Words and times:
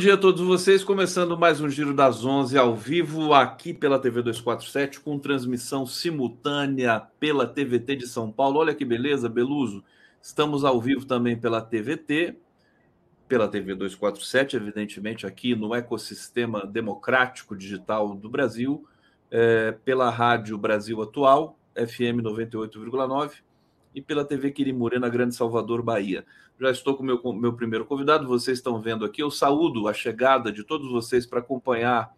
dia 0.00 0.14
a 0.14 0.16
todos 0.16 0.40
vocês. 0.40 0.82
Começando 0.82 1.36
mais 1.36 1.60
um 1.60 1.68
Giro 1.68 1.92
das 1.92 2.24
11 2.24 2.56
ao 2.56 2.74
vivo 2.74 3.34
aqui 3.34 3.74
pela 3.74 3.98
TV 3.98 4.22
247, 4.22 4.98
com 4.98 5.18
transmissão 5.18 5.84
simultânea 5.84 7.00
pela 7.20 7.46
TVT 7.46 7.96
de 7.96 8.08
São 8.08 8.32
Paulo. 8.32 8.60
Olha 8.60 8.74
que 8.74 8.82
beleza, 8.82 9.28
Beluso. 9.28 9.84
Estamos 10.18 10.64
ao 10.64 10.80
vivo 10.80 11.04
também 11.04 11.36
pela 11.36 11.60
TVT, 11.60 12.34
pela 13.28 13.46
TV 13.46 13.74
247, 13.74 14.56
evidentemente, 14.56 15.26
aqui 15.26 15.54
no 15.54 15.74
ecossistema 15.74 16.66
democrático 16.66 17.54
digital 17.54 18.14
do 18.14 18.30
Brasil, 18.30 18.82
é, 19.30 19.72
pela 19.84 20.08
Rádio 20.08 20.56
Brasil 20.56 21.02
Atual, 21.02 21.58
FM 21.76 22.24
98,9 22.24 23.32
e 23.94 24.00
pela 24.00 24.24
TV 24.24 24.50
Quirimurê, 24.50 24.98
na 24.98 25.10
Grande 25.10 25.34
Salvador, 25.34 25.82
Bahia. 25.82 26.24
Já 26.60 26.70
estou 26.70 26.94
com 26.94 27.02
o 27.02 27.06
meu, 27.06 27.32
meu 27.32 27.54
primeiro 27.54 27.86
convidado, 27.86 28.28
vocês 28.28 28.58
estão 28.58 28.78
vendo 28.82 29.02
aqui. 29.02 29.22
Eu 29.22 29.30
saúdo 29.30 29.88
a 29.88 29.94
chegada 29.94 30.52
de 30.52 30.62
todos 30.62 30.90
vocês 30.90 31.24
para 31.24 31.38
acompanhar 31.38 32.14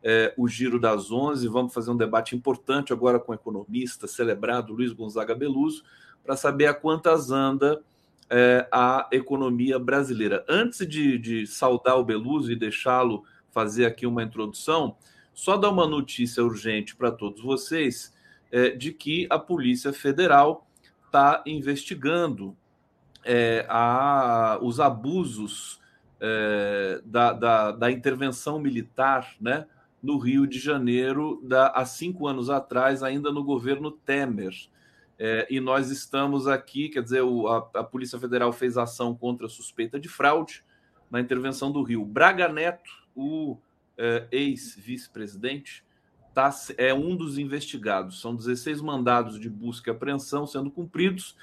é, 0.00 0.32
o 0.36 0.46
Giro 0.46 0.78
das 0.78 1.10
Onze. 1.10 1.48
Vamos 1.48 1.74
fazer 1.74 1.90
um 1.90 1.96
debate 1.96 2.36
importante 2.36 2.92
agora 2.92 3.18
com 3.18 3.32
o 3.32 3.34
economista 3.34 4.06
celebrado 4.06 4.72
Luiz 4.72 4.92
Gonzaga 4.92 5.34
Beluso, 5.34 5.82
para 6.22 6.36
saber 6.36 6.66
a 6.66 6.74
quantas 6.74 7.32
anda 7.32 7.82
é, 8.30 8.68
a 8.70 9.08
economia 9.10 9.76
brasileira. 9.76 10.44
Antes 10.48 10.86
de, 10.86 11.18
de 11.18 11.44
saudar 11.48 11.98
o 11.98 12.04
Beluso 12.04 12.52
e 12.52 12.54
deixá-lo 12.54 13.24
fazer 13.50 13.86
aqui 13.86 14.06
uma 14.06 14.22
introdução, 14.22 14.96
só 15.34 15.56
dar 15.56 15.68
uma 15.68 15.84
notícia 15.88 16.44
urgente 16.44 16.94
para 16.94 17.10
todos 17.10 17.42
vocês 17.42 18.14
é, 18.52 18.70
de 18.70 18.92
que 18.92 19.26
a 19.28 19.36
Polícia 19.36 19.92
Federal 19.92 20.64
está 21.06 21.42
investigando 21.44 22.56
é, 23.24 23.66
a, 23.68 24.58
os 24.62 24.80
abusos 24.80 25.80
é, 26.20 27.00
da, 27.04 27.32
da, 27.32 27.72
da, 27.72 27.90
intervenção 27.90 28.58
militar 28.58 29.34
né, 29.40 29.66
no 30.02 30.18
Rio 30.18 30.46
de 30.46 30.58
Janeiro 30.58 31.40
da, 31.42 31.68
há 31.68 31.84
cinco 31.84 32.26
anos 32.26 32.50
atrás, 32.50 33.02
ainda 33.02 33.32
no 33.32 33.42
governo 33.42 33.90
Temer. 33.90 34.54
É, 35.18 35.46
e 35.50 35.60
nós 35.60 35.90
estamos 35.90 36.48
aqui, 36.48 36.88
quer 36.88 37.02
dizer, 37.02 37.22
o, 37.22 37.46
a, 37.46 37.58
a, 37.74 37.84
Polícia 37.84 38.18
Federal 38.18 38.52
fez 38.52 38.78
ação 38.78 39.14
contra 39.14 39.46
a 39.46 39.50
suspeita 39.50 40.00
de 40.00 40.08
fraude 40.08 40.64
na 41.10 41.20
intervenção 41.20 41.70
do 41.70 41.82
Rio. 41.82 42.04
Braga 42.04 42.48
Neto, 42.48 42.90
o 43.14 43.58
é, 43.98 44.26
ex-vice-presidente, 44.32 45.84
tá, 46.32 46.50
é 46.78 46.94
um 46.94 47.14
dos 47.14 47.36
investigados. 47.36 48.20
São 48.20 48.34
16 48.34 48.80
mandados 48.80 49.38
de 49.38 49.50
busca 49.50 49.90
e 49.90 49.92
apreensão 49.92 50.46
sendo 50.46 50.70
cumpridos. 50.70 51.36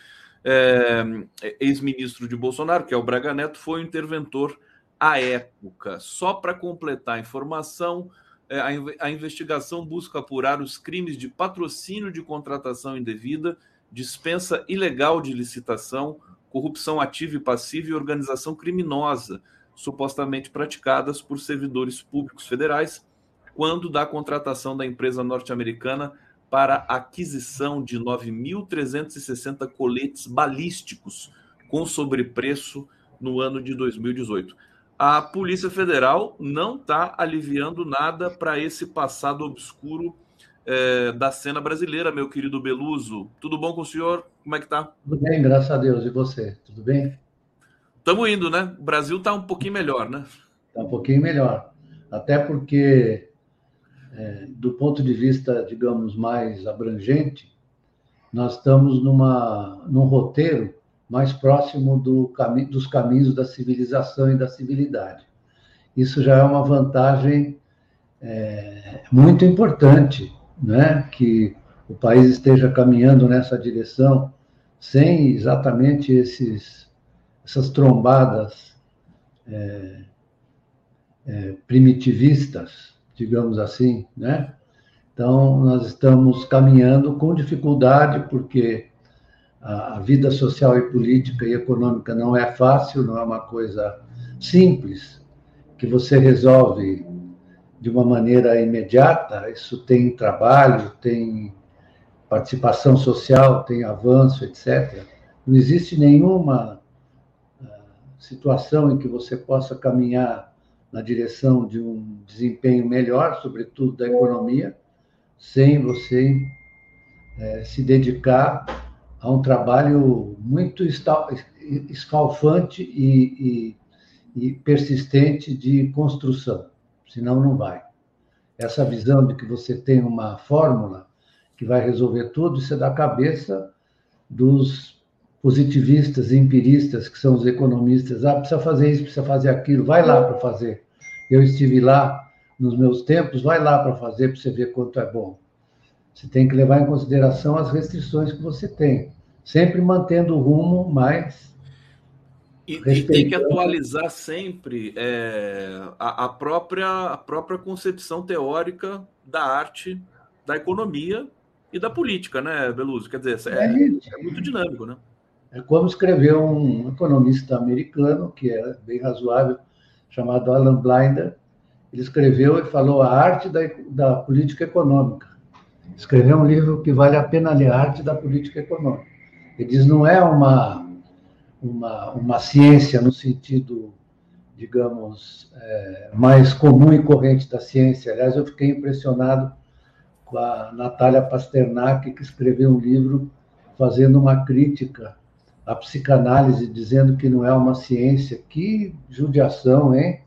É, 0.44 1.03
Ex-ministro 1.59 2.28
de 2.28 2.36
Bolsonaro, 2.36 2.86
que 2.86 2.94
é 2.94 2.98
o 2.98 3.03
Braga 3.03 3.34
Neto, 3.34 3.58
foi 3.58 3.81
o 3.81 3.84
interventor 3.84 4.58
à 5.00 5.20
época. 5.20 6.00
Só 6.00 6.34
para 6.34 6.53
completar 6.53 7.18
a 7.18 7.20
informação, 7.20 8.09
é, 8.50 8.59
a 9.00 9.09
investigação 9.09 9.86
busca 9.86 10.20
apurar 10.20 10.62
os 10.62 10.78
crimes 10.78 11.18
de 11.18 11.28
patrocínio 11.28 12.12
de 12.12 12.22
contratação 12.22 12.97
indevida, 12.97 13.58
dispensa 13.92 14.66
ilegal 14.68 15.22
de 15.22 15.34
licitação, 15.34 16.20
corrupção 16.50 17.00
ativa 17.00 17.36
e 17.36 17.40
passiva 17.40 17.90
e 17.90 17.94
organização 17.94 18.56
criminosa, 18.56 19.42
supostamente 19.76 20.50
praticadas 20.50 21.22
por 21.22 21.40
servidores 21.40 22.02
públicos 22.02 22.47
federais 22.47 23.06
quando 23.58 23.90
da 23.90 24.06
contratação 24.06 24.78
da 24.78 24.86
empresa 24.86 25.24
norte-americana 25.24 26.14
para 26.50 26.85
aquisição 26.88 27.84
de 27.84 28.00
9.360 28.00 29.68
coletes 29.72 30.28
balísticos 30.28 31.31
com 31.68 31.85
sobrepreço 31.85 32.88
no 33.19 33.41
ano 33.41 33.62
de 33.62 33.75
2018. 33.75 34.56
A 34.97 35.22
Polícia 35.22 35.69
Federal 35.69 36.35
não 36.40 36.75
está 36.75 37.13
aliviando 37.18 37.85
nada 37.85 38.30
para 38.30 38.58
esse 38.58 38.88
passado 38.88 39.44
obscuro 39.44 40.16
é, 40.66 41.12
da 41.12 41.31
cena 41.31 41.62
brasileira, 41.62 42.12
meu 42.12 42.30
querido 42.30 42.59
Beluso. 42.59 43.29
Tudo 43.40 43.58
bom 43.58 43.74
com 43.74 43.81
o 43.81 43.85
senhor? 43.85 44.25
Como 44.44 44.56
é 44.56 44.59
que 44.59 44.68
tá? 44.68 44.91
Tudo 45.03 45.22
bem, 45.22 45.41
graças 45.41 45.69
a 45.69 45.78
Deus. 45.78 46.03
E 46.06 46.09
você? 46.09 46.58
Tudo 46.66 46.81
bem? 46.81 47.18
Estamos 47.97 48.29
indo, 48.29 48.50
né? 48.50 48.75
O 48.79 48.84
Brasil 48.84 49.18
está 49.18 49.34
um 49.34 49.44
pouquinho 49.44 49.74
melhor, 49.74 50.09
né? 50.09 50.25
Está 50.69 50.81
um 50.81 50.90
pouquinho 50.90 51.22
melhor. 51.22 51.72
Até 52.09 52.40
porque 52.40 53.27
é, 54.13 54.45
do 54.50 54.73
ponto 54.73 55.03
de 55.03 55.13
vista, 55.13 55.66
digamos, 55.68 56.16
mais 56.16 56.66
abrangente, 56.66 57.51
nós 58.31 58.57
estamos 58.57 59.03
numa, 59.03 59.84
num 59.88 60.06
roteiro 60.06 60.73
mais 61.09 61.31
próximo 61.31 61.97
do 62.00 62.28
cami 62.29 62.66
dos 62.66 62.85
caminhos 62.85 63.34
da 63.34 63.46
civilização 63.46 64.31
e 64.31 64.38
da 64.38 64.47
civilidade. 64.47 65.25
Isso 65.96 66.22
já 66.22 66.38
é 66.38 66.44
uma 66.44 66.63
vantagem 66.63 67.57
é, 68.22 69.03
muito 69.12 69.46
importante, 69.46 70.31
né? 70.62 71.03
que 71.12 71.56
o 71.88 71.96
país 71.96 72.29
esteja 72.31 72.69
caminhando 72.72 73.28
nessa 73.28 73.57
direção 73.57 74.34
sem 74.79 75.31
exatamente 75.31 76.12
esses, 76.12 76.88
essas 77.44 77.69
trombadas 77.69 78.75
é, 79.47 80.01
é, 81.25 81.56
primitivistas 81.66 82.97
digamos 83.17 83.57
assim, 83.57 84.05
né? 84.16 84.53
Então, 85.13 85.59
nós 85.61 85.88
estamos 85.88 86.45
caminhando 86.45 87.16
com 87.16 87.33
dificuldade, 87.33 88.29
porque 88.29 88.85
a 89.59 90.00
vida 90.00 90.29
social 90.29 90.78
e 90.78 90.91
política 90.91 91.44
e 91.44 91.53
econômica 91.53 92.13
não 92.13 92.38
é 92.38 92.51
fácil, 92.53 93.01
não 93.01 93.17
é 93.17 93.23
uma 93.23 93.39
coisa 93.39 94.00
simples, 94.39 95.19
que 95.75 95.88
você 95.88 96.19
resolve 96.19 97.03
de 97.81 97.89
uma 97.89 98.05
maneira 98.05 98.61
imediata. 98.61 99.49
Isso 99.49 99.79
tem 99.79 100.16
trabalho, 100.16 100.91
tem 101.01 101.51
participação 102.29 102.95
social, 102.95 103.63
tem 103.63 103.84
avanço, 103.84 104.45
etc. 104.45 105.03
Não 105.45 105.55
existe 105.55 105.99
nenhuma 105.99 106.79
ah, 107.59 107.79
situação 108.19 108.91
em 108.91 108.97
que 108.99 109.07
você 109.07 109.35
possa 109.35 109.75
caminhar 109.75 110.53
na 110.92 111.02
direção 111.02 111.66
de 111.66 111.80
um 111.80 112.20
desempenho 112.25 112.88
melhor, 112.88 113.42
sobretudo 113.42 113.98
da 113.98 114.08
economia, 114.08 114.75
sem 115.38 115.81
você 115.81 116.42
é, 117.40 117.64
se 117.64 117.84
dedicar 117.84 118.66
a 119.20 119.31
um 119.31 119.42
trabalho 119.42 120.36
muito 120.40 120.84
escalfante 120.84 122.84
e, 122.84 123.76
e, 124.36 124.47
e 124.47 124.53
persistente 124.53 125.56
de 125.56 125.90
construção, 125.90 126.68
senão 127.08 127.42
não 127.42 127.58
vai. 127.58 127.81
Essa 128.58 128.85
visão 128.85 129.26
de 129.28 129.35
que 129.35 129.46
você 129.46 129.76
tem 129.76 130.02
uma 130.02 130.38
fórmula 130.38 131.08
que 131.56 131.66
vai 131.66 131.84
resolver 131.84 132.29
tudo, 132.29 132.59
isso 132.59 132.73
é 132.73 132.78
da 132.78 132.91
cabeça 132.91 133.72
dos 134.29 134.97
positivistas, 135.41 136.32
empiristas, 136.32 137.08
que 137.08 137.17
são 137.17 137.35
os 137.35 137.46
economistas, 137.46 138.26
ah, 138.26 138.35
precisa 138.35 138.59
fazer 138.59 138.91
isso, 138.91 139.03
precisa 139.03 139.26
fazer 139.26 139.50
aquilo, 139.50 139.85
vai 139.85 140.06
lá 140.06 140.23
para 140.23 140.40
fazer. 140.40 140.84
Eu 141.29 141.41
estive 141.44 141.79
lá 141.79 142.28
nos 142.59 142.78
meus 142.78 143.03
tempos, 143.03 143.41
vai 143.41 143.62
lá 143.62 143.79
para 143.79 143.96
fazer 143.96 144.29
para 144.29 144.38
você 144.38 144.52
ver 144.52 144.72
quanto 144.72 145.00
é 145.00 145.12
bom. 145.12 145.40
Você 146.14 146.28
tem 146.28 146.47
que 146.47 146.56
levar 146.56 146.82
em 146.82 146.85
consideração 146.85 147.56
as 147.56 147.72
restrições 147.72 148.34
que 148.34 148.41
você 148.41 148.68
tem, 148.68 149.12
sempre 149.44 149.79
mantendo 149.79 150.35
o 150.35 150.41
rumo 150.41 150.90
mais. 150.90 151.56
E, 152.68 152.76
e 152.76 153.03
tem 153.03 153.29
que 153.29 153.35
atualizar 153.35 154.09
sempre 154.09 154.94
é, 154.97 155.90
a, 156.00 156.26
a, 156.26 156.29
própria, 156.29 157.12
a 157.12 157.18
própria 157.18 157.58
concepção 157.58 158.23
teórica 158.23 159.08
da 159.23 159.44
arte, 159.44 160.02
da 160.46 160.56
economia 160.56 161.28
e 161.72 161.80
da 161.80 161.90
política, 161.90 162.41
né, 162.41 162.72
Beluso? 162.72 163.09
Quer 163.09 163.20
dizer, 163.20 163.53
é, 163.53 163.66
é, 163.66 163.88
é 164.16 164.23
muito 164.23 164.41
dinâmico, 164.41 164.85
né? 164.85 164.97
É 165.52 165.62
como 165.62 165.88
escreveu 165.88 166.44
um 166.44 166.90
economista 166.90 167.58
americano, 167.58 168.32
que 168.32 168.52
é 168.52 168.76
bem 168.85 169.00
razoável, 169.00 169.58
chamado 170.09 170.52
Alan 170.52 170.76
Blinder. 170.76 171.36
Ele 171.92 172.02
escreveu 172.02 172.59
e 172.59 172.66
falou 172.70 173.02
a 173.02 173.12
arte 173.12 173.50
da, 173.50 173.62
da 173.90 174.16
política 174.16 174.64
econômica. 174.64 175.28
Escreveu 175.96 176.38
um 176.38 176.46
livro 176.46 176.82
que 176.82 176.92
vale 176.92 177.16
a 177.16 177.24
pena 177.24 177.54
ler, 177.54 177.72
a 177.72 177.80
arte 177.80 178.04
da 178.04 178.14
política 178.14 178.59
econômica. 178.59 179.06
Ele 179.58 179.70
diz 179.70 179.86
não 179.86 180.06
é 180.06 180.22
uma, 180.22 180.86
uma, 181.62 182.12
uma 182.12 182.40
ciência 182.40 183.02
no 183.02 183.12
sentido 183.12 183.94
digamos, 184.58 185.52
é, 185.56 186.09
mais 186.16 186.52
comum 186.52 186.92
e 186.92 187.02
corrente 187.02 187.48
da 187.48 187.59
ciência. 187.59 188.12
Aliás, 188.12 188.36
eu 188.36 188.44
fiquei 188.44 188.72
impressionado 188.72 189.54
com 190.26 190.38
a 190.40 190.72
Natália 190.74 191.22
Pasternak, 191.22 192.12
que 192.12 192.24
escreveu 192.24 192.72
um 192.72 192.80
livro 192.80 193.30
fazendo 193.78 194.20
uma 194.20 194.44
crítica 194.44 195.16
à 195.67 195.75
psicanálise, 195.75 196.66
dizendo 196.66 197.17
que 197.17 197.29
não 197.29 197.46
é 197.46 197.53
uma 197.53 197.75
ciência. 197.75 198.41
Que 198.49 198.96
judiação, 199.09 199.93
hein? 199.93 200.22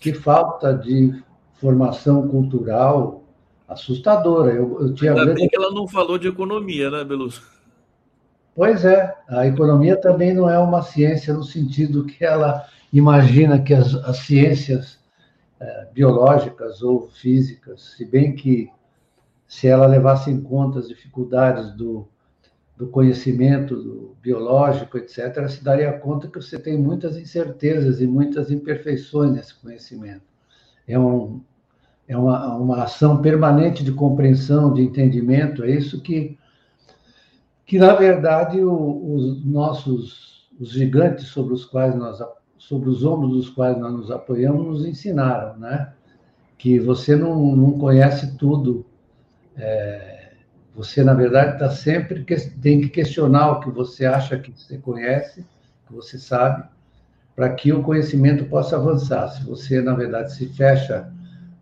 Que 0.00 0.14
falta 0.14 0.72
de 0.72 1.22
formação 1.60 2.26
cultural 2.26 3.22
assustadora. 3.68 4.52
Eu, 4.52 4.80
eu 4.80 4.94
tinha 4.94 5.12
Ainda 5.12 5.34
bem 5.34 5.46
que 5.46 5.56
ela 5.56 5.70
não 5.70 5.86
falou 5.86 6.16
de 6.18 6.26
economia, 6.26 6.90
né, 6.90 7.04
Beluso? 7.04 7.42
Pois 8.54 8.84
é, 8.84 9.14
a 9.28 9.46
economia 9.46 9.94
também 10.00 10.32
não 10.32 10.48
é 10.48 10.58
uma 10.58 10.82
ciência 10.82 11.34
no 11.34 11.44
sentido 11.44 12.06
que 12.06 12.24
ela 12.24 12.64
imagina 12.90 13.60
que 13.60 13.74
as, 13.74 13.94
as 13.94 14.16
ciências 14.18 14.98
é, 15.60 15.88
biológicas 15.92 16.82
ou 16.82 17.10
físicas, 17.10 17.94
se 17.96 18.06
bem 18.06 18.34
que 18.34 18.70
se 19.46 19.68
ela 19.68 19.86
levasse 19.86 20.30
em 20.30 20.40
conta 20.40 20.78
as 20.78 20.88
dificuldades 20.88 21.72
do, 21.76 22.08
do 22.78 22.86
conhecimento 22.86 23.74
do 23.74 24.16
biológico, 24.22 24.96
etc., 24.96 25.48
se 25.48 25.64
daria 25.64 25.92
conta 25.92 26.28
que 26.28 26.40
você 26.40 26.56
tem 26.56 26.78
muitas 26.78 27.16
incertezas 27.16 28.00
e 28.00 28.06
muitas 28.06 28.52
imperfeições 28.52 29.32
nesse 29.32 29.52
conhecimento. 29.56 30.22
É, 30.86 30.96
um, 30.96 31.40
é 32.06 32.16
uma, 32.16 32.54
uma 32.54 32.84
ação 32.84 33.20
permanente 33.20 33.82
de 33.82 33.90
compreensão, 33.90 34.72
de 34.72 34.80
entendimento, 34.80 35.64
é 35.64 35.70
isso 35.72 36.00
que, 36.00 36.38
que 37.66 37.80
na 37.80 37.94
verdade, 37.94 38.60
o, 38.60 39.14
os 39.14 39.44
nossos 39.44 40.28
os 40.58 40.70
gigantes 40.70 41.28
sobre 41.28 41.54
os 41.54 41.64
quais 41.64 41.94
nós 41.94 42.18
sobre 42.58 42.88
os 42.88 43.04
ombros 43.04 43.32
dos 43.32 43.48
quais 43.48 43.78
nós 43.78 43.92
nos 43.92 44.10
apoiamos 44.10 44.66
nos 44.66 44.86
ensinaram, 44.86 45.56
né? 45.58 45.92
Que 46.56 46.78
você 46.78 47.14
não, 47.14 47.56
não 47.56 47.78
conhece 47.78 48.36
tudo 48.36 48.84
é, 49.56 50.07
você, 50.78 51.02
na 51.02 51.12
verdade, 51.12 51.54
está 51.54 51.68
sempre 51.70 52.22
que, 52.22 52.36
tem 52.36 52.80
que 52.80 52.88
questionar 52.88 53.50
o 53.50 53.60
que 53.60 53.68
você 53.68 54.06
acha 54.06 54.38
que 54.38 54.52
você 54.52 54.78
conhece, 54.78 55.44
que 55.84 55.92
você 55.92 56.16
sabe, 56.16 56.68
para 57.34 57.52
que 57.52 57.72
o 57.72 57.82
conhecimento 57.82 58.44
possa 58.44 58.76
avançar. 58.76 59.26
Se 59.26 59.44
você, 59.44 59.82
na 59.82 59.92
verdade, 59.92 60.32
se 60.32 60.46
fecha 60.46 61.12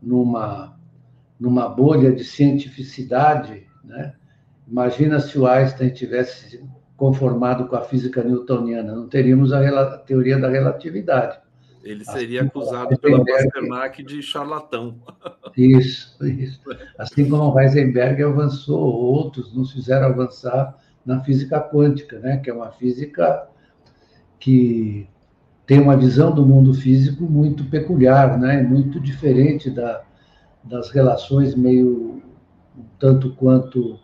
numa, 0.02 0.76
numa 1.40 1.66
bolha 1.66 2.12
de 2.12 2.24
cientificidade, 2.24 3.66
né? 3.82 4.12
imagina 4.68 5.18
se 5.18 5.38
o 5.38 5.46
Einstein 5.46 5.88
tivesse 5.88 6.62
conformado 6.94 7.68
com 7.68 7.76
a 7.76 7.84
física 7.84 8.22
newtoniana, 8.22 8.94
não 8.94 9.08
teríamos 9.08 9.50
a, 9.50 9.60
a 9.60 9.96
teoria 9.96 10.38
da 10.38 10.50
relatividade. 10.50 11.38
Ele 11.86 12.04
seria 12.04 12.40
assim, 12.40 12.48
acusado 12.48 12.98
pela 12.98 13.24
Pasternak 13.24 14.02
de 14.02 14.22
charlatão. 14.22 14.96
Isso, 15.56 16.26
isso. 16.26 16.60
Assim 16.98 17.28
como 17.30 17.52
o 17.52 17.60
Heisenberg 17.60 18.22
avançou, 18.22 18.78
outros 18.78 19.54
nos 19.54 19.72
fizeram 19.72 20.08
avançar 20.08 20.76
na 21.04 21.20
física 21.20 21.60
quântica, 21.60 22.18
né? 22.18 22.38
que 22.38 22.50
é 22.50 22.52
uma 22.52 22.72
física 22.72 23.48
que 24.38 25.08
tem 25.66 25.80
uma 25.80 25.96
visão 25.96 26.34
do 26.34 26.44
mundo 26.44 26.74
físico 26.74 27.24
muito 27.24 27.64
peculiar, 27.64 28.38
né? 28.38 28.60
muito 28.62 29.00
diferente 29.00 29.70
da, 29.70 30.02
das 30.62 30.90
relações 30.90 31.54
meio 31.54 32.22
tanto 32.98 33.34
quanto 33.34 33.98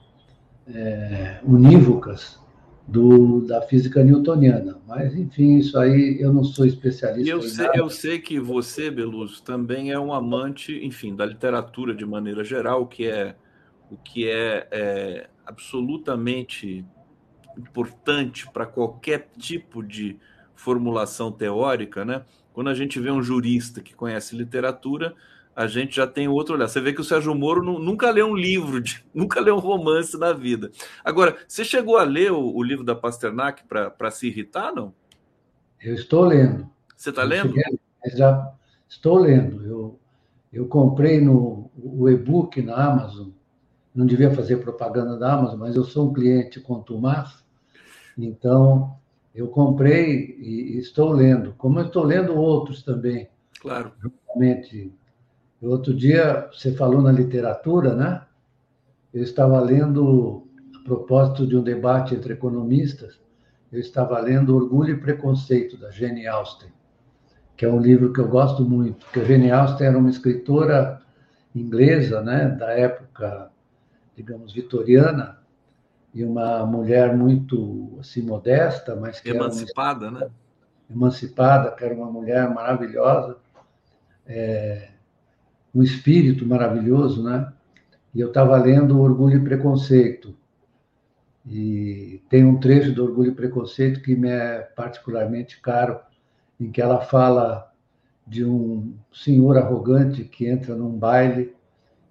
é, 0.66 1.40
unívocas 1.44 2.41
do, 2.92 3.40
da 3.40 3.62
física 3.62 4.04
newtoniana. 4.04 4.78
Mas, 4.86 5.14
enfim, 5.16 5.56
isso 5.56 5.78
aí 5.78 6.18
eu 6.20 6.30
não 6.30 6.44
sou 6.44 6.66
especialista. 6.66 7.30
Eu 7.30 7.40
sei, 7.40 7.68
eu 7.74 7.88
sei 7.88 8.18
que 8.18 8.38
você, 8.38 8.90
Beluso, 8.90 9.42
também 9.42 9.90
é 9.90 9.98
um 9.98 10.12
amante, 10.12 10.78
enfim, 10.84 11.16
da 11.16 11.24
literatura 11.24 11.94
de 11.94 12.04
maneira 12.04 12.44
geral, 12.44 12.86
que 12.86 13.06
é 13.06 13.34
o 13.90 13.96
que 13.96 14.28
é, 14.28 14.68
é 14.70 15.26
absolutamente 15.46 16.84
importante 17.56 18.46
para 18.52 18.66
qualquer 18.66 19.30
tipo 19.38 19.82
de 19.82 20.18
formulação 20.54 21.32
teórica, 21.32 22.04
né? 22.04 22.22
Quando 22.52 22.68
a 22.68 22.74
gente 22.74 23.00
vê 23.00 23.10
um 23.10 23.22
jurista 23.22 23.80
que 23.80 23.94
conhece 23.94 24.36
literatura, 24.36 25.14
a 25.54 25.66
gente 25.66 25.96
já 25.96 26.06
tem 26.06 26.28
outro 26.28 26.54
olhar. 26.54 26.68
Você 26.68 26.80
vê 26.80 26.92
que 26.92 27.00
o 27.00 27.04
Sérgio 27.04 27.34
Moro 27.34 27.62
nunca 27.62 28.10
leu 28.10 28.26
um 28.26 28.36
livro, 28.36 28.80
de, 28.80 29.04
nunca 29.14 29.40
leu 29.40 29.56
um 29.56 29.60
romance 29.60 30.18
na 30.18 30.32
vida. 30.32 30.70
Agora, 31.04 31.36
você 31.46 31.64
chegou 31.64 31.96
a 31.98 32.04
ler 32.04 32.32
o, 32.32 32.54
o 32.54 32.62
livro 32.62 32.84
da 32.84 32.94
Pasternak 32.94 33.64
para 33.64 34.10
se 34.10 34.28
irritar, 34.28 34.72
não? 34.74 34.94
Eu 35.80 35.94
estou 35.94 36.24
lendo. 36.24 36.68
Você 36.96 37.10
está 37.10 37.22
lendo? 37.22 37.54
já 38.14 38.52
estou 38.88 39.18
lendo. 39.18 39.64
Eu, 39.64 39.98
eu 40.52 40.66
comprei 40.66 41.20
no 41.20 41.70
o 41.76 42.08
e-book 42.08 42.62
na 42.62 42.76
Amazon. 42.76 43.28
Não 43.94 44.06
devia 44.06 44.30
fazer 44.30 44.58
propaganda 44.58 45.18
da 45.18 45.34
Amazon, 45.34 45.58
mas 45.58 45.76
eu 45.76 45.84
sou 45.84 46.08
um 46.08 46.12
cliente 46.12 46.60
contumaz. 46.60 47.44
Então, 48.16 48.96
eu 49.34 49.48
comprei 49.48 50.36
e, 50.38 50.74
e 50.74 50.78
estou 50.78 51.10
lendo. 51.10 51.54
Como 51.58 51.78
eu 51.78 51.86
estou 51.86 52.04
lendo 52.04 52.36
outros 52.36 52.82
também. 52.82 53.28
Claro. 53.60 53.92
Outro 55.62 55.94
dia, 55.94 56.48
você 56.52 56.72
falou 56.72 57.00
na 57.00 57.12
literatura, 57.12 57.94
né? 57.94 58.22
Eu 59.14 59.22
estava 59.22 59.60
lendo, 59.60 60.48
a 60.80 60.84
propósito 60.84 61.46
de 61.46 61.56
um 61.56 61.62
debate 61.62 62.14
entre 62.14 62.32
economistas, 62.32 63.20
eu 63.70 63.78
estava 63.78 64.18
lendo 64.18 64.56
Orgulho 64.56 64.94
e 64.94 65.00
Preconceito, 65.00 65.78
da 65.78 65.90
Jane 65.90 66.26
Austen, 66.26 66.70
que 67.56 67.64
é 67.64 67.68
um 67.68 67.80
livro 67.80 68.12
que 68.12 68.20
eu 68.20 68.28
gosto 68.28 68.64
muito, 68.64 69.04
porque 69.06 69.20
a 69.20 69.24
Jane 69.24 69.52
Austen 69.52 69.86
era 69.86 69.98
uma 69.98 70.10
escritora 70.10 71.00
inglesa, 71.54 72.20
né, 72.22 72.48
da 72.48 72.72
época, 72.72 73.50
digamos, 74.16 74.52
vitoriana, 74.52 75.38
e 76.12 76.24
uma 76.24 76.66
mulher 76.66 77.16
muito 77.16 77.96
assim 78.00 78.22
modesta, 78.22 78.96
mas 78.96 79.20
que 79.20 79.30
emancipada, 79.30 80.08
uma, 80.08 80.20
né? 80.20 80.30
Emancipada, 80.90 81.70
que 81.70 81.84
era 81.84 81.94
uma 81.94 82.10
mulher 82.10 82.50
maravilhosa. 82.50 83.38
É, 84.26 84.91
um 85.74 85.82
espírito 85.82 86.46
maravilhoso, 86.46 87.22
né? 87.22 87.52
E 88.14 88.20
eu 88.20 88.28
estava 88.28 88.56
lendo 88.56 89.00
Orgulho 89.00 89.38
e 89.38 89.44
Preconceito. 89.44 90.34
E 91.46 92.20
tem 92.28 92.44
um 92.44 92.60
trecho 92.60 92.92
do 92.92 93.04
Orgulho 93.04 93.32
e 93.32 93.34
Preconceito 93.34 94.02
que 94.02 94.14
me 94.14 94.28
é 94.28 94.60
particularmente 94.60 95.60
caro, 95.60 95.98
em 96.60 96.70
que 96.70 96.80
ela 96.80 97.00
fala 97.00 97.72
de 98.26 98.44
um 98.44 98.94
senhor 99.12 99.56
arrogante 99.58 100.24
que 100.24 100.46
entra 100.46 100.76
num 100.76 100.96
baile 100.96 101.54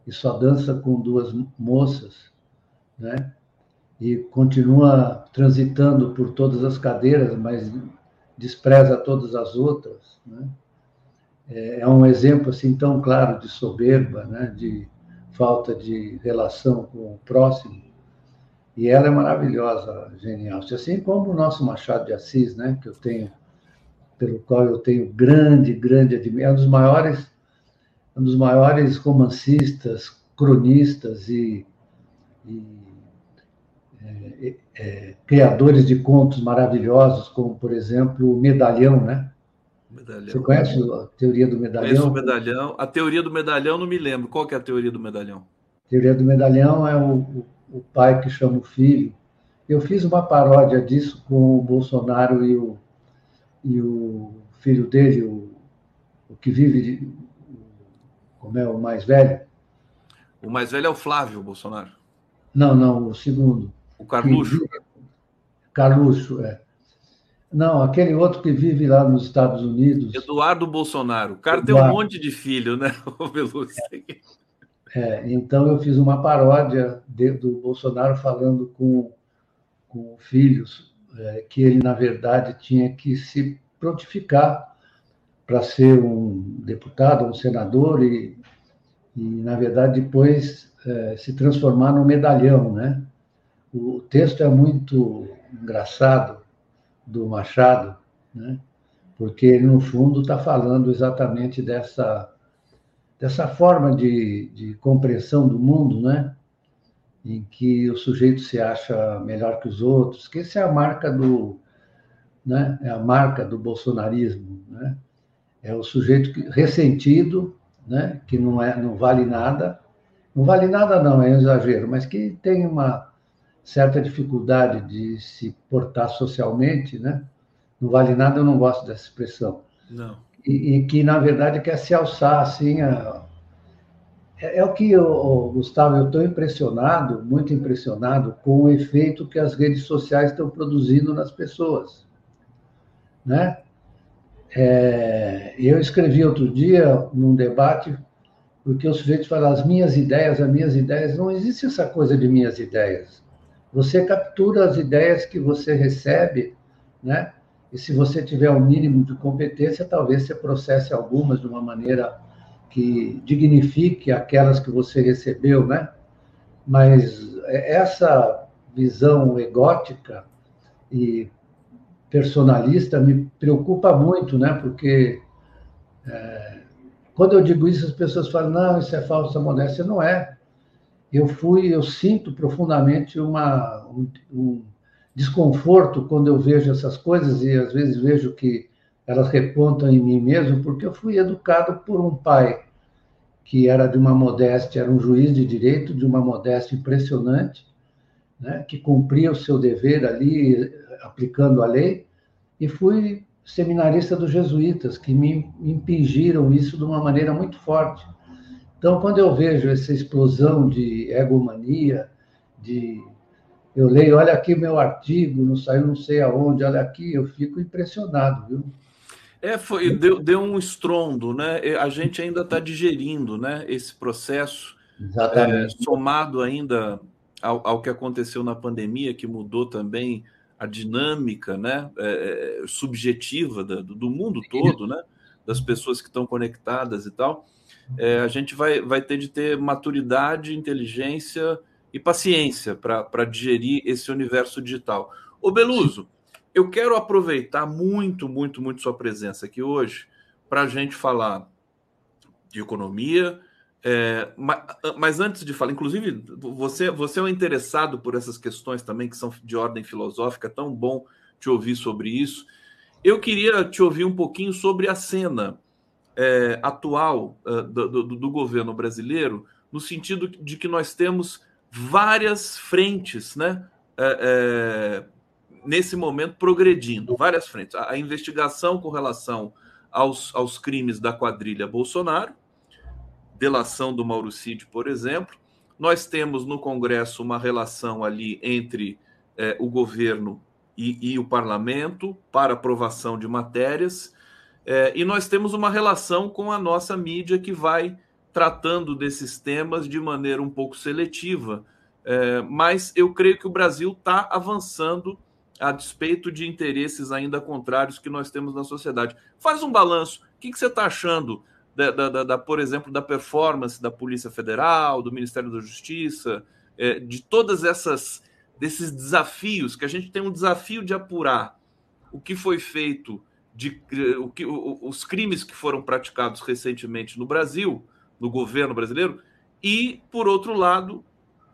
e 0.06 0.12
só 0.12 0.38
dança 0.38 0.74
com 0.74 1.00
duas 1.00 1.34
moças, 1.58 2.32
né? 2.98 3.34
E 4.00 4.18
continua 4.18 5.26
transitando 5.32 6.14
por 6.14 6.32
todas 6.32 6.64
as 6.64 6.78
cadeiras, 6.78 7.38
mas 7.38 7.72
despreza 8.38 8.98
todas 8.98 9.36
as 9.36 9.56
outras, 9.56 10.18
né? 10.26 10.50
É 11.50 11.88
um 11.88 12.06
exemplo 12.06 12.50
assim 12.50 12.76
tão 12.76 13.02
claro 13.02 13.40
de 13.40 13.48
soberba, 13.48 14.24
né? 14.26 14.54
de 14.56 14.88
falta 15.34 15.76
de 15.76 16.20
relação 16.24 16.84
com 16.84 17.16
o 17.16 17.20
próximo. 17.26 17.82
E 18.76 18.88
ela 18.88 19.08
é 19.08 19.10
maravilhosa, 19.10 20.12
genial. 20.18 20.60
Assim 20.60 21.00
como 21.00 21.32
o 21.32 21.36
nosso 21.36 21.66
Machado 21.66 22.06
de 22.06 22.14
Assis, 22.14 22.56
né? 22.56 22.78
que 22.82 22.88
eu 22.88 22.94
tenho, 22.94 23.32
pelo 24.18 24.40
qual 24.40 24.64
eu 24.64 24.80
tenho 24.80 25.12
grande, 25.12 25.74
grande 25.74 26.16
admiração, 26.16 26.50
é 26.50 26.54
um 26.54 26.56
dos 26.56 26.68
maiores, 26.68 27.28
um 28.16 28.24
dos 28.24 28.36
maiores 28.36 28.98
romancistas, 28.98 30.22
cronistas 30.38 31.28
e, 31.28 31.66
e 32.46 32.82
é, 34.04 34.56
é, 34.76 35.16
criadores 35.28 35.86
de 35.86 35.98
contos 35.98 36.42
maravilhosos, 36.42 37.30
como, 37.30 37.56
por 37.56 37.72
exemplo, 37.72 38.34
o 38.34 38.40
Medalhão, 38.40 39.00
né? 39.00 39.32
Medalhão. 39.92 40.28
Você 40.28 40.40
conhece 40.40 40.92
a 40.94 41.08
teoria 41.18 41.48
do 41.48 41.60
medalhão? 41.60 41.90
Conheço 41.90 42.08
o 42.10 42.14
medalhão. 42.14 42.76
A 42.78 42.88
teoria 42.88 43.22
do 43.22 43.30
medalhão 43.30 43.78
não 43.78 43.86
me 43.86 43.98
lembro. 43.98 44.30
Qual 44.30 44.48
que 44.48 44.56
é 44.56 44.58
a 44.58 44.62
teoria 44.62 44.90
do 44.90 45.00
medalhão? 45.00 45.46
A 45.86 45.90
teoria 45.90 46.14
do 46.14 46.24
medalhão 46.24 46.88
é 46.88 46.96
o, 46.96 47.16
o, 47.16 47.46
o 47.72 47.82
pai 47.94 48.22
que 48.22 48.30
chama 48.30 48.58
o 48.58 48.64
filho. 48.64 49.14
Eu 49.68 49.82
fiz 49.82 50.06
uma 50.06 50.22
paródia 50.22 50.82
disso 50.82 51.24
com 51.28 51.60
o 51.60 51.62
Bolsonaro 51.62 52.46
e 52.46 52.56
o, 52.56 52.78
e 53.64 53.82
o 53.82 54.34
filho 54.60 54.88
dele, 54.88 55.24
o, 55.24 55.52
o 56.30 56.36
que 56.36 56.52
vive, 56.52 56.82
de, 56.82 57.14
como 58.40 58.58
é 58.58 58.68
o 58.68 58.80
mais 58.80 59.04
velho? 59.04 59.42
O 60.42 60.50
mais 60.50 60.72
velho 60.72 60.88
é 60.88 60.90
o 60.90 60.96
Flávio 60.96 61.44
Bolsonaro. 61.44 61.92
Não, 62.54 62.76
não, 62.76 63.08
o 63.10 63.16
segundo. 63.16 63.72
O 63.98 64.06
Carluxo. 64.06 64.68
Carluxo, 65.74 66.42
é. 66.44 66.62
Não, 67.52 67.84
aquele 67.84 68.14
outro 68.14 68.42
que 68.42 68.52
vive 68.52 68.88
lá 68.88 69.04
nos 69.04 69.26
Estados 69.26 69.62
Unidos. 69.62 70.14
Eduardo 70.16 70.66
Bolsonaro. 70.66 71.34
O 71.34 71.38
cara 71.38 71.60
Eduardo. 71.60 71.84
tem 71.84 71.92
um 71.92 71.98
monte 71.98 72.20
de 72.20 72.32
filho, 72.32 72.78
né, 72.78 72.94
É, 74.94 75.00
é, 75.00 75.32
então 75.32 75.68
eu 75.68 75.80
fiz 75.80 75.98
uma 75.98 76.22
paródia 76.22 77.02
de, 77.08 77.32
do 77.32 77.62
Bolsonaro 77.62 78.18
falando 78.18 78.74
com, 78.78 79.12
com 79.88 80.18
filhos 80.20 80.94
é, 81.18 81.46
que 81.48 81.62
ele, 81.62 81.82
na 81.82 81.94
verdade, 81.94 82.58
tinha 82.60 82.92
que 82.94 83.16
se 83.16 83.58
prontificar 83.80 84.76
para 85.48 85.62
ser 85.62 85.98
um 86.02 86.42
deputado, 86.60 87.26
um 87.26 87.34
senador 87.34 88.04
e, 88.04 88.38
e 89.16 89.24
na 89.24 89.56
verdade, 89.56 90.02
depois 90.02 90.72
é, 90.86 91.16
se 91.18 91.34
transformar 91.34 91.94
num 91.94 92.06
medalhão, 92.06 92.74
né? 92.74 93.02
O 93.74 94.02
texto 94.10 94.44
é 94.44 94.50
muito 94.50 95.28
engraçado 95.54 96.41
do 97.06 97.28
Machado, 97.28 97.96
né? 98.34 98.60
Porque 99.18 99.60
no 99.60 99.80
fundo, 99.80 100.22
está 100.22 100.40
falando 100.40 100.90
exatamente 100.90 101.62
dessa, 101.62 102.34
dessa 103.20 103.48
forma 103.48 103.96
de, 103.96 104.50
de 104.56 104.74
compreensão 104.76 105.48
do 105.48 105.60
mundo, 105.60 106.02
né? 106.02 106.36
Em 107.24 107.44
que 107.44 107.90
o 107.90 107.96
sujeito 107.96 108.42
se 108.42 108.60
acha 108.60 109.20
melhor 109.20 109.60
que 109.60 109.68
os 109.68 109.82
outros, 109.82 110.28
que 110.28 110.40
essa 110.40 110.60
é 110.60 110.64
a 110.64 110.72
marca 110.72 111.12
do, 111.12 111.60
né? 112.44 112.80
É 112.82 112.90
a 112.90 112.98
marca 112.98 113.46
do 113.46 113.60
bolsonarismo, 113.60 114.64
né? 114.68 114.98
É 115.62 115.76
o 115.76 115.84
sujeito 115.84 116.50
ressentido, 116.50 117.56
né? 117.88 118.22
Que 118.26 118.40
não 118.40 118.62
é, 118.62 118.76
não 118.82 118.96
vale 118.96 119.24
nada, 119.24 119.80
não 120.36 120.44
vale 120.44 120.68
nada 120.68 121.04
não, 121.04 121.22
é 121.22 121.30
um 121.30 121.38
exagero, 121.38 121.88
mas 121.88 122.06
que 122.08 122.38
tem 122.42 122.66
uma 122.66 123.11
certa 123.64 124.02
dificuldade 124.02 124.88
de 124.88 125.20
se 125.20 125.56
portar 125.70 126.10
socialmente, 126.10 127.00
né? 127.00 127.24
Não 127.80 127.90
vale 127.90 128.16
nada, 128.16 128.40
eu 128.40 128.44
não 128.44 128.58
gosto 128.58 128.86
dessa 128.86 129.04
expressão. 129.04 129.62
Não. 129.90 130.18
E, 130.46 130.76
e 130.76 130.86
que 130.86 131.04
na 131.04 131.20
verdade 131.20 131.62
quer 131.62 131.78
se 131.78 131.94
alçar 131.94 132.42
assim 132.42 132.82
a, 132.82 133.24
é, 134.38 134.60
é 134.60 134.66
o 134.66 134.74
que, 134.74 134.90
eu, 134.92 135.52
Gustavo, 135.54 135.98
eu 135.98 136.06
estou 136.06 136.24
impressionado, 136.24 137.24
muito 137.24 137.54
impressionado 137.54 138.36
com 138.44 138.64
o 138.64 138.70
efeito 138.70 139.28
que 139.28 139.38
as 139.38 139.54
redes 139.54 139.84
sociais 139.84 140.32
estão 140.32 140.50
produzindo 140.50 141.14
nas 141.14 141.32
pessoas 141.32 142.06
né? 143.26 143.58
É, 144.54 145.56
eu 145.58 145.80
escrevi 145.80 146.26
outro 146.26 146.52
dia 146.52 147.08
num 147.14 147.36
debate 147.36 147.98
porque 148.64 148.88
o 148.88 148.94
sujeito 148.94 149.28
fala 149.28 149.50
as 149.50 149.66
minhas 149.66 149.96
ideias, 149.96 150.40
as 150.40 150.50
minhas 150.50 150.76
ideias. 150.76 151.18
Não 151.18 151.32
existe 151.32 151.66
essa 151.66 151.88
coisa 151.88 152.18
de 152.18 152.28
minhas 152.28 152.60
ideias. 152.60 153.24
Você 153.74 154.06
captura 154.06 154.66
as 154.66 154.78
ideias 154.78 155.26
que 155.26 155.40
você 155.40 155.74
recebe, 155.74 156.56
né? 157.02 157.34
E 157.72 157.78
se 157.78 157.94
você 157.94 158.22
tiver 158.22 158.50
o 158.50 158.58
um 158.58 158.66
mínimo 158.66 159.06
de 159.06 159.16
competência, 159.16 159.86
talvez 159.86 160.24
você 160.24 160.36
processe 160.36 160.94
algumas 160.94 161.40
de 161.40 161.48
uma 161.48 161.62
maneira 161.62 162.20
que 162.70 163.22
dignifique 163.26 164.12
aquelas 164.12 164.60
que 164.60 164.70
você 164.70 165.02
recebeu, 165.02 165.66
né? 165.66 165.90
Mas 166.68 167.38
essa 167.46 168.46
visão 168.76 169.40
egótica 169.40 170.26
e 170.92 171.30
personalista 172.10 173.00
me 173.00 173.32
preocupa 173.40 173.96
muito, 173.96 174.38
né? 174.38 174.54
Porque 174.62 175.22
é, 176.06 176.60
quando 177.14 177.34
eu 177.34 177.42
digo 177.42 177.68
isso, 177.68 177.86
as 177.86 177.92
pessoas 177.92 178.30
falam: 178.30 178.50
não, 178.50 178.80
isso 178.80 178.96
é 178.96 179.02
falsa 179.02 179.40
modéstia. 179.40 179.84
Não 179.84 180.02
é. 180.02 180.38
Eu 181.12 181.28
fui, 181.28 181.74
eu 181.74 181.84
sinto 181.84 182.32
profundamente 182.32 183.20
uma, 183.20 183.86
um, 183.88 184.08
um 184.32 184.64
desconforto 185.14 186.06
quando 186.08 186.28
eu 186.28 186.40
vejo 186.40 186.72
essas 186.72 186.96
coisas 186.96 187.44
e 187.44 187.52
às 187.52 187.74
vezes 187.74 188.02
vejo 188.02 188.34
que 188.34 188.70
elas 189.06 189.30
repontam 189.30 189.90
em 189.90 190.00
mim 190.00 190.22
mesmo, 190.22 190.64
porque 190.64 190.86
eu 190.86 190.94
fui 190.94 191.18
educado 191.18 191.80
por 191.86 192.00
um 192.00 192.16
pai 192.16 192.64
que 193.44 193.68
era 193.68 193.88
de 193.88 193.98
uma 193.98 194.14
modéstia, 194.14 194.82
era 194.82 194.92
um 194.92 195.00
juiz 195.00 195.34
de 195.34 195.46
direito 195.46 195.94
de 195.94 196.06
uma 196.06 196.22
modéstia 196.22 196.76
impressionante, 196.76 197.66
né, 198.40 198.64
que 198.68 198.78
cumpria 198.78 199.32
o 199.32 199.36
seu 199.36 199.60
dever 199.60 200.06
ali, 200.06 200.72
aplicando 201.02 201.62
a 201.62 201.66
lei, 201.66 202.08
e 202.60 202.68
fui 202.68 203.26
seminarista 203.44 204.16
dos 204.16 204.32
jesuítas, 204.32 204.98
que 204.98 205.14
me 205.14 205.52
impingiram 205.60 206.54
isso 206.54 206.78
de 206.78 206.84
uma 206.84 207.04
maneira 207.04 207.34
muito 207.34 207.58
forte. 207.60 208.06
Então, 208.82 209.00
quando 209.00 209.20
eu 209.20 209.36
vejo 209.36 209.70
essa 209.70 209.94
explosão 209.94 210.68
de 210.68 211.12
egomania, 211.12 212.10
de 212.58 213.00
eu 213.76 213.88
leio, 213.88 214.18
olha 214.18 214.34
aqui 214.34 214.56
meu 214.56 214.80
artigo, 214.80 215.46
não 215.46 215.56
saiu 215.56 215.86
não 215.86 215.96
sei 215.96 216.20
aonde, 216.20 216.64
olha 216.64 216.82
aqui, 216.82 217.14
eu 217.14 217.28
fico 217.28 217.60
impressionado, 217.60 218.48
viu? 218.48 218.64
É, 219.40 219.56
foi, 219.56 219.96
deu, 219.96 220.20
deu 220.20 220.42
um 220.42 220.58
estrondo, 220.58 221.32
né? 221.32 221.60
A 221.80 221.90
gente 221.90 222.24
ainda 222.24 222.42
está 222.42 222.60
digerindo, 222.60 223.38
né? 223.38 223.66
Esse 223.68 223.94
processo, 223.94 224.76
é, 225.00 225.70
somado 225.84 226.42
ainda 226.42 227.00
ao, 227.40 227.62
ao 227.64 227.82
que 227.84 227.90
aconteceu 227.90 228.44
na 228.44 228.56
pandemia, 228.56 229.14
que 229.14 229.28
mudou 229.28 229.68
também 229.68 230.24
a 230.58 230.66
dinâmica 230.66 231.56
né, 231.56 231.92
é, 232.00 232.62
é, 232.64 232.68
subjetiva 232.68 233.64
do, 233.64 233.84
do, 233.84 234.10
mundo 234.10 234.42
todo, 234.50 234.88
né, 234.88 235.04
das 235.46 235.62
pessoas 235.62 236.02
que 236.02 236.08
estão 236.08 236.26
conectadas 236.26 237.06
e 237.06 237.12
tal, 237.12 237.46
é, 237.98 238.20
a 238.20 238.28
gente 238.28 238.56
vai, 238.56 238.82
vai 238.82 239.02
ter 239.02 239.18
de 239.18 239.28
ter 239.28 239.58
maturidade, 239.58 240.56
inteligência 240.56 241.60
e 241.94 242.00
paciência 242.00 242.76
para 242.76 243.26
digerir 243.26 243.82
esse 243.86 244.12
universo 244.12 244.62
digital. 244.62 245.14
Ô 245.42 245.52
Beluso, 245.52 246.08
eu 246.54 246.70
quero 246.70 246.96
aproveitar 246.96 247.66
muito, 247.66 248.28
muito, 248.28 248.62
muito 248.62 248.82
sua 248.82 248.94
presença 248.94 249.46
aqui 249.46 249.62
hoje 249.62 250.08
para 250.50 250.64
a 250.64 250.68
gente 250.68 250.96
falar 250.96 251.50
de 252.50 252.60
economia, 252.60 253.40
é, 253.84 254.32
mas, 254.96 255.20
antes 255.20 255.44
de 255.44 255.54
falar, 255.54 255.72
inclusive, 255.72 256.24
você, 256.38 256.92
você 256.92 257.20
é 257.20 257.24
um 257.24 257.28
interessado 257.28 257.98
por 257.98 258.14
essas 258.16 258.38
questões 258.38 258.84
também 258.84 259.10
que 259.10 259.18
são 259.18 259.34
de 259.44 259.58
ordem 259.58 259.84
filosófica, 259.84 260.48
é 260.48 260.52
tão 260.52 260.74
bom 260.74 261.06
te 261.40 261.50
ouvir 261.50 261.76
sobre 261.76 262.10
isso. 262.10 262.46
Eu 263.04 263.20
queria 263.20 263.64
te 263.64 263.82
ouvir 263.82 264.06
um 264.06 264.16
pouquinho 264.16 264.54
sobre 264.54 264.88
a 264.88 264.94
cena 264.94 265.60
é, 266.16 266.60
atual 266.62 267.38
uh, 267.46 267.64
do, 267.64 267.90
do, 267.90 268.04
do, 268.04 268.30
governo 268.30 268.74
brasileiro, 268.74 269.46
no 269.72 269.80
sentido 269.80 270.28
de 270.28 270.58
que 270.58 270.68
nós 270.68 270.94
temos 270.94 271.42
várias 271.72 272.58
frentes, 272.58 273.36
né? 273.36 273.68
É, 273.98 274.18
é, 274.20 275.06
nesse 275.66 275.96
momento 275.96 276.36
progredindo, 276.38 277.16
várias 277.16 277.48
frentes. 277.48 277.76
A, 277.76 277.92
a 277.92 277.98
investigação 277.98 278.80
com 278.80 278.90
relação 278.90 279.54
aos, 279.92 280.34
aos 280.34 280.58
crimes 280.58 281.00
da 281.00 281.14
quadrilha 281.14 281.68
Bolsonaro, 281.68 282.34
delação 283.38 283.94
do 283.94 284.06
Mauro 284.06 284.32
Cid, 284.32 284.66
por 284.68 284.88
exemplo. 284.88 285.36
Nós 285.78 286.06
temos 286.06 286.46
no 286.46 286.60
Congresso 286.60 287.24
uma 287.24 287.40
relação 287.40 288.04
ali 288.04 288.40
entre 288.44 289.00
é, 289.36 289.58
o 289.60 289.70
governo 289.70 290.42
e, 290.78 291.14
e, 291.14 291.20
o 291.20 291.26
parlamento 291.26 292.16
para 292.32 292.54
aprovação 292.54 293.18
de 293.18 293.28
matérias, 293.28 294.14
é, 294.66 294.92
e 294.96 295.04
nós 295.04 295.28
temos 295.28 295.54
uma 295.54 295.70
relação 295.70 296.30
com 296.30 296.52
a 296.52 296.60
nossa 296.60 296.96
mídia 296.96 297.40
que 297.40 297.52
vai 297.52 297.98
tratando 298.32 298.96
desses 298.96 299.40
temas 299.40 299.88
de 299.88 300.00
maneira 300.00 300.42
um 300.42 300.50
pouco 300.50 300.78
seletiva. 300.78 301.66
É, 302.04 302.42
mas 302.42 302.94
eu 302.96 303.14
creio 303.14 303.38
que 303.38 303.48
o 303.48 303.52
Brasil 303.52 303.92
está 303.92 304.28
avançando 304.32 305.18
a 305.60 305.72
despeito 305.72 306.32
de 306.32 306.48
interesses 306.48 307.12
ainda 307.12 307.40
contrários 307.40 308.00
que 308.00 308.10
nós 308.10 308.32
temos 308.32 308.56
na 308.56 308.64
sociedade. 308.64 309.16
Faz 309.38 309.62
um 309.62 309.72
balanço. 309.72 310.22
O 310.36 310.40
que, 310.40 310.52
que 310.52 310.58
você 310.58 310.66
está 310.66 310.86
achando 310.86 311.44
da, 311.76 311.92
da, 311.92 312.24
da, 312.24 312.38
por 312.38 312.60
exemplo, 312.60 312.92
da 312.92 313.02
performance 313.02 313.82
da 313.82 313.92
Polícia 313.92 314.32
Federal, 314.32 315.02
do 315.02 315.12
Ministério 315.12 315.52
da 315.52 315.60
Justiça, 315.60 316.44
é, 316.78 317.00
de 317.00 317.22
todas 317.22 317.64
essas 317.64 318.24
desses 318.60 318.92
desafios 318.92 319.76
que 319.76 319.86
a 319.86 319.88
gente 319.88 320.12
tem 320.12 320.22
um 320.22 320.32
desafio 320.32 320.86
de 320.86 320.94
apurar 320.94 321.60
o 322.12 322.22
que 322.22 322.36
foi 322.36 322.60
feito 322.60 323.22
de 323.54 323.82
o 324.20 324.30
que 324.30 324.46
os 324.46 325.04
crimes 325.04 325.44
que 325.44 325.56
foram 325.56 325.82
praticados 325.82 326.42
recentemente 326.42 327.20
no 327.20 327.26
Brasil, 327.26 327.86
no 328.20 328.30
governo 328.30 328.74
brasileiro, 328.74 329.22
e 329.62 330.02
por 330.10 330.28
outro 330.28 330.54
lado 330.54 331.04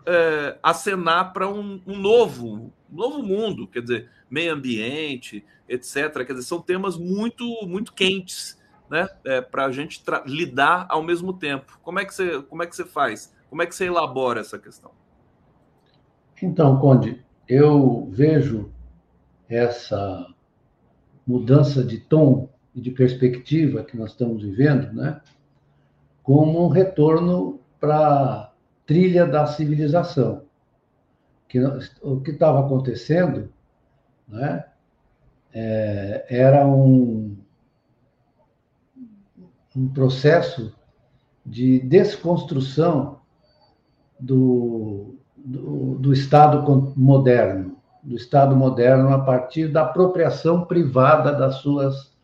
é, 0.06 0.58
acenar 0.62 1.34
para 1.34 1.48
um, 1.48 1.82
um, 1.86 1.98
novo 1.98 2.72
um 2.90 2.96
novo 2.96 3.22
mundo, 3.22 3.68
quer 3.68 3.82
dizer, 3.82 4.10
meio 4.30 4.54
ambiente, 4.54 5.44
etc. 5.68 6.26
Quer 6.26 6.34
dizer, 6.34 6.44
são 6.44 6.62
temas 6.62 6.98
muito 6.98 7.46
muito 7.68 7.94
quentes 7.94 8.58
né, 8.90 9.08
é, 9.26 9.42
para 9.42 9.66
a 9.66 9.72
gente 9.72 10.02
lidar 10.26 10.86
ao 10.90 11.04
mesmo 11.04 11.34
tempo. 11.34 11.80
Como 11.82 12.00
é, 12.00 12.06
que 12.06 12.14
você, 12.14 12.42
como 12.44 12.64
é 12.64 12.68
que 12.68 12.76
você 12.76 12.86
faz? 12.86 13.36
Como 13.50 13.62
é 13.62 13.66
que 13.66 13.76
você 13.76 13.86
elabora 13.86 14.42
essa 14.42 14.58
questão? 14.58 14.92
Então, 16.42 16.78
Conde, 16.80 17.24
eu 17.48 18.08
vejo 18.12 18.72
essa 19.50 20.28
mudança 21.28 21.84
de 21.84 21.98
tom 21.98 22.50
e 22.74 22.80
de 22.80 22.90
perspectiva 22.92 23.84
que 23.84 23.98
nós 23.98 24.12
estamos 24.12 24.44
vivendo, 24.44 24.94
né, 24.94 25.20
como 26.24 26.66
um 26.66 26.68
retorno 26.70 27.60
para 27.80 27.98
a 27.98 28.52
trilha 28.86 29.26
da 29.26 29.46
civilização. 29.46 30.44
Que, 31.48 31.60
o 32.02 32.20
que 32.22 32.32
estava 32.32 32.60
acontecendo 32.60 33.50
né, 34.28 34.66
é, 35.54 36.26
era 36.30 36.68
um, 36.68 37.38
um 39.76 39.88
processo 39.90 40.76
de 41.46 41.80
desconstrução 41.80 43.20
do, 44.20 45.16
do, 45.36 45.96
do, 45.96 46.14
Estado 46.14 46.94
moderno, 46.96 47.67
do 48.08 48.16
Estado 48.16 48.56
moderno 48.56 49.14
a 49.14 49.20
partir 49.20 49.68
da 49.68 49.82
apropriação 49.82 50.64
privada 50.64 51.34
das 51.34 51.56
suas 51.56 52.16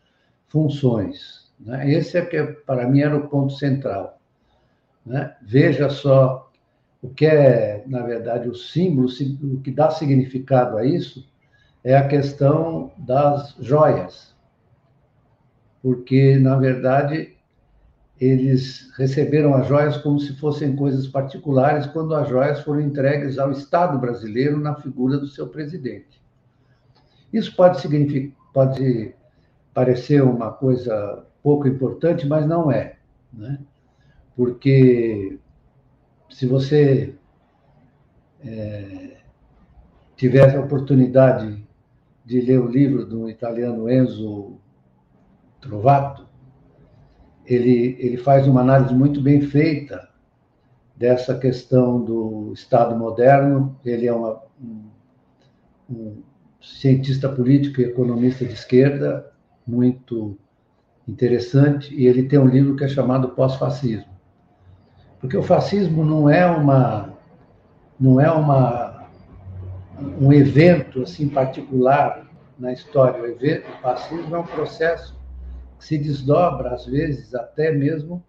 funções. 0.48 1.52
Né? 1.60 1.92
Esse 1.92 2.16
é 2.16 2.24
que, 2.24 2.42
para 2.42 2.88
mim, 2.88 3.00
era 3.00 3.14
o 3.14 3.28
ponto 3.28 3.52
central. 3.52 4.18
Né? 5.04 5.36
Veja 5.42 5.90
só 5.90 6.50
o 7.02 7.10
que 7.10 7.26
é, 7.26 7.84
na 7.86 8.00
verdade, 8.00 8.48
o 8.48 8.54
símbolo, 8.54 9.08
o 9.42 9.60
que 9.60 9.70
dá 9.70 9.90
significado 9.90 10.78
a 10.78 10.86
isso 10.86 11.28
é 11.84 11.94
a 11.94 12.08
questão 12.08 12.90
das 12.96 13.54
joias. 13.60 14.34
Porque, 15.82 16.38
na 16.38 16.56
verdade, 16.56 17.33
eles 18.20 18.90
receberam 18.96 19.54
as 19.54 19.66
joias 19.66 19.96
como 19.96 20.20
se 20.20 20.34
fossem 20.36 20.76
coisas 20.76 21.06
particulares, 21.06 21.86
quando 21.86 22.14
as 22.14 22.28
joias 22.28 22.60
foram 22.60 22.80
entregues 22.80 23.38
ao 23.38 23.50
Estado 23.50 23.98
brasileiro 23.98 24.58
na 24.58 24.74
figura 24.76 25.18
do 25.18 25.26
seu 25.26 25.48
presidente. 25.48 26.22
Isso 27.32 27.54
pode 27.56 28.32
pode 28.52 29.14
parecer 29.74 30.22
uma 30.22 30.52
coisa 30.52 31.26
pouco 31.42 31.66
importante, 31.66 32.26
mas 32.26 32.46
não 32.46 32.70
é, 32.70 32.96
né? 33.32 33.58
Porque 34.36 35.38
se 36.30 36.46
você 36.46 37.14
é, 38.44 39.18
tiver 40.16 40.56
a 40.56 40.60
oportunidade 40.60 41.64
de 42.24 42.40
ler 42.40 42.60
o 42.60 42.68
livro 42.68 43.04
do 43.04 43.28
italiano 43.28 43.90
Enzo 43.90 44.58
Trovato, 45.60 46.23
ele, 47.46 47.96
ele 47.98 48.16
faz 48.16 48.46
uma 48.46 48.60
análise 48.60 48.94
muito 48.94 49.20
bem 49.20 49.40
feita 49.40 50.08
dessa 50.96 51.36
questão 51.36 52.00
do 52.00 52.52
Estado 52.54 52.96
moderno. 52.96 53.78
Ele 53.84 54.06
é 54.06 54.12
uma, 54.12 54.40
um, 54.62 54.84
um 55.90 56.22
cientista 56.62 57.28
político 57.28 57.80
e 57.80 57.84
economista 57.84 58.44
de 58.44 58.54
esquerda, 58.54 59.30
muito 59.66 60.38
interessante, 61.06 61.94
e 61.94 62.06
ele 62.06 62.22
tem 62.22 62.38
um 62.38 62.46
livro 62.46 62.76
que 62.76 62.84
é 62.84 62.88
chamado 62.88 63.30
Pós-Fascismo. 63.30 64.14
Porque 65.20 65.36
o 65.36 65.42
fascismo 65.42 66.04
não 66.04 66.28
é 66.28 66.46
uma 66.46 67.14
não 67.98 68.20
é 68.20 68.30
uma 68.30 69.06
um 70.20 70.32
evento 70.32 71.02
assim 71.02 71.28
particular 71.28 72.26
na 72.58 72.72
história, 72.72 73.22
o, 73.22 73.26
evento, 73.26 73.66
o 73.68 73.80
fascismo 73.80 74.34
é 74.34 74.38
um 74.38 74.46
processo 74.46 75.16
se 75.78 75.98
desdobra 75.98 76.74
às 76.74 76.86
vezes 76.86 77.34
até 77.34 77.70
mesmo 77.72 78.22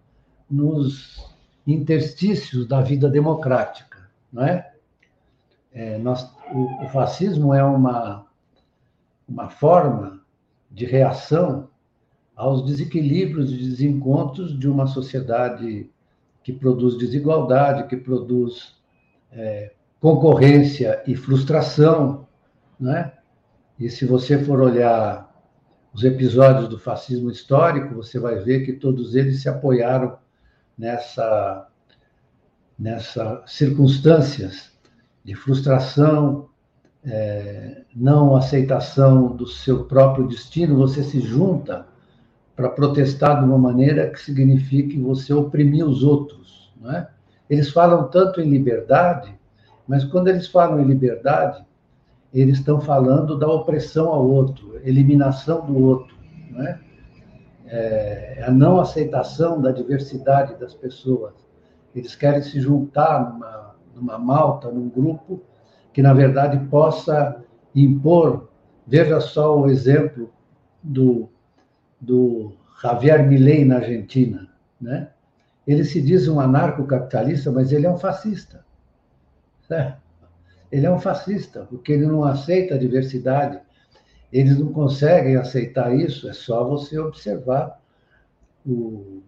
nos 0.49 1.33
interstícios 1.65 2.67
da 2.67 2.81
vida 2.81 3.09
democrática, 3.09 4.09
não 4.31 4.43
é? 4.43 4.73
é 5.73 5.97
nós, 5.97 6.23
o, 6.53 6.85
o 6.85 6.89
fascismo 6.89 7.53
é 7.53 7.63
uma 7.63 8.25
uma 9.27 9.49
forma 9.49 10.21
de 10.69 10.85
reação 10.85 11.67
aos 12.35 12.65
desequilíbrios 12.65 13.51
e 13.51 13.57
desencontros 13.57 14.57
de 14.57 14.69
uma 14.69 14.87
sociedade 14.87 15.89
que 16.43 16.53
produz 16.53 16.97
desigualdade, 16.97 17.87
que 17.87 17.97
produz 17.97 18.75
é, 19.31 19.71
concorrência 19.99 21.01
e 21.07 21.15
frustração, 21.15 22.27
né? 22.79 23.13
E 23.79 23.89
se 23.89 24.05
você 24.05 24.37
for 24.43 24.61
olhar 24.61 25.33
os 25.95 26.03
episódios 26.03 26.67
do 26.67 26.77
fascismo 26.77 27.31
histórico, 27.31 27.95
você 27.95 28.19
vai 28.19 28.35
ver 28.35 28.65
que 28.65 28.73
todos 28.73 29.15
eles 29.15 29.41
se 29.41 29.47
apoiaram 29.47 30.17
nessa 30.77 31.69
nessas 32.77 33.49
circunstâncias 33.49 34.73
de 35.23 35.33
frustração, 35.33 36.49
é, 37.05 37.83
não 37.95 38.35
aceitação 38.35 39.33
do 39.33 39.47
seu 39.47 39.85
próprio 39.85 40.27
destino, 40.27 40.75
você 40.75 41.01
se 41.01 41.21
junta 41.21 41.87
para 42.53 42.67
protestar 42.67 43.39
de 43.39 43.45
uma 43.45 43.57
maneira 43.57 44.09
que 44.09 44.19
signifique 44.19 44.99
você 44.99 45.33
oprimir 45.33 45.87
os 45.87 46.03
outros. 46.03 46.73
Não 46.75 46.91
é? 46.91 47.07
Eles 47.49 47.69
falam 47.69 48.09
tanto 48.09 48.41
em 48.41 48.49
liberdade, 48.49 49.33
mas 49.87 50.03
quando 50.03 50.27
eles 50.27 50.47
falam 50.47 50.81
em 50.81 50.85
liberdade, 50.85 51.64
eles 52.41 52.57
estão 52.57 52.81
falando 52.81 53.37
da 53.37 53.47
opressão 53.47 54.09
ao 54.09 54.27
outro, 54.27 54.79
eliminação 54.83 55.65
do 55.65 55.77
outro, 55.81 56.15
não 56.51 56.61
é? 56.67 56.79
a 58.45 58.51
não 58.51 58.79
aceitação 58.79 59.61
da 59.61 59.71
diversidade 59.71 60.55
das 60.59 60.73
pessoas. 60.73 61.33
Eles 61.95 62.15
querem 62.15 62.41
se 62.41 62.59
juntar 62.59 63.31
numa, 63.31 63.75
numa 63.95 64.17
malta, 64.17 64.69
num 64.69 64.89
grupo 64.89 65.41
que, 65.93 66.01
na 66.01 66.13
verdade, 66.13 66.59
possa 66.67 67.41
impor. 67.73 68.49
Veja 68.85 69.19
só 69.19 69.57
o 69.57 69.67
exemplo 69.67 70.29
do, 70.83 71.29
do 71.99 72.53
Javier 72.81 73.25
Milei 73.25 73.65
na 73.65 73.77
Argentina. 73.77 74.47
Né? 74.79 75.09
Ele 75.65 75.83
se 75.83 76.01
diz 76.01 76.27
um 76.27 76.39
anarcocapitalista, 76.39 77.51
mas 77.51 77.71
ele 77.71 77.87
é 77.87 77.89
um 77.89 77.97
fascista. 77.97 78.63
Certo? 79.67 80.04
Ele 80.71 80.85
é 80.85 80.91
um 80.91 80.99
fascista, 80.99 81.65
porque 81.69 81.91
ele 81.91 82.05
não 82.05 82.23
aceita 82.23 82.75
a 82.75 82.77
diversidade. 82.77 83.59
Eles 84.31 84.57
não 84.57 84.71
conseguem 84.73 85.35
aceitar 85.35 85.95
isso, 85.95 86.27
é 86.27 86.33
só 86.33 86.67
você 86.67 86.99
observar 86.99 87.79
o, 88.65 89.21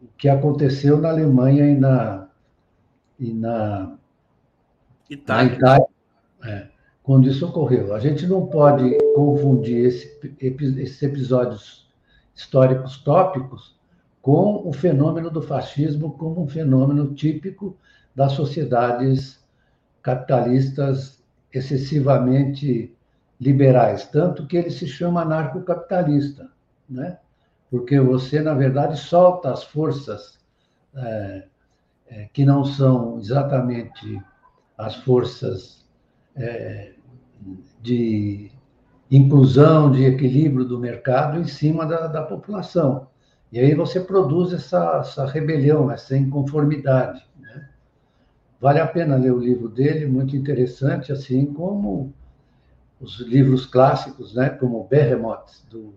o 0.00 0.08
que 0.16 0.28
aconteceu 0.28 0.98
na 0.98 1.10
Alemanha 1.10 1.66
e 1.66 1.74
na, 1.74 2.28
e 3.18 3.32
na, 3.32 3.98
Itália. 5.10 5.50
na 5.50 5.56
Itália 5.56 5.86
é, 6.44 6.68
quando 7.02 7.28
isso 7.28 7.46
ocorreu. 7.46 7.94
A 7.94 8.00
gente 8.00 8.26
não 8.26 8.46
pode 8.46 8.96
confundir 9.14 9.86
esse, 9.86 10.36
esses 10.40 11.02
episódios 11.02 11.88
históricos 12.34 12.98
tópicos 12.98 13.76
com 14.22 14.68
o 14.68 14.72
fenômeno 14.72 15.30
do 15.30 15.42
fascismo 15.42 16.12
como 16.12 16.42
um 16.42 16.46
fenômeno 16.46 17.14
típico 17.14 17.76
das 18.14 18.32
sociedades 18.32 19.42
capitalistas 20.08 21.22
excessivamente 21.52 22.96
liberais, 23.38 24.06
tanto 24.06 24.46
que 24.46 24.56
ele 24.56 24.70
se 24.70 24.86
chama 24.86 25.20
anarcocapitalista, 25.20 26.50
né? 26.88 27.18
porque 27.70 28.00
você, 28.00 28.40
na 28.40 28.54
verdade, 28.54 28.98
solta 28.98 29.52
as 29.52 29.64
forças 29.64 30.38
é, 30.96 31.44
é, 32.08 32.28
que 32.32 32.42
não 32.42 32.64
são 32.64 33.18
exatamente 33.18 34.18
as 34.78 34.94
forças 34.96 35.86
é, 36.34 36.92
de 37.82 38.50
inclusão, 39.10 39.92
de 39.92 40.06
equilíbrio 40.06 40.64
do 40.64 40.78
mercado 40.78 41.38
em 41.38 41.46
cima 41.46 41.84
da, 41.84 42.06
da 42.06 42.22
população. 42.22 43.08
E 43.52 43.60
aí 43.60 43.74
você 43.74 44.00
produz 44.00 44.54
essa, 44.54 45.00
essa 45.00 45.26
rebelião, 45.26 45.90
essa 45.90 46.16
inconformidade. 46.16 47.28
Vale 48.60 48.80
a 48.80 48.86
pena 48.86 49.16
ler 49.16 49.32
o 49.32 49.38
livro 49.38 49.68
dele, 49.68 50.06
muito 50.06 50.36
interessante, 50.36 51.12
assim 51.12 51.46
como 51.46 52.12
os 53.00 53.20
livros 53.20 53.64
clássicos, 53.66 54.34
né, 54.34 54.50
como 54.50 54.84
Behemoth, 54.84 55.64
do, 55.70 55.94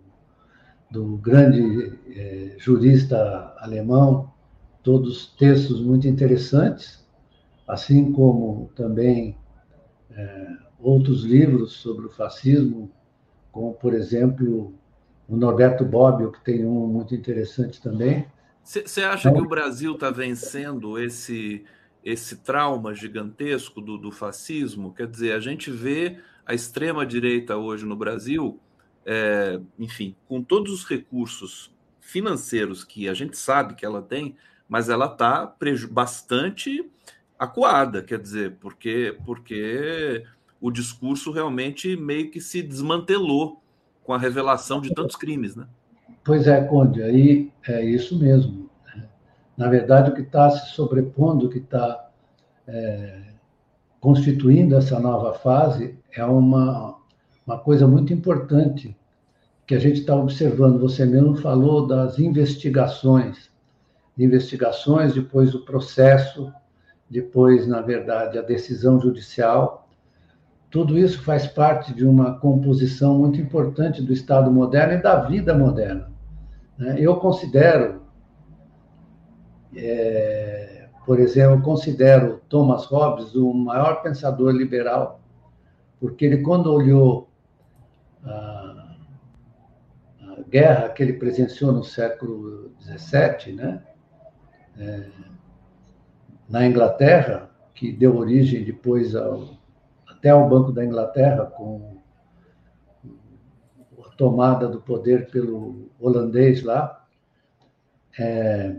do 0.91 1.17
grande 1.17 1.97
é, 2.15 2.55
jurista 2.59 3.55
alemão, 3.57 4.31
todos 4.83 5.33
textos 5.37 5.81
muito 5.81 6.07
interessantes, 6.07 7.03
assim 7.67 8.11
como 8.11 8.69
também 8.75 9.35
é, 10.11 10.47
outros 10.79 11.23
livros 11.23 11.73
sobre 11.73 12.05
o 12.05 12.09
fascismo, 12.09 12.91
como, 13.51 13.73
por 13.73 13.93
exemplo, 13.93 14.73
o 15.27 15.35
Norberto 15.35 15.83
Bobbio, 15.83 16.31
que 16.31 16.43
tem 16.43 16.65
um 16.65 16.87
muito 16.87 17.15
interessante 17.15 17.81
também. 17.81 18.25
Você 18.63 19.01
acha 19.01 19.29
então, 19.29 19.41
que 19.41 19.45
o 19.45 19.49
Brasil 19.49 19.93
está 19.93 20.11
vencendo 20.11 20.99
esse, 20.99 21.63
esse 22.03 22.37
trauma 22.37 22.93
gigantesco 22.93 23.81
do, 23.81 23.97
do, 23.97 24.11
fascismo? 24.11 24.93
Quer 24.93 25.07
dizer, 25.07 25.33
a 25.33 25.39
gente 25.39 25.69
vê 25.69 26.17
a 26.45 26.53
extrema-direita 26.53 27.57
hoje 27.57 27.85
no 27.85 27.95
Brasil, 27.95 28.59
é, 29.05 29.59
enfim, 29.77 30.15
com 30.27 30.41
todos 30.41 30.71
os 30.71 30.83
recursos 30.85 31.73
financeiros 31.99 32.83
que 32.83 33.07
a 33.07 33.13
gente 33.13 33.37
sabe 33.37 33.75
que 33.75 33.85
ela 33.85 34.01
tem, 34.01 34.35
mas 34.67 34.89
ela 34.89 35.05
está 35.05 35.55
bastante 35.89 36.89
acuada, 37.37 38.01
quer 38.03 38.19
dizer, 38.19 38.57
porque, 38.59 39.17
porque 39.25 40.23
o 40.59 40.69
discurso 40.71 41.31
realmente 41.31 41.97
meio 41.97 42.29
que 42.29 42.39
se 42.39 42.61
desmantelou 42.61 43.61
com 44.03 44.13
a 44.13 44.17
revelação 44.17 44.79
de 44.79 44.93
tantos 44.93 45.15
crimes, 45.15 45.55
né? 45.55 45.67
Pois 46.23 46.47
é, 46.47 46.63
Conde, 46.65 47.01
aí 47.01 47.51
é 47.67 47.83
isso 47.83 48.17
mesmo. 48.17 48.69
Na 49.61 49.69
verdade, 49.69 50.09
o 50.09 50.15
que 50.15 50.21
está 50.21 50.49
se 50.49 50.73
sobrepondo, 50.73 51.45
o 51.45 51.49
que 51.49 51.59
está 51.59 52.09
é, 52.67 53.21
constituindo 53.99 54.75
essa 54.75 54.99
nova 54.99 55.35
fase 55.35 55.99
é 56.11 56.25
uma, 56.25 56.97
uma 57.45 57.59
coisa 57.59 57.85
muito 57.87 58.11
importante 58.11 58.97
que 59.67 59.75
a 59.75 59.79
gente 59.79 59.99
está 59.99 60.15
observando. 60.15 60.79
Você 60.79 61.05
mesmo 61.05 61.35
falou 61.35 61.85
das 61.85 62.17
investigações, 62.17 63.51
investigações, 64.17 65.13
depois 65.13 65.53
o 65.53 65.63
processo, 65.63 66.51
depois, 67.07 67.67
na 67.67 67.81
verdade, 67.81 68.39
a 68.39 68.41
decisão 68.41 68.99
judicial. 68.99 69.87
Tudo 70.71 70.97
isso 70.97 71.21
faz 71.21 71.45
parte 71.45 71.93
de 71.93 72.03
uma 72.03 72.33
composição 72.39 73.15
muito 73.19 73.39
importante 73.39 74.01
do 74.01 74.11
Estado 74.11 74.49
moderno 74.51 74.93
e 74.93 75.03
da 75.03 75.17
vida 75.17 75.55
moderna. 75.55 76.11
Né? 76.79 76.95
Eu 76.97 77.17
considero, 77.17 78.00
é, 79.75 80.87
por 81.05 81.19
exemplo, 81.19 81.61
considero 81.61 82.41
Thomas 82.49 82.85
Hobbes 82.85 83.33
o 83.35 83.53
maior 83.53 84.01
pensador 84.01 84.51
liberal, 84.51 85.21
porque 85.99 86.25
ele, 86.25 86.37
quando 86.39 86.71
olhou 86.73 87.29
a, 88.23 88.95
a 90.21 90.41
guerra 90.49 90.89
que 90.89 91.01
ele 91.01 91.13
presenciou 91.13 91.71
no 91.71 91.83
século 91.83 92.71
XVII, 92.81 93.53
né? 93.53 93.83
É, 94.77 95.09
na 96.49 96.65
Inglaterra, 96.65 97.49
que 97.73 97.91
deu 97.91 98.17
origem 98.17 98.63
depois 98.63 99.15
ao, 99.15 99.57
até 100.07 100.29
ao 100.29 100.47
Banco 100.49 100.71
da 100.71 100.83
Inglaterra, 100.83 101.45
com 101.45 101.97
a 104.05 104.09
tomada 104.15 104.67
do 104.67 104.81
poder 104.81 105.31
pelo 105.31 105.89
holandês 105.99 106.61
lá. 106.63 107.05
É, 108.19 108.75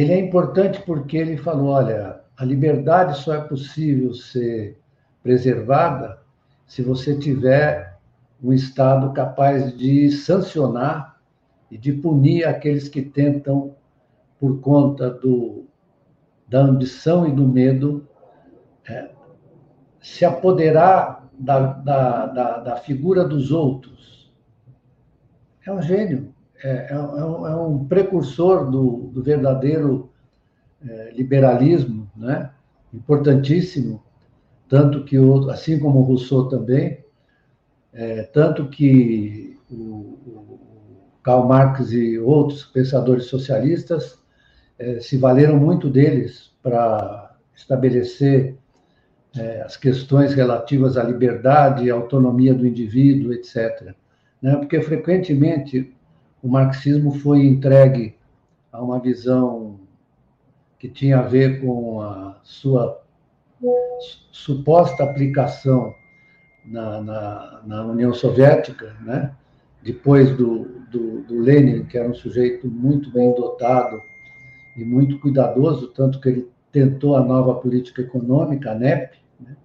ele 0.00 0.12
é 0.12 0.18
importante 0.20 0.80
porque 0.82 1.16
ele 1.16 1.36
falou: 1.36 1.70
olha, 1.70 2.20
a 2.36 2.44
liberdade 2.44 3.18
só 3.18 3.34
é 3.34 3.40
possível 3.40 4.14
ser 4.14 4.78
preservada 5.24 6.20
se 6.66 6.82
você 6.82 7.18
tiver 7.18 7.98
um 8.40 8.52
Estado 8.52 9.12
capaz 9.12 9.76
de 9.76 10.08
sancionar 10.12 11.18
e 11.68 11.76
de 11.76 11.92
punir 11.92 12.44
aqueles 12.44 12.88
que 12.88 13.02
tentam, 13.02 13.74
por 14.38 14.60
conta 14.60 15.10
do, 15.10 15.66
da 16.46 16.60
ambição 16.60 17.26
e 17.26 17.32
do 17.32 17.48
medo, 17.48 18.06
é, 18.88 19.10
se 20.00 20.24
apoderar 20.24 21.28
da, 21.36 21.72
da, 21.72 22.26
da, 22.26 22.58
da, 22.58 22.76
figura 22.76 23.24
dos 23.24 23.50
outros. 23.50 24.32
É 25.66 25.72
um 25.72 25.82
gênio, 25.82 26.32
é, 26.62 26.88
é, 26.90 26.98
um, 26.98 27.46
é 27.46 27.56
um 27.56 27.84
é 27.84 27.88
precursor 27.88 28.70
do, 28.70 29.10
do 29.12 29.22
verdadeiro 29.22 30.10
é, 30.86 31.12
liberalismo, 31.12 32.10
né? 32.16 32.50
importantíssimo, 32.92 34.02
tanto 34.68 35.04
que, 35.04 35.16
assim 35.50 35.78
como 35.78 36.00
o 36.00 36.02
Rousseau 36.02 36.48
também, 36.48 37.04
é, 37.92 38.22
tanto 38.22 38.68
que 38.68 39.58
o, 39.70 39.74
o, 39.74 40.58
Karl 41.22 41.46
Marx 41.46 41.92
e 41.92 42.18
outros 42.18 42.64
pensadores 42.64 43.24
socialistas 43.24 44.18
é, 44.78 45.00
se 45.00 45.16
valeram 45.16 45.58
muito 45.58 45.90
deles 45.90 46.52
para 46.62 47.36
estabelecer 47.54 48.56
as 49.64 49.76
questões 49.76 50.34
relativas 50.34 50.96
à 50.96 51.04
liberdade, 51.04 51.90
à 51.90 51.94
autonomia 51.94 52.52
do 52.52 52.66
indivíduo, 52.66 53.32
etc. 53.32 53.94
Né? 54.42 54.56
Porque, 54.56 54.80
frequentemente, 54.80 55.94
o 56.42 56.48
marxismo 56.48 57.12
foi 57.12 57.46
entregue 57.46 58.16
a 58.72 58.82
uma 58.82 58.98
visão 58.98 59.80
que 60.78 60.88
tinha 60.88 61.18
a 61.18 61.22
ver 61.22 61.60
com 61.60 62.00
a 62.00 62.38
sua 62.44 63.02
suposta 64.30 65.02
aplicação 65.02 65.92
na, 66.64 67.02
na, 67.02 67.62
na 67.66 67.86
União 67.86 68.14
Soviética, 68.14 68.94
né? 69.00 69.34
depois 69.82 70.30
do, 70.36 70.64
do, 70.90 71.22
do, 71.22 71.40
Lenin, 71.40 71.84
que 71.84 71.98
era 71.98 72.08
um 72.08 72.14
sujeito 72.14 72.68
muito 72.68 73.10
bem 73.10 73.34
dotado 73.34 74.00
e 74.76 74.84
muito 74.84 75.18
cuidadoso, 75.18 75.88
tanto 75.88 76.20
que 76.20 76.28
ele 76.28 76.50
tentou 76.70 77.16
a 77.16 77.24
nova 77.24 77.54
política 77.54 78.02
econômica, 78.02 78.72
a 78.72 78.74
NEP, 78.74 79.16
né? 79.40 79.56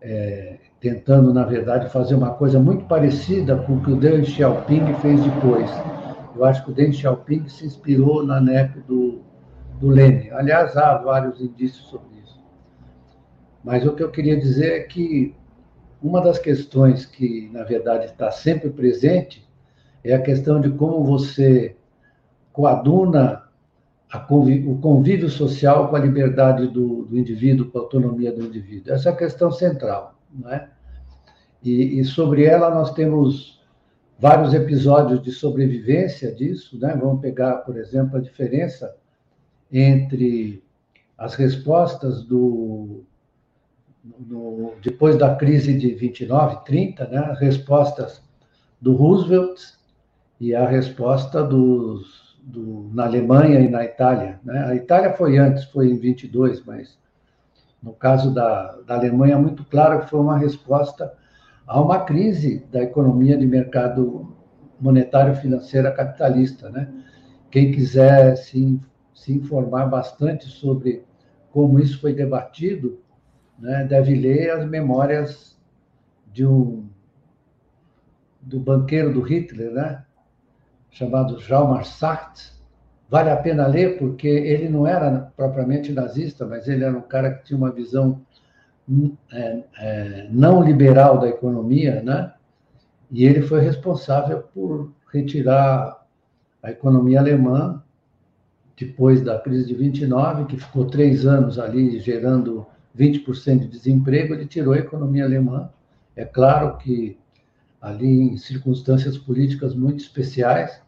é, 0.00 0.58
tentando, 0.84 1.32
na 1.32 1.44
verdade, 1.44 1.88
fazer 1.88 2.14
uma 2.14 2.34
coisa 2.34 2.60
muito 2.60 2.84
parecida 2.84 3.56
com 3.56 3.76
o 3.76 3.80
que 3.82 3.90
o 3.90 3.96
Deng 3.96 4.22
Xiaoping 4.22 4.92
fez 5.00 5.18
depois. 5.24 5.70
Eu 6.36 6.44
acho 6.44 6.62
que 6.62 6.72
o 6.72 6.74
Deng 6.74 6.92
Xiaoping 6.92 7.48
se 7.48 7.64
inspirou 7.64 8.22
na 8.22 8.38
NEP 8.38 8.80
do, 8.80 9.22
do 9.80 9.88
Lenin. 9.88 10.28
Aliás, 10.32 10.76
há 10.76 10.98
vários 10.98 11.40
indícios 11.40 11.86
sobre 11.86 12.18
isso. 12.22 12.38
Mas 13.64 13.86
o 13.86 13.94
que 13.94 14.02
eu 14.02 14.10
queria 14.10 14.38
dizer 14.38 14.72
é 14.74 14.80
que 14.80 15.34
uma 16.02 16.20
das 16.20 16.38
questões 16.38 17.06
que, 17.06 17.48
na 17.50 17.62
verdade, 17.62 18.04
está 18.04 18.30
sempre 18.30 18.68
presente 18.68 19.42
é 20.04 20.12
a 20.12 20.20
questão 20.20 20.60
de 20.60 20.68
como 20.68 21.02
você 21.02 21.78
coaduna 22.52 23.42
convívio, 24.28 24.72
o 24.72 24.78
convívio 24.82 25.30
social 25.30 25.88
com 25.88 25.96
a 25.96 25.98
liberdade 25.98 26.66
do, 26.66 27.06
do, 27.06 27.18
indivíduo, 27.18 27.70
com 27.70 27.78
a 27.78 27.80
autonomia 27.80 28.30
do 28.30 28.44
indivíduo. 28.44 28.92
Essa 28.92 29.08
é 29.08 29.12
a 29.12 29.16
questão 29.16 29.50
central. 29.50 30.20
Não 30.30 30.52
é? 30.52 30.73
E, 31.64 32.00
e 32.00 32.04
sobre 32.04 32.44
ela 32.44 32.70
nós 32.70 32.92
temos 32.92 33.62
vários 34.18 34.54
episódios 34.54 35.22
de 35.22 35.32
sobrevivência 35.32 36.32
disso. 36.32 36.78
Né? 36.78 36.96
Vamos 37.00 37.20
pegar, 37.20 37.56
por 37.58 37.76
exemplo, 37.76 38.16
a 38.16 38.20
diferença 38.20 38.94
entre 39.72 40.62
as 41.16 41.34
respostas 41.34 42.22
do, 42.22 43.04
no, 44.04 44.74
depois 44.82 45.16
da 45.16 45.34
crise 45.34 45.76
de 45.76 45.94
29, 45.94 46.64
30, 46.64 47.06
né, 47.08 47.18
as 47.18 47.40
respostas 47.40 48.22
do 48.80 48.94
Roosevelt 48.94 49.60
e 50.38 50.54
a 50.54 50.68
resposta 50.68 51.42
dos, 51.42 52.36
do, 52.42 52.90
na 52.92 53.04
Alemanha 53.04 53.60
e 53.60 53.68
na 53.68 53.84
Itália. 53.84 54.38
Né? 54.44 54.64
A 54.66 54.74
Itália 54.74 55.14
foi 55.14 55.38
antes, 55.38 55.64
foi 55.64 55.90
em 55.90 55.98
22, 55.98 56.62
mas 56.64 56.98
no 57.82 57.92
caso 57.92 58.32
da, 58.32 58.72
da 58.86 58.94
Alemanha, 58.94 59.38
muito 59.38 59.64
claro 59.64 60.00
que 60.00 60.10
foi 60.10 60.20
uma 60.20 60.38
resposta 60.38 61.12
a 61.66 61.80
uma 61.80 62.04
crise 62.04 62.64
da 62.70 62.82
economia 62.82 63.36
de 63.36 63.46
mercado 63.46 64.36
monetário 64.80 65.34
financeira 65.36 65.92
capitalista. 65.92 66.70
Né? 66.70 66.92
Quem 67.50 67.72
quiser 67.72 68.36
se, 68.36 68.80
se 69.14 69.32
informar 69.32 69.86
bastante 69.86 70.46
sobre 70.46 71.04
como 71.50 71.78
isso 71.78 72.00
foi 72.00 72.12
debatido, 72.12 73.00
né, 73.58 73.84
deve 73.84 74.14
ler 74.14 74.50
as 74.50 74.68
memórias 74.68 75.56
de 76.32 76.44
um 76.44 76.88
do 78.42 78.58
banqueiro 78.58 79.12
do 79.12 79.20
Hitler, 79.20 79.70
né, 79.70 80.04
chamado 80.90 81.38
Jean 81.40 81.82
Sartre. 81.84 82.52
Vale 83.08 83.30
a 83.30 83.36
pena 83.36 83.66
ler 83.66 83.96
porque 83.98 84.26
ele 84.26 84.68
não 84.68 84.86
era 84.86 85.32
propriamente 85.36 85.92
nazista, 85.92 86.44
mas 86.44 86.66
ele 86.66 86.84
era 86.84 86.96
um 86.96 87.02
cara 87.02 87.32
que 87.32 87.44
tinha 87.44 87.56
uma 87.56 87.70
visão 87.70 88.20
não 90.30 90.62
liberal 90.62 91.18
da 91.18 91.28
economia, 91.28 92.02
né? 92.02 92.32
E 93.10 93.24
ele 93.24 93.42
foi 93.42 93.60
responsável 93.60 94.42
por 94.54 94.92
retirar 95.12 96.04
a 96.62 96.70
economia 96.70 97.20
alemã 97.20 97.82
depois 98.76 99.22
da 99.22 99.38
crise 99.38 99.66
de 99.66 99.74
29, 99.74 100.46
que 100.46 100.56
ficou 100.56 100.86
três 100.86 101.24
anos 101.24 101.58
ali 101.58 102.00
gerando 102.00 102.66
20% 102.98 103.60
de 103.60 103.68
desemprego, 103.68 104.34
ele 104.34 104.46
tirou 104.46 104.74
a 104.74 104.78
economia 104.78 105.24
alemã. 105.24 105.70
É 106.16 106.24
claro 106.24 106.76
que 106.78 107.16
ali 107.80 108.06
em 108.06 108.36
circunstâncias 108.36 109.16
políticas 109.16 109.74
muito 109.74 110.00
especiais, 110.00 110.80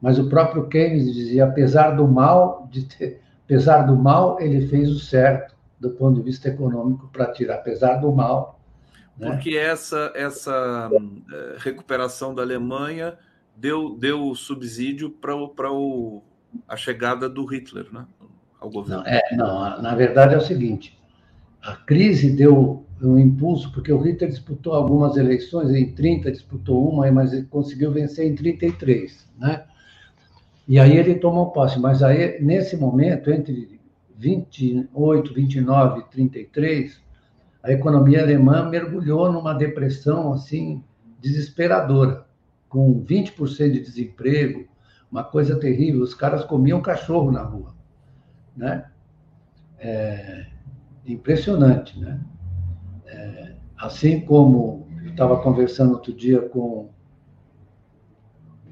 mas 0.00 0.18
o 0.18 0.28
próprio 0.28 0.66
Keynes 0.66 1.12
dizia, 1.12 1.44
apesar 1.44 1.90
do 1.90 2.06
mal, 2.08 2.68
ter, 2.96 3.20
apesar 3.44 3.82
do 3.82 3.96
mal, 3.96 4.40
ele 4.40 4.66
fez 4.66 4.90
o 4.90 4.98
certo 4.98 5.54
do 5.80 5.90
ponto 5.90 6.16
de 6.16 6.22
vista 6.22 6.48
econômico 6.48 7.08
para 7.12 7.30
tirar, 7.32 7.56
apesar 7.56 7.96
do 7.96 8.12
mal. 8.12 8.58
Né? 9.16 9.30
Porque 9.30 9.56
essa 9.56 10.12
essa 10.14 10.90
eh, 11.32 11.56
recuperação 11.58 12.34
da 12.34 12.42
Alemanha 12.42 13.16
deu 13.56 13.96
deu 13.96 14.34
subsídio 14.34 15.10
para 15.10 15.34
o 15.34 16.22
a 16.66 16.76
chegada 16.76 17.28
do 17.28 17.44
Hitler, 17.44 17.86
né? 17.92 18.06
Ao 18.60 18.70
governo. 18.70 19.02
Não, 19.02 19.10
é, 19.10 19.22
não, 19.32 19.82
na 19.82 19.94
verdade 19.94 20.34
é 20.34 20.38
o 20.38 20.40
seguinte: 20.40 20.98
a 21.62 21.76
crise 21.76 22.30
deu 22.30 22.84
um 23.02 23.18
impulso, 23.18 23.72
porque 23.72 23.92
o 23.92 24.00
Hitler 24.00 24.30
disputou 24.30 24.74
algumas 24.74 25.16
eleições, 25.16 25.70
em 25.70 25.92
30 25.92 26.32
disputou 26.32 26.88
uma, 26.88 27.10
mas 27.12 27.32
ele 27.32 27.46
conseguiu 27.46 27.92
vencer 27.92 28.26
em 28.26 28.34
33, 28.34 29.28
né? 29.38 29.64
E 30.66 30.78
aí 30.78 30.96
ele 30.96 31.14
tomou 31.14 31.50
posse, 31.50 31.78
mas 31.78 32.02
aí, 32.02 32.42
nesse 32.42 32.76
momento, 32.76 33.30
entre 33.30 33.77
28, 34.18 35.32
29 35.32 36.00
e 36.00 36.04
33, 36.10 37.00
a 37.62 37.72
economia 37.72 38.22
alemã 38.22 38.68
mergulhou 38.68 39.32
numa 39.32 39.54
depressão, 39.54 40.32
assim, 40.32 40.82
desesperadora, 41.20 42.26
com 42.68 43.04
20% 43.04 43.70
de 43.70 43.80
desemprego, 43.80 44.66
uma 45.10 45.24
coisa 45.24 45.58
terrível, 45.58 46.02
os 46.02 46.14
caras 46.14 46.44
comiam 46.44 46.82
cachorro 46.82 47.30
na 47.30 47.42
rua, 47.42 47.74
né? 48.56 48.90
É, 49.78 50.46
impressionante, 51.06 51.98
né? 51.98 52.20
É, 53.06 53.54
assim 53.78 54.20
como 54.20 54.86
eu 55.04 55.10
estava 55.10 55.40
conversando 55.40 55.92
outro 55.92 56.12
dia 56.12 56.42
com, 56.42 56.90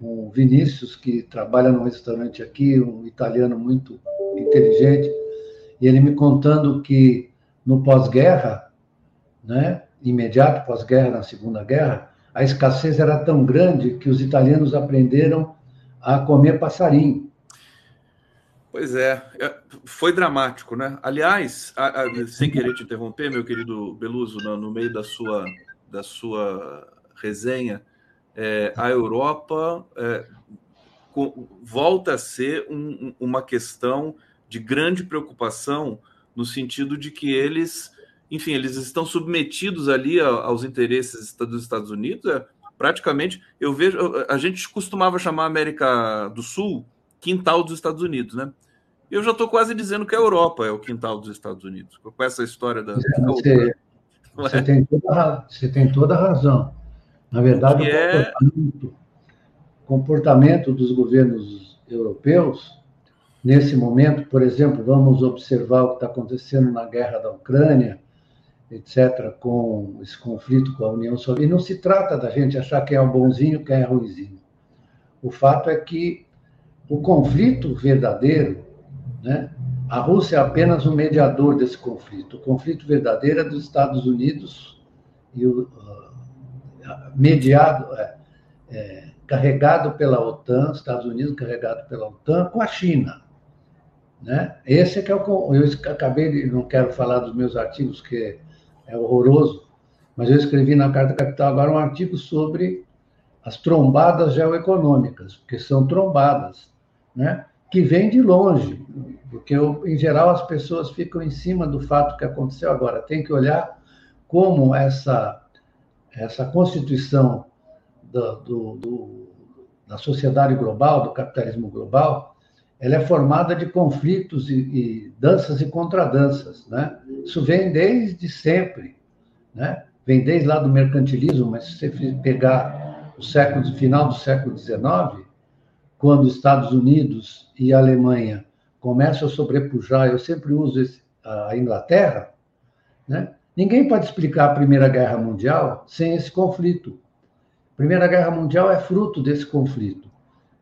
o 0.00 0.30
Vinícius, 0.30 0.94
que 0.94 1.22
trabalha 1.22 1.72
num 1.72 1.84
restaurante 1.84 2.42
aqui, 2.42 2.78
um 2.78 3.06
italiano 3.06 3.58
muito 3.58 3.98
inteligente, 4.36 5.10
ele 5.84 6.00
me 6.00 6.14
contando 6.14 6.80
que 6.82 7.30
no 7.64 7.82
pós-guerra, 7.82 8.70
né, 9.42 9.82
imediato 10.02 10.66
pós-guerra, 10.66 11.10
na 11.10 11.22
Segunda 11.22 11.64
Guerra, 11.64 12.10
a 12.32 12.44
escassez 12.44 12.98
era 12.98 13.18
tão 13.24 13.44
grande 13.44 13.96
que 13.98 14.08
os 14.08 14.20
italianos 14.20 14.74
aprenderam 14.74 15.56
a 16.00 16.18
comer 16.18 16.58
passarinho. 16.58 17.30
Pois 18.70 18.94
é, 18.94 19.22
é 19.40 19.54
foi 19.84 20.12
dramático, 20.12 20.76
né? 20.76 20.98
Aliás, 21.02 21.72
a, 21.76 22.02
a, 22.02 22.26
sem 22.26 22.50
querer 22.50 22.74
te 22.74 22.82
interromper, 22.82 23.30
meu 23.30 23.44
querido 23.44 23.94
Beluso, 23.94 24.38
no, 24.38 24.56
no 24.56 24.70
meio 24.70 24.92
da 24.92 25.02
sua, 25.02 25.46
da 25.90 26.02
sua 26.02 26.86
resenha, 27.14 27.82
é, 28.36 28.74
a 28.76 28.90
Europa 28.90 29.86
é, 29.96 30.26
volta 31.62 32.14
a 32.14 32.18
ser 32.18 32.66
um, 32.68 33.14
uma 33.18 33.42
questão 33.42 34.14
de 34.48 34.58
grande 34.58 35.04
preocupação 35.04 35.98
no 36.34 36.44
sentido 36.44 36.96
de 36.96 37.10
que 37.10 37.32
eles, 37.32 37.90
enfim, 38.30 38.52
eles 38.52 38.76
estão 38.76 39.06
submetidos 39.06 39.88
ali 39.88 40.20
aos 40.20 40.64
interesses 40.64 41.34
dos 41.34 41.62
Estados 41.62 41.90
Unidos. 41.90 42.30
É, 42.30 42.44
praticamente, 42.76 43.42
eu 43.58 43.72
vejo, 43.72 43.98
a 44.28 44.36
gente 44.36 44.68
costumava 44.68 45.18
chamar 45.18 45.44
a 45.44 45.46
América 45.46 46.28
do 46.28 46.42
Sul 46.42 46.86
quintal 47.20 47.62
dos 47.62 47.72
Estados 47.72 48.02
Unidos, 48.02 48.34
né? 48.34 48.52
Eu 49.10 49.22
já 49.22 49.30
estou 49.30 49.48
quase 49.48 49.74
dizendo 49.74 50.04
que 50.04 50.14
a 50.14 50.18
Europa 50.18 50.66
é 50.66 50.70
o 50.70 50.78
quintal 50.78 51.18
dos 51.18 51.30
Estados 51.30 51.64
Unidos, 51.64 51.96
com 51.98 52.22
essa 52.22 52.42
história 52.42 52.82
da. 52.82 52.94
Você, 52.94 53.74
você, 54.34 54.62
tem, 54.62 54.84
toda, 54.84 55.46
você 55.48 55.68
tem 55.68 55.92
toda 55.92 56.14
a 56.14 56.28
razão. 56.28 56.74
Na 57.30 57.40
verdade, 57.40 57.82
o 57.82 57.86
é 57.86 58.32
comportamento, 58.32 58.86
é... 58.86 59.86
comportamento 59.86 60.72
dos 60.72 60.92
governos 60.92 61.80
europeus, 61.88 62.76
nesse 63.46 63.76
momento, 63.76 64.28
por 64.28 64.42
exemplo, 64.42 64.82
vamos 64.82 65.22
observar 65.22 65.82
o 65.82 65.88
que 65.90 65.94
está 65.94 66.06
acontecendo 66.06 66.72
na 66.72 66.84
guerra 66.84 67.18
da 67.18 67.30
Ucrânia, 67.30 68.00
etc., 68.70 69.30
com 69.38 69.98
esse 70.02 70.18
conflito 70.18 70.76
com 70.76 70.84
a 70.84 70.92
União 70.92 71.16
Soviética. 71.16 71.46
E 71.46 71.50
não 71.50 71.60
se 71.60 71.78
trata 71.78 72.16
da 72.18 72.30
gente 72.30 72.58
achar 72.58 72.80
quem 72.80 72.96
é 72.96 73.00
o 73.00 73.12
bonzinho, 73.12 73.64
quem 73.64 73.76
é 73.76 73.84
ruimzinho. 73.84 74.40
O 75.22 75.30
fato 75.30 75.70
é 75.70 75.76
que 75.76 76.26
o 76.88 77.00
conflito 77.00 77.74
verdadeiro 77.74 78.66
né? 79.22 79.50
A 79.88 79.98
Rússia 79.98 80.36
é 80.36 80.38
apenas 80.40 80.86
um 80.86 80.94
mediador 80.94 81.56
desse 81.56 81.76
conflito. 81.76 82.36
O 82.36 82.40
conflito 82.40 82.86
verdadeiro 82.86 83.40
é 83.40 83.44
dos 83.44 83.64
Estados 83.64 84.06
Unidos 84.06 84.80
e 85.34 85.44
o 85.44 85.62
uh, 85.62 85.66
mediado, 87.14 87.92
é, 87.94 88.16
é, 88.70 89.10
carregado 89.26 89.92
pela 89.92 90.20
OTAN, 90.20 90.72
Estados 90.72 91.06
Unidos 91.06 91.34
carregado 91.34 91.88
pela 91.88 92.06
OTAN 92.06 92.46
com 92.46 92.62
a 92.62 92.66
China. 92.66 93.22
Né? 94.22 94.56
Esse 94.66 94.98
é 94.98 95.02
que 95.02 95.12
é 95.12 95.14
o. 95.14 95.54
Eu 95.54 95.64
acabei 95.90 96.30
de. 96.30 96.50
Não 96.50 96.62
quero 96.62 96.92
falar 96.92 97.20
dos 97.20 97.34
meus 97.34 97.56
artigos, 97.56 98.00
que 98.00 98.38
é 98.86 98.96
horroroso, 98.96 99.68
mas 100.16 100.30
eu 100.30 100.36
escrevi 100.36 100.74
na 100.74 100.90
Carta 100.90 101.14
Capital 101.14 101.52
agora 101.52 101.70
um 101.70 101.78
artigo 101.78 102.16
sobre 102.16 102.84
as 103.44 103.56
trombadas 103.56 104.34
geoeconômicas, 104.34 105.36
porque 105.36 105.58
são 105.58 105.86
trombadas, 105.86 106.70
né? 107.14 107.44
que 107.70 107.80
vêm 107.80 108.08
de 108.08 108.22
longe, 108.22 108.84
porque, 109.30 109.54
em 109.54 109.98
geral, 109.98 110.30
as 110.30 110.46
pessoas 110.46 110.90
ficam 110.90 111.20
em 111.20 111.30
cima 111.30 111.66
do 111.66 111.80
fato 111.80 112.16
que 112.16 112.24
aconteceu 112.24 112.70
agora. 112.70 113.02
Tem 113.02 113.24
que 113.24 113.32
olhar 113.32 113.78
como 114.28 114.74
essa, 114.74 115.42
essa 116.12 116.44
constituição 116.46 117.46
do, 118.04 118.36
do, 118.36 119.28
da 119.86 119.98
sociedade 119.98 120.54
global, 120.54 121.02
do 121.02 121.10
capitalismo 121.10 121.68
global, 121.68 122.35
ela 122.78 122.96
é 122.96 123.00
formada 123.00 123.54
de 123.54 123.66
conflitos 123.66 124.50
e, 124.50 124.54
e 124.54 125.14
danças 125.18 125.60
e 125.60 125.66
contradanças. 125.66 126.66
Né? 126.68 126.96
Isso 127.24 127.42
vem 127.42 127.72
desde 127.72 128.28
sempre. 128.28 128.96
Né? 129.54 129.84
Vem 130.04 130.22
desde 130.22 130.46
lá 130.46 130.58
do 130.58 130.68
mercantilismo, 130.68 131.50
mas 131.50 131.64
se 131.64 131.88
você 131.88 132.18
pegar 132.22 133.14
o 133.18 133.22
século, 133.22 133.64
final 133.76 134.08
do 134.08 134.14
século 134.14 134.56
XIX, 134.56 135.26
quando 135.98 136.24
os 136.24 136.36
Estados 136.36 136.70
Unidos 136.70 137.50
e 137.58 137.72
Alemanha 137.72 138.44
começam 138.78 139.26
a 139.26 139.30
sobrepujar, 139.30 140.08
eu 140.08 140.18
sempre 140.18 140.52
uso 140.52 140.80
esse, 140.80 141.00
a 141.24 141.56
Inglaterra, 141.56 142.30
né? 143.08 143.32
ninguém 143.56 143.88
pode 143.88 144.04
explicar 144.04 144.50
a 144.50 144.54
Primeira 144.54 144.88
Guerra 144.88 145.16
Mundial 145.16 145.84
sem 145.88 146.14
esse 146.14 146.30
conflito. 146.30 146.98
A 147.74 147.76
Primeira 147.76 148.06
Guerra 148.06 148.30
Mundial 148.30 148.70
é 148.70 148.78
fruto 148.78 149.22
desse 149.22 149.46
conflito. 149.46 150.08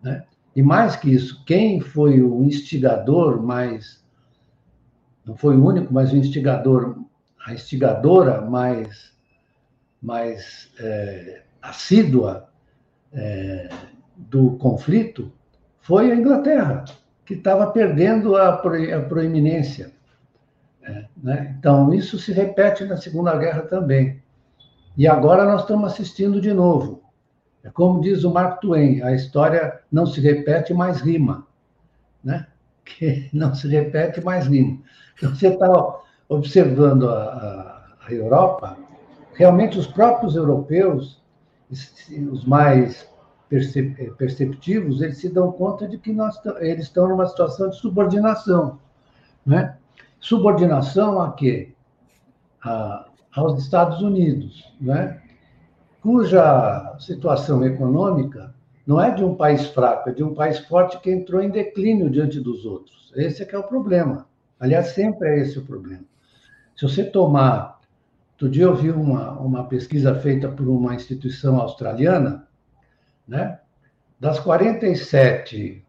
Né? 0.00 0.24
E 0.54 0.62
mais 0.62 0.94
que 0.96 1.12
isso, 1.12 1.44
quem 1.44 1.80
foi 1.80 2.22
o 2.22 2.44
instigador 2.44 3.42
mais. 3.42 4.04
Não 5.24 5.36
foi 5.36 5.56
o 5.56 5.64
único, 5.64 5.92
mas 5.92 6.12
o 6.12 6.16
instigador, 6.16 6.98
a 7.44 7.52
instigadora 7.52 8.40
mais, 8.42 9.12
mais 10.00 10.70
é, 10.78 11.42
assídua 11.62 12.48
é, 13.12 13.68
do 14.16 14.56
conflito 14.58 15.32
foi 15.80 16.10
a 16.10 16.14
Inglaterra, 16.14 16.84
que 17.24 17.34
estava 17.34 17.66
perdendo 17.68 18.36
a, 18.36 18.56
proeminência. 18.56 19.92
É, 20.82 21.06
né? 21.16 21.56
Então, 21.58 21.92
isso 21.94 22.18
se 22.18 22.32
repete 22.32 22.84
na 22.84 22.96
Segunda 22.96 23.36
Guerra 23.36 23.62
também. 23.62 24.22
E 24.96 25.08
agora 25.08 25.44
nós 25.44 25.62
estamos 25.62 25.92
assistindo 25.92 26.40
de 26.40 26.52
novo. 26.52 27.03
É 27.64 27.70
como 27.70 28.02
diz 28.02 28.24
o 28.24 28.30
Mark 28.30 28.60
Twain, 28.60 29.02
a 29.02 29.14
história 29.14 29.80
não 29.90 30.06
se 30.06 30.20
repete, 30.20 30.74
mas 30.74 31.00
rima. 31.00 31.46
Né? 32.22 32.46
Que 32.84 33.30
não 33.32 33.54
se 33.54 33.66
repete, 33.66 34.20
mas 34.22 34.46
rima. 34.46 34.78
Então, 35.16 35.34
você 35.34 35.48
está 35.48 36.00
observando 36.28 37.08
a, 37.08 37.96
a, 38.06 38.12
Europa, 38.12 38.76
realmente 39.32 39.78
os 39.78 39.86
próprios 39.86 40.36
europeus, 40.36 41.22
os 41.70 42.44
mais 42.44 43.08
eh, 43.50 44.10
perceptivos, 44.18 45.00
eles 45.00 45.16
se 45.16 45.30
dão 45.30 45.50
conta 45.50 45.88
de 45.88 45.96
que 45.96 46.12
nós, 46.12 46.38
eles 46.58 46.84
estão 46.84 47.08
numa 47.08 47.26
situação 47.26 47.70
de 47.70 47.76
subordinação. 47.76 48.78
Né? 49.46 49.78
Subordinação 50.20 51.22
a 51.22 51.32
quê? 51.32 51.72
A, 52.62 53.06
aos 53.34 53.58
Estados 53.62 54.02
Unidos, 54.02 54.70
né? 54.78 55.22
Cuja 56.04 56.96
situação 57.00 57.64
econômica 57.64 58.54
não 58.86 59.00
é 59.00 59.10
de 59.10 59.24
um 59.24 59.34
país 59.34 59.68
fraco, 59.68 60.10
é 60.10 60.12
de 60.12 60.22
um 60.22 60.34
país 60.34 60.58
forte 60.58 61.00
que 61.00 61.10
entrou 61.10 61.40
em 61.40 61.48
declínio 61.48 62.10
diante 62.10 62.38
dos 62.38 62.66
outros. 62.66 63.10
Esse 63.16 63.42
é 63.42 63.46
que 63.46 63.54
é 63.54 63.58
o 63.58 63.62
problema. 63.62 64.28
Aliás, 64.60 64.88
sempre 64.88 65.30
é 65.30 65.38
esse 65.40 65.58
o 65.58 65.64
problema. 65.64 66.04
Se 66.76 66.82
você 66.82 67.02
tomar... 67.02 67.80
Outro 68.32 68.50
dia 68.50 68.64
eu 68.64 68.74
vi 68.74 68.90
uma, 68.90 69.32
uma 69.38 69.64
pesquisa 69.64 70.14
feita 70.16 70.46
por 70.48 70.68
uma 70.68 70.94
instituição 70.94 71.58
australiana, 71.58 72.46
né? 73.26 73.60
Das 74.20 74.38
47 74.40 75.82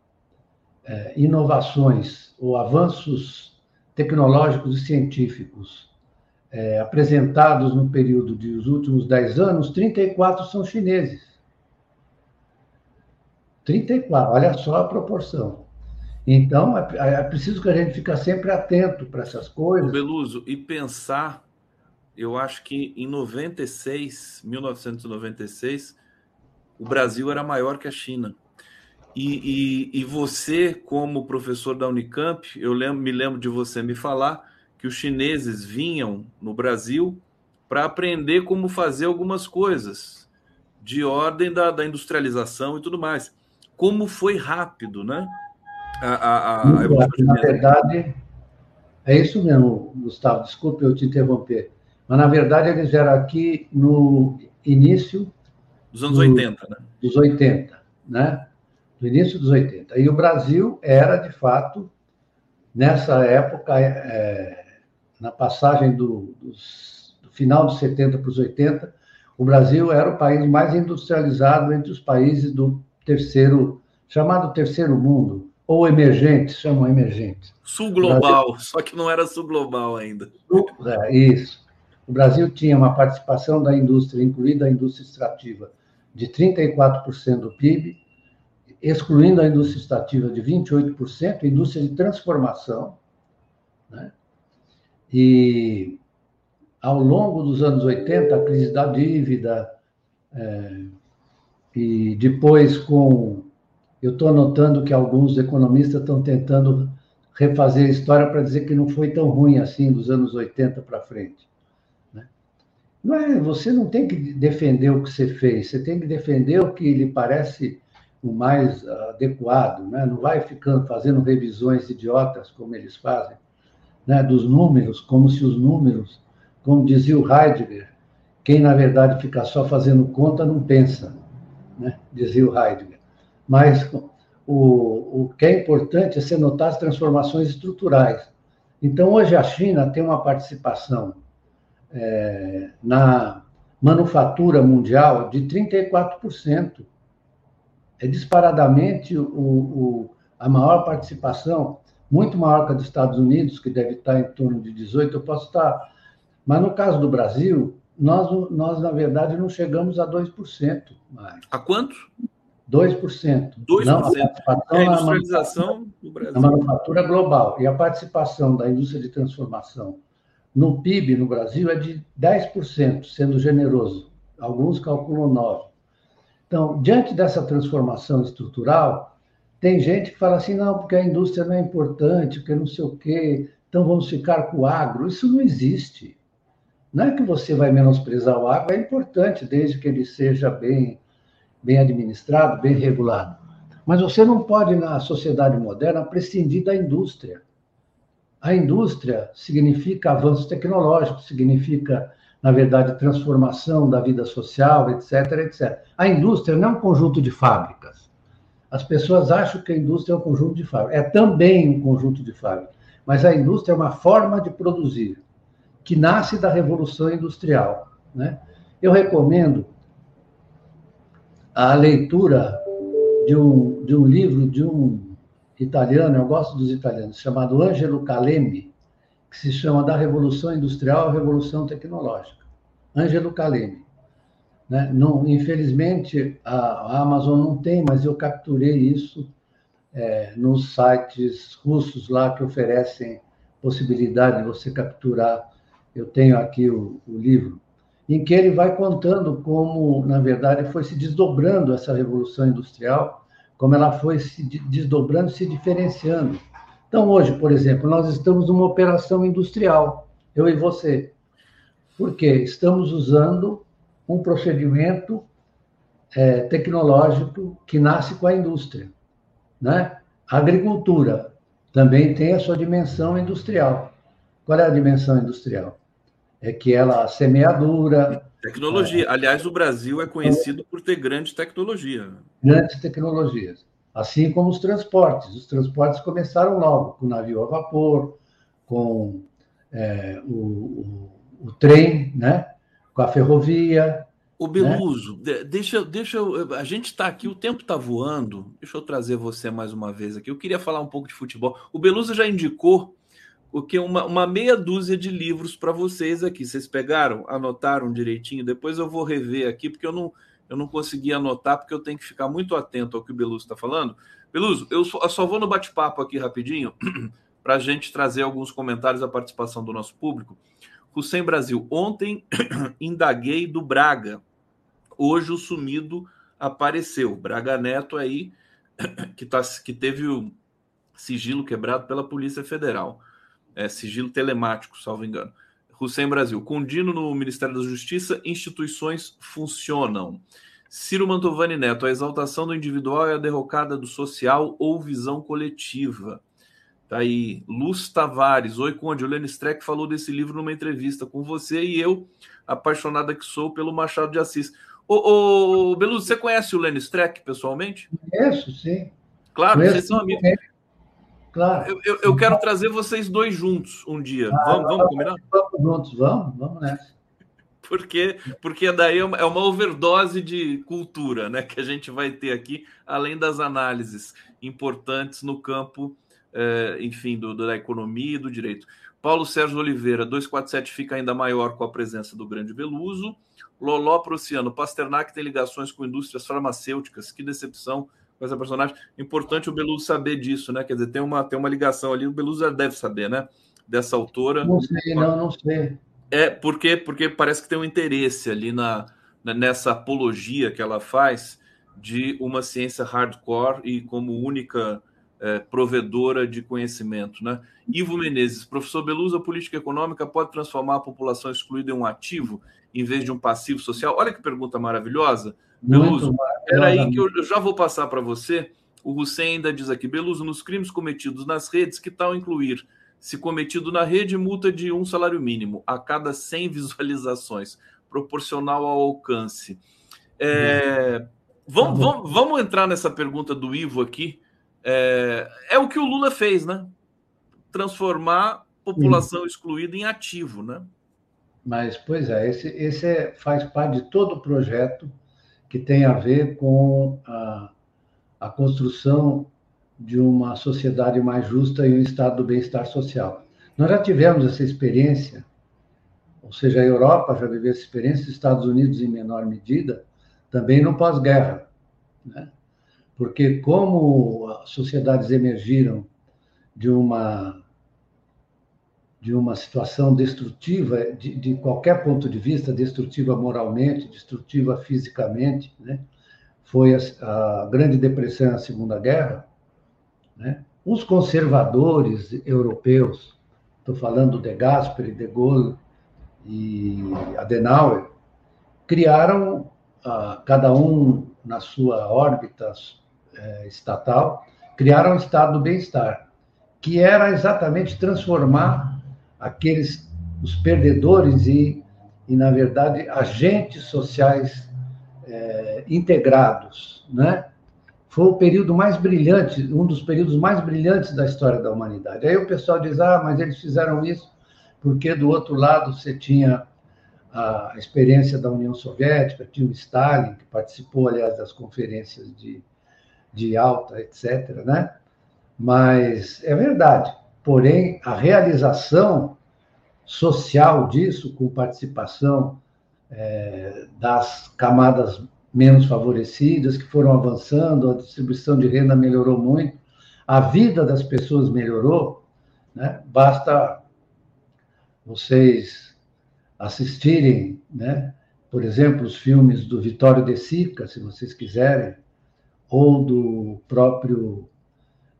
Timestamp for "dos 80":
57.01-57.75, 59.39-59.97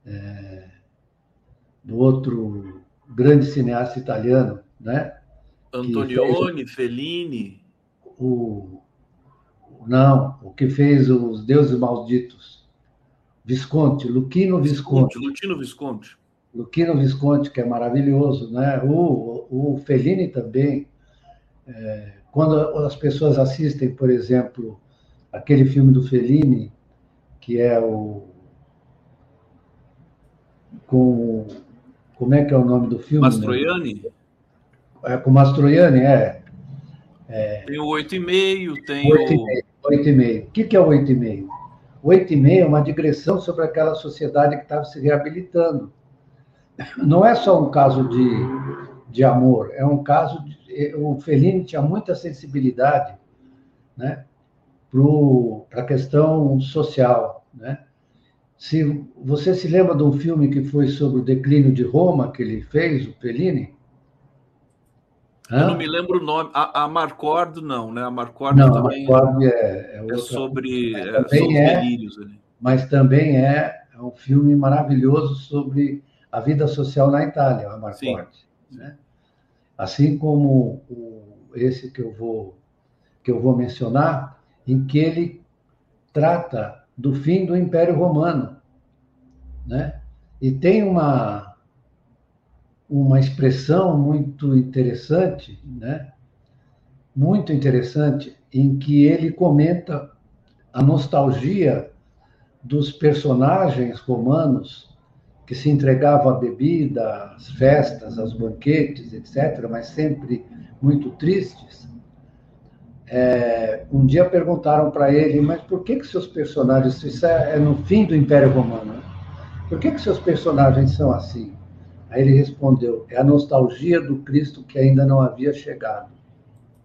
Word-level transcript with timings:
é, 0.06 0.68
do 1.82 1.98
outro 1.98 2.82
grande 3.08 3.46
cineasta 3.46 3.98
italiano, 3.98 4.60
né? 4.78 5.18
Antonioni, 5.74 6.68
Fellini. 6.68 7.62
O 8.20 8.82
não, 9.88 10.38
o 10.42 10.52
que 10.52 10.68
fez 10.68 11.10
os 11.10 11.46
Deuses 11.46 11.78
Malditos, 11.80 12.68
Visconti, 13.46 14.08
Luchino 14.08 14.62
Visconti. 14.62 15.18
Luchino 15.18 15.58
Visconti. 15.58 16.18
Luchino 16.54 16.98
Visconti, 16.98 17.52
que 17.52 17.62
é 17.62 17.66
maravilhoso, 17.66 18.52
né? 18.52 18.82
O, 18.84 19.48
o 19.50 19.78
Fellini 19.86 20.28
também. 20.28 20.88
É, 21.68 22.16
quando 22.34 22.58
as 22.80 22.96
pessoas 22.98 23.40
assistem, 23.40 23.96
por 23.96 24.10
exemplo, 24.10 24.78
aquele 25.32 25.66
filme 25.66 25.94
do 25.94 26.04
Fellini, 26.04 26.75
que 27.46 27.62
é 27.62 27.80
o. 27.80 28.24
Com. 30.88 31.46
Como 32.16 32.34
é 32.34 32.44
que 32.44 32.54
é 32.54 32.58
o 32.58 32.66
nome 32.66 32.88
do 32.88 32.98
filme? 32.98 33.22
Mastroianni? 33.22 34.02
Né? 34.04 34.10
É, 35.04 35.18
com 35.18 35.30
Mastroianni, 35.30 36.00
é. 36.00 36.42
é. 37.30 37.64
Tem 37.68 37.80
o 37.80 37.86
8,5, 37.86 38.86
tem 38.88 39.14
8 39.14 39.34
o. 39.36 39.92
8,5. 39.92 40.48
O 40.48 40.52
que, 40.52 40.64
que 40.64 40.76
é 40.76 40.80
o 40.80 40.88
8,5? 40.88 41.48
O 42.02 42.10
8,5 42.10 42.62
é 42.62 42.66
uma 42.66 42.82
digressão 42.82 43.40
sobre 43.40 43.64
aquela 43.64 43.94
sociedade 43.94 44.56
que 44.56 44.64
estava 44.64 44.84
se 44.84 45.00
reabilitando. 45.00 45.94
Não 46.98 47.24
é 47.24 47.36
só 47.36 47.62
um 47.62 47.70
caso 47.70 48.10
de, 48.10 48.30
de 49.12 49.24
amor, 49.24 49.70
é 49.74 49.86
um 49.86 50.04
caso. 50.04 50.44
De, 50.44 50.96
o 50.96 51.20
Fellini 51.22 51.64
tinha 51.64 51.82
muita 51.82 52.16
sensibilidade 52.16 53.16
né, 53.96 54.26
para 55.70 55.84
a 55.84 55.86
questão 55.86 56.60
social. 56.60 57.35
Né? 57.56 57.80
Se 58.58 58.84
você 59.16 59.54
se 59.54 59.68
lembra 59.68 59.96
de 59.96 60.04
um 60.04 60.14
filme 60.14 60.50
que 60.50 60.64
foi 60.64 60.88
sobre 60.88 61.22
o 61.22 61.24
declínio 61.24 61.72
de 61.72 61.84
Roma 61.84 62.32
que 62.32 62.42
ele 62.42 62.62
fez, 62.62 63.08
o 63.08 63.14
Fellini? 63.14 63.74
Hã? 65.52 65.62
Eu 65.62 65.68
não 65.68 65.78
me 65.78 65.88
lembro 65.88 66.20
o 66.20 66.24
nome. 66.24 66.50
A, 66.54 66.84
a 66.84 66.88
Marcord 66.88 67.62
não, 67.62 67.92
né? 67.94 68.02
A 68.04 68.12
Marcord 68.12 68.58
não, 68.58 68.72
também 68.72 69.06
a 69.06 69.10
Marcord 69.10 69.46
é, 69.46 69.50
é, 69.50 70.06
é 70.10 70.18
sobre, 70.18 70.96
é, 70.96 71.14
sobre 71.28 71.58
é, 71.58 71.82
delírios 71.82 72.18
ali. 72.18 72.40
Mas 72.60 72.88
também 72.88 73.38
é, 73.38 73.84
é 73.94 74.02
um 74.02 74.12
filme 74.12 74.56
maravilhoso 74.56 75.36
sobre 75.36 76.04
a 76.32 76.40
vida 76.40 76.68
social 76.68 77.12
na 77.12 77.24
Itália, 77.24 77.70
a 77.70 77.78
Marcord. 77.78 78.30
Né? 78.72 78.98
Assim 79.78 80.18
como 80.18 80.82
o, 80.90 81.52
esse 81.54 81.92
que 81.92 82.02
eu 82.02 82.12
vou 82.12 82.58
que 83.24 83.32
eu 83.32 83.40
vou 83.40 83.58
mencionar, 83.58 84.40
em 84.68 84.86
que 84.86 85.00
ele 85.00 85.42
trata 86.14 86.85
do 86.98 87.14
fim 87.14 87.46
do 87.46 87.56
Império 87.56 87.96
Romano, 87.96 88.58
né? 89.66 90.02
E 90.42 90.52
tem 90.52 90.84
uma 90.84 91.56
uma 92.88 93.20
expressão 93.20 93.98
muito 93.98 94.56
interessante, 94.56 95.60
né? 95.66 96.12
Muito 97.16 97.52
interessante 97.52 98.38
em 98.54 98.78
que 98.78 99.06
ele 99.06 99.32
comenta 99.32 100.12
a 100.72 100.84
nostalgia 100.84 101.92
dos 102.64 102.92
personagens 102.92 104.00
romanos 104.00 104.96
que 105.46 105.56
se 105.56 105.70
entregavam 105.70 106.30
à 106.30 106.40
bebida, 106.40 107.34
às 107.36 107.50
festas, 107.52 108.18
aos 108.18 108.34
banquetes, 108.34 109.14
etc., 109.14 109.68
mas 109.70 109.88
sempre 109.88 110.46
muito 110.82 111.12
tristes, 111.12 111.88
é, 113.08 113.86
um 113.92 114.06
dia 114.06 114.26
perguntaram 114.26 114.90
para 114.90 115.14
ele, 115.14 115.40
mas 115.42 115.62
por 115.62 115.84
que 115.84 115.98
que 115.98 116.08
seus 116.08 116.28
personagens, 116.28 117.04
isso 117.04 117.26
é, 117.26 117.56
é 117.56 117.60
no 117.60 117.78
fim 117.84 118.06
do 118.06 118.16
Império 118.16 118.52
Romano, 118.52 118.94
né? 118.94 119.02
por 119.70 119.80
que 119.80 119.92
que 119.92 120.02
seus 120.02 120.20
personagens 120.20 120.96
são 120.96 121.12
assim? 121.12 121.54
Aí 122.10 122.22
ele 122.22 122.36
respondeu, 122.36 123.06
é 123.10 123.18
a 123.18 123.24
nostalgia 123.24 124.02
do 124.02 124.18
Cristo 124.18 124.64
que 124.64 124.80
ainda 124.80 125.06
não 125.06 125.22
havia 125.22 125.54
chegado. 125.54 126.12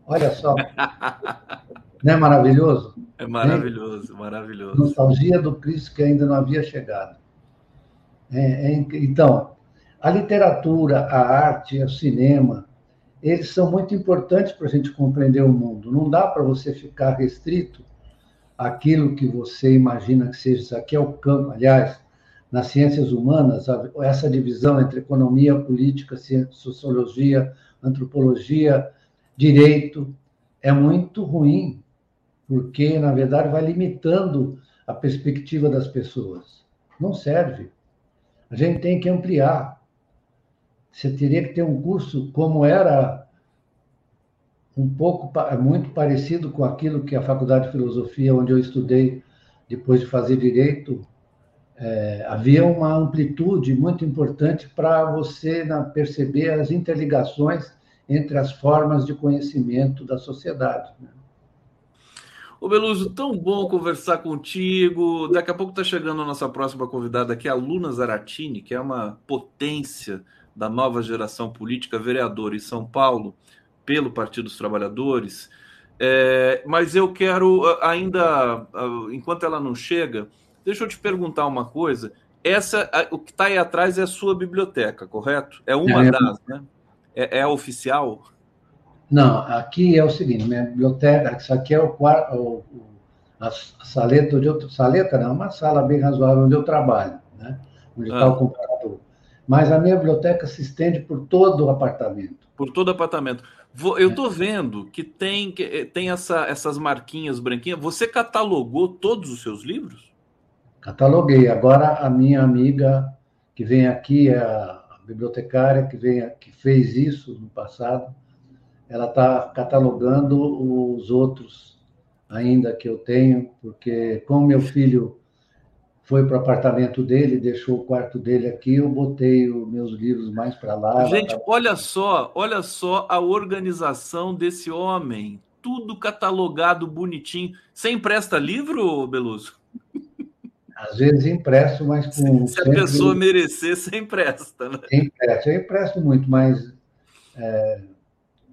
Olha 0.07 0.31
só. 0.31 0.55
Não 2.03 2.15
é 2.15 2.17
maravilhoso? 2.17 2.95
É 3.19 3.27
maravilhoso, 3.27 4.17
maravilhoso. 4.17 4.79
Nostalgia 4.79 5.39
do 5.39 5.55
Cristo 5.57 5.95
que 5.95 6.03
ainda 6.03 6.25
não 6.25 6.35
havia 6.35 6.63
chegado. 6.63 7.19
É, 8.33 8.73
é, 8.73 8.73
então, 8.73 9.51
a 10.01 10.09
literatura, 10.09 11.01
a 11.01 11.21
arte, 11.21 11.83
o 11.83 11.89
cinema, 11.91 12.65
eles 13.23 13.51
são 13.51 13.71
muito 13.71 13.95
importantes 13.95 14.53
para 14.53 14.67
a 14.67 14.71
gente 14.71 14.93
compreender 14.93 15.43
o 15.43 15.53
mundo. 15.53 15.93
Não 15.93 16.09
dá 16.09 16.27
para 16.27 16.43
você 16.43 16.75
ficar 16.75 17.15
restrito 17.15 17.83
àquilo 18.57 19.15
que 19.15 19.27
você 19.27 19.75
imagina 19.75 20.29
que 20.29 20.37
seja. 20.37 20.63
Isso 20.63 20.77
aqui 20.77 20.97
é 20.97 21.01
o 21.01 21.13
campo. 21.13 21.51
Aliás, 21.51 22.01
nas 22.51 22.69
ciências 22.69 23.13
humanas, 23.13 23.67
essa 24.03 24.29
divisão 24.29 24.81
entre 24.81 25.01
economia, 25.01 25.59
política, 25.59 26.17
sociologia, 26.51 27.53
antropologia, 27.83 28.91
direito, 29.37 30.15
é 30.63 30.73
muito 30.73 31.23
ruim, 31.25 31.83
porque, 32.47 32.99
na 32.99 33.13
verdade, 33.13 33.49
vai 33.49 33.65
limitando 33.65 34.59
a 34.87 34.93
perspectiva 34.93 35.69
das 35.69 35.87
pessoas. 35.87 36.65
Não 36.99 37.15
serve. 37.15 37.71
A 38.51 38.57
gente 38.57 38.81
tem 38.81 38.99
que 38.99 39.09
ampliar. 39.09 39.80
Você 40.93 41.11
teria 41.11 41.43
que 41.43 41.55
ter 41.55 41.63
um 41.63 41.81
curso 41.81 42.31
como 42.33 42.65
era 42.65 43.27
um 44.77 44.89
pouco, 44.89 45.33
muito 45.61 45.91
parecido 45.91 46.51
com 46.51 46.65
aquilo 46.65 47.05
que 47.05 47.15
a 47.15 47.23
Faculdade 47.23 47.67
de 47.67 47.73
Filosofia, 47.73 48.35
onde 48.35 48.53
eu 48.53 48.59
estudei 48.59 49.23
depois 49.69 50.01
de 50.01 50.07
fazer 50.07 50.37
direito, 50.37 51.07
é, 51.77 52.27
havia 52.29 52.65
uma 52.65 52.95
amplitude 52.95 53.75
muito 53.75 54.05
importante 54.05 54.69
para 54.69 55.11
você 55.13 55.65
na, 55.65 55.83
perceber 55.83 56.51
as 56.51 56.71
interligações 56.71 57.73
entre 58.09 58.37
as 58.37 58.53
formas 58.53 59.07
de 59.07 59.15
conhecimento 59.15 60.05
da 60.05 60.19
sociedade. 60.19 60.93
Né? 61.01 61.09
Ô 62.61 62.69
Beluso, 62.69 63.11
tão 63.11 63.35
bom 63.39 63.67
conversar 63.69 64.19
contigo. 64.19 65.29
Daqui 65.29 65.51
a 65.51 65.55
pouco 65.55 65.71
está 65.73 65.83
chegando 65.83 66.21
a 66.21 66.27
nossa 66.27 66.49
próxima 66.49 66.87
convidada 66.87 67.33
aqui, 67.33 67.49
a 67.49 67.55
Luna 67.55 67.91
Zaratini, 67.93 68.61
que 68.61 68.75
é 68.75 68.81
uma 68.81 69.19
potência 69.27 70.23
da 70.61 70.69
nova 70.69 71.03
geração 71.03 71.51
política, 71.51 71.99
vereadora 71.99 72.55
em 72.55 72.59
São 72.59 72.85
Paulo, 72.85 73.35
pelo 73.87 74.11
Partido 74.11 74.45
dos 74.45 74.59
Trabalhadores. 74.59 75.49
É, 75.99 76.63
mas 76.67 76.95
eu 76.95 77.15
quero 77.15 77.63
ainda, 77.81 78.67
enquanto 79.11 79.47
ela 79.47 79.59
não 79.59 79.75
chega, 79.75 80.29
deixa 80.63 80.85
eu 80.85 80.89
te 80.89 80.99
perguntar 80.99 81.47
uma 81.47 81.65
coisa. 81.65 82.13
Essa, 82.45 82.91
o 83.11 83.19
que 83.19 83.31
está 83.31 83.47
aí 83.47 83.57
atrás 83.57 83.97
é 83.97 84.03
a 84.03 84.07
sua 84.07 84.35
biblioteca, 84.35 85.07
correto? 85.07 85.63
É 85.67 85.75
uma 85.75 86.07
é, 86.07 86.11
das, 86.11 86.39
né? 86.47 86.63
É, 87.17 87.39
é 87.39 87.47
oficial? 87.47 88.25
Não, 89.11 89.39
aqui 89.39 89.99
é 89.99 90.05
o 90.05 90.11
seguinte, 90.11 90.45
minha 90.45 90.65
biblioteca, 90.65 91.39
isso 91.39 91.55
aqui 91.55 91.73
é 91.73 91.81
o 91.81 91.89
quarto, 91.89 92.37
o, 92.37 92.65
a 93.41 93.51
saleta 93.83 94.37
onde 94.37 94.47
eu 94.47 94.69
saleta 94.69 95.17
não, 95.17 95.33
uma 95.33 95.49
sala 95.49 95.81
bem 95.81 96.01
razoável 96.01 96.45
onde 96.45 96.55
eu 96.55 96.65
trabalho, 96.65 97.19
né? 97.39 97.59
Onde 97.97 98.11
está 98.11 98.25
ah. 98.25 98.29
o 98.29 98.37
computador. 98.37 99.01
Mas 99.51 99.73
a 99.73 99.81
minha 99.81 99.97
biblioteca 99.97 100.47
se 100.47 100.63
estende 100.63 101.01
por 101.01 101.27
todo 101.27 101.67
o 101.67 101.71
apartamento. 101.71 102.47
Por 102.57 102.71
todo 102.71 102.87
o 102.87 102.91
apartamento. 102.93 103.43
Eu 103.99 104.11
estou 104.11 104.31
vendo 104.31 104.85
que 104.85 105.03
tem, 105.03 105.53
eh, 105.59 105.85
tem 105.85 106.09
essa, 106.09 106.47
essas 106.47 106.79
marquinhas 106.79 107.41
branquinhas. 107.41 107.81
Você 107.81 108.07
catalogou 108.07 108.87
todos 108.87 109.29
os 109.29 109.43
seus 109.43 109.65
livros? 109.65 110.13
Cataloguei. 110.81 111.49
Agora 111.49 111.95
a 111.95 112.09
minha 112.09 112.41
amiga 112.41 113.13
que 113.53 113.65
vem 113.65 113.89
aqui, 113.89 114.33
a 114.33 114.85
bibliotecária 115.05 115.85
que, 115.89 115.97
vem, 115.97 116.31
que 116.39 116.53
fez 116.53 116.95
isso 116.95 117.37
no 117.41 117.49
passado, 117.49 118.15
ela 118.89 119.07
está 119.07 119.51
catalogando 119.53 120.95
os 120.95 121.11
outros 121.11 121.77
ainda 122.29 122.73
que 122.73 122.89
eu 122.89 122.99
tenho, 122.99 123.51
porque 123.61 124.23
como 124.29 124.47
meu 124.47 124.61
filho 124.61 125.20
foi 126.11 126.27
para 126.27 126.39
o 126.39 126.41
apartamento 126.41 127.05
dele, 127.05 127.39
deixou 127.39 127.77
o 127.77 127.85
quarto 127.85 128.19
dele 128.19 128.49
aqui, 128.49 128.75
eu 128.75 128.89
botei 128.89 129.49
os 129.49 129.71
meus 129.71 129.93
livros 129.93 130.29
mais 130.33 130.57
para 130.57 130.75
lá. 130.75 131.05
Gente, 131.05 131.37
pra... 131.37 131.45
olha 131.47 131.77
só, 131.77 132.33
olha 132.35 132.63
só 132.63 133.07
a 133.09 133.21
organização 133.21 134.35
desse 134.35 134.73
homem, 134.73 135.41
tudo 135.63 135.97
catalogado 135.97 136.85
bonitinho. 136.85 137.53
Você 137.73 137.91
empresta 137.93 138.41
livro, 138.41 139.07
Beluso? 139.07 139.55
Às 140.75 140.99
vezes 140.99 141.27
empresto, 141.27 141.85
mas 141.85 142.07
com. 142.07 142.45
Se, 142.45 142.55
se 142.55 142.55
sempre... 142.57 142.71
a 142.81 142.83
pessoa 142.83 143.15
merecer, 143.15 143.77
você 143.77 143.97
empresta, 143.97 144.69
né? 144.69 144.81
Empresto. 144.91 145.49
Eu 145.49 145.61
empresto 145.61 146.01
muito, 146.01 146.29
mas 146.29 146.75
é, 147.37 147.83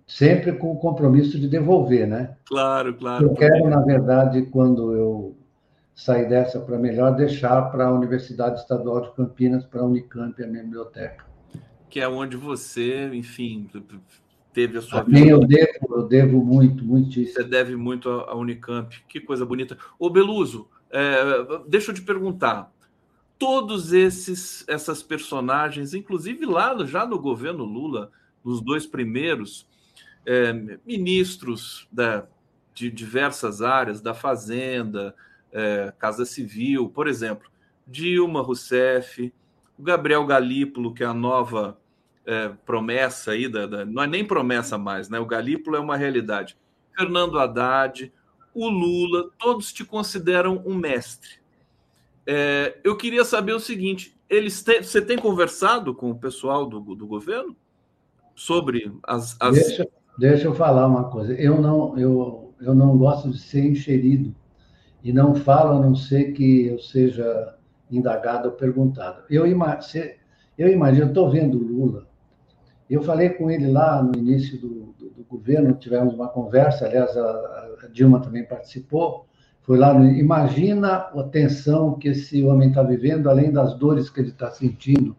sempre 0.05 0.51
com 0.51 0.73
o 0.73 0.77
compromisso 0.77 1.39
de 1.39 1.47
devolver, 1.47 2.05
né? 2.05 2.35
Claro, 2.45 2.93
claro. 2.93 3.25
Eu 3.25 3.33
quero, 3.33 3.67
na 3.67 3.81
verdade, 3.81 4.43
quando 4.43 4.93
eu 4.93 5.36
sair 5.97 6.29
dessa 6.29 6.59
para 6.59 6.77
melhor, 6.77 7.15
deixar 7.15 7.59
para 7.71 7.87
a 7.87 7.91
Universidade 7.91 8.59
Estadual 8.59 9.01
de 9.01 9.15
Campinas, 9.15 9.65
para 9.65 9.81
a 9.81 9.83
Unicamp, 9.83 10.41
a 10.41 10.47
minha 10.47 10.61
biblioteca. 10.61 11.25
Que 11.89 11.99
é 11.99 12.07
onde 12.07 12.37
você, 12.37 13.09
enfim, 13.15 13.67
teve 14.53 14.77
a 14.77 14.81
sua 14.81 14.99
a 14.99 15.03
vida. 15.03 15.27
Eu 15.27 15.39
devo, 15.39 15.95
eu 15.95 16.07
devo 16.07 16.45
muito, 16.45 16.85
muitíssimo. 16.85 17.33
Você 17.33 17.43
deve 17.43 17.75
muito 17.75 18.09
à 18.11 18.35
Unicamp. 18.35 18.95
Que 19.09 19.19
coisa 19.19 19.43
bonita. 19.43 19.75
Ô, 19.97 20.07
Beluso, 20.07 20.69
é, 20.91 21.17
deixa 21.67 21.89
eu 21.89 21.95
te 21.95 22.03
perguntar. 22.03 22.71
Todos 23.39 23.91
esses 23.91 24.63
essas 24.67 25.01
personagens, 25.01 25.95
inclusive 25.95 26.45
lá 26.45 26.77
já 26.85 27.07
no 27.07 27.19
governo 27.19 27.63
Lula, 27.63 28.11
nos 28.45 28.61
dois 28.61 28.85
primeiros, 28.85 29.67
é, 30.27 30.53
ministros 30.85 31.87
da, 31.91 32.27
de 32.75 32.91
diversas 32.91 33.63
áreas, 33.63 33.99
da 33.99 34.13
Fazenda, 34.13 35.15
é, 35.57 35.91
Casa 35.97 36.23
Civil, 36.23 36.87
por 36.89 37.07
exemplo, 37.07 37.49
Dilma 37.85 38.41
Rousseff, 38.41 39.33
o 39.77 39.81
Gabriel 39.81 40.25
Galípolo, 40.25 40.93
que 40.93 41.03
é 41.03 41.07
a 41.07 41.13
nova 41.13 41.79
é, 42.25 42.49
promessa 42.65 43.31
aí, 43.31 43.47
da, 43.47 43.65
da, 43.65 43.85
não 43.85 44.03
é 44.03 44.07
nem 44.07 44.23
promessa 44.23 44.77
mais, 44.77 45.09
né? 45.09 45.19
O 45.19 45.25
Galípolo 45.25 45.75
é 45.75 45.79
uma 45.79 45.97
realidade. 45.97 46.55
Fernando 46.95 47.39
Haddad, 47.39 48.11
o 48.53 48.69
Lula, 48.69 49.31
todos 49.39 49.73
te 49.73 49.83
consideram 49.83 50.61
um 50.65 50.75
mestre. 50.75 51.39
É, 52.25 52.77
eu 52.83 52.95
queria 52.95 53.25
saber 53.25 53.53
o 53.53 53.59
seguinte: 53.59 54.15
eles 54.29 54.61
têm, 54.61 54.83
você 54.83 55.01
tem 55.01 55.17
conversado 55.17 55.95
com 55.95 56.11
o 56.11 56.19
pessoal 56.19 56.65
do, 56.65 56.79
do 56.79 57.07
governo 57.07 57.55
sobre 58.35 58.91
as, 59.03 59.35
as... 59.39 59.55
Deixa, 59.55 59.87
Deixa 60.17 60.47
eu 60.47 60.53
falar 60.53 60.87
uma 60.87 61.05
coisa. 61.05 61.33
Eu 61.33 61.61
não, 61.61 61.97
eu, 61.97 62.53
eu 62.59 62.73
não 62.73 62.97
gosto 62.97 63.29
de 63.29 63.37
ser 63.37 63.65
encherido 63.65 64.35
e 65.07 65.13
não 65.13 65.33
falo 65.33 65.77
a 65.77 65.79
não 65.79 65.95
ser 65.95 66.33
que 66.33 66.67
eu 66.67 66.79
seja 66.79 67.55
indagado 67.89 68.49
ou 68.49 68.55
perguntado. 68.55 69.23
Eu, 69.29 69.45
eu 69.45 70.69
imagino, 70.69 71.07
estou 71.07 71.29
vendo 71.29 71.57
o 71.57 71.63
Lula. 71.63 72.05
Eu 72.89 73.01
falei 73.01 73.29
com 73.29 73.49
ele 73.49 73.71
lá 73.71 74.03
no 74.03 74.13
início 74.17 74.59
do, 74.59 74.93
do, 74.99 75.09
do 75.11 75.23
governo, 75.23 75.75
tivemos 75.75 76.13
uma 76.13 76.27
conversa, 76.27 76.85
aliás, 76.85 77.15
a, 77.15 77.21
a, 77.21 77.87
Dilma 77.89 78.19
também 78.19 78.43
participou. 78.43 79.25
Foi 79.61 79.77
lá, 79.77 79.93
no, 79.93 80.05
imagina 80.05 80.97
a 80.97 81.23
tensão 81.23 81.97
que 81.97 82.09
esse 82.09 82.43
homem 82.43 82.67
está 82.67 82.83
vivendo, 82.83 83.29
além 83.29 83.49
das 83.49 83.75
dores 83.75 84.09
que 84.09 84.19
ele 84.19 84.31
está 84.31 84.51
sentindo, 84.51 85.15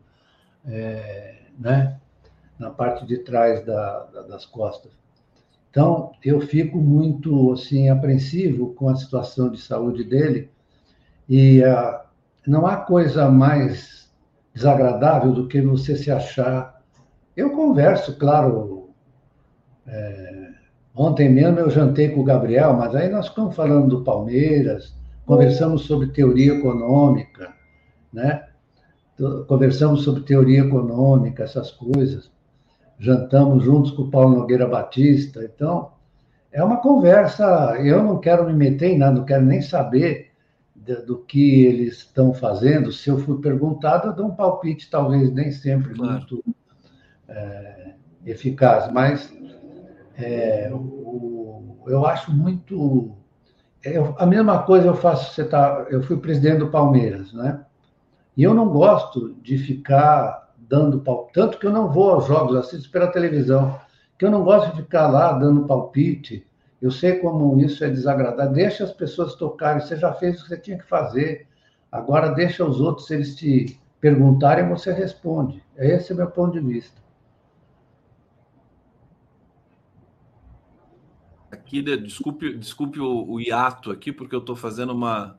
é, 0.66 1.44
né? 1.58 1.98
na 2.58 2.68
parte 2.68 3.06
de 3.06 3.16
trás 3.20 3.64
da, 3.64 4.04
da, 4.12 4.20
das 4.20 4.44
costas. 4.44 4.92
Então, 5.70 6.12
eu 6.24 6.40
fico 6.40 6.78
muito 6.78 7.52
assim 7.52 7.88
apreensivo 7.88 8.74
com 8.74 8.88
a 8.88 8.96
situação 8.96 9.50
de 9.50 9.60
saúde 9.60 10.02
dele 10.02 10.50
e 11.28 11.60
uh, 11.60 12.00
não 12.46 12.66
há 12.66 12.76
coisa 12.76 13.30
mais 13.30 14.10
desagradável 14.54 15.32
do 15.32 15.46
que 15.46 15.60
você 15.60 15.94
se 15.94 16.10
achar. 16.10 16.82
Eu 17.36 17.50
converso, 17.50 18.16
claro. 18.16 18.90
É... 19.86 20.48
Ontem 20.94 21.28
mesmo 21.28 21.60
eu 21.60 21.70
jantei 21.70 22.08
com 22.08 22.22
o 22.22 22.24
Gabriel, 22.24 22.72
mas 22.72 22.94
aí 22.94 23.08
nós 23.08 23.28
ficamos 23.28 23.54
falando 23.54 23.88
do 23.88 24.02
Palmeiras, 24.02 24.96
conversamos 25.24 25.82
sobre 25.82 26.08
teoria 26.08 26.54
econômica, 26.54 27.54
né? 28.12 28.46
Conversamos 29.46 30.02
sobre 30.02 30.22
teoria 30.22 30.62
econômica, 30.62 31.44
essas 31.44 31.70
coisas 31.70 32.28
jantamos 32.98 33.64
juntos 33.64 33.90
com 33.92 34.02
o 34.02 34.10
Paulo 34.10 34.36
Nogueira 34.36 34.66
Batista. 34.66 35.44
Então, 35.44 35.92
é 36.50 36.62
uma 36.62 36.78
conversa. 36.78 37.76
Eu 37.80 38.02
não 38.02 38.18
quero 38.18 38.46
me 38.46 38.52
meter 38.52 38.90
em 38.90 38.98
nada, 38.98 39.18
não 39.18 39.24
quero 39.24 39.44
nem 39.44 39.62
saber 39.62 40.32
de, 40.74 40.96
do 41.02 41.18
que 41.18 41.64
eles 41.64 41.98
estão 41.98 42.34
fazendo. 42.34 42.92
Se 42.92 43.08
eu 43.08 43.18
for 43.18 43.40
perguntado, 43.40 44.08
eu 44.08 44.12
dou 44.14 44.26
um 44.26 44.34
palpite, 44.34 44.90
talvez 44.90 45.32
nem 45.32 45.52
sempre 45.52 45.94
claro. 45.94 46.12
muito 46.12 46.44
é, 47.28 47.94
eficaz, 48.26 48.90
mas 48.92 49.32
é, 50.16 50.70
o, 50.72 51.76
eu 51.86 52.04
acho 52.06 52.32
muito. 52.32 53.12
É, 53.84 53.96
a 54.18 54.26
mesma 54.26 54.62
coisa 54.62 54.88
eu 54.88 54.94
faço. 54.94 55.32
Você 55.32 55.44
tá, 55.44 55.86
eu 55.90 56.02
fui 56.02 56.16
presidente 56.16 56.58
do 56.58 56.70
Palmeiras, 56.70 57.32
né? 57.32 57.64
E 58.36 58.42
eu 58.42 58.54
não 58.54 58.68
gosto 58.68 59.34
de 59.42 59.58
ficar 59.58 60.47
dando 60.68 61.00
palpite. 61.00 61.34
Tanto 61.34 61.58
que 61.58 61.66
eu 61.66 61.72
não 61.72 61.90
vou 61.90 62.10
aos 62.10 62.26
jogos, 62.26 62.56
assisto 62.56 62.90
pela 62.90 63.10
televisão, 63.10 63.80
que 64.18 64.24
eu 64.24 64.30
não 64.30 64.44
gosto 64.44 64.70
de 64.70 64.82
ficar 64.82 65.08
lá 65.08 65.32
dando 65.32 65.66
palpite 65.66 66.46
Eu 66.80 66.90
sei 66.90 67.18
como 67.18 67.58
isso 67.60 67.84
é 67.84 67.88
desagradável. 67.88 68.52
Deixa 68.52 68.84
as 68.84 68.92
pessoas 68.92 69.34
tocarem. 69.34 69.80
Você 69.80 69.96
já 69.96 70.12
fez 70.12 70.38
o 70.38 70.42
que 70.42 70.48
você 70.48 70.58
tinha 70.58 70.78
que 70.78 70.86
fazer. 70.86 71.48
Agora 71.90 72.34
deixa 72.34 72.64
os 72.64 72.80
outros, 72.80 73.06
se 73.06 73.14
eles 73.14 73.34
te 73.34 73.80
perguntarem, 74.00 74.68
você 74.68 74.92
responde. 74.92 75.62
Esse 75.76 76.12
é 76.12 76.14
o 76.14 76.18
meu 76.18 76.30
ponto 76.30 76.52
de 76.52 76.60
vista. 76.60 77.00
Aqui, 81.50 81.82
desculpe, 81.82 82.54
desculpe 82.54 83.00
o, 83.00 83.30
o 83.30 83.40
hiato 83.40 83.90
aqui, 83.90 84.12
porque 84.12 84.34
eu 84.34 84.40
estou 84.40 84.54
fazendo 84.54 84.92
uma, 84.92 85.38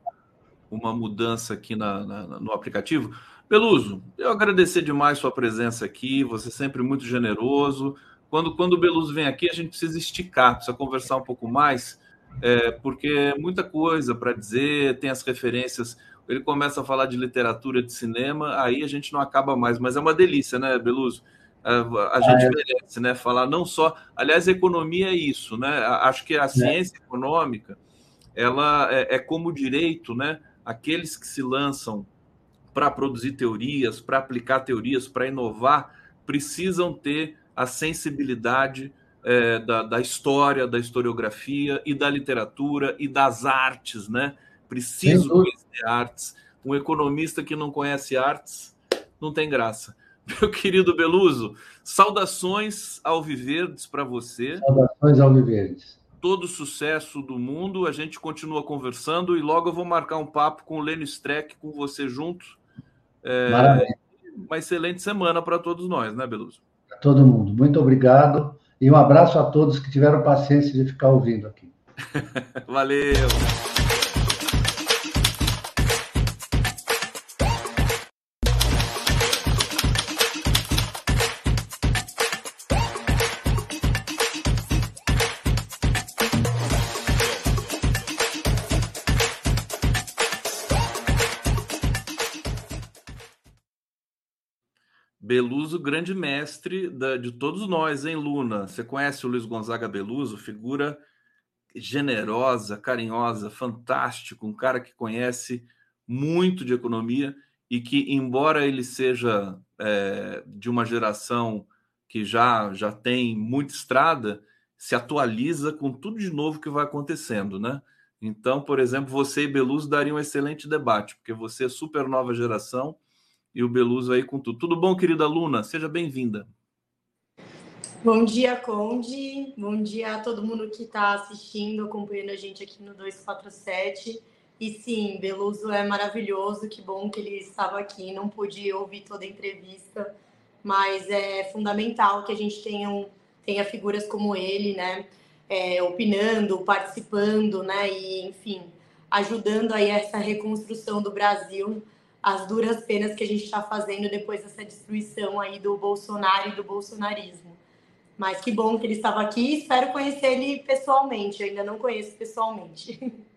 uma 0.70 0.94
mudança 0.94 1.54
aqui 1.54 1.76
na, 1.76 2.04
na, 2.04 2.40
no 2.40 2.52
aplicativo. 2.52 3.16
Beluso, 3.50 4.04
eu 4.16 4.30
agradecer 4.30 4.84
demais 4.84 5.18
sua 5.18 5.32
presença 5.32 5.84
aqui, 5.84 6.24
você 6.24 6.50
é 6.50 6.52
sempre 6.52 6.84
muito 6.84 7.04
generoso. 7.04 7.96
Quando, 8.30 8.56
quando 8.56 8.74
o 8.74 8.78
Beluso 8.78 9.12
vem 9.12 9.26
aqui, 9.26 9.50
a 9.50 9.54
gente 9.54 9.70
precisa 9.70 9.98
esticar, 9.98 10.56
precisa 10.56 10.78
conversar 10.78 11.18
um 11.18 11.24
pouco 11.24 11.48
mais, 11.48 12.00
é, 12.44 12.70
porque 12.70 13.08
é 13.08 13.36
muita 13.36 13.64
coisa 13.64 14.14
para 14.14 14.34
dizer, 14.34 15.00
tem 15.00 15.10
as 15.10 15.24
referências. 15.24 15.98
Ele 16.28 16.42
começa 16.42 16.82
a 16.82 16.84
falar 16.84 17.08
de 17.08 17.18
literatura, 17.18 17.82
de 17.82 17.92
cinema, 17.92 18.62
aí 18.62 18.84
a 18.84 18.88
gente 18.88 19.12
não 19.12 19.20
acaba 19.20 19.56
mais, 19.56 19.80
mas 19.80 19.96
é 19.96 20.00
uma 20.00 20.14
delícia, 20.14 20.60
né, 20.60 20.78
Beluso? 20.78 21.24
A, 21.64 22.18
a 22.18 22.22
gente 22.22 22.44
ah, 22.44 22.48
é. 22.48 22.50
merece, 22.50 23.00
né? 23.00 23.16
Falar 23.16 23.48
não 23.48 23.66
só. 23.66 23.96
Aliás, 24.16 24.48
economia 24.48 25.08
é 25.08 25.16
isso, 25.16 25.58
né? 25.58 25.80
Acho 26.04 26.24
que 26.24 26.38
a 26.38 26.46
é. 26.46 26.48
ciência 26.48 26.98
econômica 26.98 27.78
ela 28.36 28.88
é, 28.92 29.16
é 29.16 29.20
como 29.20 29.52
direito, 29.52 30.14
né? 30.14 30.40
Aqueles 30.64 31.18
que 31.18 31.28
se 31.28 31.42
lançam 31.42 32.06
para 32.80 32.90
produzir 32.90 33.34
teorias, 33.34 34.00
para 34.00 34.20
aplicar 34.20 34.62
teorias, 34.62 35.06
para 35.06 35.28
inovar, 35.28 35.94
precisam 36.26 36.94
ter 36.94 37.36
a 37.54 37.66
sensibilidade 37.66 38.94
é, 39.22 39.60
da, 39.60 39.84
da, 39.84 40.00
história, 40.00 40.66
da 40.66 40.80
historiografia 40.80 41.82
e 41.86 41.94
da 41.94 42.10
literatura 42.10 42.96
e 42.98 43.06
das 43.06 43.46
artes, 43.46 44.08
né? 44.08 44.38
Preciso 44.70 45.28
conhecer 45.30 45.86
artes. 45.86 46.38
Um 46.64 46.74
economista 46.74 47.44
que 47.44 47.54
não 47.54 47.70
conhece 47.70 48.16
artes 48.16 48.74
não 49.20 49.34
tem 49.34 49.50
graça. 49.50 49.94
Meu 50.40 50.50
querido 50.50 50.96
Beluso, 50.96 51.56
saudações 51.84 53.02
ao 53.04 53.22
Viverdes 53.22 53.86
para 53.86 54.06
você. 54.06 54.58
Saudações 54.58 55.20
ao 55.20 55.34
Viverdes. 55.34 56.00
Todo 56.22 56.48
sucesso 56.48 57.22
do 57.22 57.38
mundo. 57.38 57.86
A 57.86 57.92
gente 57.92 58.18
continua 58.18 58.64
conversando 58.64 59.36
e 59.36 59.42
logo 59.42 59.68
eu 59.68 59.74
vou 59.74 59.84
marcar 59.84 60.16
um 60.16 60.26
papo 60.26 60.64
com 60.64 60.78
o 60.78 60.82
Lênio 60.82 61.04
Streck, 61.04 61.58
com 61.58 61.74
você 61.74 62.08
junto. 62.08 62.59
É, 63.24 63.50
Maravilha. 63.50 63.98
Uma 64.36 64.58
excelente 64.58 65.02
semana 65.02 65.42
para 65.42 65.60
todos 65.60 65.88
nós, 65.90 66.16
né, 66.16 66.26
Beluso? 66.26 66.62
Para 66.88 66.98
todo 66.98 67.26
mundo. 67.26 67.54
Muito 67.54 67.80
obrigado. 67.80 68.56
E 68.80 68.90
um 68.90 68.96
abraço 68.96 69.38
a 69.38 69.44
todos 69.44 69.80
que 69.80 69.92
tiveram 69.92 70.24
paciência 70.24 70.72
de 70.72 70.90
ficar 70.90 71.10
ouvindo 71.10 71.48
aqui. 71.48 71.72
Valeu. 72.68 73.28
Beluso, 95.40 95.80
grande 95.80 96.14
mestre 96.14 96.90
da, 96.90 97.16
de 97.16 97.32
todos 97.32 97.66
nós, 97.66 98.06
hein, 98.06 98.18
Luna? 98.18 98.68
Você 98.68 98.84
conhece 98.84 99.26
o 99.26 99.30
Luiz 99.30 99.46
Gonzaga 99.46 99.88
Beluso, 99.88 100.38
figura 100.38 101.00
generosa, 101.74 102.76
carinhosa, 102.76 103.50
fantástico, 103.50 104.46
um 104.46 104.54
cara 104.54 104.82
que 104.82 104.94
conhece 104.94 105.66
muito 106.06 106.66
de 106.66 106.74
economia 106.74 107.34
e 107.70 107.80
que, 107.80 108.14
embora 108.14 108.68
ele 108.68 108.84
seja 108.84 109.58
é, 109.80 110.44
de 110.46 110.70
uma 110.70 110.84
geração 110.84 111.66
que 112.10 112.26
já, 112.26 112.74
já 112.74 112.92
tem 112.92 113.34
muita 113.34 113.74
estrada, 113.74 114.44
se 114.78 114.94
atualiza 114.94 115.72
com 115.72 115.90
tudo 115.90 116.18
de 116.18 116.34
novo 116.34 116.60
que 116.60 116.70
vai 116.70 116.84
acontecendo, 116.84 117.58
né? 117.58 117.82
Então, 118.22 118.62
por 118.62 118.78
exemplo, 118.78 119.10
você 119.10 119.44
e 119.44 119.48
Beluso 119.48 119.90
dariam 119.90 120.18
um 120.18 120.20
excelente 120.20 120.68
debate, 120.68 121.16
porque 121.16 121.32
você 121.32 121.64
é 121.64 121.70
super 121.70 122.10
nova 122.10 122.34
geração 122.34 122.98
e 123.60 123.64
o 123.64 123.68
Beluso 123.68 124.14
aí 124.14 124.24
com 124.24 124.40
tudo. 124.40 124.58
Tudo 124.58 124.76
bom, 124.78 124.96
querida 124.96 125.28
Luna? 125.28 125.64
Seja 125.64 125.90
bem-vinda. 125.90 126.48
Bom 128.02 128.24
dia, 128.24 128.56
Conde. 128.56 129.54
Bom 129.58 129.84
dia 129.84 130.16
a 130.16 130.20
todo 130.22 130.42
mundo 130.42 130.70
que 130.70 130.84
está 130.84 131.16
assistindo, 131.16 131.84
acompanhando 131.84 132.30
a 132.30 132.38
gente 132.38 132.64
aqui 132.64 132.82
no 132.82 132.94
247. 132.94 134.24
E 134.62 134.72
sim, 134.72 135.18
Beluso 135.20 135.70
é 135.74 135.86
maravilhoso. 135.86 136.70
Que 136.70 136.82
bom 136.82 137.10
que 137.10 137.20
ele 137.20 137.36
estava 137.36 137.78
aqui. 137.78 138.14
Não 138.14 138.30
pude 138.30 138.72
ouvir 138.72 139.02
toda 139.02 139.26
a 139.26 139.28
entrevista, 139.28 140.16
mas 140.64 141.10
é 141.10 141.52
fundamental 141.52 142.24
que 142.24 142.32
a 142.32 142.38
gente 142.38 142.64
tenha, 142.64 142.90
um, 142.90 143.08
tenha 143.46 143.66
figuras 143.66 144.08
como 144.08 144.38
ele, 144.38 144.74
né? 144.74 145.06
É, 145.50 145.84
opinando, 145.84 146.60
participando, 146.60 147.62
né? 147.62 147.92
E, 147.92 148.26
enfim, 148.26 148.62
ajudando 149.12 149.74
aí 149.74 149.90
essa 149.90 150.18
reconstrução 150.18 151.02
do 151.02 151.12
Brasil 151.12 151.84
as 152.22 152.48
duras 152.48 152.84
penas 152.84 153.16
que 153.16 153.24
a 153.24 153.28
gente 153.28 153.46
está 153.46 153.62
fazendo 153.62 154.10
depois 154.10 154.44
dessa 154.44 154.64
destruição 154.64 155.40
aí 155.40 155.60
do 155.60 155.78
Bolsonaro 155.78 156.50
e 156.50 156.56
do 156.56 156.64
bolsonarismo. 156.64 157.58
Mas 158.18 158.42
que 158.42 158.52
bom 158.52 158.78
que 158.78 158.86
ele 158.86 158.96
estava 158.96 159.22
aqui 159.22 159.60
espero 159.60 159.94
conhecer 159.94 160.34
ele 160.34 160.60
pessoalmente. 160.60 161.42
Eu 161.42 161.50
ainda 161.50 161.64
não 161.64 161.78
conheço 161.78 162.16
pessoalmente. 162.16 163.00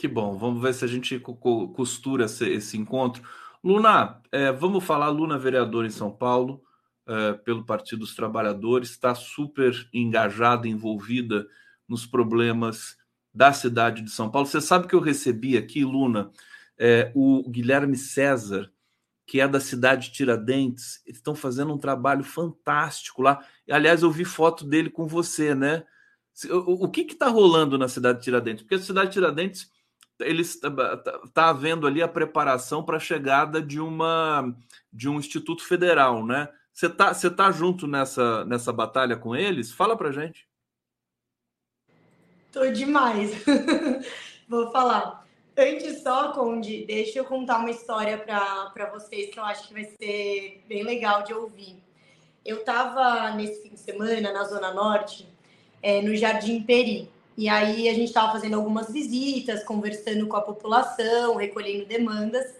Que 0.00 0.08
bom, 0.08 0.34
vamos 0.38 0.62
ver 0.62 0.72
se 0.72 0.82
a 0.82 0.88
gente 0.88 1.18
costura 1.18 2.24
esse 2.24 2.78
encontro. 2.78 3.22
Luna, 3.62 4.18
é, 4.32 4.50
vamos 4.50 4.82
falar, 4.82 5.10
Luna, 5.10 5.36
vereadora 5.36 5.86
em 5.86 5.90
São 5.90 6.10
Paulo, 6.10 6.62
é, 7.06 7.34
pelo 7.34 7.66
Partido 7.66 7.98
dos 7.98 8.14
Trabalhadores, 8.14 8.88
está 8.92 9.14
super 9.14 9.74
engajada, 9.92 10.66
envolvida 10.66 11.46
nos 11.86 12.06
problemas 12.06 12.96
da 13.34 13.52
cidade 13.52 14.00
de 14.00 14.10
São 14.10 14.30
Paulo. 14.30 14.46
Você 14.46 14.62
sabe 14.62 14.88
que 14.88 14.94
eu 14.94 15.00
recebi 15.00 15.58
aqui, 15.58 15.84
Luna, 15.84 16.30
é, 16.80 17.12
o 17.14 17.46
Guilherme 17.50 17.94
César, 17.94 18.72
que 19.26 19.38
é 19.38 19.46
da 19.46 19.60
cidade 19.60 20.08
de 20.08 20.14
Tiradentes, 20.14 21.02
eles 21.04 21.18
estão 21.18 21.34
fazendo 21.34 21.74
um 21.74 21.78
trabalho 21.78 22.24
fantástico 22.24 23.20
lá. 23.20 23.44
Aliás, 23.70 24.02
eu 24.02 24.10
vi 24.10 24.24
foto 24.24 24.64
dele 24.64 24.88
com 24.88 25.06
você, 25.06 25.54
né? 25.54 25.84
O, 26.50 26.88
que 26.88 27.02
está 27.02 27.28
rolando 27.28 27.76
na 27.76 27.86
cidade 27.86 28.18
de 28.18 28.24
Tiradentes? 28.24 28.62
Porque 28.62 28.76
a 28.76 28.78
cidade 28.78 29.08
de 29.08 29.12
Tiradentes 29.12 29.70
eles 30.20 30.54
está 30.54 30.96
tá, 30.96 31.20
tá 31.32 31.48
havendo 31.50 31.86
ali 31.86 32.02
a 32.02 32.08
preparação 32.08 32.82
para 32.82 32.96
a 32.96 33.00
chegada 33.00 33.60
de 33.60 33.78
uma 33.78 34.54
de 34.92 35.08
um 35.08 35.18
instituto 35.18 35.62
federal, 35.64 36.26
né? 36.26 36.48
Você 36.72 36.88
tá 36.88 37.12
você 37.12 37.30
tá 37.30 37.50
junto 37.50 37.86
nessa 37.86 38.44
nessa 38.46 38.72
batalha 38.72 39.16
com 39.16 39.36
eles? 39.36 39.70
Fala 39.70 39.96
para 39.96 40.12
gente. 40.12 40.48
Tô 42.50 42.66
demais. 42.70 43.32
Vou 44.48 44.70
falar. 44.72 45.20
Antes 45.56 46.02
só, 46.02 46.32
Conde, 46.32 46.84
deixa 46.86 47.18
eu 47.18 47.24
contar 47.24 47.58
uma 47.58 47.70
história 47.70 48.16
para 48.16 48.90
vocês 48.92 49.30
que 49.30 49.38
eu 49.38 49.44
acho 49.44 49.68
que 49.68 49.74
vai 49.74 49.84
ser 49.84 50.64
bem 50.68 50.82
legal 50.82 51.22
de 51.22 51.34
ouvir. 51.34 51.82
Eu 52.44 52.58
estava 52.58 53.30
nesse 53.32 53.62
fim 53.62 53.70
de 53.70 53.80
semana 53.80 54.32
na 54.32 54.44
Zona 54.44 54.72
Norte, 54.72 55.28
é, 55.82 56.00
no 56.00 56.16
Jardim 56.16 56.62
Peri. 56.62 57.10
E 57.36 57.48
aí 57.48 57.88
a 57.88 57.94
gente 57.94 58.08
estava 58.08 58.32
fazendo 58.32 58.54
algumas 58.54 58.92
visitas, 58.92 59.64
conversando 59.64 60.26
com 60.26 60.36
a 60.36 60.42
população, 60.42 61.36
recolhendo 61.36 61.86
demandas. 61.86 62.54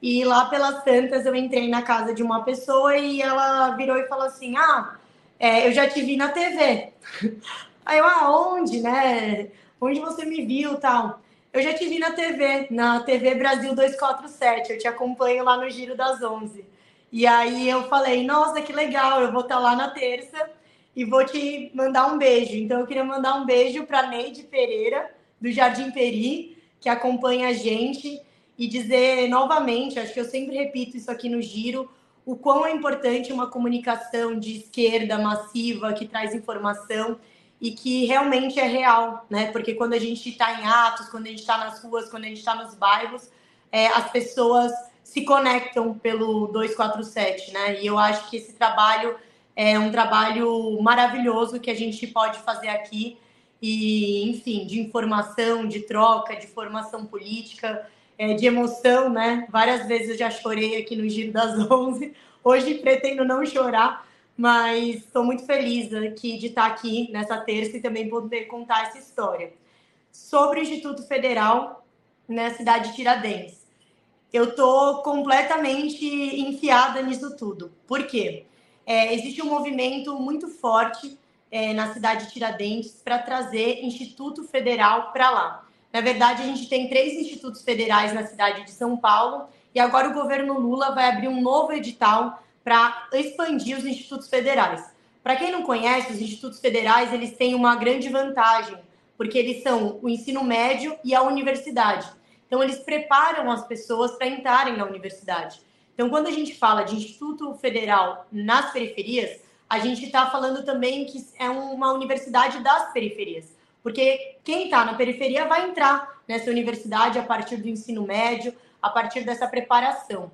E 0.00 0.24
lá 0.24 0.46
pelas 0.46 0.84
tantas 0.84 1.26
eu 1.26 1.34
entrei 1.34 1.68
na 1.68 1.82
casa 1.82 2.14
de 2.14 2.22
uma 2.22 2.44
pessoa 2.44 2.96
e 2.96 3.20
ela 3.20 3.70
virou 3.76 3.96
e 3.96 4.08
falou 4.08 4.26
assim: 4.26 4.56
Ah, 4.56 4.96
é, 5.38 5.66
eu 5.66 5.72
já 5.72 5.88
te 5.88 6.00
vi 6.02 6.16
na 6.16 6.28
TV. 6.28 6.92
Aí 7.84 7.98
eu, 7.98 8.06
aonde, 8.06 8.78
ah, 8.78 8.82
né? 8.82 9.48
Onde 9.80 10.00
você 10.00 10.24
me 10.24 10.44
viu 10.44 10.76
tal? 10.78 11.20
Eu 11.56 11.62
já 11.62 11.72
te 11.72 11.88
vi 11.88 11.98
na 11.98 12.10
TV, 12.10 12.66
na 12.70 13.00
TV 13.00 13.34
Brasil 13.34 13.74
247. 13.74 14.72
Eu 14.72 14.78
te 14.78 14.86
acompanho 14.86 15.42
lá 15.42 15.56
no 15.56 15.70
Giro 15.70 15.96
das 15.96 16.22
11. 16.22 16.62
E 17.10 17.26
aí 17.26 17.66
eu 17.66 17.84
falei, 17.84 18.26
nossa, 18.26 18.60
que 18.60 18.74
legal, 18.74 19.22
eu 19.22 19.32
vou 19.32 19.40
estar 19.40 19.58
lá 19.58 19.74
na 19.74 19.88
terça 19.88 20.50
e 20.94 21.02
vou 21.02 21.24
te 21.24 21.70
mandar 21.74 22.12
um 22.12 22.18
beijo. 22.18 22.56
Então 22.56 22.80
eu 22.80 22.86
queria 22.86 23.02
mandar 23.02 23.36
um 23.36 23.46
beijo 23.46 23.84
para 23.84 24.06
Neide 24.06 24.42
Pereira, 24.42 25.10
do 25.40 25.50
Jardim 25.50 25.90
Peri, 25.90 26.58
que 26.78 26.90
acompanha 26.90 27.48
a 27.48 27.52
gente, 27.54 28.20
e 28.58 28.68
dizer 28.68 29.26
novamente, 29.26 29.98
acho 29.98 30.12
que 30.12 30.20
eu 30.20 30.26
sempre 30.26 30.58
repito 30.58 30.98
isso 30.98 31.10
aqui 31.10 31.30
no 31.30 31.40
Giro, 31.40 31.90
o 32.26 32.36
quão 32.36 32.66
é 32.66 32.70
importante 32.70 33.32
uma 33.32 33.46
comunicação 33.46 34.38
de 34.38 34.58
esquerda 34.58 35.16
massiva 35.16 35.94
que 35.94 36.06
traz 36.06 36.34
informação 36.34 37.18
e 37.60 37.70
que 37.70 38.04
realmente 38.04 38.60
é 38.60 38.66
real, 38.66 39.26
né? 39.30 39.50
Porque 39.50 39.74
quando 39.74 39.94
a 39.94 39.98
gente 39.98 40.28
está 40.28 40.60
em 40.60 40.66
atos, 40.66 41.08
quando 41.08 41.26
a 41.26 41.30
gente 41.30 41.40
está 41.40 41.58
nas 41.58 41.82
ruas, 41.82 42.08
quando 42.10 42.24
a 42.24 42.28
gente 42.28 42.38
está 42.38 42.54
nos 42.54 42.74
bairros, 42.74 43.30
é, 43.72 43.86
as 43.88 44.10
pessoas 44.10 44.72
se 45.02 45.22
conectam 45.22 45.94
pelo 45.94 46.48
247, 46.48 47.52
né? 47.52 47.80
E 47.80 47.86
eu 47.86 47.98
acho 47.98 48.28
que 48.28 48.36
esse 48.36 48.52
trabalho 48.52 49.16
é 49.54 49.78
um 49.78 49.90
trabalho 49.90 50.80
maravilhoso 50.82 51.58
que 51.58 51.70
a 51.70 51.74
gente 51.74 52.06
pode 52.06 52.38
fazer 52.40 52.68
aqui 52.68 53.18
e, 53.60 54.28
enfim, 54.28 54.66
de 54.66 54.80
informação, 54.80 55.66
de 55.66 55.80
troca, 55.80 56.36
de 56.36 56.46
formação 56.46 57.06
política, 57.06 57.88
é, 58.18 58.34
de 58.34 58.46
emoção, 58.46 59.08
né? 59.08 59.46
Várias 59.50 59.86
vezes 59.86 60.10
eu 60.10 60.18
já 60.18 60.30
chorei 60.30 60.76
aqui 60.76 60.94
no 60.94 61.08
Giro 61.08 61.32
das 61.32 61.58
11. 61.70 62.12
Hoje 62.44 62.74
pretendo 62.74 63.24
não 63.24 63.44
chorar, 63.44 64.05
mas 64.36 64.96
estou 64.96 65.24
muito 65.24 65.44
feliz 65.44 65.92
aqui 65.94 66.36
de 66.36 66.48
estar 66.48 66.66
aqui 66.66 67.10
nessa 67.10 67.38
terça 67.38 67.76
e 67.76 67.80
também 67.80 68.08
poder 68.08 68.44
contar 68.44 68.88
essa 68.88 68.98
história. 68.98 69.52
Sobre 70.12 70.60
o 70.60 70.62
Instituto 70.62 71.02
Federal 71.06 71.86
na 72.28 72.50
cidade 72.50 72.90
de 72.90 72.96
Tiradentes. 72.96 73.66
Eu 74.32 74.50
estou 74.50 75.02
completamente 75.02 76.04
enfiada 76.04 77.00
nisso 77.00 77.36
tudo. 77.36 77.72
Por 77.86 78.06
quê? 78.06 78.44
É, 78.84 79.14
existe 79.14 79.40
um 79.40 79.46
movimento 79.46 80.18
muito 80.18 80.48
forte 80.48 81.18
é, 81.50 81.72
na 81.72 81.92
cidade 81.94 82.26
de 82.26 82.32
Tiradentes 82.32 83.00
para 83.02 83.18
trazer 83.18 83.84
Instituto 83.84 84.44
Federal 84.44 85.12
para 85.12 85.30
lá. 85.30 85.66
Na 85.92 86.00
verdade, 86.00 86.42
a 86.42 86.46
gente 86.46 86.68
tem 86.68 86.88
três 86.88 87.14
institutos 87.14 87.62
federais 87.62 88.12
na 88.12 88.26
cidade 88.26 88.64
de 88.64 88.70
São 88.70 88.96
Paulo 88.96 89.46
e 89.74 89.80
agora 89.80 90.08
o 90.08 90.14
governo 90.14 90.58
Lula 90.58 90.94
vai 90.94 91.08
abrir 91.08 91.28
um 91.28 91.40
novo 91.40 91.72
edital 91.72 92.42
para 92.66 93.06
expandir 93.12 93.78
os 93.78 93.86
institutos 93.86 94.28
federais. 94.28 94.92
Para 95.22 95.36
quem 95.36 95.52
não 95.52 95.62
conhece, 95.62 96.12
os 96.12 96.20
institutos 96.20 96.58
federais 96.58 97.12
eles 97.12 97.36
têm 97.36 97.54
uma 97.54 97.76
grande 97.76 98.08
vantagem, 98.08 98.76
porque 99.16 99.38
eles 99.38 99.62
são 99.62 100.00
o 100.02 100.08
ensino 100.08 100.42
médio 100.42 100.98
e 101.04 101.14
a 101.14 101.22
universidade. 101.22 102.10
Então, 102.44 102.60
eles 102.60 102.80
preparam 102.80 103.52
as 103.52 103.64
pessoas 103.68 104.16
para 104.16 104.26
entrarem 104.26 104.76
na 104.76 104.84
universidade. 104.84 105.60
Então, 105.94 106.10
quando 106.10 106.26
a 106.26 106.32
gente 106.32 106.56
fala 106.56 106.82
de 106.82 106.96
Instituto 106.96 107.54
Federal 107.54 108.26
nas 108.32 108.72
periferias, 108.72 109.40
a 109.70 109.78
gente 109.78 110.04
está 110.04 110.28
falando 110.28 110.64
também 110.64 111.04
que 111.04 111.24
é 111.38 111.48
uma 111.48 111.92
universidade 111.92 112.58
das 112.64 112.92
periferias. 112.92 113.54
Porque 113.80 114.38
quem 114.42 114.64
está 114.64 114.84
na 114.84 114.94
periferia 114.94 115.44
vai 115.44 115.70
entrar 115.70 116.20
nessa 116.26 116.50
universidade 116.50 117.16
a 117.16 117.22
partir 117.22 117.58
do 117.58 117.68
ensino 117.68 118.02
médio, 118.02 118.52
a 118.82 118.90
partir 118.90 119.20
dessa 119.20 119.46
preparação. 119.46 120.32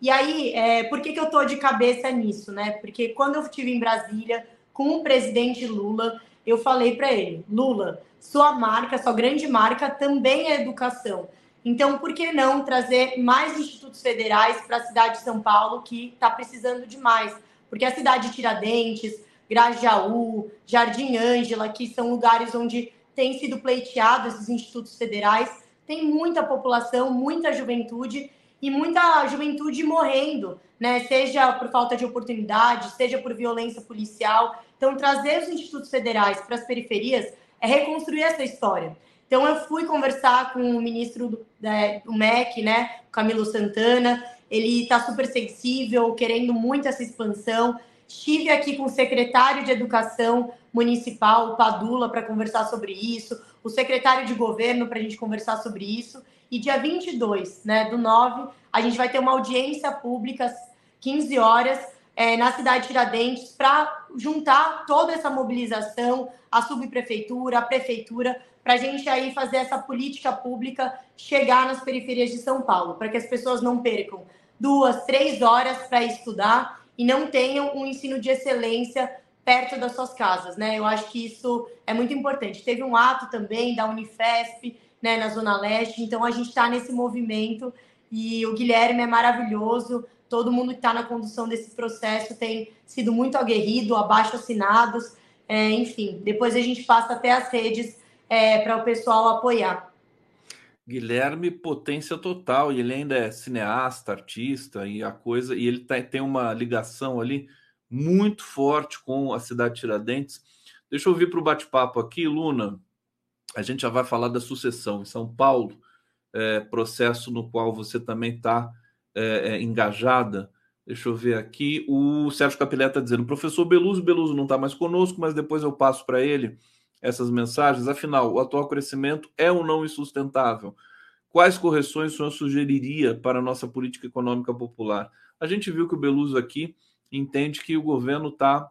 E 0.00 0.10
aí, 0.10 0.52
é, 0.52 0.84
por 0.84 1.00
que, 1.00 1.12
que 1.12 1.20
eu 1.20 1.24
estou 1.24 1.44
de 1.44 1.56
cabeça 1.56 2.10
nisso, 2.10 2.52
né? 2.52 2.72
Porque 2.72 3.10
quando 3.10 3.36
eu 3.36 3.42
estive 3.42 3.72
em 3.72 3.80
Brasília 3.80 4.46
com 4.72 4.96
o 4.96 5.02
presidente 5.02 5.66
Lula, 5.66 6.20
eu 6.46 6.58
falei 6.58 6.96
para 6.96 7.12
ele: 7.12 7.44
Lula, 7.50 8.02
sua 8.20 8.52
marca, 8.52 8.98
sua 8.98 9.12
grande 9.12 9.46
marca 9.46 9.88
também 9.88 10.50
é 10.50 10.60
educação. 10.60 11.28
Então, 11.64 11.96
por 11.96 12.12
que 12.12 12.32
não 12.32 12.62
trazer 12.62 13.18
mais 13.18 13.58
institutos 13.58 14.02
federais 14.02 14.60
para 14.66 14.76
a 14.76 14.84
cidade 14.84 15.18
de 15.18 15.24
São 15.24 15.40
Paulo, 15.40 15.82
que 15.82 16.12
está 16.12 16.28
precisando 16.28 16.86
de 16.86 16.98
mais? 16.98 17.34
Porque 17.70 17.86
a 17.86 17.94
cidade 17.94 18.28
de 18.28 18.34
Tiradentes, 18.34 19.18
Grajaú, 19.48 20.50
Jardim 20.66 21.16
Ângela, 21.16 21.68
que 21.70 21.86
são 21.86 22.10
lugares 22.10 22.54
onde 22.54 22.92
têm 23.14 23.38
sido 23.38 23.58
pleiteados 23.58 24.34
esses 24.34 24.48
institutos 24.48 24.98
federais, 24.98 25.50
tem 25.86 26.04
muita 26.04 26.42
população, 26.42 27.10
muita 27.10 27.52
juventude 27.52 28.30
e 28.64 28.70
muita 28.70 29.26
juventude 29.26 29.84
morrendo, 29.84 30.58
né? 30.80 31.00
Seja 31.00 31.52
por 31.52 31.68
falta 31.70 31.94
de 31.94 32.04
oportunidade, 32.06 32.92
seja 32.92 33.18
por 33.18 33.34
violência 33.34 33.82
policial. 33.82 34.64
Então, 34.78 34.96
trazer 34.96 35.42
os 35.42 35.50
institutos 35.50 35.90
federais 35.90 36.40
para 36.40 36.54
as 36.54 36.66
periferias 36.66 37.30
é 37.60 37.66
reconstruir 37.66 38.22
essa 38.22 38.42
história. 38.42 38.96
Então, 39.26 39.46
eu 39.46 39.56
fui 39.66 39.84
conversar 39.84 40.54
com 40.54 40.62
o 40.62 40.80
ministro 40.80 41.28
do, 41.28 41.46
né, 41.60 42.00
do 42.06 42.14
MEC, 42.14 42.62
né, 42.62 43.00
Camilo 43.12 43.44
Santana. 43.44 44.24
Ele 44.50 44.84
está 44.84 44.98
super 44.98 45.26
sensível, 45.26 46.14
querendo 46.14 46.54
muito 46.54 46.88
essa 46.88 47.02
expansão. 47.02 47.78
Estive 48.08 48.48
aqui 48.48 48.78
com 48.78 48.84
o 48.84 48.88
secretário 48.88 49.62
de 49.66 49.72
Educação 49.72 50.54
Municipal, 50.72 51.54
Padula, 51.54 52.08
para 52.08 52.22
conversar 52.22 52.64
sobre 52.64 52.92
isso, 52.92 53.38
o 53.62 53.68
secretário 53.68 54.26
de 54.26 54.32
Governo 54.32 54.86
para 54.86 54.98
a 54.98 55.02
gente 55.02 55.18
conversar 55.18 55.58
sobre 55.58 55.84
isso. 55.84 56.22
E 56.54 56.58
dia 56.60 56.78
22 56.78 57.64
né, 57.64 57.90
do 57.90 57.98
9, 57.98 58.48
a 58.72 58.80
gente 58.80 58.96
vai 58.96 59.08
ter 59.08 59.18
uma 59.18 59.32
audiência 59.32 59.90
pública, 59.90 60.54
15 61.00 61.36
horas, 61.36 61.84
é, 62.14 62.36
na 62.36 62.52
cidade 62.52 62.82
de 62.82 62.86
Tiradentes, 62.86 63.50
para 63.50 64.06
juntar 64.16 64.86
toda 64.86 65.12
essa 65.12 65.28
mobilização, 65.28 66.28
a 66.48 66.62
subprefeitura, 66.62 67.58
a 67.58 67.62
prefeitura, 67.62 68.40
para 68.62 68.74
a 68.74 68.76
gente 68.76 69.08
aí 69.08 69.34
fazer 69.34 69.56
essa 69.56 69.78
política 69.78 70.30
pública 70.30 70.96
chegar 71.16 71.66
nas 71.66 71.82
periferias 71.82 72.30
de 72.30 72.38
São 72.38 72.62
Paulo, 72.62 72.94
para 72.94 73.08
que 73.08 73.16
as 73.16 73.26
pessoas 73.26 73.60
não 73.60 73.82
percam 73.82 74.22
duas, 74.58 75.04
três 75.06 75.42
horas 75.42 75.76
para 75.88 76.04
estudar 76.04 76.84
e 76.96 77.04
não 77.04 77.26
tenham 77.26 77.76
um 77.76 77.84
ensino 77.84 78.20
de 78.20 78.30
excelência 78.30 79.10
perto 79.44 79.78
das 79.78 79.92
suas 79.92 80.14
casas, 80.14 80.56
né? 80.56 80.78
Eu 80.78 80.86
acho 80.86 81.10
que 81.10 81.26
isso 81.26 81.68
é 81.84 81.92
muito 81.92 82.14
importante. 82.14 82.62
Teve 82.62 82.84
um 82.84 82.96
ato 82.96 83.28
também 83.28 83.74
da 83.74 83.86
Unifesp, 83.86 84.78
né, 85.04 85.18
na 85.18 85.28
Zona 85.28 85.60
Leste, 85.60 86.00
então 86.00 86.24
a 86.24 86.30
gente 86.30 86.48
está 86.48 86.66
nesse 86.66 86.90
movimento 86.90 87.70
e 88.10 88.46
o 88.46 88.54
Guilherme 88.54 89.02
é 89.02 89.06
maravilhoso. 89.06 90.06
Todo 90.30 90.50
mundo 90.50 90.70
que 90.70 90.76
está 90.76 90.94
na 90.94 91.02
condução 91.02 91.46
desse 91.46 91.76
processo 91.76 92.34
tem 92.38 92.72
sido 92.86 93.12
muito 93.12 93.36
aguerrido, 93.36 93.94
abaixo 93.94 94.36
assinados, 94.36 95.14
é, 95.46 95.68
enfim. 95.72 96.22
Depois 96.24 96.56
a 96.56 96.60
gente 96.60 96.84
passa 96.84 97.12
até 97.12 97.32
as 97.32 97.50
redes 97.52 97.98
é, 98.30 98.60
para 98.60 98.78
o 98.78 98.82
pessoal 98.82 99.36
apoiar. 99.36 99.92
Guilherme, 100.88 101.50
potência 101.50 102.16
total, 102.16 102.72
e 102.72 102.80
ele 102.80 102.94
ainda 102.94 103.14
é 103.14 103.30
cineasta, 103.30 104.10
artista, 104.10 104.86
e 104.86 105.02
a 105.02 105.12
coisa, 105.12 105.54
e 105.54 105.66
ele 105.66 105.80
tá, 105.80 106.02
tem 106.02 106.22
uma 106.22 106.54
ligação 106.54 107.20
ali 107.20 107.46
muito 107.90 108.42
forte 108.42 109.02
com 109.04 109.34
a 109.34 109.38
cidade 109.38 109.74
de 109.74 109.80
Tiradentes. 109.80 110.42
Deixa 110.90 111.10
eu 111.10 111.14
vir 111.14 111.28
para 111.28 111.40
o 111.40 111.44
bate-papo 111.44 112.00
aqui, 112.00 112.26
Luna. 112.26 112.80
A 113.54 113.62
gente 113.62 113.82
já 113.82 113.88
vai 113.88 114.04
falar 114.04 114.28
da 114.28 114.40
sucessão 114.40 115.02
em 115.02 115.04
São 115.04 115.32
Paulo, 115.32 115.78
é, 116.32 116.60
processo 116.60 117.30
no 117.30 117.48
qual 117.50 117.72
você 117.72 118.00
também 118.00 118.36
está 118.36 118.70
é, 119.14 119.50
é, 119.50 119.62
engajada. 119.62 120.50
Deixa 120.86 121.08
eu 121.08 121.14
ver 121.14 121.36
aqui. 121.36 121.84
O 121.88 122.30
Sérgio 122.30 122.58
Capilé 122.58 122.86
está 122.86 123.00
dizendo: 123.00 123.24
professor 123.24 123.64
Beluso, 123.64 124.02
Beluso 124.02 124.34
não 124.34 124.44
está 124.44 124.58
mais 124.58 124.74
conosco, 124.74 125.20
mas 125.20 125.34
depois 125.34 125.62
eu 125.62 125.72
passo 125.72 126.04
para 126.04 126.20
ele 126.20 126.58
essas 127.00 127.30
mensagens? 127.30 127.86
Afinal, 127.86 128.32
o 128.32 128.40
atual 128.40 128.66
crescimento 128.66 129.30
é 129.36 129.52
ou 129.52 129.64
não 129.64 129.84
insustentável? 129.84 130.74
Quais 131.28 131.58
correções 131.58 132.14
o 132.14 132.16
senhor 132.16 132.30
sugeriria 132.30 133.14
para 133.14 133.40
a 133.40 133.42
nossa 133.42 133.66
política 133.66 134.06
econômica 134.06 134.54
popular? 134.54 135.10
A 135.38 135.46
gente 135.46 135.70
viu 135.70 135.88
que 135.88 135.94
o 135.94 135.98
Beluso 135.98 136.38
aqui 136.38 136.74
entende 137.10 137.60
que 137.60 137.76
o 137.76 137.82
governo 137.82 138.28
está, 138.28 138.70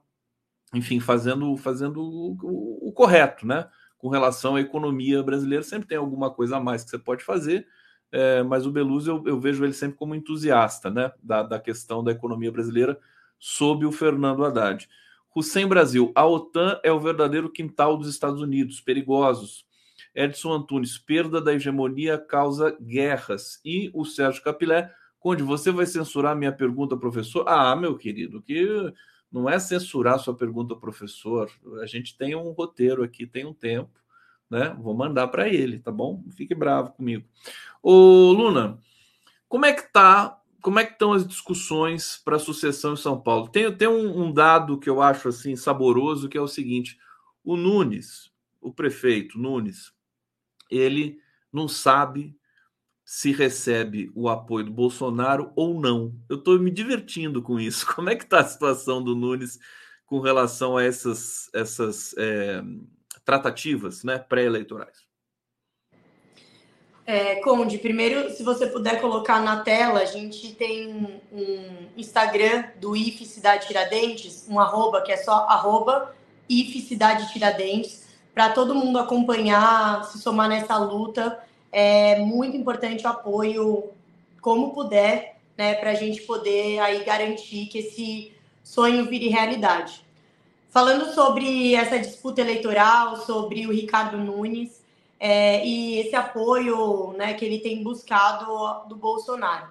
enfim, 0.73 0.99
fazendo, 0.99 1.55
fazendo 1.57 2.01
o, 2.01 2.37
o, 2.41 2.89
o, 2.89 2.91
correto, 2.91 3.45
né? 3.45 3.69
Com 4.03 4.09
relação 4.09 4.57
à 4.57 4.59
economia 4.59 5.23
brasileira, 5.23 5.63
sempre 5.63 5.87
tem 5.87 5.97
alguma 5.97 6.29
coisa 6.29 6.57
a 6.57 6.59
mais 6.59 6.83
que 6.83 6.89
você 6.89 6.99
pode 6.99 7.23
fazer, 7.23 7.65
é, 8.11 8.43
mas 8.43 8.65
o 8.65 8.71
Beluso 8.71 9.09
eu, 9.09 9.23
eu, 9.25 9.39
vejo 9.39 9.63
ele 9.63 9.71
sempre 9.71 9.95
como 9.95 10.13
entusiasta, 10.13 10.89
né? 10.89 11.13
Da, 11.23 11.41
da 11.41 11.57
questão 11.57 12.03
da 12.03 12.11
economia 12.11 12.51
brasileira 12.51 12.99
sob 13.39 13.85
o 13.85 13.93
Fernando 13.93 14.43
Haddad. 14.43 14.89
Hussein 15.33 15.67
Brasil, 15.67 16.11
a 16.15 16.27
OTAN 16.27 16.81
é 16.83 16.91
o 16.91 16.99
verdadeiro 16.99 17.49
quintal 17.49 17.95
dos 17.95 18.09
Estados 18.09 18.41
Unidos, 18.41 18.81
perigosos. 18.81 19.65
Edson 20.13 20.51
Antunes, 20.51 20.97
perda 20.97 21.39
da 21.39 21.53
hegemonia 21.53 22.17
causa 22.17 22.77
guerras. 22.81 23.61
E 23.63 23.89
o 23.93 24.03
Sérgio 24.03 24.43
Capilé, 24.43 24.91
Conde, 25.17 25.43
você 25.43 25.71
vai 25.71 25.85
censurar 25.85 26.35
minha 26.35 26.51
pergunta, 26.51 26.97
professor? 26.97 27.47
Ah, 27.47 27.73
meu 27.73 27.97
querido, 27.97 28.41
que 28.41 28.93
não 29.33 29.49
é 29.49 29.57
censurar 29.57 30.19
sua 30.19 30.35
pergunta, 30.35 30.75
professor. 30.75 31.49
A 31.81 31.87
gente 31.87 32.15
tem 32.15 32.35
um 32.35 32.51
roteiro 32.51 33.03
aqui, 33.03 33.25
tem 33.25 33.45
um 33.45 33.53
tempo, 33.53 33.99
né? 34.47 34.77
Vou 34.79 34.93
mandar 34.93 35.27
para 35.29 35.49
ele, 35.49 35.79
tá 35.79 35.91
bom? 35.91 36.23
Fique 36.37 36.53
bravo 36.53 36.91
comigo. 36.91 37.25
Ô, 37.81 38.31
Luna, 38.31 38.77
como 39.49 39.65
é 39.65 39.73
que 39.73 39.91
tá 39.91 40.39
como 40.61 40.79
é 40.79 40.85
que 40.85 40.93
estão 40.93 41.11
as 41.11 41.27
discussões 41.27 42.21
para 42.23 42.37
a 42.37 42.39
sucessão 42.39 42.93
em 42.93 42.97
São 42.97 43.19
Paulo? 43.19 43.49
Tem, 43.49 43.69
tem 43.75 43.87
um, 43.87 44.23
um, 44.23 44.31
dado 44.31 44.79
que 44.79 44.89
eu 44.89 45.01
acho 45.01 45.27
assim 45.27 45.57
saboroso, 45.57 46.29
que 46.29 46.37
é 46.37 46.41
o 46.41 46.47
seguinte: 46.47 46.97
o 47.43 47.57
Nunes, 47.57 48.31
o 48.61 48.71
prefeito 48.71 49.37
Nunes, 49.37 49.91
ele 50.71 51.19
não 51.51 51.67
sabe 51.67 52.37
se 53.13 53.31
recebe 53.31 54.11
o 54.15 54.27
apoio 54.27 54.65
do 54.65 54.71
Bolsonaro 54.71 55.53
ou 55.55 55.79
não. 55.79 56.11
Eu 56.27 56.37
estou 56.37 56.57
me 56.57 56.71
divertindo 56.71 57.43
com 57.43 57.59
isso. 57.59 57.85
Como 57.93 58.09
é 58.09 58.15
que 58.15 58.23
está 58.23 58.39
a 58.39 58.43
situação 58.43 59.03
do 59.03 59.15
Nunes 59.15 59.59
com 60.07 60.19
relação 60.19 60.77
a 60.77 60.83
essas, 60.83 61.47
essas 61.53 62.15
é, 62.17 62.63
tratativas 63.23 64.03
né, 64.03 64.17
pré-eleitorais? 64.17 64.97
É, 67.05 67.35
Conde, 67.35 67.77
primeiro, 67.77 68.31
se 68.31 68.41
você 68.41 68.65
puder 68.65 68.99
colocar 68.99 69.39
na 69.39 69.61
tela, 69.61 69.99
a 69.99 70.05
gente 70.05 70.55
tem 70.55 71.21
um 71.31 71.89
Instagram 71.95 72.63
do 72.81 72.95
IF 72.95 73.27
Cidade 73.27 73.67
Tiradentes, 73.67 74.47
um 74.49 74.59
arroba 74.59 75.03
que 75.03 75.11
é 75.11 75.17
só 75.17 75.45
arroba 75.47 76.15
IF 76.49 76.81
Cidade 76.81 77.31
Tiradentes, 77.31 78.07
para 78.33 78.49
todo 78.49 78.73
mundo 78.73 78.97
acompanhar, 78.97 80.03
se 80.05 80.17
somar 80.17 80.49
nessa 80.49 80.75
luta. 80.77 81.43
É 81.73 82.19
muito 82.19 82.55
importante 82.55 83.05
o 83.05 83.09
apoio, 83.09 83.89
como 84.39 84.73
puder, 84.73 85.37
né, 85.57 85.73
para 85.73 85.89
a 85.89 85.95
gente 85.95 86.21
poder 86.21 86.79
aí 86.79 87.03
garantir 87.03 87.65
que 87.65 87.79
esse 87.79 88.31
sonho 88.63 89.05
vire 89.05 89.27
realidade. 89.27 90.05
falando 90.69 91.13
sobre 91.13 91.75
essa 91.75 91.99
disputa 91.99 92.41
eleitoral, 92.41 93.17
sobre 93.17 93.67
o 93.67 93.71
Ricardo 93.71 94.17
Nunes 94.17 94.81
é, 95.19 95.63
e 95.63 95.99
esse 95.99 96.15
apoio 96.15 97.13
né, 97.13 97.35
que 97.35 97.45
ele 97.45 97.59
tem 97.59 97.83
buscado 97.83 98.87
do 98.87 98.95
Bolsonaro. 98.95 99.67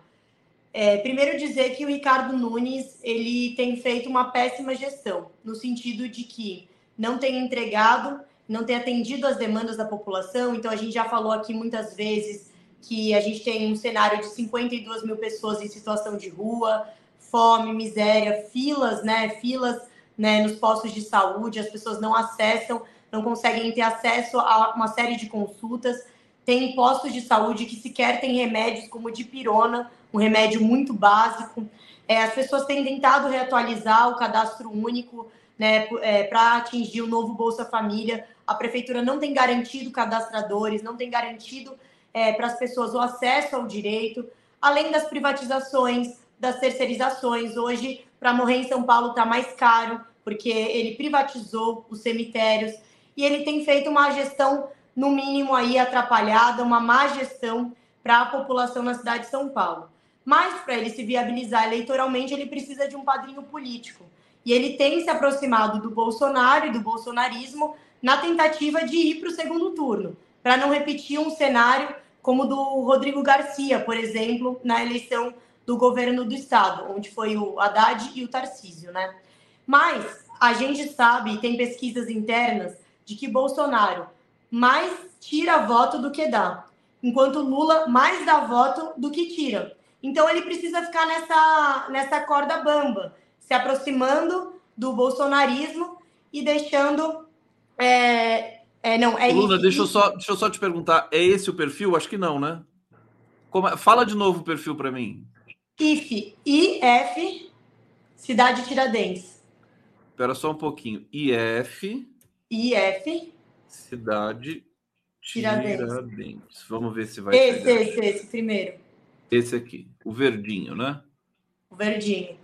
É, 0.73 0.99
primeiro 0.99 1.37
dizer 1.39 1.77
que 1.77 1.85
o 1.85 1.89
Ricardo 1.89 2.37
Nunes 2.37 2.99
ele 3.03 3.55
tem 3.57 3.77
feito 3.77 4.09
uma 4.09 4.31
péssima 4.31 4.75
gestão, 4.75 5.27
no 5.45 5.55
sentido 5.55 6.09
de 6.09 6.23
que 6.23 6.69
não 6.97 7.19
tem 7.19 7.37
entregado, 7.39 8.21
não 8.53 8.65
tem 8.65 8.77
atendido 8.77 9.27
as 9.27 9.37
demandas 9.37 9.77
da 9.77 9.85
população. 9.85 10.55
Então 10.55 10.71
a 10.71 10.77
gente 10.77 10.93
já 10.93 11.05
falou 11.07 11.33
aqui 11.33 11.55
muitas 11.55 11.95
vezes 11.95 12.53
que 12.83 13.15
a 13.15 13.21
gente 13.21 13.41
tem 13.41 13.73
um 13.73 13.77
cenário 13.77 14.19
de 14.19 14.27
52 14.27 15.05
mil 15.05 15.17
pessoas 15.17 15.63
em 15.63 15.69
situação 15.69 16.17
de 16.17 16.29
rua, 16.29 16.87
fome, 17.19 17.73
miséria, 17.73 18.47
filas, 18.53 19.03
né? 19.03 19.31
Filas 19.41 19.81
né, 20.19 20.43
nos 20.43 20.53
postos 20.53 20.93
de 20.93 21.01
saúde, 21.01 21.59
as 21.59 21.71
pessoas 21.71 21.99
não 21.99 22.15
acessam, 22.15 22.83
não 23.11 23.23
conseguem 23.23 23.73
ter 23.73 23.81
acesso 23.81 24.39
a 24.39 24.75
uma 24.77 24.89
série 24.89 25.17
de 25.17 25.27
consultas. 25.27 26.05
Tem 26.45 26.75
postos 26.75 27.13
de 27.13 27.23
saúde 27.23 27.65
que 27.65 27.77
sequer 27.77 28.21
têm 28.21 28.37
remédios 28.37 28.89
como 28.89 29.11
dipirona, 29.11 29.91
um 30.13 30.19
remédio 30.19 30.61
muito 30.61 30.93
básico. 30.93 31.67
É, 32.07 32.23
as 32.23 32.35
pessoas 32.35 32.67
têm 32.67 32.85
tentado 32.85 33.29
reatualizar 33.29 34.11
o 34.11 34.17
cadastro 34.17 34.71
único 34.71 35.31
né, 35.59 35.89
é, 36.03 36.25
para 36.25 36.57
atingir 36.57 37.01
o 37.01 37.07
novo 37.07 37.33
Bolsa 37.33 37.65
Família. 37.65 38.27
A 38.47 38.55
prefeitura 38.55 39.03
não 39.03 39.19
tem 39.19 39.33
garantido 39.33 39.91
cadastradores, 39.91 40.83
não 40.83 40.97
tem 40.97 41.11
garantido 41.11 41.77
é, 42.13 42.33
para 42.33 42.47
as 42.47 42.59
pessoas 42.59 42.95
o 42.95 42.99
acesso 42.99 43.57
ao 43.57 43.67
direito, 43.67 44.27
além 44.61 44.91
das 44.91 45.05
privatizações, 45.05 46.21
das 46.39 46.59
terceirizações. 46.59 47.57
Hoje, 47.57 48.05
para 48.19 48.33
morrer 48.33 48.57
em 48.57 48.69
São 48.69 48.83
Paulo 48.83 49.11
está 49.11 49.25
mais 49.25 49.53
caro, 49.53 50.01
porque 50.25 50.51
ele 50.51 50.97
privatizou 50.97 51.87
os 51.89 52.01
cemitérios 52.01 52.73
e 53.17 53.25
ele 53.25 53.45
tem 53.45 53.65
feito 53.65 53.91
uma 53.91 54.11
gestão, 54.11 54.69
no 54.95 55.11
mínimo, 55.11 55.55
aí 55.55 55.79
atrapalhada, 55.79 56.63
uma 56.63 56.79
má 56.79 57.09
gestão 57.09 57.75
para 58.03 58.21
a 58.21 58.27
população 58.27 58.83
na 58.83 58.95
cidade 58.95 59.25
de 59.25 59.31
São 59.31 59.49
Paulo. 59.49 59.89
Mas 60.25 60.61
para 60.61 60.75
ele 60.75 60.91
se 60.91 61.03
viabilizar 61.03 61.65
eleitoralmente, 61.65 62.33
ele 62.33 62.47
precisa 62.47 62.87
de 62.87 62.95
um 62.95 63.05
padrinho 63.05 63.43
político. 63.43 64.05
E 64.45 64.53
ele 64.53 64.77
tem 64.77 65.03
se 65.03 65.11
aproximado 65.11 65.81
do 65.81 65.91
Bolsonaro 65.91 66.67
e 66.67 66.73
do 66.73 66.81
bolsonarismo 66.81 67.75
na 68.03 68.17
tentativa 68.17 68.85
de 68.85 68.97
ir 68.97 69.21
para 69.21 69.29
o 69.29 69.33
segundo 69.33 69.71
turno, 69.71 70.17
para 70.43 70.57
não 70.57 70.71
repetir 70.71 71.19
um 71.21 71.31
cenário 71.31 71.95
como 72.21 72.47
do 72.47 72.57
Rodrigo 72.81 73.23
Garcia, 73.23 73.81
por 73.81 73.97
exemplo, 73.97 74.61
na 74.65 74.83
eleição 74.83 75.33
do 75.65 75.77
governo 75.77 76.25
do 76.25 76.35
estado, 76.35 76.93
onde 76.93 77.11
foi 77.11 77.37
o 77.37 77.59
Haddad 77.61 78.11
e 78.15 78.25
o 78.25 78.29
Tarcísio, 78.29 78.93
né? 78.93 79.15
Mas 79.67 80.25
a 80.41 80.53
gente 80.53 80.89
sabe, 80.89 81.39
tem 81.39 81.57
pesquisas 81.57 82.09
internas, 82.09 82.77
de 83.05 83.15
que 83.15 83.29
Bolsonaro 83.29 84.07
mais 84.51 84.93
tira 85.21 85.67
voto 85.67 85.99
do 85.99 86.11
que 86.11 86.29
dá, 86.29 86.67
enquanto 87.03 87.41
Lula 87.41 87.87
mais 87.87 88.25
dá 88.27 88.41
voto 88.41 88.93
do 88.97 89.11
que 89.11 89.35
tira. 89.35 89.77
Então 90.03 90.29
ele 90.29 90.43
precisa 90.43 90.83
ficar 90.83 91.07
nessa, 91.07 91.87
nessa 91.91 92.21
corda 92.21 92.59
bamba, 92.59 93.15
se 93.41 93.55
aproximando 93.55 94.55
do 94.77 94.93
bolsonarismo 94.93 95.99
e 96.33 96.43
deixando. 96.43 97.27
É, 97.79 98.61
é, 98.83 98.99
não, 98.99 99.19
é 99.19 99.33
Luna, 99.33 99.55
isso. 99.55 99.63
deixa 99.63 99.79
eu, 99.81 99.87
só, 99.87 100.11
deixa 100.11 100.33
eu 100.33 100.37
só 100.37 100.51
te 100.51 100.59
perguntar: 100.59 101.09
é 101.13 101.23
esse 101.23 101.49
o 101.51 101.55
perfil? 101.55 101.97
Acho 101.97 102.09
que 102.09 102.19
não, 102.19 102.41
né? 102.41 102.63
Como, 103.51 103.69
é? 103.69 103.77
fala 103.77 104.05
de 104.05 104.15
novo 104.15 104.41
o 104.41 104.45
perfil 104.45 104.75
para 104.75 104.91
mim. 104.91 105.27
IF, 105.79 106.35
IF, 106.45 107.51
Cidade 108.17 108.67
Tiradentes. 108.67 109.43
Espera 110.11 110.35
só 110.35 110.51
um 110.51 110.57
pouquinho. 110.57 111.07
IF. 111.13 112.09
IF. 112.51 113.33
Cidade 113.67 114.65
Tiradentes. 115.21 115.79
Tiradentes. 115.79 116.65
Vamos 116.69 116.95
ver 116.95 117.07
se 117.07 117.21
vai. 117.21 117.37
Esse, 117.37 117.71
esse, 117.71 118.01
esse, 118.01 118.27
primeiro. 118.27 118.75
Esse 119.31 119.57
aqui, 119.57 119.89
o 120.05 120.13
verdinho, 120.13 120.75
né? 120.75 121.03
O 121.71 121.77
verdinho. 121.77 122.37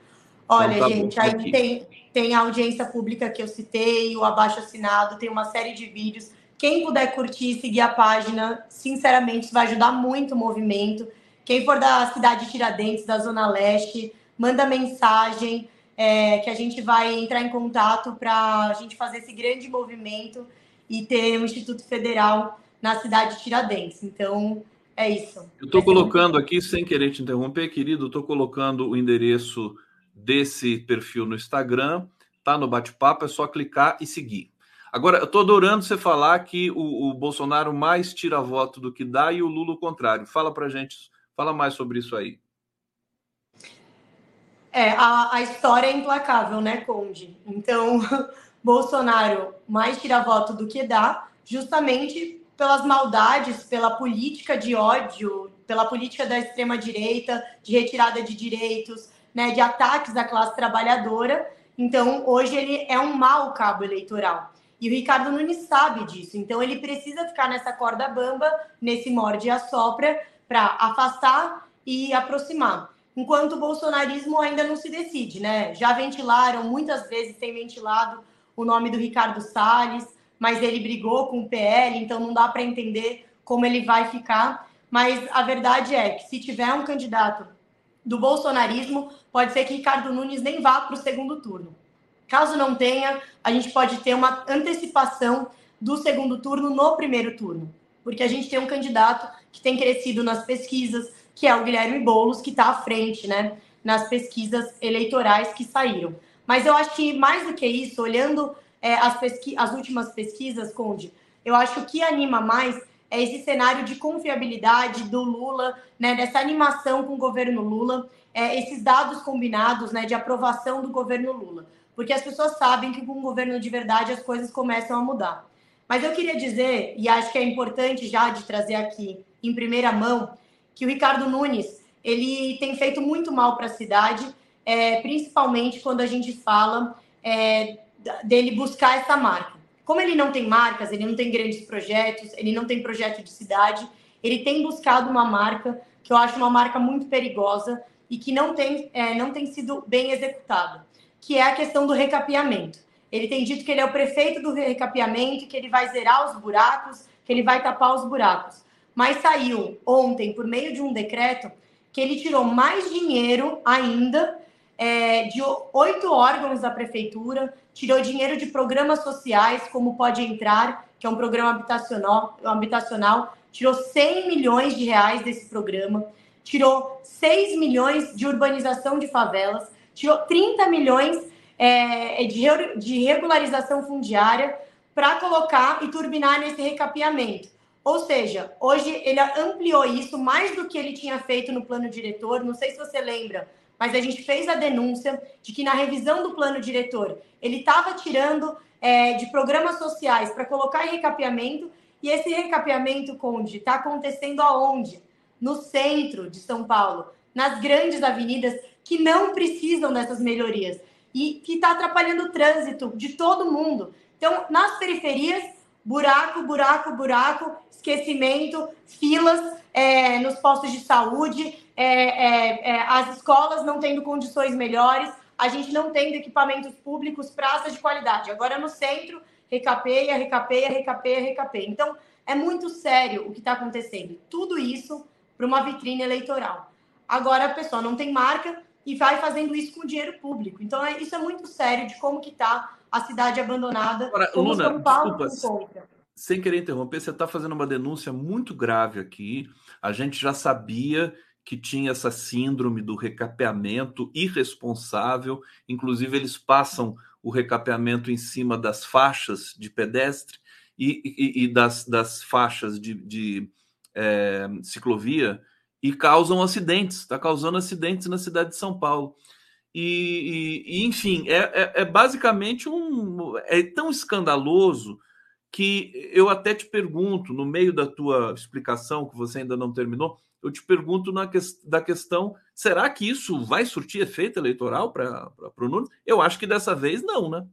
Olha, 0.48 0.76
então, 0.76 1.08
tá 1.10 1.28
gente, 1.28 1.44
aí 1.44 1.52
tem, 1.52 1.86
tem 2.18 2.34
a 2.34 2.40
audiência 2.40 2.84
pública 2.84 3.30
que 3.30 3.40
eu 3.40 3.46
citei, 3.46 4.16
o 4.16 4.24
abaixo 4.24 4.58
assinado, 4.58 5.20
tem 5.20 5.28
uma 5.28 5.44
série 5.44 5.72
de 5.72 5.86
vídeos. 5.86 6.32
Quem 6.58 6.84
puder 6.84 7.14
curtir 7.14 7.60
seguir 7.60 7.80
a 7.80 7.88
página, 7.88 8.64
sinceramente, 8.68 9.44
isso 9.44 9.54
vai 9.54 9.68
ajudar 9.68 9.92
muito 9.92 10.34
o 10.34 10.36
movimento. 10.36 11.06
Quem 11.44 11.64
for 11.64 11.78
da 11.78 12.10
cidade 12.12 12.46
de 12.46 12.50
Tiradentes, 12.50 13.06
da 13.06 13.20
Zona 13.20 13.48
Leste, 13.48 14.12
manda 14.36 14.66
mensagem 14.66 15.68
é, 15.96 16.38
que 16.38 16.50
a 16.50 16.54
gente 16.54 16.82
vai 16.82 17.14
entrar 17.14 17.40
em 17.40 17.50
contato 17.50 18.16
para 18.16 18.66
a 18.66 18.72
gente 18.72 18.96
fazer 18.96 19.18
esse 19.18 19.32
grande 19.32 19.68
movimento 19.68 20.44
e 20.90 21.06
ter 21.06 21.38
um 21.38 21.44
Instituto 21.44 21.84
Federal 21.84 22.58
na 22.82 22.96
cidade 22.96 23.36
de 23.36 23.44
Tiradentes. 23.44 24.02
Então, 24.02 24.64
é 24.96 25.08
isso. 25.08 25.38
Eu 25.60 25.66
estou 25.66 25.84
colocando 25.84 26.36
aqui, 26.36 26.60
sem 26.60 26.84
querer 26.84 27.12
te 27.12 27.22
interromper, 27.22 27.68
querido, 27.68 28.06
estou 28.06 28.24
colocando 28.24 28.88
o 28.88 28.96
endereço 28.96 29.72
desse 30.24 30.78
perfil 30.78 31.26
no 31.26 31.34
Instagram, 31.34 32.06
tá 32.44 32.56
no 32.56 32.68
bate-papo, 32.68 33.24
é 33.24 33.28
só 33.28 33.46
clicar 33.46 33.96
e 34.00 34.06
seguir. 34.06 34.50
Agora, 34.90 35.18
eu 35.18 35.24
estou 35.24 35.42
adorando 35.42 35.84
você 35.84 35.98
falar 35.98 36.38
que 36.40 36.70
o, 36.70 37.10
o, 37.10 37.14
Bolsonaro 37.14 37.74
mais 37.74 38.14
tira 38.14 38.40
voto 38.40 38.80
do 38.80 38.92
que 38.92 39.04
dá 39.04 39.32
e 39.32 39.42
o 39.42 39.46
Lula 39.46 39.74
o 39.74 39.78
contrário. 39.78 40.26
Fala 40.26 40.52
para 40.52 40.68
gente, 40.68 41.10
fala 41.36 41.52
mais 41.52 41.74
sobre 41.74 41.98
isso 41.98 42.16
aí. 42.16 42.38
É, 44.72 44.90
a, 44.90 45.34
a 45.34 45.42
história 45.42 45.88
é 45.88 45.96
implacável, 45.96 46.60
né, 46.60 46.78
Conde? 46.78 47.36
Então, 47.46 48.00
Bolsonaro 48.64 49.54
mais 49.68 50.00
tira 50.00 50.22
voto 50.22 50.54
do 50.54 50.66
que 50.66 50.82
dá, 50.84 51.28
justamente 51.44 52.42
pelas 52.56 52.84
maldades, 52.84 53.64
pela 53.64 53.90
política 53.92 54.56
de 54.56 54.74
ódio, 54.74 55.50
pela 55.66 55.84
política 55.84 56.26
da 56.26 56.38
extrema-direita, 56.38 57.44
de 57.62 57.72
retirada 57.72 58.22
de 58.22 58.34
direitos, 58.34 59.10
né, 59.34 59.50
de 59.50 59.60
ataques 59.60 60.16
à 60.16 60.24
classe 60.24 60.54
trabalhadora. 60.56 61.50
Então, 61.76 62.24
hoje 62.26 62.56
ele 62.56 62.86
é 62.88 62.98
um 62.98 63.12
mau 63.14 63.52
cabo 63.52 63.84
eleitoral. 63.84 64.52
E 64.80 64.88
o 64.88 64.92
Ricardo 64.92 65.30
Nunes 65.30 65.66
sabe 65.68 66.04
disso. 66.06 66.36
Então, 66.36 66.62
ele 66.62 66.78
precisa 66.78 67.26
ficar 67.26 67.48
nessa 67.48 67.72
corda 67.72 68.08
bamba, 68.08 68.50
nesse 68.80 69.10
morde 69.10 69.48
e 69.48 69.50
assopra, 69.50 70.20
para 70.48 70.76
afastar 70.80 71.68
e 71.84 72.12
aproximar. 72.12 72.90
Enquanto 73.16 73.54
o 73.54 73.60
bolsonarismo 73.60 74.40
ainda 74.40 74.62
não 74.62 74.76
se 74.76 74.88
decide, 74.88 75.40
né? 75.40 75.74
Já 75.74 75.92
ventilaram, 75.92 76.64
muitas 76.64 77.08
vezes 77.08 77.36
tem 77.36 77.52
ventilado 77.52 78.22
o 78.54 78.64
nome 78.64 78.90
do 78.90 78.96
Ricardo 78.96 79.40
Salles, 79.40 80.06
mas 80.38 80.62
ele 80.62 80.80
brigou 80.80 81.26
com 81.26 81.40
o 81.40 81.48
PL, 81.48 81.98
então 81.98 82.20
não 82.20 82.32
dá 82.32 82.46
para 82.46 82.62
entender 82.62 83.28
como 83.44 83.66
ele 83.66 83.84
vai 83.84 84.08
ficar. 84.08 84.68
Mas 84.90 85.28
a 85.32 85.42
verdade 85.42 85.94
é 85.94 86.10
que 86.10 86.28
se 86.28 86.38
tiver 86.38 86.72
um 86.72 86.84
candidato 86.84 87.46
do 88.08 88.18
bolsonarismo, 88.18 89.10
pode 89.30 89.52
ser 89.52 89.66
que 89.66 89.74
Ricardo 89.74 90.10
Nunes 90.10 90.40
nem 90.40 90.62
vá 90.62 90.80
para 90.80 90.94
o 90.94 90.98
segundo 90.98 91.42
turno. 91.42 91.76
Caso 92.26 92.56
não 92.56 92.74
tenha, 92.74 93.20
a 93.44 93.52
gente 93.52 93.70
pode 93.70 93.98
ter 93.98 94.14
uma 94.14 94.46
antecipação 94.48 95.50
do 95.78 95.94
segundo 95.98 96.38
turno 96.38 96.70
no 96.70 96.96
primeiro 96.96 97.36
turno, 97.36 97.70
porque 98.02 98.22
a 98.22 98.26
gente 98.26 98.48
tem 98.48 98.58
um 98.58 98.66
candidato 98.66 99.30
que 99.52 99.60
tem 99.60 99.76
crescido 99.76 100.24
nas 100.24 100.42
pesquisas, 100.46 101.12
que 101.34 101.46
é 101.46 101.54
o 101.54 101.62
Guilherme 101.62 102.00
Boulos, 102.00 102.40
que 102.40 102.48
está 102.48 102.70
à 102.70 102.74
frente, 102.82 103.28
né, 103.28 103.58
nas 103.84 104.08
pesquisas 104.08 104.74
eleitorais 104.80 105.52
que 105.52 105.62
saíram. 105.62 106.16
Mas 106.46 106.64
eu 106.64 106.74
acho 106.74 106.96
que 106.96 107.12
mais 107.12 107.46
do 107.46 107.52
que 107.52 107.66
isso, 107.66 108.00
olhando 108.00 108.56
é, 108.80 108.94
as, 108.94 109.18
as 109.54 109.72
últimas 109.74 110.12
pesquisas, 110.12 110.72
Conde, 110.72 111.12
eu 111.44 111.54
acho 111.54 111.74
que 111.74 111.80
o 111.80 111.84
que 111.84 112.02
anima 112.02 112.40
mais 112.40 112.80
é 113.10 113.22
esse 113.22 113.44
cenário 113.44 113.84
de 113.84 113.96
confiabilidade 113.96 115.04
do 115.04 115.22
Lula, 115.22 115.78
né, 115.98 116.14
dessa 116.14 116.38
animação 116.38 117.04
com 117.04 117.14
o 117.14 117.18
governo 117.18 117.62
Lula, 117.62 118.08
é, 118.34 118.58
esses 118.58 118.82
dados 118.82 119.22
combinados 119.22 119.92
né, 119.92 120.04
de 120.04 120.14
aprovação 120.14 120.82
do 120.82 120.88
governo 120.88 121.32
Lula. 121.32 121.66
Porque 121.96 122.12
as 122.12 122.22
pessoas 122.22 122.58
sabem 122.58 122.92
que 122.92 123.04
com 123.04 123.18
o 123.18 123.22
governo 123.22 123.58
de 123.58 123.68
verdade 123.70 124.12
as 124.12 124.22
coisas 124.22 124.50
começam 124.50 124.98
a 124.98 125.02
mudar. 125.02 125.48
Mas 125.88 126.04
eu 126.04 126.12
queria 126.12 126.36
dizer, 126.36 126.94
e 126.96 127.08
acho 127.08 127.32
que 127.32 127.38
é 127.38 127.42
importante 127.42 128.06
já 128.06 128.30
de 128.30 128.44
trazer 128.44 128.74
aqui 128.74 129.24
em 129.42 129.54
primeira 129.54 129.90
mão, 129.90 130.36
que 130.74 130.84
o 130.84 130.88
Ricardo 130.88 131.28
Nunes 131.28 131.82
ele 132.04 132.56
tem 132.58 132.76
feito 132.76 133.00
muito 133.00 133.32
mal 133.32 133.56
para 133.56 133.66
a 133.66 133.70
cidade, 133.70 134.24
é, 134.64 135.00
principalmente 135.00 135.80
quando 135.80 136.00
a 136.00 136.06
gente 136.06 136.32
fala 136.32 136.98
é, 137.22 137.78
dele 138.22 138.52
buscar 138.52 138.98
essa 138.98 139.16
marca. 139.16 139.57
Como 139.88 140.02
ele 140.02 140.14
não 140.14 140.30
tem 140.30 140.46
marcas, 140.46 140.92
ele 140.92 141.06
não 141.06 141.16
tem 141.16 141.30
grandes 141.30 141.64
projetos, 141.64 142.34
ele 142.36 142.52
não 142.52 142.66
tem 142.66 142.82
projeto 142.82 143.22
de 143.22 143.30
cidade, 143.30 143.88
ele 144.22 144.40
tem 144.40 144.62
buscado 144.62 145.08
uma 145.08 145.24
marca 145.24 145.80
que 146.02 146.12
eu 146.12 146.16
acho 146.18 146.36
uma 146.36 146.50
marca 146.50 146.78
muito 146.78 147.06
perigosa 147.06 147.82
e 148.10 148.18
que 148.18 148.30
não 148.30 148.54
tem, 148.54 148.90
é, 148.92 149.14
não 149.14 149.32
tem 149.32 149.46
sido 149.46 149.82
bem 149.86 150.10
executada, 150.10 150.86
que 151.18 151.38
é 151.38 151.42
a 151.42 151.54
questão 151.54 151.86
do 151.86 151.94
recapeamento. 151.94 152.80
Ele 153.10 153.28
tem 153.28 153.42
dito 153.44 153.64
que 153.64 153.72
ele 153.72 153.80
é 153.80 153.84
o 153.86 153.90
prefeito 153.90 154.42
do 154.42 154.52
recapeamento, 154.52 155.46
que 155.46 155.56
ele 155.56 155.70
vai 155.70 155.88
zerar 155.88 156.30
os 156.30 156.38
buracos, 156.38 157.08
que 157.24 157.32
ele 157.32 157.42
vai 157.42 157.62
tapar 157.62 157.94
os 157.94 158.06
buracos. 158.06 158.62
Mas 158.94 159.22
saiu 159.22 159.78
ontem, 159.86 160.34
por 160.34 160.46
meio 160.46 160.74
de 160.74 160.82
um 160.82 160.92
decreto, 160.92 161.50
que 161.94 162.02
ele 162.02 162.20
tirou 162.20 162.44
mais 162.44 162.92
dinheiro 162.92 163.62
ainda 163.64 164.38
é, 164.78 165.24
de 165.24 165.42
oito 165.72 166.12
órgãos 166.12 166.60
da 166.60 166.70
prefeitura, 166.70 167.52
tirou 167.74 168.00
dinheiro 168.00 168.36
de 168.36 168.46
programas 168.46 169.02
sociais, 169.02 169.62
como 169.72 169.96
Pode 169.96 170.22
Entrar, 170.22 170.88
que 170.98 171.06
é 171.06 171.10
um 171.10 171.16
programa 171.16 171.50
habitacional, 171.50 172.38
habitacional 172.44 173.36
tirou 173.52 173.74
100 173.74 174.28
milhões 174.28 174.76
de 174.76 174.84
reais 174.84 175.22
desse 175.22 175.46
programa, 175.46 176.06
tirou 176.44 177.00
6 177.02 177.58
milhões 177.58 178.14
de 178.16 178.26
urbanização 178.26 178.98
de 178.98 179.08
favelas, 179.08 179.68
tirou 179.94 180.18
30 180.18 180.68
milhões 180.68 181.26
é, 181.58 182.22
de, 182.24 182.46
de 182.76 183.02
regularização 183.02 183.82
fundiária 183.82 184.56
para 184.94 185.16
colocar 185.16 185.82
e 185.82 185.88
turbinar 185.88 186.40
nesse 186.40 186.62
recapeamento. 186.62 187.48
Ou 187.84 188.00
seja, 188.00 188.52
hoje 188.60 188.90
ele 189.04 189.18
ampliou 189.20 189.84
isso 189.84 190.18
mais 190.18 190.54
do 190.54 190.68
que 190.68 190.76
ele 190.76 190.92
tinha 190.92 191.18
feito 191.18 191.50
no 191.50 191.64
plano 191.64 191.88
diretor. 191.88 192.44
Não 192.44 192.54
sei 192.54 192.70
se 192.72 192.78
você 192.78 193.00
lembra, 193.00 193.48
mas 193.78 193.94
a 193.94 194.00
gente 194.00 194.22
fez 194.22 194.48
a 194.48 194.54
denúncia 194.54 195.22
de 195.42 195.52
que 195.52 195.62
na 195.62 195.72
revisão 195.72 196.22
do 196.22 196.34
plano 196.34 196.60
diretor 196.60 197.18
ele 197.40 197.58
estava 197.58 197.94
tirando 197.94 198.56
é, 198.80 199.14
de 199.14 199.30
programas 199.30 199.78
sociais 199.78 200.30
para 200.30 200.44
colocar 200.44 200.86
em 200.86 200.90
recapeamento 200.90 201.70
e 202.02 202.10
esse 202.10 202.28
recapeamento, 202.28 203.16
Conde, 203.16 203.58
está 203.58 203.74
acontecendo 203.74 204.40
aonde? 204.40 205.02
No 205.40 205.56
centro 205.56 206.30
de 206.30 206.38
São 206.38 206.64
Paulo, 206.64 207.06
nas 207.34 207.60
grandes 207.60 208.02
avenidas 208.02 208.58
que 208.82 208.98
não 208.98 209.32
precisam 209.34 209.92
dessas 209.92 210.20
melhorias 210.20 210.80
e 211.14 211.34
que 211.44 211.54
está 211.54 211.72
atrapalhando 211.72 212.24
o 212.24 212.32
trânsito 212.32 212.92
de 212.96 213.10
todo 213.10 213.50
mundo. 213.50 213.94
Então, 214.16 214.46
nas 214.50 214.78
periferias, 214.78 215.44
buraco, 215.84 216.42
buraco, 216.42 216.92
buraco, 216.92 217.52
esquecimento, 217.70 218.68
filas 218.86 219.58
é, 219.78 220.18
nos 220.18 220.34
postos 220.40 220.72
de 220.72 220.80
saúde, 220.80 221.56
é, 221.76 221.84
é, 221.84 222.70
é, 222.70 222.82
as 222.82 223.16
escolas 223.16 223.64
não 223.64 223.78
tendo 223.78 224.02
condições 224.02 224.52
melhores, 224.52 225.08
a 225.36 225.48
gente 225.48 225.72
não 225.72 225.92
tendo 225.92 226.16
equipamentos 226.16 226.74
públicos, 226.74 227.30
praças 227.30 227.74
de 227.74 227.78
qualidade. 227.78 228.28
Agora 228.28 228.58
no 228.58 228.68
centro, 228.68 229.22
recapeia, 229.48 230.16
recapeia, 230.16 230.68
recapeia, 230.68 231.20
recapeia. 231.20 231.68
Então, 231.68 231.96
é 232.26 232.34
muito 232.34 232.68
sério 232.68 233.28
o 233.28 233.32
que 233.32 233.38
está 233.38 233.52
acontecendo. 233.52 234.18
Tudo 234.28 234.58
isso 234.58 235.06
para 235.36 235.46
uma 235.46 235.62
vitrine 235.62 236.02
eleitoral. 236.02 236.72
Agora 237.06 237.44
a 237.44 237.54
pessoa 237.54 237.80
não 237.80 237.94
tem 237.94 238.12
marca 238.12 238.60
e 238.84 238.96
vai 238.96 239.18
fazendo 239.18 239.54
isso 239.54 239.72
com 239.74 239.86
dinheiro 239.86 240.18
público. 240.18 240.60
Então, 240.60 240.84
é, 240.84 240.98
isso 241.00 241.14
é 241.14 241.18
muito 241.18 241.46
sério 241.46 241.86
de 241.86 241.94
como 242.00 242.20
que 242.20 242.30
está 242.30 242.76
a 242.90 243.00
cidade 243.02 243.38
abandonada. 243.38 244.06
Agora, 244.08 244.32
Luna, 244.34 244.64
São 244.64 244.82
Paulo 244.82 245.16
desculpa, 245.28 245.86
sem 246.18 246.40
querer 246.40 246.58
interromper, 246.58 247.00
você 247.00 247.10
está 247.10 247.28
fazendo 247.28 247.52
uma 247.52 247.66
denúncia 247.66 248.12
muito 248.12 248.52
grave 248.52 248.98
aqui. 248.98 249.48
A 249.80 249.92
gente 249.92 250.20
já 250.20 250.34
sabia 250.34 251.14
que 251.44 251.56
tinha 251.56 251.92
essa 251.92 252.10
síndrome 252.10 252.82
do 252.82 252.94
recapeamento 252.94 254.10
irresponsável. 254.14 255.40
Inclusive, 255.66 256.16
eles 256.16 256.36
passam 256.36 256.94
o 257.22 257.30
recapeamento 257.30 258.10
em 258.10 258.16
cima 258.16 258.58
das 258.58 258.84
faixas 258.84 259.54
de 259.58 259.70
pedestre 259.70 260.38
e, 260.78 261.00
e, 261.04 261.44
e 261.44 261.48
das, 261.48 261.86
das, 261.86 262.22
faixas 262.22 262.78
de, 262.78 262.94
de 262.94 263.50
é, 263.94 264.46
ciclovia 264.62 265.40
e 265.82 265.92
causam 265.92 266.42
acidentes. 266.42 266.98
Está 266.98 267.18
causando 267.18 267.56
acidentes 267.56 268.08
na 268.08 268.18
cidade 268.18 268.50
de 268.50 268.56
São 268.56 268.78
Paulo. 268.78 269.16
E, 269.74 270.64
e 270.66 270.84
enfim, 270.84 271.28
é, 271.28 271.38
é, 271.38 271.72
é 271.76 271.84
basicamente 271.84 272.68
um. 272.68 273.38
É 273.46 273.62
tão 273.62 273.90
escandaloso 273.90 274.98
que 275.50 276.10
eu 276.12 276.28
até 276.28 276.54
te 276.54 276.66
pergunto, 276.66 277.32
no 277.32 277.44
meio 277.44 277.72
da 277.72 277.86
tua 277.86 278.32
explicação, 278.36 279.08
que 279.08 279.16
você 279.16 279.38
ainda 279.38 279.56
não 279.56 279.72
terminou, 279.72 280.18
eu 280.42 280.52
te 280.52 280.62
pergunto 280.62 281.12
na 281.12 281.26
que, 281.26 281.38
da 281.64 281.80
questão: 281.80 282.34
será 282.54 282.88
que 282.88 283.08
isso 283.08 283.44
vai 283.44 283.64
surtir 283.64 284.02
efeito 284.02 284.38
eleitoral 284.38 284.92
para 284.92 285.32
o 285.56 285.68
Nunes? 285.68 285.90
Eu 286.06 286.22
acho 286.22 286.38
que 286.38 286.46
dessa 286.46 286.74
vez 286.74 287.02
não, 287.02 287.28
né? 287.28 287.46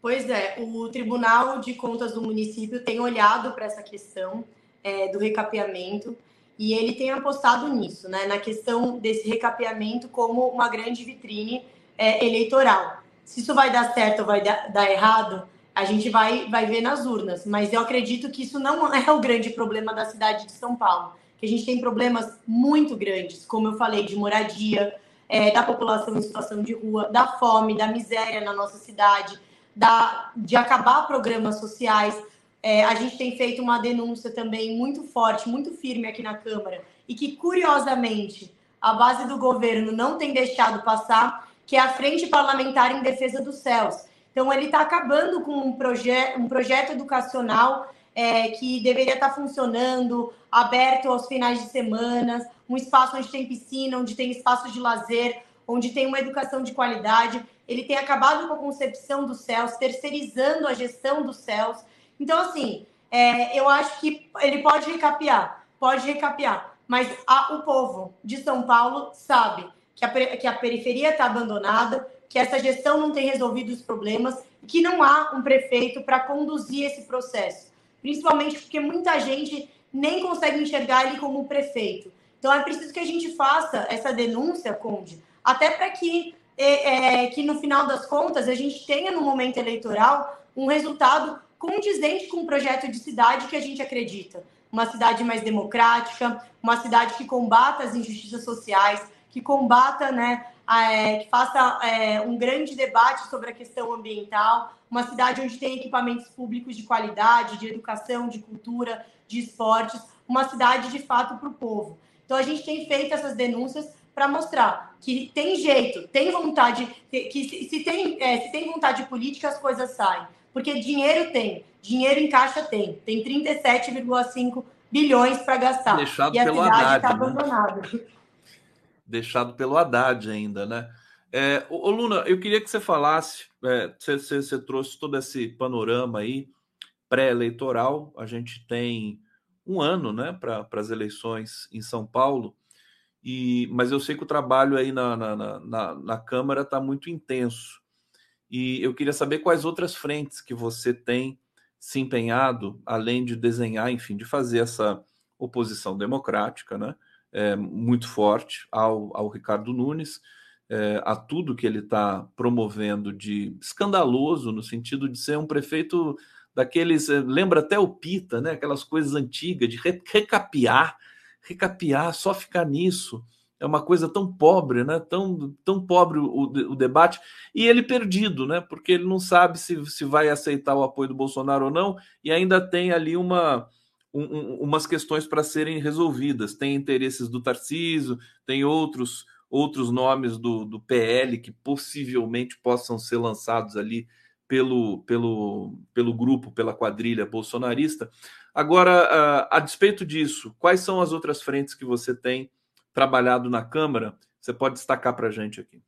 Pois 0.00 0.28
é, 0.28 0.56
o 0.58 0.88
Tribunal 0.90 1.60
de 1.60 1.72
Contas 1.72 2.12
do 2.12 2.20
município 2.20 2.84
tem 2.84 3.00
olhado 3.00 3.52
para 3.52 3.64
essa 3.64 3.82
questão 3.82 4.44
é, 4.82 5.10
do 5.10 5.18
recapeamento 5.18 6.14
e 6.58 6.74
ele 6.74 6.92
tem 6.92 7.10
apostado 7.10 7.68
nisso, 7.68 8.06
né, 8.08 8.26
na 8.26 8.38
questão 8.38 8.98
desse 8.98 9.26
recapeamento 9.26 10.08
como 10.08 10.46
uma 10.48 10.68
grande 10.68 11.02
vitrine 11.04 11.64
é, 11.96 12.24
eleitoral. 12.24 13.02
Se 13.24 13.40
isso 13.40 13.54
vai 13.54 13.72
dar 13.72 13.92
certo 13.92 14.20
ou 14.20 14.26
vai 14.26 14.42
dar, 14.42 14.70
dar 14.70 14.90
errado, 14.90 15.48
a 15.74 15.84
gente 15.84 16.08
vai, 16.10 16.48
vai 16.48 16.66
ver 16.66 16.80
nas 16.80 17.04
urnas. 17.04 17.44
Mas 17.44 17.72
eu 17.72 17.80
acredito 17.80 18.30
que 18.30 18.42
isso 18.42 18.58
não 18.58 18.94
é 18.94 19.10
o 19.10 19.20
grande 19.20 19.50
problema 19.50 19.92
da 19.92 20.04
cidade 20.04 20.46
de 20.46 20.52
São 20.52 20.76
Paulo. 20.76 21.14
Que 21.38 21.46
a 21.46 21.48
gente 21.48 21.66
tem 21.66 21.80
problemas 21.80 22.38
muito 22.46 22.96
grandes, 22.96 23.44
como 23.44 23.68
eu 23.68 23.76
falei, 23.76 24.04
de 24.04 24.14
moradia, 24.14 24.94
é, 25.28 25.50
da 25.50 25.62
população 25.62 26.16
em 26.16 26.22
situação 26.22 26.62
de 26.62 26.74
rua, 26.74 27.08
da 27.10 27.26
fome, 27.26 27.76
da 27.76 27.88
miséria 27.88 28.40
na 28.40 28.52
nossa 28.52 28.78
cidade, 28.78 29.38
da, 29.74 30.30
de 30.36 30.54
acabar 30.54 31.06
programas 31.06 31.58
sociais. 31.58 32.16
É, 32.62 32.84
a 32.84 32.94
gente 32.94 33.18
tem 33.18 33.36
feito 33.36 33.60
uma 33.60 33.78
denúncia 33.78 34.30
também 34.30 34.76
muito 34.76 35.02
forte, 35.02 35.48
muito 35.48 35.72
firme 35.72 36.06
aqui 36.06 36.22
na 36.22 36.36
Câmara, 36.36 36.82
e 37.08 37.14
que, 37.14 37.32
curiosamente, 37.32 38.54
a 38.80 38.94
base 38.94 39.26
do 39.26 39.38
governo 39.38 39.92
não 39.92 40.16
tem 40.16 40.32
deixado 40.32 40.82
passar, 40.82 41.50
que 41.66 41.76
é 41.76 41.80
a 41.80 41.88
Frente 41.88 42.26
Parlamentar 42.26 42.94
em 42.94 43.02
Defesa 43.02 43.42
dos 43.42 43.56
Céus. 43.56 44.04
Então, 44.30 44.52
ele 44.52 44.66
está 44.66 44.80
acabando 44.80 45.42
com 45.42 45.52
um, 45.52 45.72
proje 45.72 46.10
um 46.36 46.48
projeto 46.48 46.92
educacional 46.92 47.92
é, 48.14 48.48
que 48.48 48.80
deveria 48.80 49.14
estar 49.14 49.28
tá 49.28 49.34
funcionando, 49.34 50.32
aberto 50.50 51.08
aos 51.08 51.26
finais 51.26 51.62
de 51.62 51.68
semana, 51.70 52.48
um 52.68 52.76
espaço 52.76 53.16
onde 53.16 53.28
tem 53.28 53.46
piscina, 53.46 53.98
onde 53.98 54.14
tem 54.14 54.30
espaço 54.30 54.70
de 54.70 54.80
lazer, 54.80 55.42
onde 55.66 55.90
tem 55.90 56.06
uma 56.06 56.18
educação 56.18 56.62
de 56.62 56.72
qualidade. 56.72 57.44
Ele 57.66 57.84
tem 57.84 57.96
acabado 57.96 58.46
com 58.48 58.54
a 58.54 58.58
concepção 58.58 59.26
dos 59.26 59.40
céus, 59.40 59.76
terceirizando 59.76 60.66
a 60.66 60.74
gestão 60.74 61.22
dos 61.22 61.36
céus. 61.36 61.78
Então, 62.18 62.38
assim, 62.40 62.86
é, 63.10 63.58
eu 63.58 63.68
acho 63.68 64.00
que 64.00 64.30
ele 64.40 64.62
pode 64.62 64.90
recapear, 64.90 65.64
pode 65.78 66.06
recapear, 66.06 66.74
mas 66.86 67.08
a, 67.26 67.54
o 67.54 67.62
povo 67.62 68.12
de 68.22 68.42
São 68.42 68.62
Paulo 68.62 69.10
sabe 69.14 69.66
que 69.94 70.04
a, 70.04 70.36
que 70.36 70.46
a 70.46 70.52
periferia 70.52 71.10
está 71.10 71.26
abandonada, 71.26 72.06
que 72.28 72.38
essa 72.38 72.58
gestão 72.58 72.98
não 72.98 73.12
tem 73.12 73.28
resolvido 73.28 73.72
os 73.72 73.82
problemas 73.82 74.36
que 74.66 74.80
não 74.80 75.02
há 75.02 75.32
um 75.34 75.42
prefeito 75.42 76.02
para 76.02 76.20
conduzir 76.20 76.86
esse 76.86 77.02
processo. 77.02 77.72
Principalmente 78.02 78.58
porque 78.58 78.80
muita 78.80 79.18
gente 79.20 79.68
nem 79.92 80.22
consegue 80.22 80.60
enxergar 80.60 81.06
ele 81.06 81.18
como 81.18 81.46
prefeito. 81.46 82.12
Então 82.38 82.52
é 82.52 82.60
preciso 82.60 82.92
que 82.92 83.00
a 83.00 83.06
gente 83.06 83.34
faça 83.36 83.86
essa 83.88 84.12
denúncia, 84.12 84.74
Conde, 84.74 85.22
até 85.42 85.70
para 85.70 85.90
que, 85.90 86.34
é, 86.58 87.22
é, 87.24 87.26
que 87.28 87.42
no 87.42 87.58
final 87.60 87.86
das 87.86 88.04
contas 88.06 88.48
a 88.48 88.54
gente 88.54 88.84
tenha 88.86 89.12
no 89.12 89.22
momento 89.22 89.56
eleitoral 89.56 90.42
um 90.56 90.66
resultado 90.66 91.38
condizente 91.58 92.26
com 92.26 92.38
o 92.38 92.46
projeto 92.46 92.90
de 92.90 92.98
cidade 92.98 93.46
que 93.46 93.56
a 93.56 93.60
gente 93.60 93.80
acredita. 93.80 94.42
Uma 94.70 94.90
cidade 94.90 95.22
mais 95.24 95.42
democrática, 95.42 96.44
uma 96.62 96.80
cidade 96.82 97.14
que 97.14 97.24
combata 97.24 97.84
as 97.84 97.94
injustiças 97.94 98.44
sociais, 98.44 99.00
que 99.34 99.40
combata, 99.40 100.12
né, 100.12 100.46
é, 100.70 101.16
que 101.18 101.28
faça 101.28 101.80
é, 101.84 102.20
um 102.20 102.38
grande 102.38 102.76
debate 102.76 103.28
sobre 103.28 103.50
a 103.50 103.52
questão 103.52 103.92
ambiental, 103.92 104.72
uma 104.88 105.02
cidade 105.02 105.40
onde 105.40 105.58
tem 105.58 105.74
equipamentos 105.74 106.28
públicos 106.28 106.76
de 106.76 106.84
qualidade, 106.84 107.58
de 107.58 107.66
educação, 107.66 108.28
de 108.28 108.38
cultura, 108.38 109.04
de 109.26 109.40
esportes, 109.40 110.00
uma 110.28 110.48
cidade 110.48 110.88
de 110.92 111.00
fato 111.00 111.36
para 111.36 111.48
o 111.48 111.52
povo. 111.52 111.98
Então 112.24 112.36
a 112.36 112.42
gente 112.42 112.64
tem 112.64 112.86
feito 112.86 113.12
essas 113.12 113.34
denúncias 113.34 113.92
para 114.14 114.28
mostrar 114.28 114.94
que 115.00 115.32
tem 115.34 115.56
jeito, 115.56 116.06
tem 116.06 116.30
vontade, 116.30 116.86
que 117.10 117.48
se, 117.48 117.68
se 117.68 117.80
tem, 117.82 118.22
é, 118.22 118.38
se 118.42 118.52
tem 118.52 118.70
vontade 118.70 119.02
política, 119.06 119.48
as 119.48 119.58
coisas 119.58 119.90
saem. 119.90 120.28
Porque 120.52 120.78
dinheiro 120.78 121.32
tem, 121.32 121.64
dinheiro 121.82 122.20
em 122.20 122.28
caixa 122.28 122.62
tem, 122.62 123.02
tem 123.04 123.24
37,5 123.24 124.62
bilhões 124.92 125.38
para 125.38 125.56
gastar. 125.56 125.96
Deixado 125.96 126.36
e 126.36 126.38
a 126.38 126.44
cidade 126.44 126.96
está 126.96 127.08
né? 127.08 127.14
abandonada 127.14 127.82
deixado 129.14 129.54
pelo 129.54 129.76
Haddad 129.76 130.28
ainda, 130.28 130.66
né? 130.66 130.92
É, 131.32 131.64
ô, 131.70 131.90
Luna, 131.90 132.16
eu 132.26 132.38
queria 132.38 132.60
que 132.60 132.68
você 132.68 132.80
falasse, 132.80 133.46
é, 133.64 133.94
você, 133.98 134.18
você, 134.18 134.58
trouxe 134.60 134.98
todo 134.98 135.16
esse 135.16 135.48
panorama 135.48 136.20
aí 136.20 136.48
pré-eleitoral, 137.08 138.12
a 138.16 138.26
gente 138.26 138.66
tem 138.66 139.20
um 139.66 139.80
ano 139.80 140.12
né, 140.12 140.32
para 140.32 140.66
as 140.72 140.90
eleições 140.90 141.68
em 141.72 141.80
São 141.80 142.06
Paulo, 142.06 142.56
e, 143.22 143.68
mas 143.72 143.90
eu 143.90 143.98
sei 143.98 144.16
que 144.16 144.22
o 144.22 144.26
trabalho 144.26 144.76
aí 144.76 144.92
na, 144.92 145.16
na, 145.16 145.60
na, 145.60 145.94
na 145.94 146.18
Câmara 146.18 146.60
está 146.62 146.80
muito 146.80 147.08
intenso. 147.08 147.80
E 148.50 148.82
eu 148.82 148.94
queria 148.94 149.12
saber 149.12 149.38
quais 149.38 149.64
outras 149.64 149.94
frentes 149.94 150.40
que 150.40 150.54
você 150.54 150.92
tem 150.92 151.38
se 151.80 151.98
empenhado, 151.98 152.80
além 152.84 153.24
de 153.24 153.34
desenhar, 153.34 153.90
enfim, 153.90 154.16
de 154.16 154.24
fazer 154.24 154.58
essa 154.58 155.02
oposição 155.38 155.96
democrática, 155.96 156.76
né? 156.76 156.94
É, 157.34 157.56
muito 157.56 158.08
forte 158.08 158.66
ao, 158.70 159.14
ao 159.14 159.28
Ricardo 159.28 159.72
Nunes, 159.72 160.20
é, 160.70 161.02
a 161.04 161.16
tudo 161.16 161.56
que 161.56 161.66
ele 161.66 161.80
está 161.80 162.26
promovendo 162.36 163.12
de 163.12 163.56
escandaloso, 163.60 164.52
no 164.52 164.62
sentido 164.62 165.08
de 165.08 165.18
ser 165.18 165.36
um 165.36 165.46
prefeito 165.46 166.16
daqueles. 166.54 167.08
É, 167.08 167.20
lembra 167.20 167.60
até 167.60 167.78
o 167.78 167.88
Pita, 167.88 168.40
né? 168.40 168.52
aquelas 168.52 168.84
coisas 168.84 169.14
antigas 169.14 169.68
de 169.68 169.76
recapiar, 170.10 170.96
recapiar, 171.42 172.14
só 172.14 172.32
ficar 172.32 172.64
nisso. 172.64 173.22
é 173.60 173.66
uma 173.66 173.82
coisa 173.82 174.08
tão 174.08 174.32
pobre, 174.32 174.84
né? 174.84 175.00
Tão, 175.00 175.54
tão 175.64 175.84
pobre 175.84 176.18
o, 176.18 176.52
o, 176.70 176.76
debate, 176.76 177.20
e 177.54 177.66
ele 177.66 177.82
perdido, 177.82 178.46
né? 178.46 178.60
Porque 178.60 178.92
ele 178.92 179.04
não 179.04 179.18
sabe 179.18 179.58
se, 179.58 179.84
se 179.86 180.04
vai 180.04 180.28
aceitar 180.28 180.74
o 180.74 180.82
apoio 180.84 181.08
do 181.08 181.14
Bolsonaro 181.14 181.66
ou 181.66 181.70
não, 181.70 181.96
e 182.22 182.30
ainda 182.30 182.60
tem 182.60 182.92
ali 182.92 183.16
uma, 183.16 183.68
um, 184.22 184.54
umas 184.62 184.86
questões 184.86 185.26
para 185.26 185.42
serem 185.42 185.78
resolvidas. 185.78 186.54
Tem 186.54 186.74
interesses 186.74 187.28
do 187.28 187.42
Tarciso, 187.42 188.18
tem 188.46 188.64
outros 188.64 189.26
outros 189.50 189.88
nomes 189.92 190.36
do, 190.36 190.64
do 190.64 190.80
PL 190.80 191.38
que 191.38 191.52
possivelmente 191.52 192.58
possam 192.58 192.98
ser 192.98 193.18
lançados 193.18 193.76
ali 193.76 194.08
pelo, 194.48 195.04
pelo, 195.04 195.78
pelo 195.92 196.12
grupo, 196.12 196.50
pela 196.50 196.74
quadrilha 196.74 197.24
bolsonarista. 197.24 198.10
Agora, 198.52 198.92
a, 198.92 199.56
a 199.56 199.60
despeito 199.60 200.04
disso, 200.04 200.54
quais 200.58 200.80
são 200.80 201.00
as 201.00 201.12
outras 201.12 201.40
frentes 201.40 201.72
que 201.72 201.84
você 201.84 202.14
tem 202.14 202.50
trabalhado 202.92 203.48
na 203.48 203.64
Câmara? 203.64 204.18
Você 204.40 204.52
pode 204.52 204.74
destacar 204.74 205.14
para 205.14 205.28
a 205.28 205.30
gente 205.30 205.60
aqui. 205.60 205.80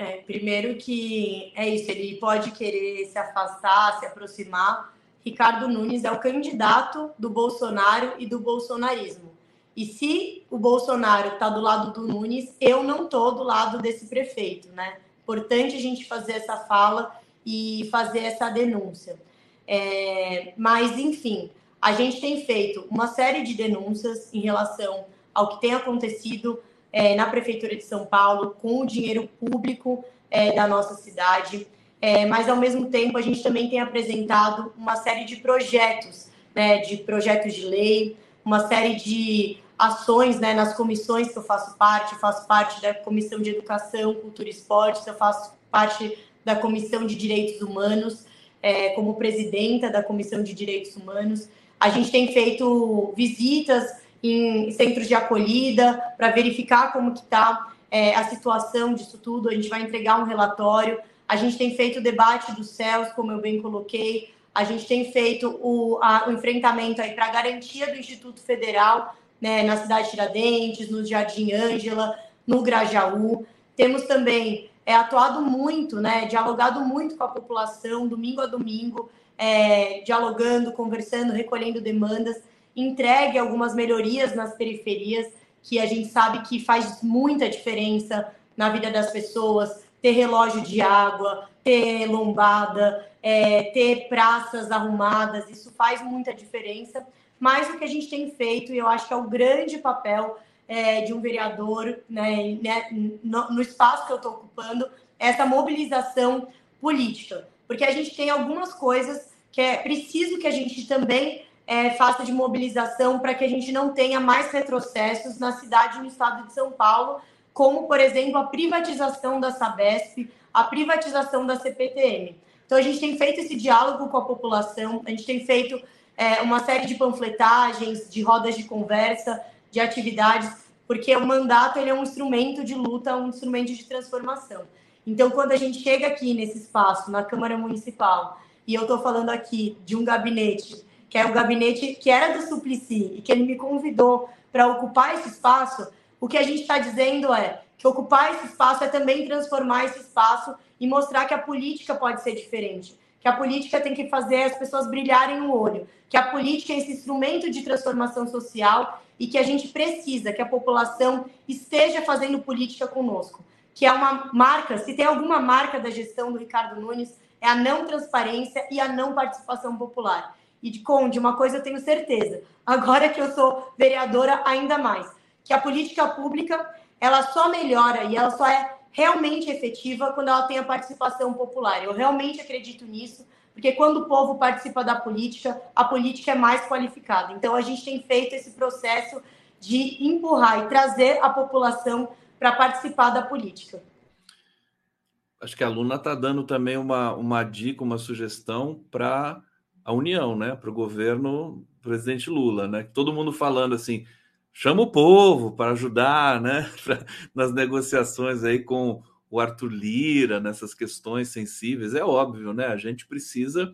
É, 0.00 0.18
primeiro 0.18 0.76
que 0.76 1.52
é 1.56 1.68
isso, 1.68 1.90
ele 1.90 2.14
pode 2.20 2.52
querer 2.52 3.04
se 3.06 3.18
afastar, 3.18 3.98
se 3.98 4.06
aproximar. 4.06 4.94
Ricardo 5.24 5.66
Nunes 5.66 6.04
é 6.04 6.12
o 6.12 6.20
candidato 6.20 7.10
do 7.18 7.28
Bolsonaro 7.28 8.12
e 8.16 8.24
do 8.24 8.38
bolsonarismo. 8.38 9.32
E 9.76 9.86
se 9.86 10.44
o 10.48 10.56
Bolsonaro 10.56 11.34
está 11.34 11.48
do 11.48 11.60
lado 11.60 11.92
do 11.92 12.06
Nunes, 12.06 12.54
eu 12.60 12.84
não 12.84 13.06
estou 13.06 13.34
do 13.34 13.42
lado 13.42 13.78
desse 13.78 14.06
prefeito, 14.06 14.68
né? 14.68 14.98
Importante 15.24 15.74
a 15.74 15.80
gente 15.80 16.04
fazer 16.04 16.34
essa 16.34 16.58
fala 16.58 17.20
e 17.44 17.88
fazer 17.90 18.20
essa 18.20 18.48
denúncia. 18.50 19.20
É, 19.66 20.54
mas, 20.56 20.96
enfim, 20.96 21.50
a 21.82 21.92
gente 21.92 22.20
tem 22.20 22.44
feito 22.46 22.86
uma 22.88 23.08
série 23.08 23.42
de 23.42 23.54
denúncias 23.54 24.32
em 24.32 24.38
relação 24.38 25.06
ao 25.34 25.48
que 25.48 25.60
tem 25.60 25.74
acontecido 25.74 26.60
é, 26.92 27.14
na 27.14 27.26
Prefeitura 27.26 27.76
de 27.76 27.84
São 27.84 28.06
Paulo 28.06 28.56
com 28.60 28.80
o 28.80 28.86
dinheiro 28.86 29.28
público 29.38 30.04
é, 30.30 30.52
da 30.52 30.66
nossa 30.66 30.94
cidade. 30.94 31.66
É, 32.00 32.26
mas, 32.26 32.48
ao 32.48 32.56
mesmo 32.56 32.86
tempo, 32.86 33.18
a 33.18 33.22
gente 33.22 33.42
também 33.42 33.68
tem 33.68 33.80
apresentado 33.80 34.72
uma 34.76 34.96
série 34.96 35.24
de 35.24 35.36
projetos, 35.36 36.28
né, 36.54 36.78
de 36.78 36.98
projetos 36.98 37.54
de 37.54 37.66
lei, 37.66 38.16
uma 38.44 38.66
série 38.68 38.94
de 38.94 39.58
ações 39.78 40.40
né, 40.40 40.54
nas 40.54 40.74
comissões 40.74 41.28
que 41.28 41.38
eu 41.38 41.42
faço 41.42 41.76
parte, 41.76 42.14
eu 42.14 42.18
faço 42.18 42.46
parte 42.46 42.80
da 42.80 42.94
Comissão 42.94 43.40
de 43.40 43.50
Educação, 43.50 44.14
Cultura 44.14 44.48
e 44.48 44.52
Esportes, 44.52 45.06
eu 45.06 45.14
faço 45.14 45.52
parte 45.70 46.18
da 46.44 46.56
Comissão 46.56 47.06
de 47.06 47.14
Direitos 47.14 47.60
Humanos, 47.60 48.24
é, 48.62 48.90
como 48.90 49.14
presidenta 49.14 49.90
da 49.90 50.02
Comissão 50.02 50.42
de 50.42 50.54
Direitos 50.54 50.96
Humanos. 50.96 51.48
A 51.78 51.90
gente 51.90 52.10
tem 52.10 52.32
feito 52.32 53.12
visitas 53.16 54.00
em 54.22 54.70
centros 54.72 55.06
de 55.06 55.14
acolhida 55.14 56.02
para 56.16 56.30
verificar 56.30 56.92
como 56.92 57.12
que 57.12 57.20
está 57.20 57.72
é, 57.90 58.14
a 58.14 58.24
situação 58.24 58.94
disso 58.94 59.18
tudo. 59.18 59.48
A 59.48 59.54
gente 59.54 59.68
vai 59.68 59.82
entregar 59.82 60.20
um 60.20 60.24
relatório. 60.24 61.00
A 61.28 61.36
gente 61.36 61.56
tem 61.56 61.76
feito 61.76 61.98
o 61.98 62.02
debate 62.02 62.52
dos 62.52 62.70
céus, 62.70 63.08
como 63.12 63.32
eu 63.32 63.40
bem 63.40 63.60
coloquei. 63.60 64.32
A 64.54 64.64
gente 64.64 64.86
tem 64.86 65.12
feito 65.12 65.58
o, 65.62 65.98
a, 66.02 66.28
o 66.28 66.32
enfrentamento 66.32 67.00
aí 67.00 67.12
para 67.12 67.26
a 67.26 67.30
garantia 67.30 67.86
do 67.86 67.96
Instituto 67.96 68.40
Federal 68.40 69.14
né, 69.40 69.62
na 69.62 69.76
cidade 69.76 70.06
de 70.06 70.10
Tiradentes, 70.10 70.90
no 70.90 71.04
Jardim 71.04 71.52
Ângela, 71.52 72.18
no 72.46 72.62
Grajaú. 72.62 73.46
Temos 73.76 74.02
também 74.04 74.68
é, 74.84 74.94
atuado 74.94 75.42
muito, 75.42 76.00
né, 76.00 76.26
dialogado 76.26 76.80
muito 76.80 77.16
com 77.16 77.24
a 77.24 77.28
população, 77.28 78.08
domingo 78.08 78.40
a 78.40 78.46
domingo, 78.46 79.10
é, 79.36 80.00
dialogando, 80.00 80.72
conversando, 80.72 81.32
recolhendo 81.32 81.80
demandas, 81.80 82.42
entregue 82.80 83.38
algumas 83.38 83.74
melhorias 83.74 84.34
nas 84.34 84.54
periferias, 84.54 85.26
que 85.62 85.78
a 85.78 85.86
gente 85.86 86.08
sabe 86.08 86.42
que 86.48 86.60
faz 86.60 87.02
muita 87.02 87.48
diferença 87.48 88.32
na 88.56 88.70
vida 88.70 88.90
das 88.90 89.10
pessoas, 89.10 89.84
ter 90.00 90.12
relógio 90.12 90.60
de 90.60 90.80
água, 90.80 91.48
ter 91.62 92.06
lombada, 92.06 93.06
é, 93.22 93.64
ter 93.64 94.08
praças 94.08 94.70
arrumadas, 94.70 95.50
isso 95.50 95.72
faz 95.76 96.02
muita 96.02 96.32
diferença 96.32 97.06
mas 97.38 97.68
o 97.70 97.78
que 97.78 97.84
a 97.84 97.88
gente 97.88 98.08
tem 98.08 98.30
feito, 98.30 98.72
e 98.72 98.78
eu 98.78 98.88
acho 98.88 99.06
que 99.06 99.12
é 99.12 99.16
o 99.16 99.28
grande 99.28 99.78
papel 99.78 100.38
é, 100.66 101.02
de 101.02 101.14
um 101.14 101.20
vereador 101.20 102.00
né, 102.08 102.58
né, 102.60 102.88
no, 103.22 103.50
no, 103.52 103.62
espaço 103.62 104.06
que 104.06 104.12
eu 104.12 104.16
estou 104.16 104.32
ocupando, 104.32 104.86
é 105.18 105.28
essa 105.28 105.46
mobilização 105.46 106.48
política. 106.80 107.48
Porque 107.66 107.84
a 107.84 107.92
gente 107.92 108.14
tem 108.14 108.28
algumas 108.28 108.74
coisas 108.74 109.32
que 109.52 109.60
é 109.60 109.76
preciso 109.76 110.38
que 110.38 110.46
a 110.46 110.50
gente 110.50 110.86
também 110.86 111.44
é, 111.68 111.90
faça 111.90 112.24
de 112.24 112.32
mobilização 112.32 113.18
para 113.18 113.34
que 113.34 113.44
a 113.44 113.48
gente 113.48 113.70
não 113.70 113.92
tenha 113.92 114.18
mais 114.18 114.50
retrocessos 114.50 115.38
na 115.38 115.52
cidade 115.52 115.98
e 115.98 116.00
no 116.00 116.06
estado 116.06 116.46
de 116.46 116.54
São 116.54 116.72
Paulo, 116.72 117.20
como, 117.52 117.86
por 117.86 118.00
exemplo, 118.00 118.38
a 118.38 118.44
privatização 118.44 119.38
da 119.38 119.52
Sabesp, 119.52 120.30
a 120.52 120.64
privatização 120.64 121.46
da 121.46 121.56
CPTM. 121.56 122.34
Então, 122.64 122.78
a 122.78 122.80
gente 122.80 122.98
tem 122.98 123.18
feito 123.18 123.40
esse 123.40 123.54
diálogo 123.54 124.08
com 124.08 124.16
a 124.16 124.24
população, 124.24 125.02
a 125.04 125.10
gente 125.10 125.26
tem 125.26 125.44
feito 125.44 125.78
é, 126.16 126.40
uma 126.40 126.60
série 126.60 126.86
de 126.86 126.94
panfletagens, 126.94 128.08
de 128.08 128.22
rodas 128.22 128.56
de 128.56 128.64
conversa, 128.64 129.38
de 129.70 129.78
atividades, 129.78 130.50
porque 130.86 131.14
o 131.14 131.26
mandato 131.26 131.78
ele 131.78 131.90
é 131.90 131.94
um 131.94 132.02
instrumento 132.02 132.64
de 132.64 132.74
luta, 132.74 133.14
um 133.14 133.28
instrumento 133.28 133.74
de 133.74 133.84
transformação. 133.84 134.62
Então, 135.06 135.30
quando 135.30 135.52
a 135.52 135.56
gente 135.56 135.80
chega 135.80 136.06
aqui 136.06 136.32
nesse 136.32 136.56
espaço, 136.56 137.10
na 137.10 137.22
Câmara 137.22 137.58
Municipal, 137.58 138.40
e 138.66 138.74
eu 138.74 138.82
estou 138.82 139.02
falando 139.02 139.28
aqui 139.28 139.76
de 139.84 139.94
um 139.94 140.04
gabinete, 140.04 140.87
que 141.08 141.18
é 141.18 141.24
o 141.24 141.32
gabinete 141.32 141.94
que 141.94 142.10
era 142.10 142.36
do 142.36 142.46
Suplicy, 142.46 143.14
e 143.16 143.22
que 143.22 143.32
ele 143.32 143.44
me 143.44 143.56
convidou 143.56 144.28
para 144.52 144.66
ocupar 144.66 145.14
esse 145.14 145.28
espaço, 145.28 145.88
o 146.20 146.28
que 146.28 146.36
a 146.36 146.42
gente 146.42 146.62
está 146.62 146.78
dizendo 146.78 147.32
é 147.32 147.62
que 147.76 147.86
ocupar 147.86 148.34
esse 148.34 148.46
espaço 148.46 148.84
é 148.84 148.88
também 148.88 149.26
transformar 149.26 149.84
esse 149.84 150.00
espaço 150.00 150.54
e 150.80 150.86
mostrar 150.86 151.26
que 151.26 151.34
a 151.34 151.38
política 151.38 151.94
pode 151.94 152.22
ser 152.22 152.34
diferente 152.34 152.98
que 153.20 153.28
a 153.28 153.36
política 153.36 153.80
tem 153.80 153.94
que 153.94 154.08
fazer 154.08 154.44
as 154.44 154.56
pessoas 154.56 154.88
brilharem 154.88 155.40
o 155.40 155.52
olho, 155.52 155.88
que 156.08 156.16
a 156.16 156.30
política 156.30 156.72
é 156.72 156.78
esse 156.78 156.92
instrumento 156.92 157.50
de 157.50 157.62
transformação 157.62 158.26
social 158.26 159.02
e 159.18 159.26
que 159.26 159.36
a 159.36 159.42
gente 159.42 159.68
precisa 159.68 160.32
que 160.32 160.40
a 160.40 160.46
população 160.46 161.26
esteja 161.46 162.02
fazendo 162.02 162.38
política 162.38 162.86
conosco. 162.86 163.44
Que 163.74 163.86
é 163.86 163.92
uma 163.92 164.30
marca, 164.32 164.78
se 164.78 164.94
tem 164.94 165.04
alguma 165.04 165.40
marca 165.40 165.78
da 165.78 165.90
gestão 165.90 166.32
do 166.32 166.38
Ricardo 166.38 166.80
Nunes, 166.80 167.14
é 167.40 167.48
a 167.48 167.54
não 167.54 167.86
transparência 167.86 168.66
e 168.70 168.80
a 168.80 168.88
não 168.88 169.14
participação 169.14 169.76
popular. 169.76 170.36
E 170.62 170.70
de 170.70 170.80
Conde, 170.80 171.18
uma 171.18 171.36
coisa 171.36 171.58
eu 171.58 171.62
tenho 171.62 171.80
certeza, 171.80 172.42
agora 172.66 173.08
que 173.08 173.20
eu 173.20 173.30
sou 173.32 173.72
vereadora, 173.78 174.42
ainda 174.44 174.76
mais, 174.76 175.08
que 175.44 175.52
a 175.52 175.60
política 175.60 176.06
pública 176.08 176.68
ela 177.00 177.22
só 177.22 177.48
melhora 177.48 178.04
e 178.04 178.16
ela 178.16 178.30
só 178.30 178.46
é 178.46 178.76
realmente 178.90 179.50
efetiva 179.50 180.12
quando 180.12 180.28
ela 180.28 180.42
tem 180.42 180.58
a 180.58 180.64
participação 180.64 181.32
popular. 181.32 181.84
Eu 181.84 181.92
realmente 181.92 182.40
acredito 182.40 182.84
nisso, 182.84 183.26
porque 183.52 183.72
quando 183.72 183.98
o 183.98 184.08
povo 184.08 184.36
participa 184.36 184.82
da 184.82 184.96
política, 184.96 185.60
a 185.74 185.84
política 185.84 186.32
é 186.32 186.34
mais 186.34 186.66
qualificada. 186.66 187.32
Então, 187.32 187.54
a 187.54 187.60
gente 187.60 187.84
tem 187.84 188.02
feito 188.02 188.34
esse 188.34 188.50
processo 188.52 189.22
de 189.60 190.04
empurrar 190.04 190.64
e 190.64 190.68
trazer 190.68 191.18
a 191.22 191.30
população 191.30 192.08
para 192.38 192.52
participar 192.52 193.10
da 193.10 193.22
política. 193.22 193.82
Acho 195.40 195.56
que 195.56 195.64
a 195.64 195.68
Luna 195.68 195.96
está 195.96 196.14
dando 196.14 196.42
também 196.42 196.76
uma, 196.76 197.14
uma 197.14 197.44
dica, 197.44 197.84
uma 197.84 197.98
sugestão 197.98 198.80
para 198.90 199.40
a 199.88 199.92
União, 199.94 200.36
né? 200.36 200.54
para 200.54 200.68
o 200.68 200.72
governo 200.74 201.66
presidente 201.80 202.28
Lula, 202.28 202.68
né? 202.68 202.82
Todo 202.92 203.10
mundo 203.10 203.32
falando 203.32 203.74
assim, 203.74 204.04
chama 204.52 204.82
o 204.82 204.92
povo 204.92 205.52
para 205.52 205.70
ajudar 205.70 206.42
né, 206.42 206.70
nas 207.34 207.54
negociações 207.54 208.44
aí 208.44 208.58
com 208.58 209.02
o 209.30 209.40
Arthur 209.40 209.72
Lira, 209.72 210.40
nessas 210.40 210.74
questões 210.74 211.28
sensíveis. 211.28 211.94
É 211.94 212.04
óbvio, 212.04 212.52
né? 212.52 212.66
A 212.66 212.76
gente 212.76 213.06
precisa 213.06 213.72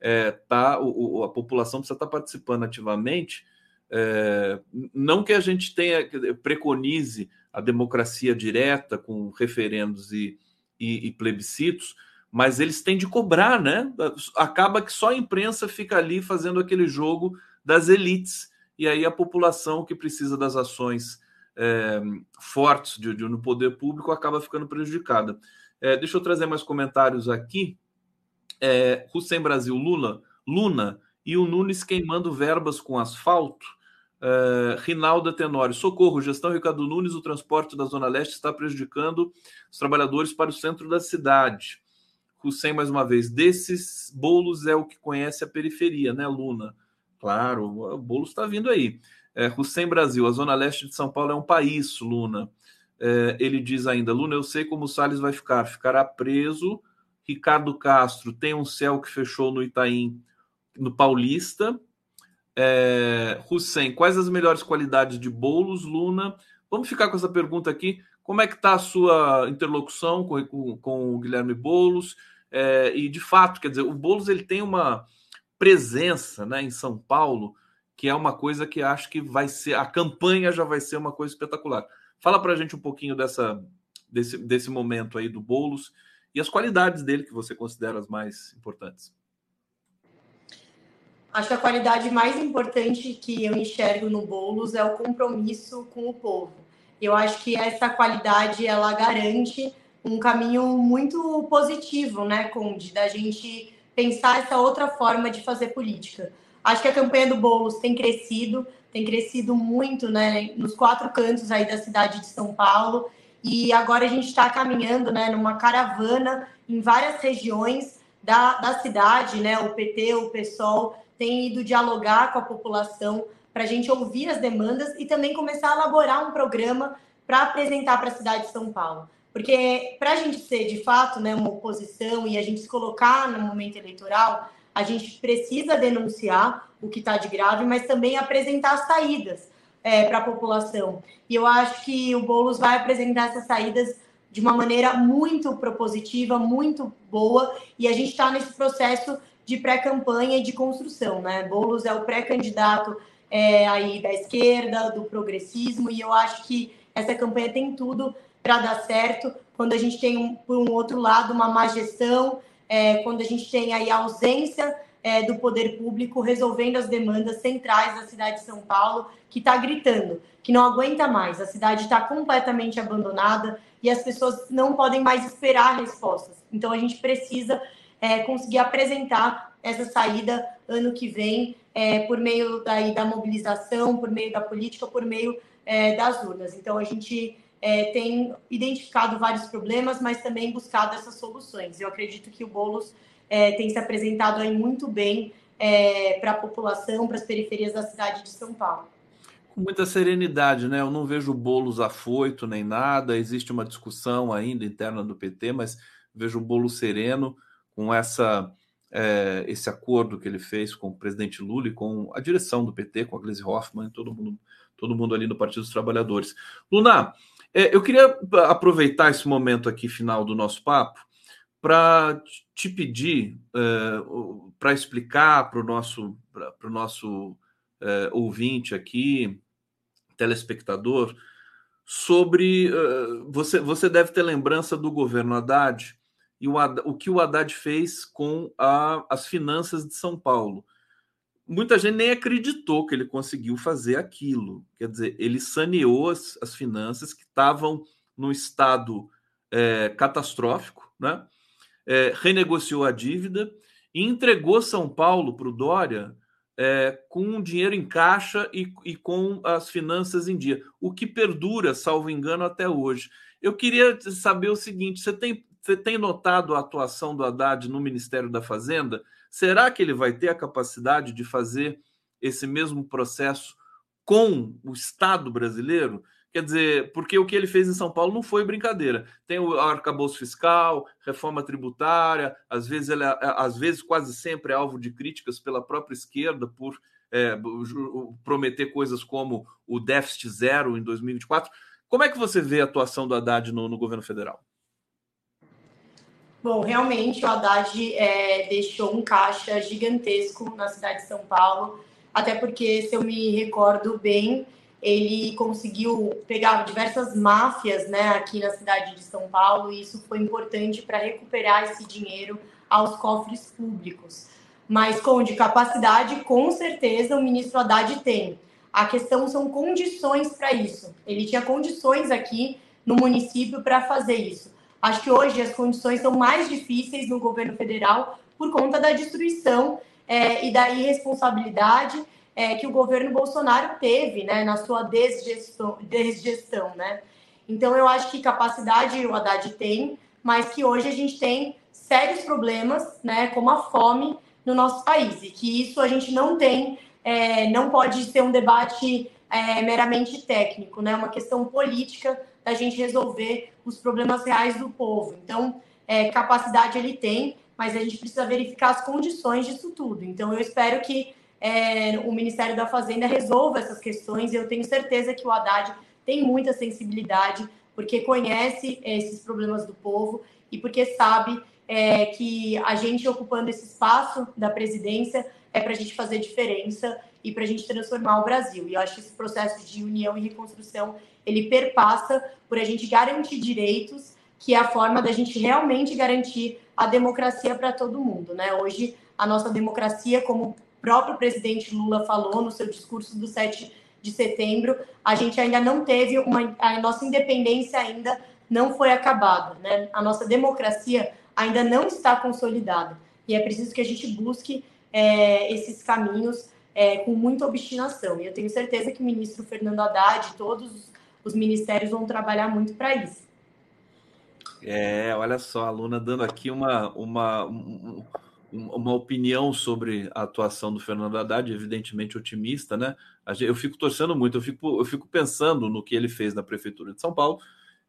é, 0.00 0.30
tá, 0.30 0.80
o, 0.80 1.24
a 1.24 1.28
população 1.28 1.80
precisa 1.80 1.96
estar 1.96 2.06
tá 2.06 2.12
participando 2.12 2.62
ativamente. 2.62 3.44
É, 3.90 4.60
não 4.94 5.24
que 5.24 5.32
a 5.32 5.40
gente 5.40 5.74
tenha 5.74 6.08
preconize 6.40 7.28
a 7.52 7.60
democracia 7.60 8.32
direta 8.32 8.96
com 8.96 9.30
referendos 9.30 10.12
e, 10.12 10.38
e, 10.78 11.08
e 11.08 11.10
plebiscitos, 11.10 11.96
mas 12.30 12.60
eles 12.60 12.82
têm 12.82 12.96
de 12.96 13.06
cobrar, 13.06 13.60
né? 13.60 13.92
Acaba 14.36 14.82
que 14.82 14.92
só 14.92 15.08
a 15.08 15.14
imprensa 15.14 15.66
fica 15.66 15.96
ali 15.96 16.20
fazendo 16.20 16.60
aquele 16.60 16.86
jogo 16.86 17.36
das 17.64 17.88
elites 17.88 18.50
e 18.78 18.86
aí 18.86 19.04
a 19.04 19.10
população 19.10 19.84
que 19.84 19.94
precisa 19.94 20.36
das 20.36 20.54
ações 20.54 21.20
é, 21.56 22.00
fortes 22.40 22.96
de, 22.98 23.14
de, 23.14 23.24
no 23.24 23.42
poder 23.42 23.76
público 23.76 24.12
acaba 24.12 24.40
ficando 24.40 24.68
prejudicada. 24.68 25.38
É, 25.80 25.96
deixa 25.96 26.16
eu 26.16 26.22
trazer 26.22 26.46
mais 26.46 26.62
comentários 26.62 27.28
aqui. 27.28 27.76
É, 28.60 29.06
Hussein 29.12 29.40
Brasil 29.40 29.74
Lula, 29.74 30.22
Luna 30.46 31.00
e 31.26 31.36
o 31.36 31.46
Nunes 31.46 31.82
queimando 31.82 32.32
verbas 32.32 32.80
com 32.80 32.98
asfalto. 32.98 33.66
É, 34.20 34.76
Rinalda 34.80 35.32
Tenório, 35.32 35.74
socorro, 35.74 36.20
gestão 36.20 36.52
Ricardo 36.52 36.86
Nunes, 36.86 37.14
o 37.14 37.22
transporte 37.22 37.76
da 37.76 37.84
Zona 37.84 38.06
Leste 38.06 38.34
está 38.34 38.52
prejudicando 38.52 39.32
os 39.70 39.78
trabalhadores 39.78 40.32
para 40.32 40.50
o 40.50 40.52
centro 40.52 40.88
da 40.88 41.00
cidade. 41.00 41.80
Hussein, 42.42 42.72
mais 42.72 42.90
uma 42.90 43.04
vez, 43.04 43.30
desses 43.30 44.12
bolos 44.14 44.66
é 44.66 44.74
o 44.74 44.84
que 44.84 44.98
conhece 44.98 45.42
a 45.42 45.46
periferia, 45.46 46.12
né, 46.12 46.26
Luna? 46.26 46.74
Claro, 47.18 47.64
o 47.64 47.98
bolo 47.98 48.24
está 48.24 48.46
vindo 48.46 48.70
aí. 48.70 49.00
É, 49.34 49.52
Hussein 49.56 49.86
Brasil, 49.86 50.26
a 50.26 50.30
Zona 50.30 50.54
Leste 50.54 50.86
de 50.86 50.94
São 50.94 51.10
Paulo 51.10 51.32
é 51.32 51.34
um 51.34 51.42
país, 51.42 52.00
Luna. 52.00 52.50
É, 53.00 53.36
ele 53.38 53.60
diz 53.60 53.86
ainda: 53.86 54.12
Luna, 54.12 54.34
eu 54.34 54.42
sei 54.42 54.64
como 54.64 54.84
o 54.84 54.88
Salles 54.88 55.20
vai 55.20 55.32
ficar. 55.32 55.64
Ficará 55.64 56.04
preso. 56.04 56.80
Ricardo 57.26 57.74
Castro 57.74 58.32
tem 58.32 58.54
um 58.54 58.64
céu 58.64 59.00
que 59.00 59.10
fechou 59.10 59.52
no 59.52 59.62
Itaim, 59.62 60.20
no 60.76 60.94
Paulista. 60.94 61.78
É, 62.56 63.40
Hussein, 63.50 63.94
quais 63.94 64.16
as 64.16 64.28
melhores 64.28 64.62
qualidades 64.62 65.20
de 65.20 65.30
bolos, 65.30 65.84
Luna? 65.84 66.34
Vamos 66.70 66.88
ficar 66.88 67.08
com 67.08 67.16
essa 67.16 67.28
pergunta 67.28 67.70
aqui. 67.70 68.00
Como 68.28 68.42
é 68.42 68.46
que 68.46 68.56
está 68.56 68.74
a 68.74 68.78
sua 68.78 69.46
interlocução 69.48 70.22
com, 70.22 70.44
com, 70.44 70.76
com 70.76 71.14
o 71.14 71.18
Guilherme 71.18 71.54
Boulos? 71.54 72.14
É, 72.50 72.94
e 72.94 73.08
de 73.08 73.20
fato, 73.20 73.58
quer 73.58 73.70
dizer, 73.70 73.80
o 73.80 73.94
Boulos 73.94 74.28
ele 74.28 74.42
tem 74.42 74.60
uma 74.60 75.06
presença 75.58 76.44
né, 76.44 76.60
em 76.60 76.70
São 76.70 76.98
Paulo 76.98 77.54
que 77.96 78.06
é 78.06 78.14
uma 78.14 78.34
coisa 78.34 78.66
que 78.66 78.82
acho 78.82 79.08
que 79.08 79.18
vai 79.18 79.48
ser 79.48 79.76
a 79.76 79.86
campanha 79.86 80.52
já 80.52 80.62
vai 80.62 80.78
ser 80.78 80.98
uma 80.98 81.10
coisa 81.10 81.32
espetacular. 81.32 81.86
Fala 82.20 82.38
para 82.38 82.52
a 82.52 82.56
gente 82.56 82.76
um 82.76 82.78
pouquinho 82.78 83.16
dessa 83.16 83.64
desse, 84.06 84.36
desse 84.36 84.68
momento 84.68 85.16
aí 85.16 85.30
do 85.30 85.40
Boulos 85.40 85.90
e 86.34 86.38
as 86.38 86.50
qualidades 86.50 87.02
dele 87.02 87.22
que 87.22 87.32
você 87.32 87.54
considera 87.54 87.98
as 87.98 88.08
mais 88.08 88.54
importantes. 88.58 89.10
Acho 91.32 91.48
que 91.48 91.54
a 91.54 91.58
qualidade 91.58 92.10
mais 92.10 92.36
importante 92.36 93.14
que 93.14 93.46
eu 93.46 93.56
enxergo 93.56 94.10
no 94.10 94.26
Boulos 94.26 94.74
é 94.74 94.84
o 94.84 94.98
compromisso 94.98 95.86
com 95.86 96.10
o 96.10 96.12
povo. 96.12 96.67
Eu 97.00 97.14
acho 97.14 97.42
que 97.42 97.56
essa 97.56 97.88
qualidade 97.88 98.66
ela 98.66 98.92
garante 98.92 99.74
um 100.04 100.18
caminho 100.18 100.64
muito 100.78 101.46
positivo, 101.50 102.24
né, 102.24 102.44
Conde, 102.44 102.92
da 102.92 103.08
gente 103.08 103.74
pensar 103.94 104.40
essa 104.40 104.56
outra 104.58 104.88
forma 104.88 105.30
de 105.30 105.42
fazer 105.42 105.68
política. 105.68 106.32
Acho 106.62 106.82
que 106.82 106.88
a 106.88 106.92
campanha 106.92 107.28
do 107.28 107.36
Boulos 107.36 107.78
tem 107.78 107.94
crescido, 107.94 108.66
tem 108.92 109.04
crescido 109.04 109.54
muito, 109.54 110.10
né, 110.10 110.50
nos 110.56 110.74
quatro 110.74 111.08
cantos 111.10 111.50
aí 111.50 111.66
da 111.66 111.78
cidade 111.78 112.20
de 112.20 112.26
São 112.26 112.54
Paulo. 112.54 113.10
E 113.42 113.72
agora 113.72 114.04
a 114.04 114.08
gente 114.08 114.28
está 114.28 114.50
caminhando, 114.50 115.12
né, 115.12 115.30
numa 115.30 115.56
caravana 115.56 116.48
em 116.68 116.80
várias 116.80 117.20
regiões 117.20 118.00
da, 118.22 118.54
da 118.58 118.78
cidade, 118.80 119.40
né, 119.40 119.58
o 119.58 119.74
PT, 119.74 120.14
o 120.14 120.30
PSOL 120.30 120.96
tem 121.18 121.48
ido 121.48 121.64
dialogar 121.64 122.32
com 122.32 122.38
a 122.38 122.42
população 122.42 123.24
para 123.58 123.64
a 123.64 123.66
gente 123.66 123.90
ouvir 123.90 124.30
as 124.30 124.38
demandas 124.38 124.94
e 125.00 125.04
também 125.04 125.34
começar 125.34 125.72
a 125.72 125.74
elaborar 125.74 126.28
um 126.28 126.30
programa 126.30 126.94
para 127.26 127.42
apresentar 127.42 127.98
para 127.98 128.10
a 128.10 128.14
cidade 128.14 128.46
de 128.46 128.52
São 128.52 128.72
Paulo. 128.72 129.10
Porque 129.32 129.96
para 129.98 130.12
a 130.12 130.14
gente 130.14 130.38
ser, 130.38 130.66
de 130.66 130.84
fato, 130.84 131.18
né, 131.18 131.34
uma 131.34 131.48
oposição 131.48 132.24
e 132.24 132.38
a 132.38 132.42
gente 132.42 132.60
se 132.60 132.68
colocar 132.68 133.28
no 133.28 133.40
momento 133.40 133.74
eleitoral, 133.74 134.48
a 134.72 134.84
gente 134.84 135.18
precisa 135.18 135.76
denunciar 135.76 136.70
o 136.80 136.88
que 136.88 137.00
está 137.00 137.16
de 137.16 137.26
grave, 137.26 137.64
mas 137.64 137.84
também 137.84 138.16
apresentar 138.16 138.74
as 138.74 138.86
saídas 138.86 139.50
é, 139.82 140.04
para 140.04 140.18
a 140.18 140.22
população. 140.22 141.02
E 141.28 141.34
eu 141.34 141.44
acho 141.44 141.84
que 141.84 142.14
o 142.14 142.22
Boulos 142.22 142.60
vai 142.60 142.76
apresentar 142.76 143.30
essas 143.30 143.44
saídas 143.44 143.96
de 144.30 144.40
uma 144.40 144.52
maneira 144.52 144.94
muito 144.94 145.56
propositiva, 145.56 146.38
muito 146.38 146.92
boa, 147.10 147.56
e 147.76 147.88
a 147.88 147.92
gente 147.92 148.10
está 148.10 148.30
nesse 148.30 148.52
processo 148.52 149.18
de 149.44 149.56
pré-campanha 149.56 150.38
e 150.38 150.44
de 150.44 150.52
construção, 150.52 151.20
né? 151.20 151.42
Boulos 151.48 151.84
é 151.84 151.92
o 151.92 152.02
pré-candidato 152.02 152.96
é, 153.30 153.68
aí 153.68 154.00
da 154.00 154.12
esquerda, 154.12 154.90
do 154.90 155.02
progressismo, 155.02 155.90
e 155.90 156.00
eu 156.00 156.12
acho 156.12 156.44
que 156.44 156.74
essa 156.94 157.14
campanha 157.14 157.52
tem 157.52 157.74
tudo 157.74 158.14
para 158.42 158.58
dar 158.58 158.82
certo. 158.82 159.32
Quando 159.56 159.72
a 159.72 159.78
gente 159.78 160.00
tem, 160.00 160.38
por 160.46 160.56
um 160.56 160.72
outro 160.72 160.98
lado, 160.98 161.32
uma 161.32 161.48
má 161.48 161.68
gestão, 161.68 162.40
é, 162.68 162.98
quando 162.98 163.20
a 163.20 163.24
gente 163.24 163.50
tem 163.50 163.72
aí 163.72 163.90
a 163.90 163.98
ausência 163.98 164.76
é, 165.02 165.22
do 165.22 165.36
poder 165.36 165.78
público 165.78 166.20
resolvendo 166.20 166.76
as 166.76 166.88
demandas 166.88 167.40
centrais 167.40 167.94
da 167.94 168.06
cidade 168.06 168.36
de 168.36 168.44
São 168.44 168.60
Paulo, 168.60 169.06
que 169.30 169.38
está 169.38 169.56
gritando, 169.56 170.20
que 170.42 170.52
não 170.52 170.64
aguenta 170.64 171.06
mais. 171.06 171.40
A 171.40 171.46
cidade 171.46 171.84
está 171.84 172.00
completamente 172.00 172.80
abandonada 172.80 173.60
e 173.82 173.90
as 173.90 174.02
pessoas 174.02 174.50
não 174.50 174.74
podem 174.74 175.00
mais 175.00 175.24
esperar 175.24 175.78
respostas. 175.78 176.36
Então 176.52 176.72
a 176.72 176.78
gente 176.78 176.96
precisa 176.96 177.62
é, 178.00 178.20
conseguir 178.20 178.58
apresentar 178.58 179.47
essa 179.62 179.84
saída 179.84 180.46
ano 180.66 180.92
que 180.92 181.08
vem 181.08 181.56
é, 181.74 182.00
por 182.00 182.18
meio 182.18 182.62
daí, 182.64 182.94
da 182.94 183.04
mobilização, 183.04 183.96
por 183.96 184.10
meio 184.10 184.32
da 184.32 184.40
política, 184.40 184.86
por 184.86 185.04
meio 185.04 185.38
é, 185.64 185.94
das 185.96 186.22
urnas. 186.24 186.54
Então 186.54 186.78
a 186.78 186.84
gente 186.84 187.36
é, 187.60 187.92
tem 187.92 188.34
identificado 188.50 189.18
vários 189.18 189.46
problemas, 189.46 190.00
mas 190.00 190.22
também 190.22 190.52
buscado 190.52 190.94
essas 190.94 191.14
soluções. 191.14 191.80
Eu 191.80 191.88
acredito 191.88 192.30
que 192.30 192.44
o 192.44 192.48
Boulos 192.48 192.94
é, 193.28 193.52
tem 193.52 193.68
se 193.70 193.78
apresentado 193.78 194.40
aí 194.40 194.56
muito 194.56 194.88
bem 194.88 195.32
é, 195.58 196.18
para 196.20 196.32
a 196.32 196.34
população, 196.34 197.06
para 197.06 197.16
as 197.16 197.24
periferias 197.24 197.72
da 197.72 197.82
cidade 197.82 198.22
de 198.22 198.30
São 198.30 198.54
Paulo. 198.54 198.88
Muita 199.56 199.84
serenidade, 199.84 200.68
né? 200.68 200.80
Eu 200.80 200.90
não 200.90 201.04
vejo 201.04 201.34
Boulos 201.34 201.80
afoito 201.80 202.46
nem 202.46 202.62
nada, 202.62 203.18
existe 203.18 203.50
uma 203.50 203.64
discussão 203.64 204.32
ainda 204.32 204.64
interna 204.64 205.02
do 205.02 205.16
PT, 205.16 205.52
mas 205.52 205.76
vejo 206.14 206.38
o 206.38 206.42
Boulos 206.42 206.78
sereno 206.78 207.36
com 207.74 207.92
essa 207.92 208.52
é, 208.90 209.44
esse 209.46 209.68
acordo 209.68 210.18
que 210.18 210.26
ele 210.26 210.38
fez 210.38 210.74
com 210.74 210.88
o 210.88 210.96
presidente 210.96 211.42
Lula 211.42 211.68
e 211.68 211.72
com 211.72 212.10
a 212.14 212.20
direção 212.20 212.64
do 212.64 212.72
PT, 212.72 213.06
com 213.06 213.16
a 213.16 213.20
Gleisi 213.20 213.44
Hoffmann, 213.44 213.90
todo 213.90 214.14
mundo, 214.14 214.38
todo 214.76 214.94
mundo 214.94 215.14
ali 215.14 215.26
no 215.26 215.36
Partido 215.36 215.62
dos 215.62 215.72
Trabalhadores. 215.72 216.34
Luna, 216.70 217.12
é, 217.52 217.74
eu 217.74 217.82
queria 217.82 218.18
aproveitar 218.46 219.10
esse 219.10 219.26
momento 219.26 219.68
aqui 219.68 219.88
final 219.88 220.24
do 220.24 220.34
nosso 220.34 220.62
papo 220.62 221.00
para 221.60 222.22
te 222.54 222.68
pedir 222.68 223.38
é, 223.54 223.60
para 224.58 224.72
explicar 224.72 225.50
para 225.50 225.60
o 225.60 225.64
nosso, 225.64 226.16
pro 226.58 226.70
nosso 226.70 227.36
é, 227.80 228.10
ouvinte 228.12 228.74
aqui, 228.74 229.40
telespectador, 230.16 231.14
sobre. 231.84 232.70
Uh, 232.70 233.32
você, 233.32 233.58
você 233.58 233.88
deve 233.88 234.12
ter 234.12 234.22
lembrança 234.22 234.76
do 234.76 234.90
governo 234.90 235.34
Haddad 235.34 235.97
e 236.40 236.46
o, 236.46 236.54
o 236.84 236.94
que 236.94 237.10
o 237.10 237.20
Haddad 237.20 237.52
fez 237.54 238.04
com 238.04 238.52
a, 238.56 239.04
as 239.10 239.26
finanças 239.26 239.86
de 239.86 239.94
São 239.94 240.18
Paulo. 240.18 240.64
Muita 241.46 241.78
gente 241.78 241.96
nem 241.96 242.10
acreditou 242.10 242.86
que 242.86 242.94
ele 242.94 243.06
conseguiu 243.06 243.56
fazer 243.56 243.96
aquilo. 243.96 244.64
Quer 244.78 244.88
dizer, 244.88 245.16
ele 245.18 245.40
saneou 245.40 246.10
as, 246.10 246.38
as 246.42 246.54
finanças 246.54 247.14
que 247.14 247.22
estavam 247.22 247.82
num 248.16 248.30
estado 248.30 249.08
é, 249.50 249.88
catastrófico, 249.90 250.92
né? 250.98 251.26
É, 251.86 252.12
renegociou 252.14 252.84
a 252.84 252.92
dívida 252.92 253.50
e 253.94 254.02
entregou 254.02 254.60
São 254.60 254.88
Paulo 254.88 255.34
para 255.34 255.48
o 255.48 255.52
Dória 255.52 256.14
é, 256.58 256.98
com 257.08 257.40
dinheiro 257.40 257.74
em 257.74 257.86
caixa 257.86 258.50
e, 258.52 258.70
e, 258.84 258.96
com 258.96 259.40
as 259.44 259.70
finanças 259.70 260.28
em 260.28 260.36
dia, 260.36 260.62
o 260.80 260.92
que 260.92 261.06
perdura, 261.06 261.72
salvo 261.72 262.10
engano, 262.10 262.44
até 262.44 262.68
hoje. 262.68 263.08
Eu 263.40 263.54
queria 263.54 263.98
saber 264.00 264.50
o 264.50 264.56
seguinte: 264.56 265.00
você 265.00 265.12
tem 265.12 265.46
você 265.68 265.76
tem 265.76 265.98
notado 265.98 266.54
a 266.54 266.60
atuação 266.60 267.14
do 267.14 267.22
Haddad 267.22 267.68
no 267.68 267.78
Ministério 267.78 268.30
da 268.30 268.40
Fazenda? 268.40 269.02
Será 269.28 269.70
que 269.70 269.82
ele 269.82 269.92
vai 269.92 270.14
ter 270.14 270.30
a 270.30 270.34
capacidade 270.34 271.12
de 271.12 271.24
fazer 271.24 271.78
esse 272.22 272.46
mesmo 272.46 272.82
processo 272.82 273.54
com 274.02 274.54
o 274.64 274.72
Estado 274.72 275.30
brasileiro? 275.30 276.02
Quer 276.32 276.42
dizer, 276.42 276.92
porque 276.92 277.18
o 277.18 277.26
que 277.26 277.36
ele 277.36 277.46
fez 277.46 277.68
em 277.68 277.74
São 277.74 277.90
Paulo 277.90 278.14
não 278.14 278.22
foi 278.22 278.46
brincadeira. 278.46 279.06
Tem 279.26 279.38
o 279.38 279.60
arcabouço 279.60 280.18
fiscal, 280.18 280.86
reforma 281.04 281.42
tributária, 281.42 282.34
às 282.48 282.66
vezes, 282.66 282.88
ele, 282.88 283.04
é, 283.04 283.18
às 283.20 283.58
vezes 283.58 283.82
quase 283.82 284.14
sempre 284.14 284.54
é 284.54 284.56
alvo 284.56 284.78
de 284.78 284.90
críticas 284.90 285.38
pela 285.38 285.62
própria 285.62 285.92
esquerda 285.92 286.46
por 286.46 286.80
é, 287.12 287.38
prometer 288.24 288.72
coisas 288.72 289.04
como 289.04 289.46
o 289.66 289.78
déficit 289.78 290.30
zero 290.30 290.78
em 290.78 290.82
2024. 290.82 291.50
Como 291.88 292.02
é 292.02 292.08
que 292.08 292.18
você 292.18 292.40
vê 292.40 292.62
a 292.62 292.64
atuação 292.64 293.06
do 293.06 293.14
Haddad 293.14 293.52
no, 293.52 293.68
no 293.68 293.76
governo 293.76 294.02
federal? 294.02 294.47
Bom, 296.40 296.60
realmente 296.60 297.24
o 297.24 297.28
Haddad 297.28 297.94
é, 297.94 298.46
deixou 298.48 298.94
um 298.94 299.02
caixa 299.02 299.60
gigantesco 299.60 300.54
na 300.56 300.68
cidade 300.68 301.02
de 301.02 301.08
São 301.08 301.18
Paulo, 301.18 301.84
até 302.14 302.34
porque, 302.36 302.82
se 302.82 302.94
eu 302.94 303.02
me 303.02 303.30
recordo 303.30 303.98
bem, 303.98 304.46
ele 304.80 305.34
conseguiu 305.34 306.10
pegar 306.28 306.64
diversas 306.64 307.16
máfias 307.16 307.88
né, 307.88 308.10
aqui 308.10 308.38
na 308.38 308.50
cidade 308.50 308.94
de 308.94 309.02
São 309.02 309.28
Paulo, 309.28 309.72
e 309.72 309.80
isso 309.80 310.04
foi 310.08 310.18
importante 310.18 310.80
para 310.82 310.98
recuperar 310.98 311.64
esse 311.64 311.84
dinheiro 311.84 312.38
aos 312.70 312.96
cofres 312.96 313.52
públicos. 313.56 314.28
Mas, 314.68 315.00
com 315.00 315.22
de 315.22 315.34
capacidade, 315.34 316.16
com 316.20 316.52
certeza 316.52 317.16
o 317.16 317.22
ministro 317.22 317.58
Haddad 317.58 318.00
tem. 318.00 318.38
A 318.72 318.86
questão 318.86 319.26
são 319.26 319.48
condições 319.48 320.28
para 320.34 320.52
isso. 320.52 320.94
Ele 321.04 321.24
tinha 321.24 321.42
condições 321.42 322.10
aqui 322.12 322.58
no 322.86 322.94
município 322.94 323.62
para 323.62 323.80
fazer 323.82 324.14
isso. 324.14 324.52
Acho 324.80 325.02
que 325.02 325.10
hoje 325.10 325.40
as 325.42 325.54
condições 325.54 326.00
são 326.00 326.12
mais 326.12 326.48
difíceis 326.48 327.08
no 327.08 327.18
governo 327.18 327.56
federal 327.56 328.18
por 328.36 328.52
conta 328.52 328.80
da 328.80 328.92
destruição 328.92 329.80
é, 330.06 330.46
e 330.46 330.52
da 330.52 330.70
irresponsabilidade 330.70 332.00
é, 332.36 332.54
que 332.54 332.66
o 332.66 332.70
governo 332.70 333.12
Bolsonaro 333.12 333.78
teve 333.80 334.22
né, 334.22 334.44
na 334.44 334.56
sua 334.56 334.84
desgestão, 334.84 335.76
desgestão. 335.82 336.72
Né? 336.76 337.00
Então, 337.48 337.76
eu 337.76 337.88
acho 337.88 338.10
que 338.10 338.20
capacidade 338.20 339.04
o 339.04 339.14
Haddad 339.14 339.50
tem, 339.54 339.98
mas 340.22 340.50
que 340.50 340.64
hoje 340.64 340.88
a 340.88 340.92
gente 340.92 341.18
tem 341.18 341.56
sérios 341.72 342.20
problemas, 342.20 343.00
né, 343.02 343.28
como 343.28 343.50
a 343.50 343.62
fome 343.62 344.16
no 344.44 344.54
nosso 344.54 344.84
país, 344.84 345.22
e 345.22 345.30
que 345.30 345.62
isso 345.62 345.80
a 345.80 345.88
gente 345.88 346.12
não 346.12 346.36
tem, 346.36 346.78
é, 347.02 347.48
não 347.48 347.70
pode 347.70 348.04
ser 348.04 348.22
um 348.22 348.30
debate 348.30 349.10
é, 349.30 349.62
meramente 349.62 350.22
técnico, 350.22 350.80
né? 350.80 350.94
Uma 350.94 351.08
questão 351.08 351.44
política 351.44 352.20
da 352.48 352.54
gente 352.54 352.76
resolver 352.76 353.52
os 353.64 353.76
problemas 353.76 354.24
reais 354.24 354.56
do 354.58 354.70
povo. 354.70 355.14
Então, 355.22 355.60
é, 355.86 356.08
capacidade 356.10 356.78
ele 356.78 356.94
tem, 356.94 357.36
mas 357.56 357.76
a 357.76 357.80
gente 357.80 357.98
precisa 357.98 358.24
verificar 358.26 358.70
as 358.70 358.84
condições 358.84 359.46
disso 359.46 359.70
tudo. 359.70 360.04
Então, 360.04 360.32
eu 360.32 360.40
espero 360.40 360.80
que 360.80 361.14
é, 361.40 361.98
o 361.98 362.12
Ministério 362.12 362.56
da 362.56 362.66
Fazenda 362.66 363.06
resolva 363.06 363.58
essas 363.58 363.78
questões. 363.78 364.32
Eu 364.32 364.48
tenho 364.48 364.64
certeza 364.64 365.12
que 365.12 365.26
o 365.26 365.30
Haddad 365.30 365.74
tem 366.06 366.22
muita 366.22 366.52
sensibilidade, 366.52 367.46
porque 367.74 368.00
conhece 368.00 368.80
esses 368.82 369.20
problemas 369.20 369.66
do 369.66 369.74
povo 369.74 370.22
e 370.50 370.56
porque 370.56 370.86
sabe 370.96 371.40
é, 371.66 372.06
que 372.06 372.56
a 372.58 372.74
gente 372.74 373.06
ocupando 373.06 373.50
esse 373.50 373.66
espaço 373.66 374.26
da 374.36 374.48
presidência 374.48 375.26
é 375.52 375.60
para 375.60 375.72
a 375.72 375.76
gente 375.76 375.94
fazer 375.94 376.18
diferença 376.18 376.98
e 377.22 377.30
para 377.30 377.44
a 377.44 377.46
gente 377.46 377.66
transformar 377.66 378.20
o 378.20 378.24
Brasil. 378.24 378.66
E 378.68 378.74
eu 378.74 378.80
acho 378.80 378.94
que 378.94 379.00
esse 379.00 379.12
processo 379.12 379.66
de 379.66 379.84
união 379.84 380.16
e 380.16 380.22
reconstrução 380.22 380.96
ele 381.28 381.48
perpassa 381.48 382.22
por 382.48 382.58
a 382.58 382.64
gente 382.64 382.86
garantir 382.86 383.38
direitos, 383.38 384.14
que 384.38 384.54
é 384.54 384.58
a 384.58 384.68
forma 384.68 385.02
da 385.02 385.12
gente 385.12 385.38
realmente 385.38 385.94
garantir 385.94 386.60
a 386.76 386.86
democracia 386.86 387.54
para 387.54 387.72
todo 387.72 387.98
mundo. 387.98 388.34
Né? 388.34 388.52
Hoje, 388.54 388.96
a 389.16 389.26
nossa 389.26 389.50
democracia, 389.50 390.22
como 390.22 390.44
o 390.44 390.56
próprio 390.80 391.16
presidente 391.16 391.74
Lula 391.74 392.04
falou 392.04 392.40
no 392.40 392.50
seu 392.50 392.66
discurso 392.68 393.18
do 393.18 393.26
7 393.26 393.72
de 394.00 394.12
setembro, 394.12 394.76
a 395.04 395.14
gente 395.14 395.40
ainda 395.40 395.60
não 395.60 395.84
teve 395.84 396.18
uma. 396.18 396.54
A 396.58 396.80
nossa 396.80 397.04
independência 397.04 397.78
ainda 397.78 398.18
não 398.48 398.76
foi 398.76 398.92
acabada. 398.92 399.56
Né? 399.60 399.88
A 399.92 400.00
nossa 400.00 400.26
democracia 400.26 401.12
ainda 401.34 401.64
não 401.64 401.86
está 401.86 402.16
consolidada. 402.16 402.98
E 403.26 403.34
é 403.34 403.40
preciso 403.40 403.74
que 403.74 403.80
a 403.80 403.84
gente 403.84 404.06
busque 404.06 404.64
é, 404.92 405.52
esses 405.52 405.82
caminhos 405.82 406.48
é, 406.74 406.98
com 406.98 407.12
muita 407.12 407.44
obstinação. 407.44 408.20
E 408.20 408.26
eu 408.26 408.32
tenho 408.32 408.48
certeza 408.48 408.92
que 408.92 409.02
o 409.02 409.04
ministro 409.04 409.44
Fernando 409.44 409.80
Haddad 409.80 410.34
todos 410.36 410.90
os 411.28 411.34
ministérios 411.34 411.90
vão 411.90 412.06
trabalhar 412.06 412.48
muito 412.48 412.74
para 412.74 412.96
isso. 412.96 413.28
É, 414.62 415.14
olha 415.14 415.38
só, 415.38 415.64
a 415.64 415.68
aluna 415.68 416.00
dando 416.00 416.24
aqui 416.24 416.50
uma, 416.50 416.90
uma, 416.90 417.44
uma 418.52 418.92
opinião 418.92 419.52
sobre 419.52 420.10
a 420.14 420.22
atuação 420.22 420.72
do 420.72 420.80
Fernando 420.80 421.16
Haddad, 421.16 421.52
evidentemente 421.52 422.18
otimista, 422.18 422.76
né? 422.76 422.96
Eu 423.40 423.54
fico 423.54 423.76
torcendo 423.78 424.16
muito, 424.16 424.38
eu 424.38 424.42
fico, 424.42 424.80
eu 424.80 424.84
fico 424.84 425.06
pensando 425.06 425.68
no 425.68 425.82
que 425.82 425.94
ele 425.94 426.08
fez 426.08 426.34
na 426.34 426.42
Prefeitura 426.42 426.92
de 426.92 427.00
São 427.00 427.12
Paulo, 427.12 427.38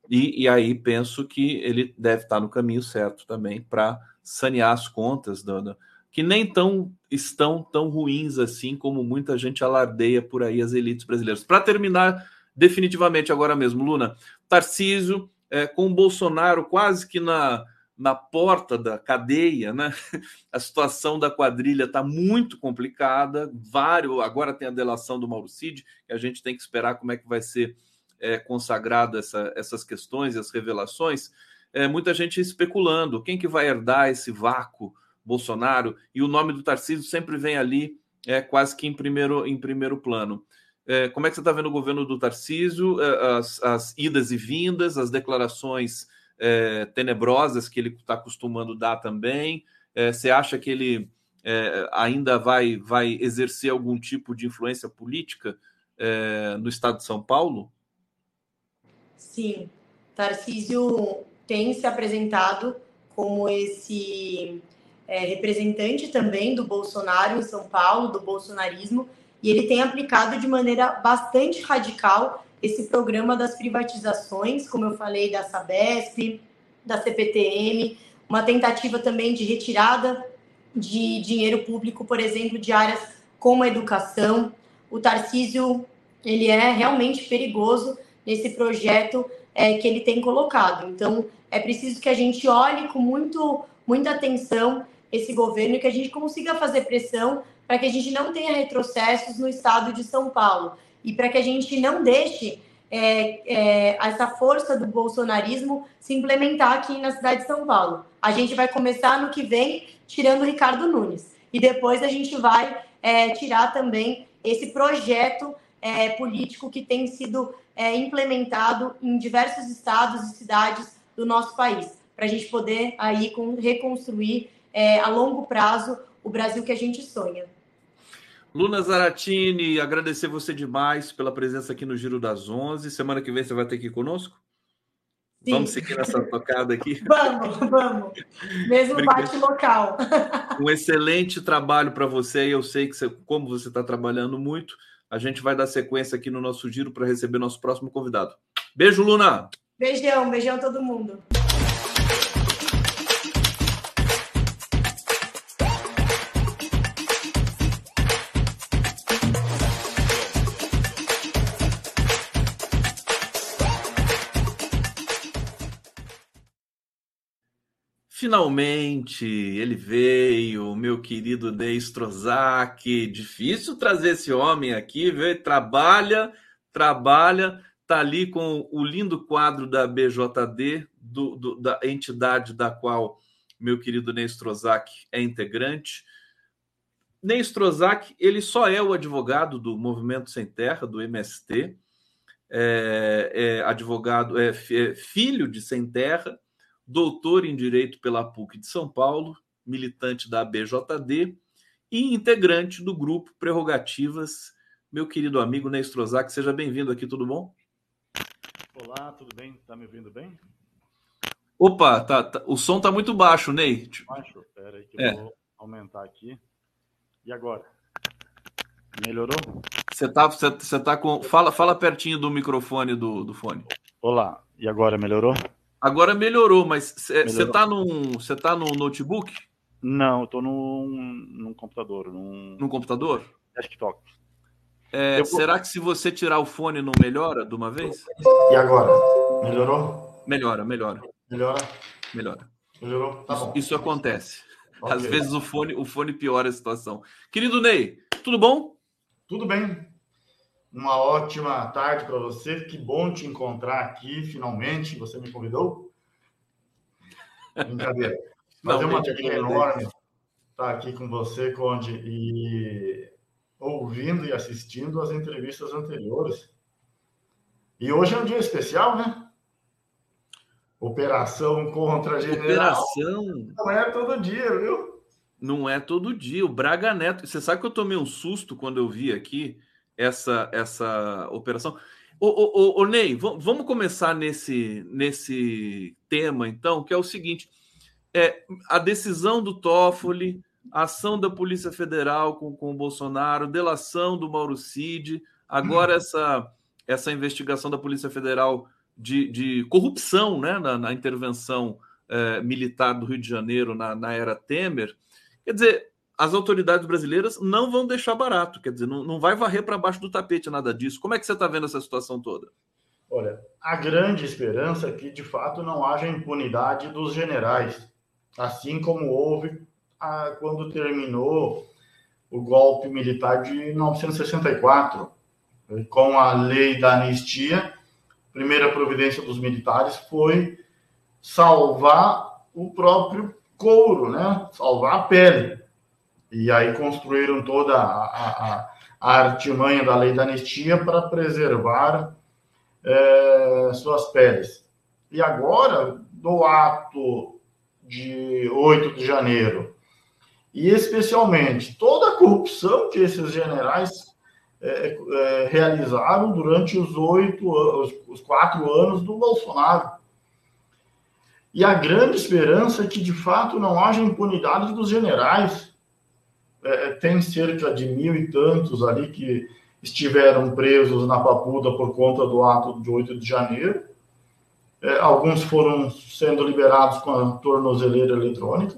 e, 0.09 0.43
e 0.43 0.47
aí 0.47 0.75
penso 0.75 1.25
que 1.25 1.57
ele 1.57 1.93
deve 1.97 2.23
estar 2.23 2.39
no 2.39 2.49
caminho 2.49 2.83
certo 2.83 3.25
também 3.25 3.61
para 3.61 3.99
sanear 4.21 4.73
as 4.73 4.87
contas, 4.87 5.41
do, 5.41 5.75
que 6.11 6.21
nem 6.21 6.45
tão 6.45 6.91
estão 7.09 7.63
tão 7.63 7.89
ruins 7.89 8.37
assim 8.37 8.75
como 8.75 9.03
muita 9.03 9.37
gente 9.37 9.63
alardeia 9.63 10.21
por 10.21 10.43
aí 10.43 10.61
as 10.61 10.73
elites 10.73 11.05
brasileiras. 11.05 11.43
Para 11.43 11.61
terminar 11.61 12.23
definitivamente 12.60 13.31
agora 13.31 13.56
mesmo, 13.56 13.86
Luna, 13.86 14.18
Tarcísio 14.49 15.30
é, 15.49 15.65
com 15.65 15.88
o 15.88 15.94
Bolsonaro 15.94 16.65
quase 16.65 17.07
que 17.07 17.18
na, 17.18 17.64
na 17.98 18.14
porta 18.14 18.77
da 18.77 18.99
cadeia, 18.99 19.73
né? 19.73 19.94
A 20.52 20.60
situação 20.60 21.18
da 21.18 21.31
quadrilha 21.31 21.86
está 21.86 22.03
muito 22.03 22.60
complicada. 22.60 23.49
Vários, 23.53 24.19
agora 24.19 24.53
tem 24.53 24.68
a 24.68 24.72
delação 24.72 25.18
do 25.18 25.27
Mauro 25.27 25.48
Cid, 25.48 25.86
que 26.06 26.14
a 26.14 26.18
gente 26.18 26.44
tem 26.44 26.53
que 26.53 26.61
esperar 26.61 26.95
como 26.95 27.14
é 27.14 27.18
que 27.18 27.27
vai 27.27 27.41
ser 27.41 27.77
é, 28.19 28.38
consagrado 28.38 29.18
essa, 29.18 29.53
essas 29.56 29.84
questões 29.84 30.36
e 30.36 30.40
as 30.40 30.52
revelações. 30.52 31.31
É, 31.72 31.88
muita 31.88 32.14
gente 32.14 32.41
especulando 32.41 33.23
quem 33.23 33.38
que 33.38 33.48
vai 33.48 33.68
herdar 33.68 34.10
esse 34.10 34.31
vácuo 34.31 34.94
Bolsonaro 35.23 35.95
e 36.14 36.22
o 36.22 36.27
nome 36.27 36.52
do 36.52 36.64
Tarcísio 36.64 37.03
sempre 37.03 37.38
vem 37.38 37.57
ali 37.57 37.98
é, 38.27 38.41
quase 38.41 38.76
que 38.76 38.86
em 38.86 38.94
primeiro, 38.94 39.48
em 39.48 39.57
primeiro 39.57 39.98
plano. 39.98 40.44
É, 40.89 41.07
como 41.07 41.27
é 41.27 41.29
que 41.29 41.35
você 41.35 41.41
está 41.41 41.51
vendo 41.51 41.67
o 41.67 41.71
governo 41.71 42.03
do 42.03 42.17
Tarcísio, 42.17 42.99
é, 42.99 43.37
as, 43.37 43.61
as 43.61 43.93
idas 43.95 44.31
e 44.31 44.37
vindas, 44.37 44.97
as 44.97 45.11
declarações 45.11 46.07
é, 46.39 46.85
tenebrosas 46.85 47.69
que 47.69 47.79
ele 47.79 47.89
está 47.89 48.15
acostumando 48.15 48.75
dar 48.75 48.95
também? 48.95 49.63
É, 49.93 50.11
você 50.11 50.31
acha 50.31 50.57
que 50.57 50.67
ele 50.67 51.07
é, 51.43 51.87
ainda 51.93 52.39
vai, 52.39 52.75
vai 52.77 53.19
exercer 53.21 53.69
algum 53.69 53.99
tipo 53.99 54.35
de 54.35 54.47
influência 54.47 54.89
política 54.89 55.55
é, 55.95 56.57
no 56.57 56.67
estado 56.67 56.97
de 56.97 57.03
São 57.03 57.21
Paulo? 57.21 57.71
Sim, 59.15 59.69
Tarcísio 60.15 61.19
tem 61.45 61.71
se 61.71 61.85
apresentado 61.85 62.75
como 63.15 63.47
esse 63.47 64.59
representante 65.07 66.07
também 66.07 66.55
do 66.55 66.65
Bolsonaro 66.65 67.37
em 67.37 67.43
São 67.43 67.67
Paulo, 67.67 68.07
do 68.07 68.19
bolsonarismo, 68.19 69.07
e 69.41 69.49
ele 69.49 69.63
tem 69.63 69.81
aplicado 69.81 70.39
de 70.39 70.47
maneira 70.47 70.91
bastante 70.91 71.61
radical 71.61 72.45
esse 72.61 72.83
programa 72.83 73.37
das 73.37 73.55
privatizações, 73.55 74.67
como 74.69 74.85
eu 74.85 74.97
falei, 74.97 75.31
da 75.31 75.43
Sabesp, 75.43 76.41
da 76.85 77.01
CPTM, 77.01 77.97
uma 78.27 78.43
tentativa 78.43 78.99
também 78.99 79.33
de 79.33 79.43
retirada 79.45 80.25
de 80.75 81.21
dinheiro 81.21 81.59
público, 81.59 82.03
por 82.03 82.19
exemplo, 82.19 82.59
de 82.59 82.71
áreas 82.71 82.99
como 83.39 83.63
a 83.63 83.67
educação. 83.67 84.51
O 84.91 84.99
Tarcísio, 84.99 85.85
ele 86.23 86.47
é 86.47 86.71
realmente 86.71 87.23
perigoso 87.23 87.97
nesse 88.25 88.51
projeto 88.51 89.25
é, 89.55 89.75
que 89.77 89.87
ele 89.87 90.01
tem 90.01 90.21
colocado. 90.21 90.89
Então, 90.89 91.25
é 91.49 91.59
preciso 91.59 91.99
que 91.99 92.09
a 92.09 92.13
gente 92.13 92.47
olhe 92.47 92.87
com 92.89 92.99
muito, 92.99 93.63
muita 93.87 94.11
atenção 94.11 94.85
esse 95.11 95.33
governo 95.33 95.75
e 95.75 95.79
que 95.79 95.87
a 95.87 95.91
gente 95.91 96.09
consiga 96.09 96.55
fazer 96.55 96.81
pressão 96.81 97.41
para 97.69 97.77
que 97.77 97.85
a 97.85 97.91
gente 97.91 98.09
não 98.09 98.33
tenha 98.33 98.51
retrocessos 98.51 99.37
no 99.37 99.47
estado 99.47 99.93
de 99.93 100.03
São 100.03 100.31
Paulo 100.31 100.73
e 101.03 101.13
para 101.13 101.29
que 101.29 101.37
a 101.37 101.43
gente 101.43 101.79
não 101.79 102.03
deixe 102.03 102.59
é, 102.89 103.41
é, 103.45 103.97
essa 104.01 104.25
força 104.25 104.75
do 104.75 104.87
bolsonarismo 104.87 105.85
se 105.99 106.15
implementar 106.15 106.71
aqui 106.73 106.97
na 106.97 107.11
cidade 107.11 107.41
de 107.41 107.47
São 107.47 107.67
Paulo. 107.67 108.03
A 108.19 108.31
gente 108.31 108.55
vai 108.55 108.67
começar 108.67 109.21
no 109.21 109.29
que 109.29 109.43
vem 109.43 109.87
tirando 110.07 110.45
Ricardo 110.45 110.87
Nunes 110.87 111.27
e 111.53 111.59
depois 111.59 112.01
a 112.01 112.07
gente 112.07 112.35
vai 112.37 112.75
é, 113.03 113.29
tirar 113.35 113.71
também 113.71 114.27
esse 114.43 114.71
projeto 114.71 115.53
é, 115.79 116.09
político 116.09 116.71
que 116.71 116.81
tem 116.81 117.05
sido 117.05 117.53
é, 117.75 117.95
implementado 117.95 118.95
em 118.99 119.15
diversos 119.19 119.65
estados 119.65 120.23
e 120.23 120.35
cidades 120.37 120.97
do 121.15 121.23
nosso 121.23 121.55
país, 121.55 121.99
para 122.15 122.25
a 122.25 122.29
gente 122.29 122.47
poder 122.47 122.95
aí 122.97 123.31
reconstruir 123.59 124.49
é, 124.73 124.99
a 125.01 125.07
longo 125.09 125.45
prazo 125.45 125.99
o 126.23 126.31
Brasil 126.31 126.63
que 126.63 126.71
a 126.71 126.75
gente 126.75 127.03
sonha. 127.03 127.45
Luna 128.53 128.81
Zaratini, 128.81 129.80
agradecer 129.80 130.27
você 130.27 130.53
demais 130.53 131.11
pela 131.11 131.31
presença 131.31 131.71
aqui 131.71 131.85
no 131.85 131.95
Giro 131.95 132.19
das 132.19 132.49
Onze. 132.49 132.89
Semana 132.89 133.21
que 133.21 133.31
vem 133.31 133.43
você 133.43 133.53
vai 133.53 133.65
ter 133.65 133.84
ir 133.84 133.91
conosco? 133.91 134.39
Sim. 135.43 135.51
Vamos 135.51 135.69
seguir 135.69 135.95
nessa 135.95 136.21
tocada 136.23 136.73
aqui? 136.73 137.01
vamos, 137.07 137.57
vamos. 137.57 138.11
Mesmo 138.67 139.05
bate 139.05 139.38
local. 139.38 139.97
um 140.59 140.69
excelente 140.69 141.41
trabalho 141.41 141.91
para 141.91 142.07
você. 142.07 142.47
Eu 142.47 142.63
sei 142.63 142.88
que, 142.88 142.95
você, 142.95 143.09
como 143.26 143.47
você 143.47 143.67
está 143.67 143.84
trabalhando 143.84 144.38
muito, 144.39 144.76
a 145.09 145.17
gente 145.17 145.41
vai 145.41 145.55
dar 145.55 145.67
sequência 145.67 146.17
aqui 146.17 146.30
no 146.30 146.41
nosso 146.41 146.69
giro 146.71 146.91
para 146.91 147.05
receber 147.05 147.38
nosso 147.38 147.61
próximo 147.61 147.91
convidado. 147.91 148.35
Beijo, 148.76 149.03
Luna. 149.03 149.49
Beijão, 149.77 150.30
beijão 150.30 150.55
a 150.55 150.59
todo 150.59 150.81
mundo. 150.81 151.23
Finalmente 168.19 169.25
ele 169.25 169.75
veio, 169.75 170.75
meu 170.75 171.01
querido 171.01 171.53
Ney 171.53 171.77
Strozak. 171.77 173.07
Difícil 173.07 173.77
trazer 173.77 174.09
esse 174.09 174.33
homem 174.33 174.73
aqui, 174.73 175.09
viu? 175.09 175.41
Trabalha, 175.41 176.33
trabalha, 176.73 177.63
tá 177.87 177.99
ali 178.01 178.29
com 178.29 178.67
o 178.73 178.83
lindo 178.83 179.25
quadro 179.25 179.65
da 179.65 179.87
BJD, 179.87 180.85
do, 180.99 181.37
do, 181.37 181.61
da 181.61 181.79
entidade 181.81 182.53
da 182.53 182.69
qual 182.69 183.21
meu 183.57 183.79
querido 183.79 184.11
Ney 184.11 184.25
Strozak 184.25 184.91
é 185.13 185.21
integrante. 185.21 186.03
Ney 187.23 187.39
Strozak, 187.39 188.13
ele 188.19 188.41
só 188.41 188.67
é 188.67 188.81
o 188.81 188.91
advogado 188.91 189.57
do 189.57 189.77
Movimento 189.77 190.29
Sem 190.29 190.45
Terra, 190.45 190.85
do 190.85 191.01
MST, 191.01 191.73
é, 192.49 193.31
é 193.33 193.63
advogado, 193.63 194.37
é, 194.37 194.49
é 194.49 194.93
filho 194.93 195.47
de 195.47 195.61
Sem 195.61 195.89
Terra 195.89 196.37
doutor 196.89 197.45
em 197.45 197.55
Direito 197.55 197.99
pela 197.99 198.23
PUC 198.23 198.57
de 198.57 198.65
São 198.65 198.89
Paulo, 198.89 199.37
militante 199.63 200.27
da 200.27 200.43
BJD 200.43 201.37
e 201.91 202.15
integrante 202.15 202.83
do 202.83 202.97
grupo 202.97 203.31
Prerrogativas. 203.37 204.55
Meu 204.91 205.07
querido 205.07 205.39
amigo 205.39 205.69
Ney 205.69 205.81
Strozak, 205.81 206.31
seja 206.33 206.51
bem-vindo 206.51 206.91
aqui, 206.91 207.05
tudo 207.05 207.27
bom? 207.27 207.53
Olá, 208.73 209.11
tudo 209.11 209.35
bem? 209.35 209.53
Tá 209.67 209.75
me 209.75 209.85
ouvindo 209.85 210.09
bem? 210.09 210.35
Opa, 211.59 212.01
tá, 212.01 212.23
tá, 212.23 212.43
o 212.47 212.57
som 212.57 212.81
tá 212.81 212.91
muito 212.91 213.13
baixo, 213.13 213.53
Ney. 213.53 213.87
Baixo? 214.07 214.43
Pera 214.55 214.77
aí 214.77 214.85
que 214.85 214.99
eu 214.99 215.05
é. 215.05 215.13
vou 215.13 215.33
aumentar 215.59 216.03
aqui. 216.03 216.39
E 217.23 217.31
agora? 217.31 217.63
Melhorou? 219.05 219.37
Você 219.93 220.11
tá, 220.11 220.25
você, 220.25 220.49
você 220.49 220.79
tá 220.79 220.97
com. 220.97 221.21
Fala, 221.21 221.51
fala 221.51 221.75
pertinho 221.75 222.17
do 222.17 222.31
microfone 222.31 222.95
do, 222.95 223.23
do 223.23 223.33
fone. 223.35 223.63
Olá, 224.01 224.43
e 224.57 224.67
agora 224.67 224.97
melhorou? 224.97 225.35
Agora 225.81 226.14
melhorou, 226.14 226.65
mas 226.65 226.93
você 226.95 227.45
tá 227.45 227.65
num. 227.65 228.14
Você 228.14 228.35
tá 228.35 228.56
num 228.56 228.72
notebook? 228.76 229.34
Não, 229.81 230.22
eu 230.22 230.27
tô 230.27 230.41
num, 230.41 230.88
num 231.30 231.53
computador. 231.53 232.11
Num, 232.11 232.57
num 232.60 232.68
computador? 232.68 233.23
Desktop. 233.56 233.99
É, 234.91 235.23
Será 235.23 235.60
que 235.60 235.68
se 235.68 235.80
você 235.80 236.11
tirar 236.11 236.39
o 236.39 236.45
fone 236.45 236.81
não 236.81 236.91
melhora 236.99 237.45
de 237.45 237.56
uma 237.56 237.69
vez? 237.72 238.03
E 238.51 238.56
agora? 238.56 238.91
Melhorou? 239.47 240.23
Melhora, 240.27 240.65
melhora. 240.65 241.01
Melhora? 241.30 241.61
Melhora. 242.14 242.49
Melhorou? 242.81 243.23
Tá 243.23 243.35
isso, 243.35 243.45
bom. 243.45 243.53
isso 243.56 243.76
acontece. 243.76 244.41
Okay. 244.81 244.95
Às 244.95 245.03
vezes 245.03 245.34
o 245.34 245.41
fone, 245.41 245.76
o 245.76 245.85
fone 245.85 246.14
piora 246.14 246.49
a 246.49 246.51
situação. 246.51 247.03
Querido 247.31 247.61
Ney, 247.61 247.99
tudo 248.23 248.38
bom? 248.38 248.76
Tudo 249.27 249.45
bem. 249.45 249.88
Uma 250.71 250.97
ótima 250.97 251.67
tarde 251.67 252.05
para 252.05 252.19
você. 252.19 252.61
Que 252.61 252.77
bom 252.77 253.13
te 253.13 253.25
encontrar 253.25 253.79
aqui, 253.81 254.23
finalmente. 254.23 254.97
Você 254.97 255.19
me 255.19 255.31
convidou? 255.31 255.91
Brincadeira. 257.55 258.15
É 258.61 258.75
uma 258.75 258.97
alegria 258.97 259.35
enorme 259.35 259.87
estar 260.59 260.71
aqui 260.71 260.91
com 260.91 261.07
você, 261.07 261.53
Conde, 261.53 261.95
e 262.03 263.09
ouvindo 263.57 264.25
e 264.25 264.33
assistindo 264.33 265.01
as 265.01 265.11
entrevistas 265.11 265.73
anteriores. 265.73 266.49
E 267.79 267.91
hoje 267.93 268.13
é 268.13 268.17
um 268.17 268.25
dia 268.25 268.37
especial, 268.37 268.97
né? 268.97 269.29
Operação 270.77 271.71
contra 271.71 272.19
general. 272.19 272.81
Operação. 272.81 273.25
Não 273.57 273.71
é 273.71 273.89
todo 273.91 274.19
dia, 274.19 274.59
viu? 274.59 275.03
Não 275.39 275.69
é 275.69 275.79
todo 275.79 276.13
dia. 276.13 276.45
O 276.45 276.49
Braga 276.49 276.93
Neto. 276.93 277.25
Você 277.25 277.39
sabe 277.39 277.61
que 277.61 277.67
eu 277.67 277.71
tomei 277.71 277.97
um 277.97 278.05
susto 278.05 278.55
quando 278.55 278.77
eu 278.77 278.89
vi 278.89 279.13
aqui 279.13 279.57
essa, 279.99 280.49
essa 280.53 281.27
operação. 281.30 281.77
Ô 282.19 282.85
Ney, 282.85 283.15
vamos 283.15 283.65
começar 283.65 284.15
nesse, 284.15 284.85
nesse 284.89 285.95
tema, 286.07 286.47
então, 286.47 286.84
que 286.84 286.93
é 286.93 286.97
o 286.97 287.03
seguinte: 287.03 287.49
é, 288.13 288.43
a 288.69 288.80
decisão 288.80 289.43
do 289.43 289.53
Toffoli, 289.53 290.41
a 290.71 290.84
ação 290.84 291.19
da 291.19 291.30
Polícia 291.30 291.71
Federal 291.71 292.35
com, 292.35 292.55
com 292.55 292.71
o 292.71 292.77
Bolsonaro, 292.77 293.47
delação 293.47 294.17
do 294.17 294.30
Mauro 294.30 294.55
Cid, 294.57 295.21
agora 295.47 295.95
essa, 295.95 296.51
essa 296.88 297.11
investigação 297.11 297.69
da 297.69 297.77
Polícia 297.77 298.09
Federal 298.09 298.67
de, 298.97 299.30
de 299.30 299.65
corrupção 299.65 300.39
né, 300.39 300.59
na, 300.59 300.77
na 300.77 300.93
intervenção 300.93 301.77
eh, 302.09 302.41
militar 302.41 302.93
do 302.93 303.05
Rio 303.05 303.17
de 303.17 303.30
Janeiro 303.30 303.73
na, 303.73 303.95
na, 303.95 304.13
era 304.13 304.35
Temer. 304.35 304.95
Quer 305.45 305.53
dizer, 305.53 305.88
as 306.19 306.33
autoridades 306.33 306.85
brasileiras 306.85 307.39
não 307.39 307.71
vão 307.71 307.87
deixar 307.87 308.13
barato, 308.13 308.61
quer 308.61 308.73
dizer, 308.73 308.85
não, 308.85 309.05
não 309.05 309.21
vai 309.21 309.37
varrer 309.37 309.63
para 309.63 309.77
baixo 309.77 310.01
do 310.01 310.11
tapete 310.11 310.49
nada 310.49 310.73
disso. 310.73 310.99
Como 310.99 311.13
é 311.13 311.19
que 311.19 311.25
você 311.25 311.31
está 311.31 311.47
vendo 311.47 311.65
essa 311.65 311.79
situação 311.79 312.21
toda? 312.21 312.49
Olha, 313.09 313.39
a 313.61 313.77
grande 313.77 314.25
esperança 314.25 314.89
é 314.89 314.91
que 314.91 315.09
de 315.09 315.23
fato 315.23 315.63
não 315.63 315.85
haja 315.85 316.09
impunidade 316.09 316.89
dos 316.89 317.13
generais, 317.13 317.89
assim 318.37 318.81
como 318.81 319.07
houve 319.07 319.65
a, 319.97 320.31
quando 320.39 320.69
terminou 320.69 321.65
o 322.29 322.41
golpe 322.41 322.89
militar 322.89 323.41
de 323.41 323.53
1964, 323.53 325.09
com 325.89 326.19
a 326.19 326.33
lei 326.33 326.79
da 326.79 327.01
anistia 327.01 327.73
primeira 328.33 328.71
providência 328.71 329.23
dos 329.23 329.39
militares 329.39 329.95
foi 330.09 330.59
salvar 331.21 332.45
o 332.53 332.71
próprio 332.73 333.33
couro, 333.57 334.09
né? 334.09 334.47
Salvar 334.51 334.95
a 334.95 335.03
pele. 335.03 335.59
E 336.31 336.51
aí 336.51 336.73
construíram 336.73 337.43
toda 337.43 337.76
a, 337.76 337.80
a, 337.80 338.69
a 338.99 339.19
artimanha 339.22 339.84
da 339.84 339.95
lei 339.95 340.14
da 340.14 340.23
anistia 340.23 340.77
para 340.84 341.03
preservar 341.03 342.15
é, 342.84 343.72
suas 343.73 344.11
peles. 344.11 344.68
E 345.11 345.22
agora, 345.22 346.01
do 346.11 346.43
ato 346.43 347.39
de 347.81 348.49
8 348.53 348.93
de 348.93 349.06
janeiro, 349.06 349.76
e 350.53 350.69
especialmente 350.69 351.77
toda 351.77 352.11
a 352.11 352.18
corrupção 352.18 352.89
que 352.89 352.99
esses 352.99 353.31
generais 353.31 354.10
é, 354.61 354.97
é, 354.97 355.47
realizaram 355.49 356.31
durante 356.31 356.77
os 356.77 356.95
oito, 356.95 357.49
os, 357.49 357.93
os 358.07 358.22
quatro 358.22 358.72
anos 358.72 359.01
do 359.01 359.18
Bolsonaro. 359.18 359.91
E 361.53 361.64
a 361.64 361.73
grande 361.73 362.18
esperança 362.18 362.84
é 362.84 362.88
que, 362.88 363.01
de 363.01 363.14
fato, 363.14 363.60
não 363.60 363.84
haja 363.84 364.01
impunidade 364.01 364.73
dos 364.73 364.89
generais. 364.89 365.68
É, 366.64 366.91
tem 366.91 367.22
cerca 367.22 367.73
de 367.73 367.86
mil 367.86 368.15
e 368.15 368.30
tantos 368.30 368.84
ali 368.84 369.07
que 369.07 369.48
estiveram 369.81 370.52
presos 370.52 371.07
na 371.07 371.19
Papuda 371.19 371.72
por 371.72 371.95
conta 371.95 372.26
do 372.26 372.44
ato 372.44 372.81
de 372.81 372.90
8 372.90 373.18
de 373.18 373.26
janeiro. 373.26 373.81
É, 374.81 374.99
alguns 374.99 375.44
foram 375.44 375.90
sendo 375.90 376.44
liberados 376.44 376.99
com 376.99 377.11
a 377.11 377.31
tornozeleira 377.38 378.14
eletrônica. 378.14 378.76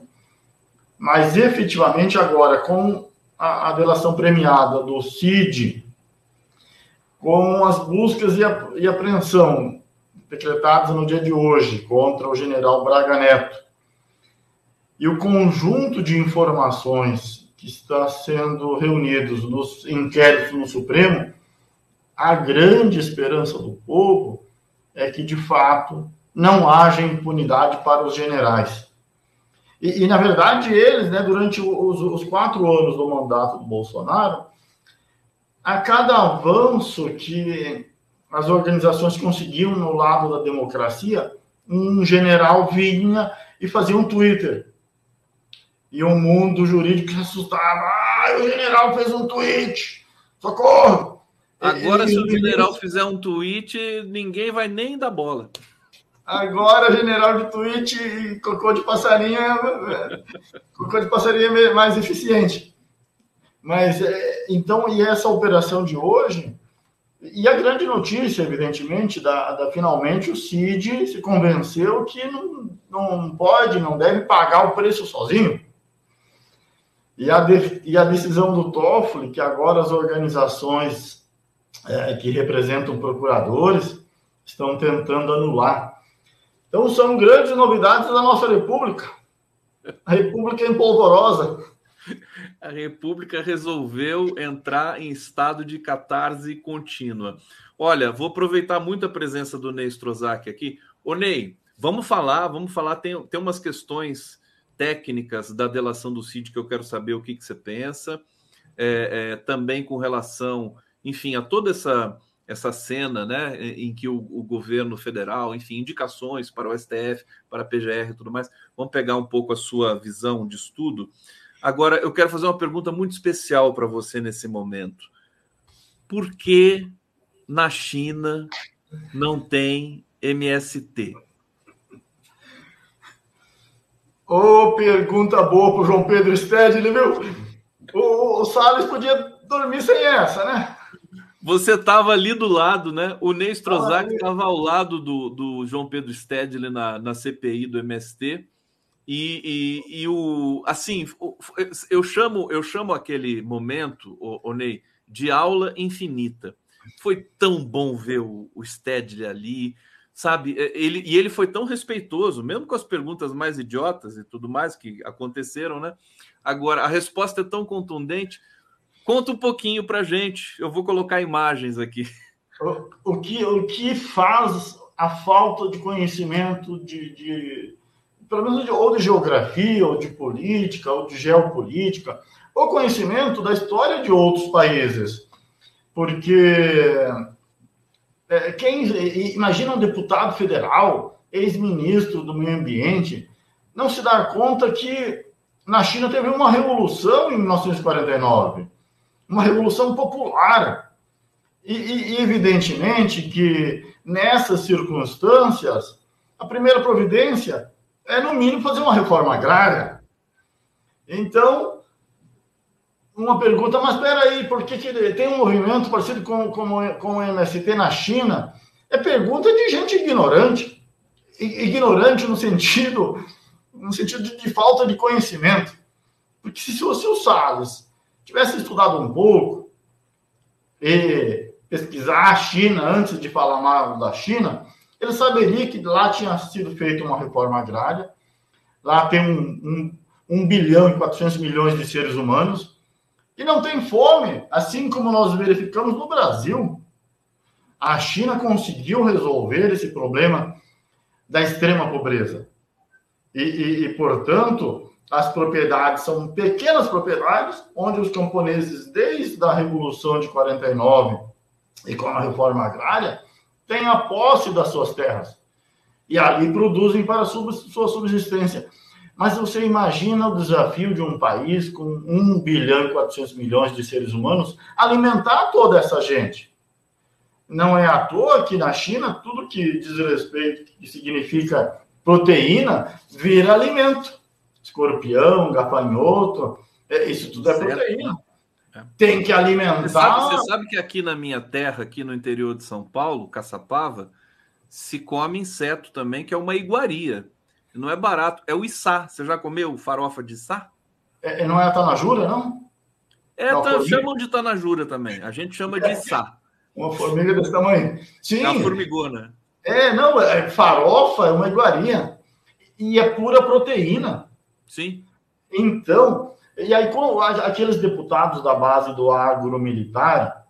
Mas, 0.98 1.36
efetivamente, 1.36 2.20
agora, 2.20 2.60
com 2.60 3.08
a, 3.38 3.70
a 3.70 3.72
delação 3.74 4.14
premiada 4.14 4.84
do 4.84 5.02
CID, 5.02 5.84
com 7.20 7.66
as 7.66 7.80
buscas 7.80 8.38
e, 8.38 8.44
a, 8.44 8.70
e 8.76 8.88
apreensão 8.88 9.82
decretadas 10.30 10.96
no 10.96 11.06
dia 11.06 11.20
de 11.20 11.34
hoje 11.34 11.80
contra 11.82 12.28
o 12.30 12.36
general 12.36 12.84
Braga 12.84 13.20
Neto, 13.20 13.60
e 15.00 15.08
o 15.08 15.18
conjunto 15.18 16.04
de 16.04 16.18
informações 16.18 17.41
que 17.62 17.68
está 17.68 18.08
sendo 18.08 18.80
reunidos 18.80 19.48
nos 19.48 19.86
inquéritos 19.86 20.52
no 20.52 20.68
Supremo, 20.68 21.32
a 22.18 22.34
grande 22.34 22.98
esperança 22.98 23.56
do 23.60 23.74
povo 23.86 24.44
é 24.96 25.12
que, 25.12 25.22
de 25.22 25.36
fato, 25.36 26.10
não 26.34 26.68
haja 26.68 27.04
impunidade 27.04 27.84
para 27.84 28.04
os 28.04 28.16
generais. 28.16 28.92
E, 29.80 30.04
e, 30.04 30.08
na 30.08 30.18
verdade, 30.18 30.74
eles, 30.74 31.12
né, 31.12 31.22
durante 31.22 31.62
os, 31.62 32.02
os, 32.02 32.24
quatro 32.24 32.66
anos 32.66 32.98
do 32.98 33.08
mandato 33.08 33.60
do 33.60 33.66
Bolsonaro, 33.66 34.46
a 35.64 35.78
cada 35.78 36.18
avanço 36.18 37.12
que 37.12 37.88
as 38.32 38.50
organizações 38.50 39.18
conseguiam 39.18 39.76
no 39.76 39.94
lado 39.94 40.32
da 40.32 40.44
democracia, 40.44 41.32
um 41.70 42.04
general 42.04 42.72
vinha 42.72 43.32
e 43.60 43.68
fazia 43.68 43.96
um 43.96 44.04
Twitter. 44.04 44.71
E 45.92 46.04
o 46.04 46.16
mundo 46.16 46.66
jurídico 46.66 47.12
se 47.12 47.20
assustava. 47.20 47.82
Ah, 47.82 48.38
o 48.40 48.50
general 48.50 48.96
fez 48.96 49.14
um 49.14 49.28
tweet! 49.28 50.06
Socorro! 50.40 51.22
Agora, 51.60 52.08
se 52.08 52.18
o 52.18 52.28
general 52.28 52.74
fizer 52.74 53.04
um 53.04 53.18
tweet, 53.18 54.04
ninguém 54.08 54.52
vai 54.52 54.68
nem 54.68 54.98
dar 54.98 55.12
bola. 55.12 55.50
Agora, 56.26 56.96
general 56.96 57.38
de 57.38 57.52
tweet 57.52 58.02
e 58.02 58.40
cocô 58.40 58.74
de 58.74 58.82
passarinho 58.82 59.38
é, 59.38 60.24
cocô 60.74 61.00
de 61.00 61.08
passarinho 61.08 61.56
é 61.58 61.74
mais 61.74 61.98
eficiente. 61.98 62.76
Mas, 63.62 64.02
é, 64.02 64.46
então, 64.50 64.90
e 64.90 65.02
essa 65.02 65.28
operação 65.28 65.84
de 65.84 65.96
hoje, 65.96 66.56
e 67.22 67.48
a 67.48 67.54
grande 67.54 67.86
notícia, 67.86 68.42
evidentemente, 68.42 69.20
da, 69.20 69.52
da 69.52 69.72
finalmente 69.72 70.32
o 70.32 70.36
CID 70.36 71.06
se 71.08 71.22
convenceu 71.22 72.04
que 72.06 72.24
não, 72.26 72.70
não 72.90 73.36
pode, 73.36 73.80
não 73.80 73.98
deve 73.98 74.22
pagar 74.22 74.68
o 74.68 74.72
preço 74.72 75.06
sozinho. 75.06 75.60
E 77.22 77.30
a, 77.30 77.42
de, 77.42 77.84
e 77.86 77.96
a 77.96 78.04
decisão 78.04 78.52
do 78.52 78.72
Toffoli, 78.72 79.30
que 79.30 79.40
agora 79.40 79.80
as 79.80 79.92
organizações 79.92 81.24
é, 81.88 82.16
que 82.16 82.32
representam 82.32 83.00
procuradores 83.00 84.04
estão 84.44 84.76
tentando 84.76 85.32
anular. 85.32 86.02
Então, 86.68 86.90
são 86.90 87.18
grandes 87.18 87.56
novidades 87.56 88.08
da 88.08 88.24
nossa 88.24 88.48
República. 88.48 89.08
A 90.04 90.14
República 90.16 90.64
é 90.64 90.70
empolvorosa. 90.70 91.64
A 92.60 92.70
República 92.70 93.40
resolveu 93.40 94.34
entrar 94.40 95.00
em 95.00 95.12
estado 95.12 95.64
de 95.64 95.78
catarse 95.78 96.56
contínua. 96.56 97.38
Olha, 97.78 98.12
vou 98.12 98.30
aproveitar 98.30 98.80
muito 98.80 99.06
a 99.06 99.10
presença 99.10 99.60
do 99.60 99.72
Ney 99.72 99.86
Strozak 99.86 100.50
aqui. 100.50 100.80
Ô, 101.04 101.14
Ney, 101.14 101.56
vamos 101.78 102.08
falar, 102.08 102.48
vamos 102.48 102.74
falar. 102.74 102.96
Tem, 102.96 103.22
tem 103.28 103.40
umas 103.40 103.60
questões 103.60 104.41
técnicas 104.82 105.52
da 105.52 105.68
delação 105.68 106.12
do 106.12 106.24
CID 106.24 106.50
que 106.50 106.58
eu 106.58 106.66
quero 106.66 106.84
saber 106.84 107.14
o 107.14 107.22
que, 107.22 107.36
que 107.36 107.46
você 107.46 107.54
pensa. 107.54 108.20
É, 108.76 109.34
é, 109.34 109.36
também 109.36 109.84
com 109.84 109.98
relação, 109.98 110.76
enfim, 111.06 111.36
a 111.36 111.42
toda 111.44 111.70
essa 111.70 112.18
essa 112.48 112.72
cena, 112.74 113.26
né, 113.26 113.56
em 113.64 113.94
que 113.96 114.10
o, 114.10 114.18
o, 114.18 114.44
governo 114.44 114.98
federal, 114.98 115.56
enfim, 115.56 115.76
indicações 115.76 116.52
para 116.52 116.68
o 116.68 116.78
STF, 116.78 117.24
para 117.50 117.62
a 117.62 117.66
PGR 117.66 118.10
e 118.10 118.14
tudo 118.14 118.32
mais. 118.32 118.50
Vamos 118.76 118.92
pegar 118.92 119.16
um 119.16 119.26
pouco 119.26 119.54
a 119.54 119.56
sua 119.56 119.98
visão 119.98 120.46
de 120.46 120.58
estudo. 120.58 121.10
Agora, 121.62 121.98
eu 121.98 122.12
quero 122.12 122.30
fazer 122.30 122.48
uma 122.48 122.58
pergunta 122.58 122.92
muito 122.92 123.12
especial 123.12 123.74
para 123.74 123.86
você 123.86 124.20
nesse 124.20 124.50
momento. 124.50 125.06
Por 126.10 126.36
que 126.36 126.92
na 127.48 127.70
China 127.70 128.50
não 129.14 129.40
tem 129.40 130.04
MST? 130.22 131.16
Ô, 134.21 134.21
oh, 134.36 134.76
pergunta 134.76 135.42
boa 135.44 135.74
para 135.74 135.82
o 135.82 135.86
João 135.86 136.04
Pedro 136.04 136.36
Stedley, 136.36 136.92
viu? 136.92 137.22
O, 137.94 138.42
o 138.42 138.46
Salles 138.46 138.86
podia 138.86 139.16
dormir 139.48 139.82
sem 139.82 139.98
essa, 140.06 140.46
né? 140.46 140.78
Você 141.44 141.74
estava 141.74 142.12
ali 142.12 142.34
do 142.34 142.48
lado, 142.48 142.92
né? 142.94 143.18
O 143.20 143.34
Ney 143.34 143.52
Strozak 143.52 144.14
estava 144.14 144.44
ao 144.44 144.56
lado 144.56 145.00
do, 145.00 145.30
do 145.30 145.66
João 145.66 145.90
Pedro 145.90 146.14
Stedley 146.14 146.70
na, 146.70 147.00
na 147.00 147.14
CPI 147.14 147.66
do 147.66 147.80
MST. 147.80 148.48
E, 149.08 149.84
e, 149.88 150.02
e, 150.04 150.08
o 150.08 150.64
assim, 150.68 151.06
eu 151.90 152.04
chamo 152.04 152.48
eu 152.52 152.62
chamo 152.62 152.94
aquele 152.94 153.42
momento, 153.42 154.16
o, 154.20 154.50
o 154.50 154.54
Ney, 154.54 154.84
de 155.08 155.32
aula 155.32 155.74
infinita. 155.76 156.56
Foi 157.02 157.28
tão 157.38 157.66
bom 157.66 157.98
ver 157.98 158.20
o, 158.20 158.50
o 158.54 158.64
Stedley 158.64 159.26
ali, 159.26 159.76
sabe? 160.14 160.56
É, 160.58 160.72
ele, 160.78 161.02
e 161.06 161.18
ele 161.18 161.30
foi 161.30 161.48
tão 161.48 161.64
respeitoso, 161.64 162.44
mesmo 162.44 162.66
com 162.66 162.76
as 162.76 162.84
perguntas 162.84 163.34
mais 163.34 163.58
idiotas 163.58 164.18
e 164.18 164.24
tudo 164.24 164.50
mais 164.50 164.76
que 164.76 165.02
aconteceram, 165.06 165.80
né? 165.80 165.94
Agora, 166.44 166.84
a 166.84 166.88
resposta 166.88 167.42
é 167.42 167.44
tão 167.44 167.66
contundente. 167.66 168.40
Conta 169.04 169.32
um 169.32 169.38
pouquinho 169.38 169.84
para 169.84 170.04
gente. 170.04 170.60
Eu 170.60 170.72
vou 170.72 170.84
colocar 170.84 171.22
imagens 171.22 171.78
aqui. 171.78 172.08
O, 172.60 173.14
o, 173.14 173.22
que, 173.22 173.44
o 173.44 173.66
que 173.66 173.96
faz 173.96 174.80
a 174.98 175.10
falta 175.10 175.70
de 175.70 175.80
conhecimento 175.80 176.78
de, 176.84 177.16
de 177.16 177.76
pelo 178.30 178.44
menos 178.44 178.64
de, 178.64 178.72
ou 178.72 178.96
de 178.96 179.04
geografia, 179.04 179.86
ou 179.86 179.98
de 179.98 180.08
política, 180.08 180.92
ou 180.92 181.08
de 181.08 181.18
geopolítica, 181.18 182.20
ou 182.56 182.70
conhecimento 182.70 183.42
da 183.42 183.52
história 183.52 184.04
de 184.04 184.12
outros 184.12 184.48
países. 184.48 185.28
Porque 185.94 186.56
é, 188.32 188.54
quem 188.54 188.88
imagina 189.36 189.76
um 189.76 189.80
deputado 189.80 190.38
federal, 190.38 191.22
ex-ministro 191.30 192.24
do 192.24 192.34
meio 192.34 192.58
ambiente, 192.58 193.30
não 193.76 193.90
se 193.90 194.02
dar 194.02 194.34
conta 194.34 194.72
que 194.72 195.26
na 195.68 195.84
China 195.84 196.10
teve 196.10 196.30
uma 196.30 196.50
revolução 196.50 197.30
em 197.30 197.38
1949, 197.38 198.68
uma 199.28 199.44
revolução 199.44 199.96
popular. 199.96 200.94
E, 201.62 201.74
e, 201.74 202.22
evidentemente 202.22 203.24
que 203.24 203.94
nessas 204.04 204.62
circunstâncias, 204.62 206.00
a 206.40 206.46
primeira 206.46 206.80
providência 206.80 207.70
é, 208.08 208.22
no 208.22 208.34
mínimo, 208.34 208.62
fazer 208.62 208.80
uma 208.80 208.94
reforma 208.94 209.36
agrária. 209.36 210.02
Então, 211.06 211.81
uma 213.22 213.40
pergunta, 213.40 213.80
mas 213.80 213.96
espera 213.96 214.22
aí, 214.22 214.48
por 214.48 214.64
que, 214.64 214.78
tem 215.14 215.28
um 215.28 215.38
movimento 215.38 215.90
parecido 215.90 216.22
com, 216.22 216.52
com, 216.52 216.94
com 216.96 217.18
o 217.18 217.22
MST 217.22 217.76
na 217.76 217.90
China? 217.92 218.54
É 218.90 218.98
pergunta 218.98 219.52
de 219.52 219.70
gente 219.70 219.96
ignorante. 219.96 220.84
Ignorante 221.40 222.26
no 222.28 222.36
sentido, 222.36 223.24
no 223.74 223.94
sentido 223.94 224.24
de, 224.24 224.38
de 224.38 224.50
falta 224.50 224.86
de 224.86 224.96
conhecimento. 224.96 225.74
Porque 226.42 226.60
se, 226.60 226.72
se 226.74 226.84
o 226.84 227.16
Salles 227.16 227.90
tivesse 228.26 228.58
estudado 228.58 229.00
um 229.00 229.14
pouco 229.14 229.70
e 230.82 231.54
pesquisar 231.70 232.32
a 232.32 232.36
China 232.36 232.84
antes 232.84 233.20
de 233.20 233.30
falar 233.30 233.62
mal 233.62 233.98
da 233.98 234.12
China, 234.12 234.66
ele 235.00 235.14
saberia 235.14 235.68
que 235.68 235.82
lá 235.82 236.10
tinha 236.10 236.38
sido 236.38 236.76
feita 236.76 237.04
uma 237.04 237.18
reforma 237.18 237.58
agrária, 237.58 238.10
lá 238.84 239.08
tem 239.08 239.22
um, 239.22 239.40
um, 239.64 239.98
um 240.30 240.48
bilhão 240.48 240.90
e 240.90 240.98
400 240.98 241.38
milhões 241.38 241.78
de 241.78 241.86
seres 241.86 242.16
humanos, 242.16 242.81
e 243.38 243.44
não 243.44 243.62
tem 243.62 243.82
fome, 243.82 244.46
assim 244.52 244.90
como 244.90 245.12
nós 245.12 245.34
verificamos 245.34 245.96
no 245.96 246.08
Brasil. 246.08 246.82
A 247.80 247.98
China 248.00 248.40
conseguiu 248.40 249.04
resolver 249.04 249.72
esse 249.72 249.92
problema 249.92 250.56
da 251.28 251.42
extrema 251.42 251.90
pobreza. 251.90 252.48
E, 253.34 253.42
e, 253.42 253.86
e, 253.86 253.94
portanto, 253.94 254.92
as 255.10 255.32
propriedades 255.32 256.04
são 256.04 256.30
pequenas 256.30 256.88
propriedades, 256.88 257.64
onde 257.76 258.00
os 258.00 258.12
camponeses, 258.12 258.92
desde 258.92 259.44
a 259.44 259.54
Revolução 259.54 260.20
de 260.20 260.28
49 260.28 261.18
e 261.88 261.96
com 261.96 262.08
a 262.08 262.22
reforma 262.22 262.64
agrária, 262.64 263.22
têm 263.68 263.88
a 263.88 263.98
posse 263.98 264.54
das 264.54 264.68
suas 264.68 264.94
terras. 264.94 265.40
E 266.08 266.20
ali 266.20 266.52
produzem 266.52 267.06
para 267.06 267.26
sua 267.26 267.88
subsistência. 267.88 268.70
Mas 269.22 269.38
você 269.38 269.64
imagina 269.64 270.30
o 270.30 270.36
desafio 270.36 270.96
de 270.96 271.02
um 271.04 271.20
país 271.20 271.70
com 271.70 271.84
1 272.08 272.40
bilhão 272.40 272.86
e 272.86 272.92
400 272.92 273.36
milhões 273.36 273.76
de 273.76 273.84
seres 273.84 274.14
humanos 274.14 274.58
alimentar 274.76 275.52
toda 275.52 275.78
essa 275.78 276.02
gente. 276.02 276.52
Não 277.48 277.78
é 277.78 277.86
à 277.86 278.00
toa 278.00 278.44
que 278.46 278.58
na 278.58 278.74
China 278.74 279.14
tudo 279.14 279.48
que 279.48 279.78
diz 279.78 279.96
respeito, 279.96 280.72
que 280.72 280.88
significa 280.88 281.80
proteína, 282.04 283.00
vira 283.12 283.54
alimento. 283.54 284.12
Escorpião, 284.64 285.52
gafanhoto, 285.52 286.58
é, 286.90 287.06
isso 287.08 287.32
tudo 287.32 287.48
é 287.52 287.54
certo. 287.54 287.78
proteína. 287.78 288.18
É. 288.74 288.84
Tem 288.98 289.22
que 289.22 289.32
alimentar. 289.32 289.84
Você 289.84 289.90
sabe, 289.90 290.36
você 290.36 290.46
sabe, 290.48 290.66
que 290.66 290.78
aqui 290.78 291.04
na 291.04 291.16
minha 291.16 291.40
terra, 291.40 291.84
aqui 291.84 292.04
no 292.04 292.12
interior 292.12 292.56
de 292.56 292.64
São 292.64 292.84
Paulo, 292.84 293.28
Caçapava, 293.28 294.10
se 294.68 294.98
come 294.98 295.38
inseto 295.38 295.92
também, 295.92 296.26
que 296.26 296.34
é 296.34 296.38
uma 296.38 296.56
iguaria. 296.56 297.30
Não 297.74 297.90
é 297.90 297.96
barato, 297.96 298.44
é 298.48 298.54
o 298.54 298.66
içá. 298.66 299.08
Você 299.08 299.26
já 299.26 299.38
comeu 299.38 299.78
farofa 299.78 300.22
de 300.22 300.34
içá? 300.34 300.70
É, 301.22 301.46
não 301.46 301.60
é 301.60 301.66
a 301.66 301.72
tanajura, 301.72 302.28
não? 302.28 302.70
É, 303.38 303.52
não, 303.52 303.62
tá, 303.62 303.82
chamam 303.84 304.16
de 304.16 304.28
tanajura 304.28 304.86
também. 304.86 305.22
A 305.22 305.32
gente 305.32 305.56
chama 305.56 305.80
de 305.80 305.92
içá. 305.92 306.38
Uma 306.76 306.94
formiga 306.94 307.34
desse 307.34 307.52
tamanho. 307.52 308.00
Sim. 308.22 308.44
É 308.44 308.50
uma 308.50 308.62
formigona. 308.62 309.34
É, 309.64 309.94
não, 309.94 310.20
é, 310.22 310.50
farofa 310.50 311.28
é 311.28 311.32
uma 311.32 311.50
iguaria. 311.50 312.18
E 312.80 312.98
é 312.98 313.10
pura 313.10 313.44
proteína. 313.44 314.30
Sim. 314.66 315.04
Então, 315.52 316.34
e 316.58 316.74
aí, 316.74 316.92
com 316.92 317.20
aqueles 317.20 317.78
deputados 317.78 318.44
da 318.44 318.56
base 318.56 318.96
do 318.96 319.12
agro 319.12 319.60
militar, 319.60 320.48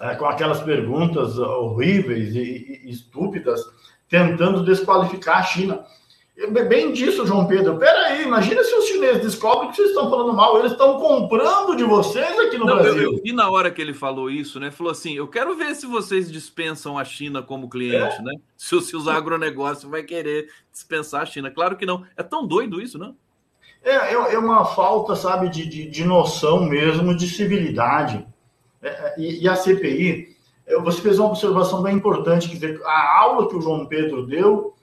é, 0.00 0.14
com 0.16 0.26
aquelas 0.26 0.60
perguntas 0.60 1.38
horríveis 1.38 2.34
e, 2.34 2.82
e, 2.84 2.90
estúpidas, 2.90 3.60
tentando 4.08 4.64
desqualificar 4.64 5.38
a 5.38 5.42
China. 5.42 5.84
Bem 6.68 6.92
disso, 6.92 7.24
João 7.24 7.46
Pedro. 7.46 7.78
Peraí, 7.78 8.24
imagina 8.24 8.64
se 8.64 8.74
os 8.74 8.86
chineses 8.86 9.22
descobrem 9.22 9.70
que 9.70 9.76
vocês 9.76 9.90
estão 9.90 10.10
falando 10.10 10.32
mal. 10.32 10.58
Eles 10.58 10.72
estão 10.72 10.98
comprando 10.98 11.76
de 11.76 11.84
vocês 11.84 12.38
aqui 12.40 12.58
no 12.58 12.66
Não, 12.66 12.74
Brasil. 12.74 13.02
Eu, 13.02 13.22
vi 13.22 13.32
na 13.32 13.48
hora 13.48 13.70
que 13.70 13.80
ele 13.80 13.94
falou 13.94 14.28
isso, 14.28 14.58
né? 14.58 14.72
Falou 14.72 14.90
assim: 14.90 15.14
eu 15.14 15.28
quero 15.28 15.54
ver 15.54 15.76
se 15.76 15.86
vocês 15.86 16.30
dispensam 16.30 16.98
a 16.98 17.04
China 17.04 17.40
como 17.40 17.70
cliente, 17.70 18.16
é? 18.16 18.22
né? 18.22 18.32
Se, 18.56 18.80
se 18.80 18.96
os 18.96 19.06
agronegócios 19.06 19.88
vai 19.88 20.02
querer 20.02 20.50
dispensar 20.72 21.22
a 21.22 21.26
China. 21.26 21.52
Claro 21.52 21.76
que 21.76 21.86
não. 21.86 22.04
É 22.16 22.22
tão 22.22 22.44
doido 22.44 22.82
isso, 22.82 22.98
não? 22.98 23.14
É, 23.84 23.94
é, 23.94 24.12
é 24.34 24.38
uma 24.38 24.64
falta, 24.64 25.14
sabe, 25.14 25.48
de, 25.48 25.64
de, 25.68 25.88
de 25.88 26.04
noção 26.04 26.64
mesmo, 26.64 27.16
de 27.16 27.28
civilidade. 27.28 28.26
É, 28.82 28.88
é 28.88 29.14
e, 29.18 29.42
e, 29.44 29.48
a 29.48 29.54
CPI, 29.54 30.36
você 30.82 31.00
fez 31.00 31.18
uma 31.20 31.28
observação 31.28 31.80
bem 31.80 31.94
importante, 31.94 32.48
quer 32.48 32.54
dizer, 32.54 32.82
a 32.84 33.20
aula 33.20 33.48
que 33.48 33.54
o 33.54 33.60
João 33.60 33.86
Pedro 33.86 34.26
deu 34.26 34.73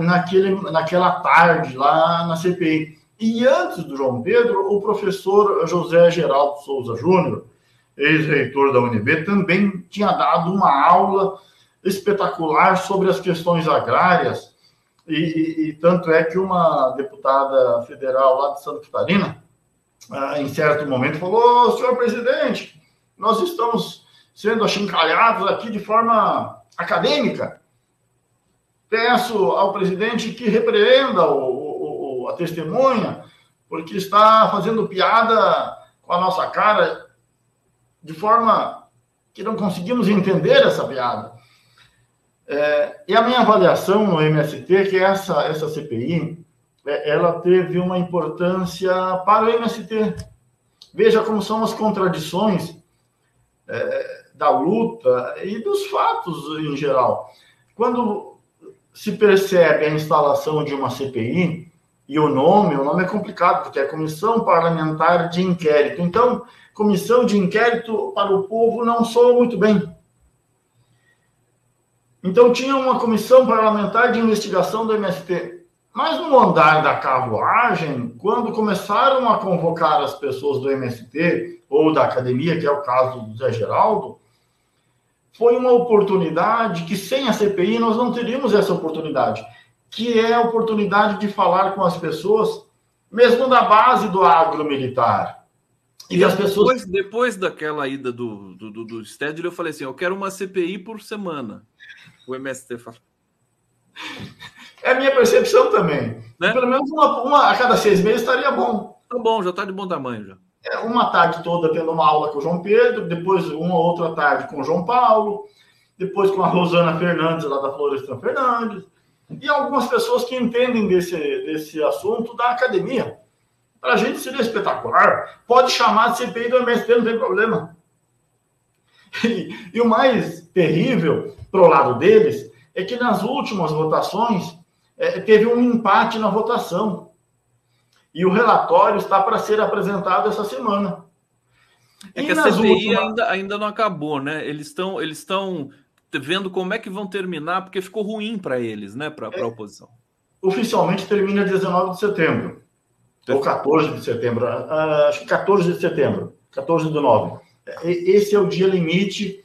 naquele, 0.00 0.60
naquela 0.70 1.20
tarde 1.20 1.76
lá 1.76 2.26
na 2.26 2.36
CPI. 2.36 2.98
E 3.18 3.46
antes 3.46 3.84
do 3.84 3.96
João 3.96 4.22
Pedro, 4.22 4.72
o 4.72 4.80
professor 4.80 5.66
José 5.66 6.10
Geraldo 6.10 6.60
Souza 6.60 6.96
Júnior, 6.96 7.46
ex-reitor 7.96 8.72
da 8.72 8.80
UNB, 8.80 9.24
também 9.24 9.84
tinha 9.88 10.12
dado 10.12 10.52
uma 10.52 10.84
aula 10.84 11.38
espetacular 11.84 12.76
sobre 12.76 13.08
as 13.08 13.20
questões 13.20 13.68
agrárias 13.68 14.54
e, 15.06 15.14
e, 15.14 15.68
e, 15.68 15.72
tanto 15.74 16.10
é 16.10 16.24
que 16.24 16.38
uma 16.38 16.90
deputada 16.92 17.82
federal 17.82 18.40
lá 18.40 18.54
de 18.54 18.62
Santa 18.62 18.80
Catarina, 18.80 19.42
ah, 20.10 20.40
em 20.40 20.48
certo 20.48 20.88
momento, 20.88 21.18
falou: 21.18 21.76
senhor 21.76 21.94
presidente, 21.96 22.80
nós 23.16 23.40
estamos 23.42 24.06
sendo 24.34 24.64
achincalhados 24.64 25.46
aqui 25.46 25.70
de 25.70 25.78
forma 25.78 26.58
acadêmica. 26.76 27.60
Peço 28.94 29.36
ao 29.36 29.72
presidente 29.72 30.30
que 30.30 30.48
repreenda 30.48 31.28
o, 31.28 32.22
o, 32.22 32.28
a 32.28 32.34
testemunha, 32.34 33.24
porque 33.68 33.96
está 33.96 34.48
fazendo 34.52 34.86
piada 34.86 35.76
com 36.00 36.12
a 36.12 36.20
nossa 36.20 36.46
cara 36.46 37.06
de 38.00 38.14
forma 38.14 38.86
que 39.32 39.42
não 39.42 39.56
conseguimos 39.56 40.06
entender 40.06 40.64
essa 40.64 40.86
piada. 40.86 41.32
É, 42.46 43.02
e 43.08 43.16
a 43.16 43.22
minha 43.22 43.40
avaliação 43.40 44.06
no 44.06 44.22
MST 44.22 44.76
é 44.76 44.84
que 44.84 44.96
essa, 44.96 45.42
essa 45.42 45.68
CPI 45.68 46.46
é, 46.86 47.10
ela 47.10 47.40
teve 47.40 47.80
uma 47.80 47.98
importância 47.98 48.94
para 49.26 49.46
o 49.46 49.48
MST. 49.48 50.14
Veja 50.94 51.20
como 51.24 51.42
são 51.42 51.64
as 51.64 51.74
contradições 51.74 52.76
é, 53.66 54.24
da 54.36 54.50
luta 54.50 55.34
e 55.42 55.58
dos 55.64 55.84
fatos 55.86 56.60
em 56.60 56.76
geral. 56.76 57.28
Quando 57.74 58.33
se 58.94 59.12
percebe 59.12 59.84
a 59.84 59.90
instalação 59.90 60.64
de 60.64 60.72
uma 60.72 60.88
CPI, 60.88 61.70
e 62.06 62.18
o 62.18 62.28
nome, 62.28 62.76
o 62.76 62.84
nome 62.84 63.02
é 63.02 63.06
complicado, 63.06 63.64
porque 63.64 63.80
é 63.80 63.86
Comissão 63.86 64.44
Parlamentar 64.44 65.30
de 65.30 65.42
Inquérito. 65.42 66.00
Então, 66.00 66.44
comissão 66.72 67.24
de 67.24 67.38
inquérito 67.38 68.12
para 68.14 68.34
o 68.34 68.44
povo 68.44 68.84
não 68.84 69.04
soa 69.04 69.32
muito 69.32 69.56
bem. 69.56 69.82
Então, 72.22 72.52
tinha 72.52 72.76
uma 72.76 72.98
comissão 72.98 73.46
parlamentar 73.46 74.12
de 74.12 74.18
investigação 74.18 74.86
do 74.86 74.94
MST. 74.94 75.64
Mas 75.92 76.18
no 76.18 76.38
andar 76.38 76.82
da 76.82 76.96
carruagem, 76.96 78.14
quando 78.18 78.52
começaram 78.52 79.28
a 79.28 79.38
convocar 79.38 80.02
as 80.02 80.14
pessoas 80.14 80.60
do 80.60 80.70
MST 80.70 81.62
ou 81.70 81.92
da 81.92 82.04
academia, 82.04 82.58
que 82.58 82.66
é 82.66 82.70
o 82.70 82.82
caso 82.82 83.20
do 83.20 83.36
Zé 83.36 83.52
Geraldo, 83.52 84.18
foi 85.36 85.56
uma 85.56 85.72
oportunidade 85.72 86.84
que 86.84 86.96
sem 86.96 87.28
a 87.28 87.32
CPI 87.32 87.78
nós 87.78 87.96
não 87.96 88.12
teríamos 88.12 88.54
essa 88.54 88.72
oportunidade, 88.72 89.44
que 89.90 90.18
é 90.18 90.32
a 90.34 90.40
oportunidade 90.40 91.18
de 91.18 91.28
falar 91.28 91.72
com 91.72 91.82
as 91.82 91.96
pessoas, 91.96 92.64
mesmo 93.10 93.46
na 93.46 93.62
base 93.62 94.08
do 94.08 94.22
agro 94.22 94.64
militar. 94.64 95.44
E, 96.10 96.18
e 96.18 96.24
as 96.24 96.34
pessoas. 96.34 96.84
Depois, 96.84 96.86
depois 96.86 97.36
daquela 97.36 97.88
ida 97.88 98.12
do, 98.12 98.54
do, 98.54 98.70
do, 98.70 98.84
do 98.84 99.04
Stedler, 99.04 99.46
eu 99.46 99.52
falei 99.52 99.70
assim: 99.70 99.84
eu 99.84 99.94
quero 99.94 100.14
uma 100.14 100.30
CPI 100.30 100.78
por 100.78 101.00
semana. 101.00 101.66
O 102.26 102.34
MST 102.34 102.78
fala. 102.78 102.96
É 104.82 104.92
a 104.92 104.94
minha 104.96 105.14
percepção 105.14 105.70
também. 105.70 106.22
Né? 106.38 106.52
Pelo 106.52 106.66
menos 106.66 106.90
uma, 106.90 107.22
uma, 107.22 107.50
a 107.50 107.56
cada 107.56 107.76
seis 107.76 108.00
meses 108.02 108.20
estaria 108.20 108.50
bom. 108.50 109.00
Tá 109.08 109.18
bom, 109.18 109.42
já 109.42 109.50
está 109.50 109.64
de 109.64 109.72
bom 109.72 109.88
tamanho 109.88 110.26
já. 110.26 110.36
Uma 110.84 111.10
tarde 111.10 111.42
toda 111.42 111.72
tendo 111.72 111.90
uma 111.90 112.06
aula 112.06 112.30
com 112.30 112.38
o 112.38 112.40
João 112.40 112.62
Pedro, 112.62 113.06
depois 113.06 113.46
uma 113.50 113.76
outra 113.76 114.14
tarde 114.14 114.48
com 114.48 114.60
o 114.60 114.64
João 114.64 114.84
Paulo, 114.84 115.46
depois 115.98 116.30
com 116.30 116.42
a 116.42 116.46
Rosana 116.46 116.98
Fernandes, 116.98 117.44
lá 117.44 117.60
da 117.60 117.72
Florestan 117.72 118.18
Fernandes, 118.18 118.84
e 119.40 119.48
algumas 119.48 119.86
pessoas 119.88 120.24
que 120.24 120.36
entendem 120.36 120.88
desse, 120.88 121.16
desse 121.16 121.82
assunto 121.82 122.34
da 122.36 122.50
academia. 122.50 123.18
Para 123.80 123.94
a 123.94 123.96
gente 123.96 124.18
seria 124.18 124.40
espetacular. 124.40 125.42
Pode 125.46 125.70
chamar 125.70 126.12
de 126.12 126.18
CPI 126.18 126.48
do 126.48 126.56
MST, 126.58 126.94
não 126.94 127.04
tem 127.04 127.18
problema. 127.18 127.76
E, 129.22 129.54
e 129.74 129.80
o 129.80 129.88
mais 129.88 130.40
terrível, 130.48 131.36
pro 131.50 131.66
lado 131.66 131.98
deles, 131.98 132.50
é 132.74 132.82
que 132.82 132.96
nas 132.96 133.22
últimas 133.22 133.70
votações 133.70 134.58
é, 134.96 135.20
teve 135.20 135.46
um 135.46 135.60
empate 135.60 136.18
na 136.18 136.28
votação. 136.28 137.10
E 138.14 138.24
o 138.24 138.30
relatório 138.30 138.98
está 138.98 139.22
para 139.22 139.38
ser 139.38 139.60
apresentado 139.60 140.28
essa 140.28 140.44
semana. 140.44 141.04
É 142.14 142.22
e 142.22 142.26
que 142.26 142.32
a 142.32 142.52
CPI 142.52 142.70
últimas... 142.70 142.98
ainda, 142.98 143.30
ainda 143.30 143.58
não 143.58 143.66
acabou, 143.66 144.20
né? 144.20 144.46
Eles 144.46 144.68
estão 144.68 145.02
eles 145.02 145.18
estão 145.18 145.70
vendo 146.12 146.50
como 146.50 146.72
é 146.72 146.78
que 146.78 146.88
vão 146.88 147.06
terminar, 147.08 147.62
porque 147.62 147.82
ficou 147.82 148.02
ruim 148.04 148.38
para 148.38 148.60
eles, 148.60 148.94
né? 148.94 149.10
Para 149.10 149.28
é, 149.32 149.40
a 149.40 149.46
oposição. 149.46 149.88
Oficialmente 150.40 151.06
termina 151.06 151.44
19 151.44 151.92
de 151.92 151.98
setembro. 151.98 152.62
Ou 153.28 153.40
14 153.40 153.94
de 153.94 154.04
setembro. 154.04 154.46
Uh, 154.46 155.08
acho 155.08 155.20
que 155.20 155.26
14 155.26 155.72
de 155.72 155.80
setembro. 155.80 156.36
14 156.52 156.92
de 156.92 157.00
9. 157.00 157.40
Esse 157.82 158.34
é 158.34 158.38
o 158.38 158.46
dia 158.46 158.66
limite 158.66 159.42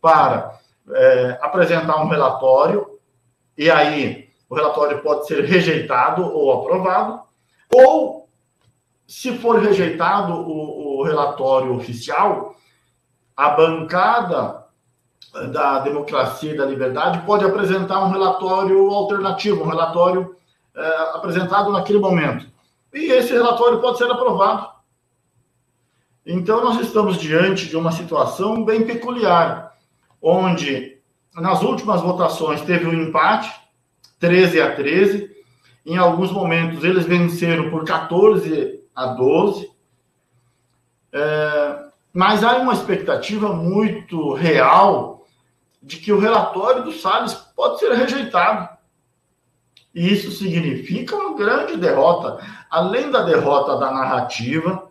para 0.00 0.58
é, 0.92 1.38
apresentar 1.40 2.02
um 2.02 2.08
relatório, 2.08 2.98
e 3.56 3.70
aí 3.70 4.29
o 4.50 4.54
relatório 4.56 5.00
pode 5.00 5.28
ser 5.28 5.44
rejeitado 5.44 6.24
ou 6.24 6.52
aprovado, 6.52 7.20
ou, 7.72 8.28
se 9.06 9.38
for 9.38 9.60
rejeitado 9.60 10.34
o, 10.34 10.98
o 10.98 11.04
relatório 11.04 11.76
oficial, 11.76 12.56
a 13.36 13.50
bancada 13.50 14.66
da 15.52 15.78
democracia 15.78 16.52
e 16.52 16.56
da 16.56 16.66
liberdade 16.66 17.24
pode 17.24 17.44
apresentar 17.44 18.04
um 18.04 18.10
relatório 18.10 18.90
alternativo, 18.90 19.62
um 19.62 19.68
relatório 19.68 20.34
é, 20.74 20.86
apresentado 21.14 21.70
naquele 21.70 22.00
momento. 22.00 22.46
E 22.92 23.12
esse 23.12 23.32
relatório 23.32 23.80
pode 23.80 23.98
ser 23.98 24.10
aprovado. 24.10 24.68
Então, 26.26 26.64
nós 26.64 26.80
estamos 26.80 27.18
diante 27.18 27.68
de 27.68 27.76
uma 27.76 27.92
situação 27.92 28.64
bem 28.64 28.84
peculiar, 28.84 29.76
onde 30.20 30.98
nas 31.36 31.62
últimas 31.62 32.00
votações 32.00 32.60
teve 32.62 32.86
um 32.86 32.92
empate, 32.92 33.59
13 34.20 34.60
a 34.60 34.76
13. 34.76 35.30
Em 35.84 35.96
alguns 35.96 36.30
momentos, 36.30 36.84
eles 36.84 37.06
venceram 37.06 37.70
por 37.70 37.84
14 37.84 38.80
a 38.94 39.06
12. 39.06 39.68
É, 41.12 41.84
mas 42.12 42.44
há 42.44 42.58
uma 42.58 42.74
expectativa 42.74 43.52
muito 43.52 44.32
real 44.34 45.26
de 45.82 45.96
que 45.96 46.12
o 46.12 46.18
relatório 46.18 46.84
do 46.84 46.92
Salles 46.92 47.34
pode 47.56 47.80
ser 47.80 47.92
rejeitado. 47.92 48.68
E 49.94 50.12
isso 50.12 50.30
significa 50.30 51.16
uma 51.16 51.36
grande 51.36 51.76
derrota. 51.76 52.38
Além 52.70 53.10
da 53.10 53.22
derrota 53.22 53.76
da 53.78 53.90
narrativa, 53.90 54.88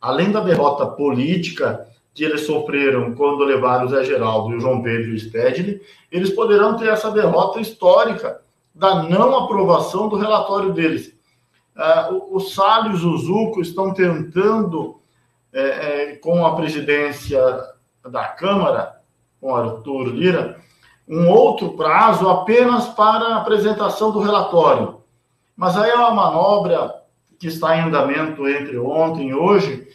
além 0.00 0.30
da 0.30 0.40
derrota 0.40 0.86
política 0.86 1.86
que 2.14 2.24
eles 2.24 2.42
sofreram 2.46 3.14
quando 3.14 3.44
levaram 3.44 3.86
o 3.86 3.88
Zé 3.88 4.04
Geraldo 4.04 4.52
e 4.52 4.56
o 4.56 4.60
João 4.60 4.82
Pedro 4.82 5.18
Stedley, 5.18 5.82
eles 6.10 6.30
poderão 6.30 6.76
ter 6.76 6.88
essa 6.88 7.10
derrota 7.10 7.60
histórica 7.60 8.40
da 8.74 9.02
não 9.02 9.44
aprovação 9.44 10.08
do 10.08 10.16
relatório 10.16 10.72
deles. 10.72 11.14
Uh, 11.76 12.14
o, 12.14 12.36
o 12.36 12.40
Salles 12.40 13.00
e 13.00 13.06
o 13.06 13.16
Zuco 13.16 13.60
estão 13.60 13.92
tentando, 13.92 15.00
é, 15.52 15.62
é, 16.12 16.16
com 16.16 16.44
a 16.44 16.54
presidência 16.54 17.40
da 18.08 18.28
Câmara, 18.28 19.00
com 19.40 19.54
Arthur 19.54 20.08
Lira, 20.08 20.60
um 21.08 21.28
outro 21.28 21.70
prazo 21.76 22.28
apenas 22.28 22.86
para 22.88 23.24
a 23.24 23.36
apresentação 23.38 24.12
do 24.12 24.20
relatório. 24.20 25.00
Mas 25.56 25.76
aí 25.76 25.90
é 25.90 25.96
uma 25.96 26.12
manobra 26.12 26.94
que 27.38 27.48
está 27.48 27.76
em 27.76 27.80
andamento 27.80 28.48
entre 28.48 28.78
ontem 28.78 29.30
e 29.30 29.34
hoje, 29.34 29.88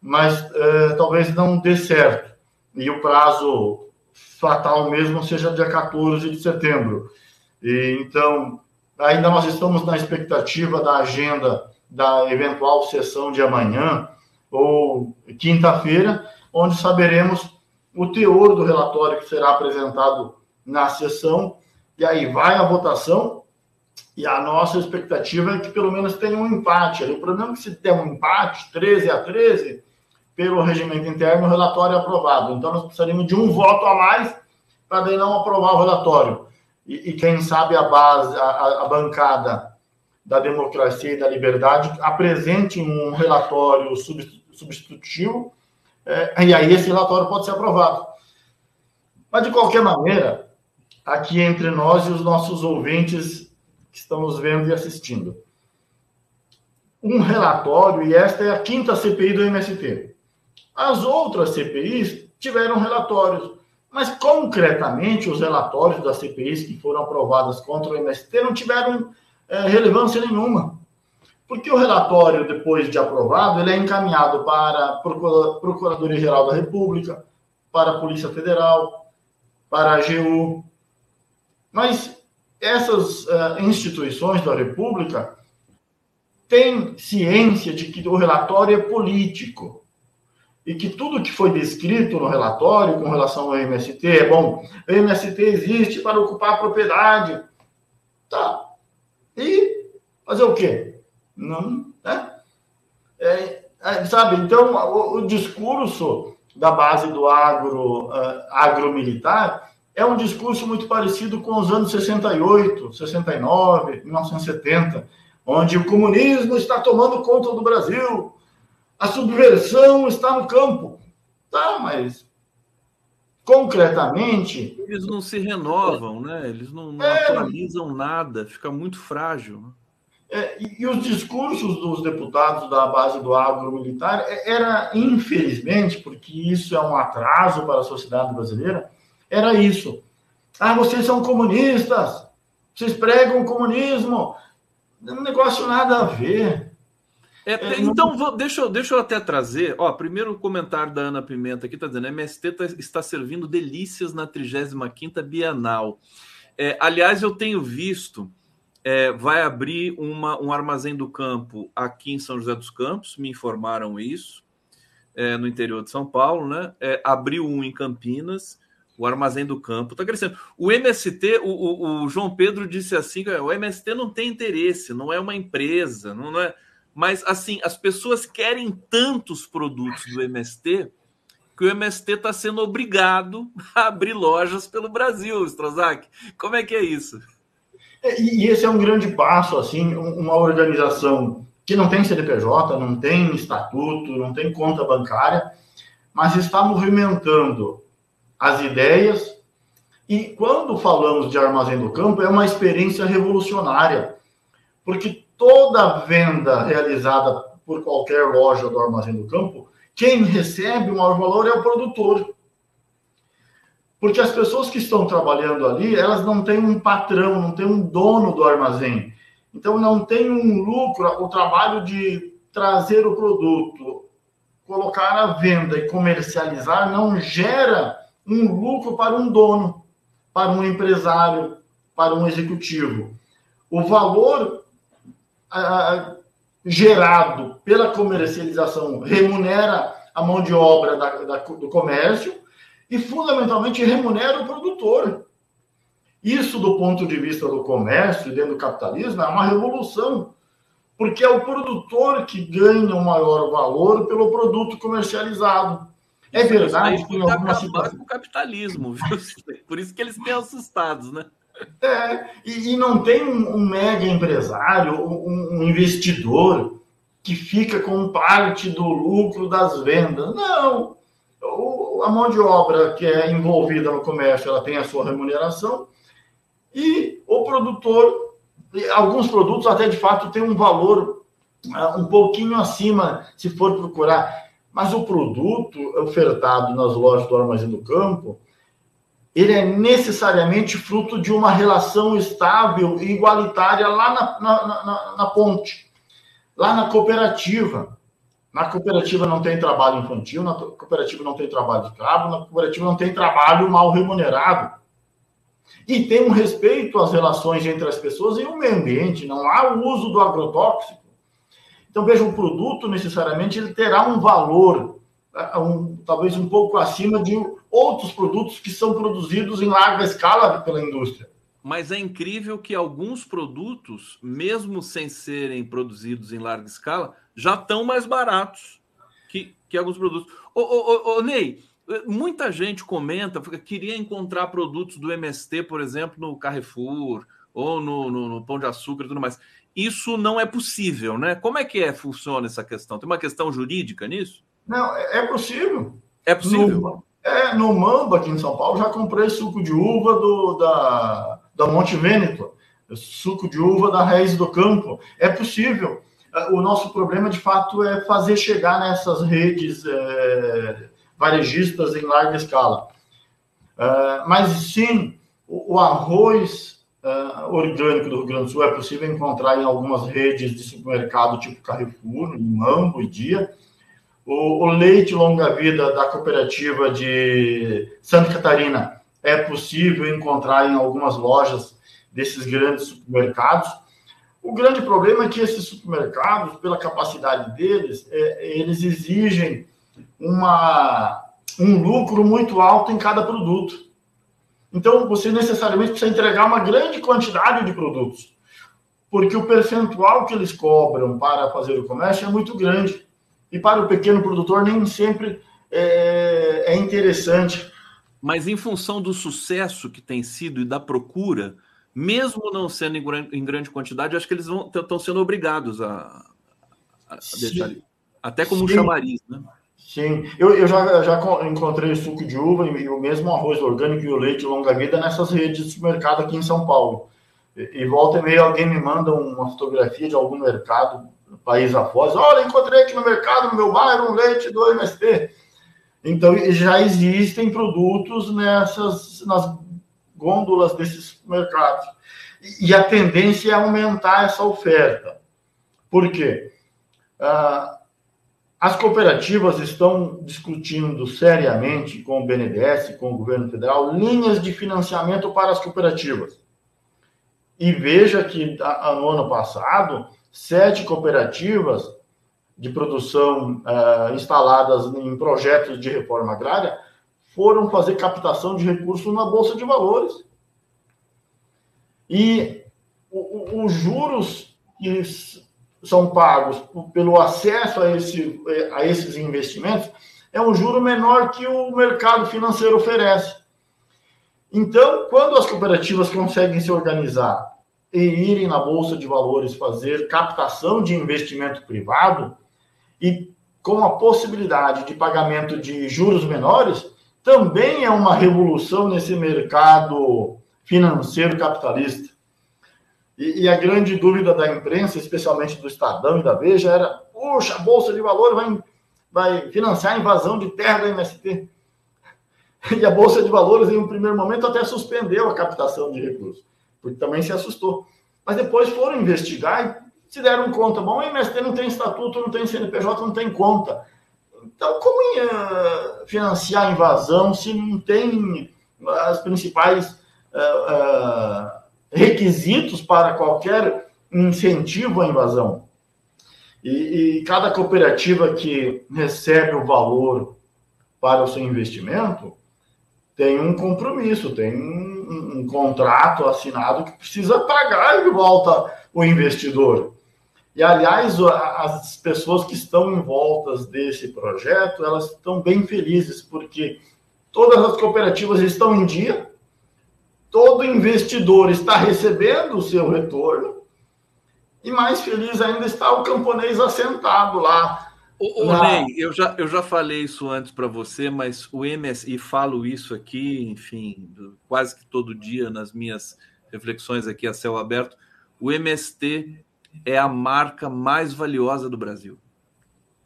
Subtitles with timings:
[0.00, 2.34] mas é, talvez não dê certo.
[2.74, 7.10] E o prazo fatal mesmo seja dia 14 de setembro.
[7.62, 8.60] E, então,
[8.98, 14.08] ainda nós estamos na expectativa da agenda da eventual sessão de amanhã
[14.50, 17.54] ou quinta-feira, onde saberemos
[17.94, 21.56] o teor do relatório que será apresentado na sessão,
[21.98, 23.42] e aí vai a votação,
[24.16, 27.04] e a nossa expectativa é que pelo menos tenha um empate.
[27.04, 29.82] O problema é que se der um empate, 13 a 13,
[30.34, 32.52] pelo regimento interno, o relatório é aprovado.
[32.52, 34.34] Então nós precisaríamos de um voto a mais
[34.88, 36.46] para não aprovar o relatório.
[36.86, 39.76] E, e quem sabe a base, a, a, bancada
[40.24, 43.94] da democracia e da liberdade apresente um relatório
[44.52, 45.52] substitutivo,
[46.04, 48.06] é, e aí esse relatório pode ser aprovado.
[49.30, 50.50] Mas, de qualquer maneira,
[51.04, 53.52] aqui entre nós e os nossos ouvintes
[53.90, 55.36] que estão nos vendo e assistindo.
[57.02, 60.14] Um relatório, e esta é a quinta CPI do MST.
[60.74, 63.58] As outras CPIs tiveram relatórios,
[63.92, 69.12] mas concretamente os relatórios das CPIs que foram aprovadas contra o MST não tiveram
[69.46, 70.80] é, relevância nenhuma.
[71.46, 74.92] Porque o relatório, depois de aprovado, ele é encaminhado para a
[75.60, 77.26] Procuradoria-Geral da República,
[77.70, 79.12] para a Polícia Federal,
[79.68, 80.64] para a AGU,
[81.70, 82.16] mas
[82.58, 85.36] essas uh, instituições da República
[86.48, 89.81] têm ciência de que o relatório é político
[90.64, 94.64] e que tudo que foi descrito no relatório com relação ao MST é bom.
[94.88, 97.42] O MST existe para ocupar a propriedade.
[98.28, 98.70] Tá.
[99.36, 99.90] E
[100.24, 101.00] fazer o quê?
[101.36, 102.30] Não, né?
[103.18, 110.16] É, é, sabe, então o, o, discurso da base do agro, uh, agromilitar é um
[110.16, 115.08] discurso muito parecido com os anos 68, 69, 1970,
[115.46, 118.32] onde o comunismo está tomando conta do Brasil,
[119.02, 121.00] a subversão está no campo.
[121.50, 122.24] Tá, mas
[123.44, 124.80] concretamente.
[124.86, 126.48] Eles não se renovam, né?
[126.48, 129.74] Eles não, não é, atualizam nada, fica muito frágil.
[130.30, 135.98] É, e, e, os discursos dos deputados da base do agro militar é, era, infelizmente,
[135.98, 138.88] porque isso é um atraso para a sociedade brasileira,
[139.28, 140.00] era isso.
[140.60, 142.24] Ah, vocês são comunistas,
[142.72, 144.36] vocês pregam o comunismo.
[145.00, 146.71] Não um negócio nada a ver.
[147.44, 149.74] É, é, então, vou, deixa, eu, deixa eu até trazer.
[149.78, 154.26] Ó, primeiro comentário da Ana Pimenta aqui está dizendo: MST tá, está servindo delícias na
[154.26, 156.00] 35 Bienal.
[156.56, 158.30] É, aliás, eu tenho visto
[158.84, 163.30] é, vai abrir uma, um armazém do campo aqui em São José dos Campos, me
[163.30, 164.42] informaram isso,
[165.14, 166.74] é, no interior de São Paulo, né?
[166.80, 168.58] É, abriu um em Campinas,
[168.98, 170.36] o armazém do campo está crescendo.
[170.56, 175.12] O MST, o, o, o, João Pedro disse assim: o MST não tem interesse, não
[175.12, 176.54] é uma empresa, não é.
[176.94, 180.90] Mas assim, as pessoas querem tantos produtos do MST
[181.56, 186.08] que o MST está sendo obrigado a abrir lojas pelo Brasil, Strozak.
[186.36, 187.20] Como é que é isso?
[188.02, 192.96] É, e, esse é um grande passo, assim, uma organização que não tem CDPJ, não
[192.96, 195.52] tem estatuto, não tem conta bancária,
[196.12, 197.80] mas está movimentando
[198.38, 199.36] as ideias.
[200.08, 204.16] E quando falamos de armazém do campo, é uma experiência revolucionária,
[204.84, 207.32] porque toda venda realizada
[207.66, 212.32] por qualquer loja do armazém do campo, quem recebe o maior valor é o produtor.
[213.98, 217.80] Porque as pessoas que estão trabalhando ali, elas não têm um patrão, não têm um
[217.80, 219.12] dono do armazém.
[219.52, 221.08] Então, não tem um lucro.
[221.24, 224.04] O trabalho de trazer o produto,
[224.64, 229.84] colocar à venda e comercializar não gera um lucro para um dono,
[230.32, 231.56] para um empresário,
[231.96, 233.10] para um executivo.
[233.68, 234.61] O valor
[235.52, 236.16] ah,
[236.64, 242.34] gerado pela comercialização remunera a mão de obra da, da, do comércio
[242.90, 245.26] e, fundamentalmente, remunera o produtor.
[246.22, 250.34] Isso, do ponto de vista do comércio dentro do capitalismo, é uma revolução,
[250.96, 255.88] porque é o produtor que ganha o maior valor pelo produto comercializado.
[256.30, 258.00] É verdade que em algumas situações...
[258.00, 259.18] o capitalismo, viu?
[259.66, 261.26] por isso que eles têm assustados, né?
[261.80, 266.80] É, e, e não tem um, um mega empresário, um, um investidor
[267.22, 270.34] que fica com parte do lucro das vendas.
[270.34, 270.96] Não,
[272.04, 275.86] a mão de obra que é envolvida no comércio, ela tem a sua remuneração.
[276.74, 278.36] E o produtor,
[278.92, 281.24] alguns produtos até de fato têm um valor
[281.66, 287.68] uh, um pouquinho acima, se for procurar, mas o produto ofertado nas lojas do armazém
[287.68, 288.40] do campo,
[289.34, 295.26] ele é necessariamente fruto de uma relação estável e igualitária lá na, na, na, na
[295.26, 295.90] ponte,
[296.56, 297.98] lá na cooperativa.
[298.52, 302.84] Na cooperativa não tem trabalho infantil, na cooperativa não tem trabalho de cabo, na cooperativa
[302.84, 304.78] não tem trabalho mal remunerado.
[305.88, 309.72] E tem um respeito às relações entre as pessoas e o meio ambiente, não há
[309.72, 311.00] o uso do agrotóxico.
[311.90, 315.00] Então, veja, o produto necessariamente ele terá um valor,
[315.32, 317.36] né, um, talvez um pouco acima de
[317.72, 321.30] outros produtos que são produzidos em larga escala pela indústria.
[321.62, 327.82] Mas é incrível que alguns produtos, mesmo sem serem produzidos em larga escala, já estão
[327.82, 328.80] mais baratos
[329.30, 330.30] que, que alguns produtos.
[330.54, 331.64] Ô, ô, ô, ô, Ney,
[332.06, 337.24] muita gente comenta, queria encontrar produtos do MST, por exemplo, no Carrefour
[337.54, 339.40] ou no, no, no, Pão de Açúcar e tudo mais.
[339.74, 341.34] Isso não é possível, né?
[341.34, 342.98] Como é que é, funciona essa questão?
[342.98, 344.44] Tem uma questão jurídica nisso?
[344.66, 345.98] Não, é, é possível.
[346.26, 346.80] É possível?
[346.80, 351.40] No, é, no Mamba, aqui em São Paulo, já comprei suco de uva do, da,
[351.54, 352.52] da Monte Vêneto,
[352.94, 354.98] suco de uva da Raiz do Campo.
[355.18, 356.02] É possível
[356.50, 360.88] o nosso problema, de fato, é fazer chegar nessas redes é,
[361.18, 362.88] varejistas em larga escala.
[363.78, 367.08] É, mas, sim, o, o arroz é,
[367.46, 371.60] orgânico do Rio Grande do Sul é possível encontrar em algumas redes de supermercado, tipo
[371.62, 373.52] Carrefour, Mambo e Dia.
[374.24, 381.76] O, o leite longa-vida da cooperativa de Santa Catarina é possível encontrar em algumas lojas
[382.12, 383.70] desses grandes supermercados.
[384.42, 389.66] O grande problema é que esses supermercados, pela capacidade deles, é, eles exigem
[390.18, 391.24] uma,
[391.58, 393.90] um lucro muito alto em cada produto.
[394.72, 398.34] Então, você necessariamente precisa entregar uma grande quantidade de produtos,
[399.10, 403.06] porque o percentual que eles cobram para fazer o comércio é muito grande.
[403.52, 407.70] E para o pequeno produtor, nem sempre é, é interessante.
[408.20, 411.56] Mas, em função do sucesso que tem sido e da procura,
[411.94, 416.24] mesmo não sendo em grande, em grande quantidade, acho que eles estão sendo obrigados a,
[417.08, 417.84] a deixar ali.
[418.22, 418.64] Até como Sim.
[418.64, 419.42] um chamariz, né?
[419.76, 424.08] Sim, eu, eu já, já encontrei suco de uva e, o mesmo arroz orgânico e
[424.08, 427.08] o leite longa-vida nessas redes de supermercado aqui em São Paulo.
[427.54, 431.08] E, e volta e meia alguém me manda uma fotografia de algum mercado,
[431.38, 435.30] país afora, olha, encontrei aqui no mercado, no meu bairro, um leite do MST.
[436.04, 439.56] Então, já existem produtos nessas, nas
[440.16, 441.86] gôndolas desses mercados.
[442.60, 445.20] E a tendência é aumentar essa oferta.
[445.88, 446.52] Por quê?
[447.20, 447.78] Ah,
[448.62, 455.32] as cooperativas estão discutindo seriamente com o BNDES, com o governo federal, linhas de financiamento
[455.32, 456.40] para as cooperativas.
[457.58, 461.94] E veja que no ano passado, sete cooperativas
[462.56, 466.78] de produção uh, instaladas em projetos de reforma agrária
[467.34, 470.24] foram fazer captação de recursos na Bolsa de Valores.
[472.08, 472.64] E
[473.10, 475.02] os juros que
[475.82, 478.40] são pagos pelo acesso a, esse,
[478.72, 479.90] a esses investimentos
[480.32, 483.42] é um juro menor que o mercado financeiro oferece.
[484.52, 487.51] Então, quando as cooperativas conseguem se organizar
[487.92, 492.36] e irem na bolsa de valores fazer captação de investimento privado
[493.00, 493.32] e
[493.62, 496.84] com a possibilidade de pagamento de juros menores,
[497.22, 502.12] também é uma revolução nesse mercado financeiro capitalista.
[503.16, 507.54] E, e, a grande dúvida da imprensa, especialmente do Estadão e da Veja, era: puxa,
[507.54, 508.58] a Bolsa de Valores vai,
[509.12, 511.48] vai financiar a invasão de terra da MST.
[512.78, 516.44] E a Bolsa de Valores, em um primeiro momento, até suspendeu a captação de recursos,
[516.82, 517.86] porque também se assustou.
[518.26, 522.30] Mas depois foram investigar e se deram conta: bom, a MST não tem estatuto, não
[522.30, 523.86] tem CNPJ, não tem conta.
[524.44, 528.52] Então, como ia financiar a invasão se não tem
[528.86, 530.02] as principais.
[530.34, 535.68] Uh, uh, requisitos para qualquer incentivo à invasão.
[536.64, 540.36] E, e, cada cooperativa que recebe o valor
[541.00, 542.32] para o seu investimento
[543.16, 549.94] tem um compromisso, tem um, um contrato assinado que precisa pagar de volta o investidor.
[550.54, 556.80] E, aliás, as pessoas que estão em voltas desse projeto, elas estão bem felizes, porque
[557.30, 559.30] todas as cooperativas estão em dia,
[560.30, 563.62] todo investidor está recebendo o seu retorno
[564.62, 567.91] e mais feliz ainda está o camponês assentado lá.
[568.18, 568.82] O, na...
[568.82, 572.64] Ney, eu já, eu já falei isso antes para você, mas o MS, e falo
[572.64, 574.14] isso aqui, enfim,
[574.48, 576.16] quase que todo dia nas minhas
[576.52, 577.96] reflexões aqui a céu aberto,
[578.38, 579.44] o MST
[579.84, 582.18] é a marca mais valiosa do Brasil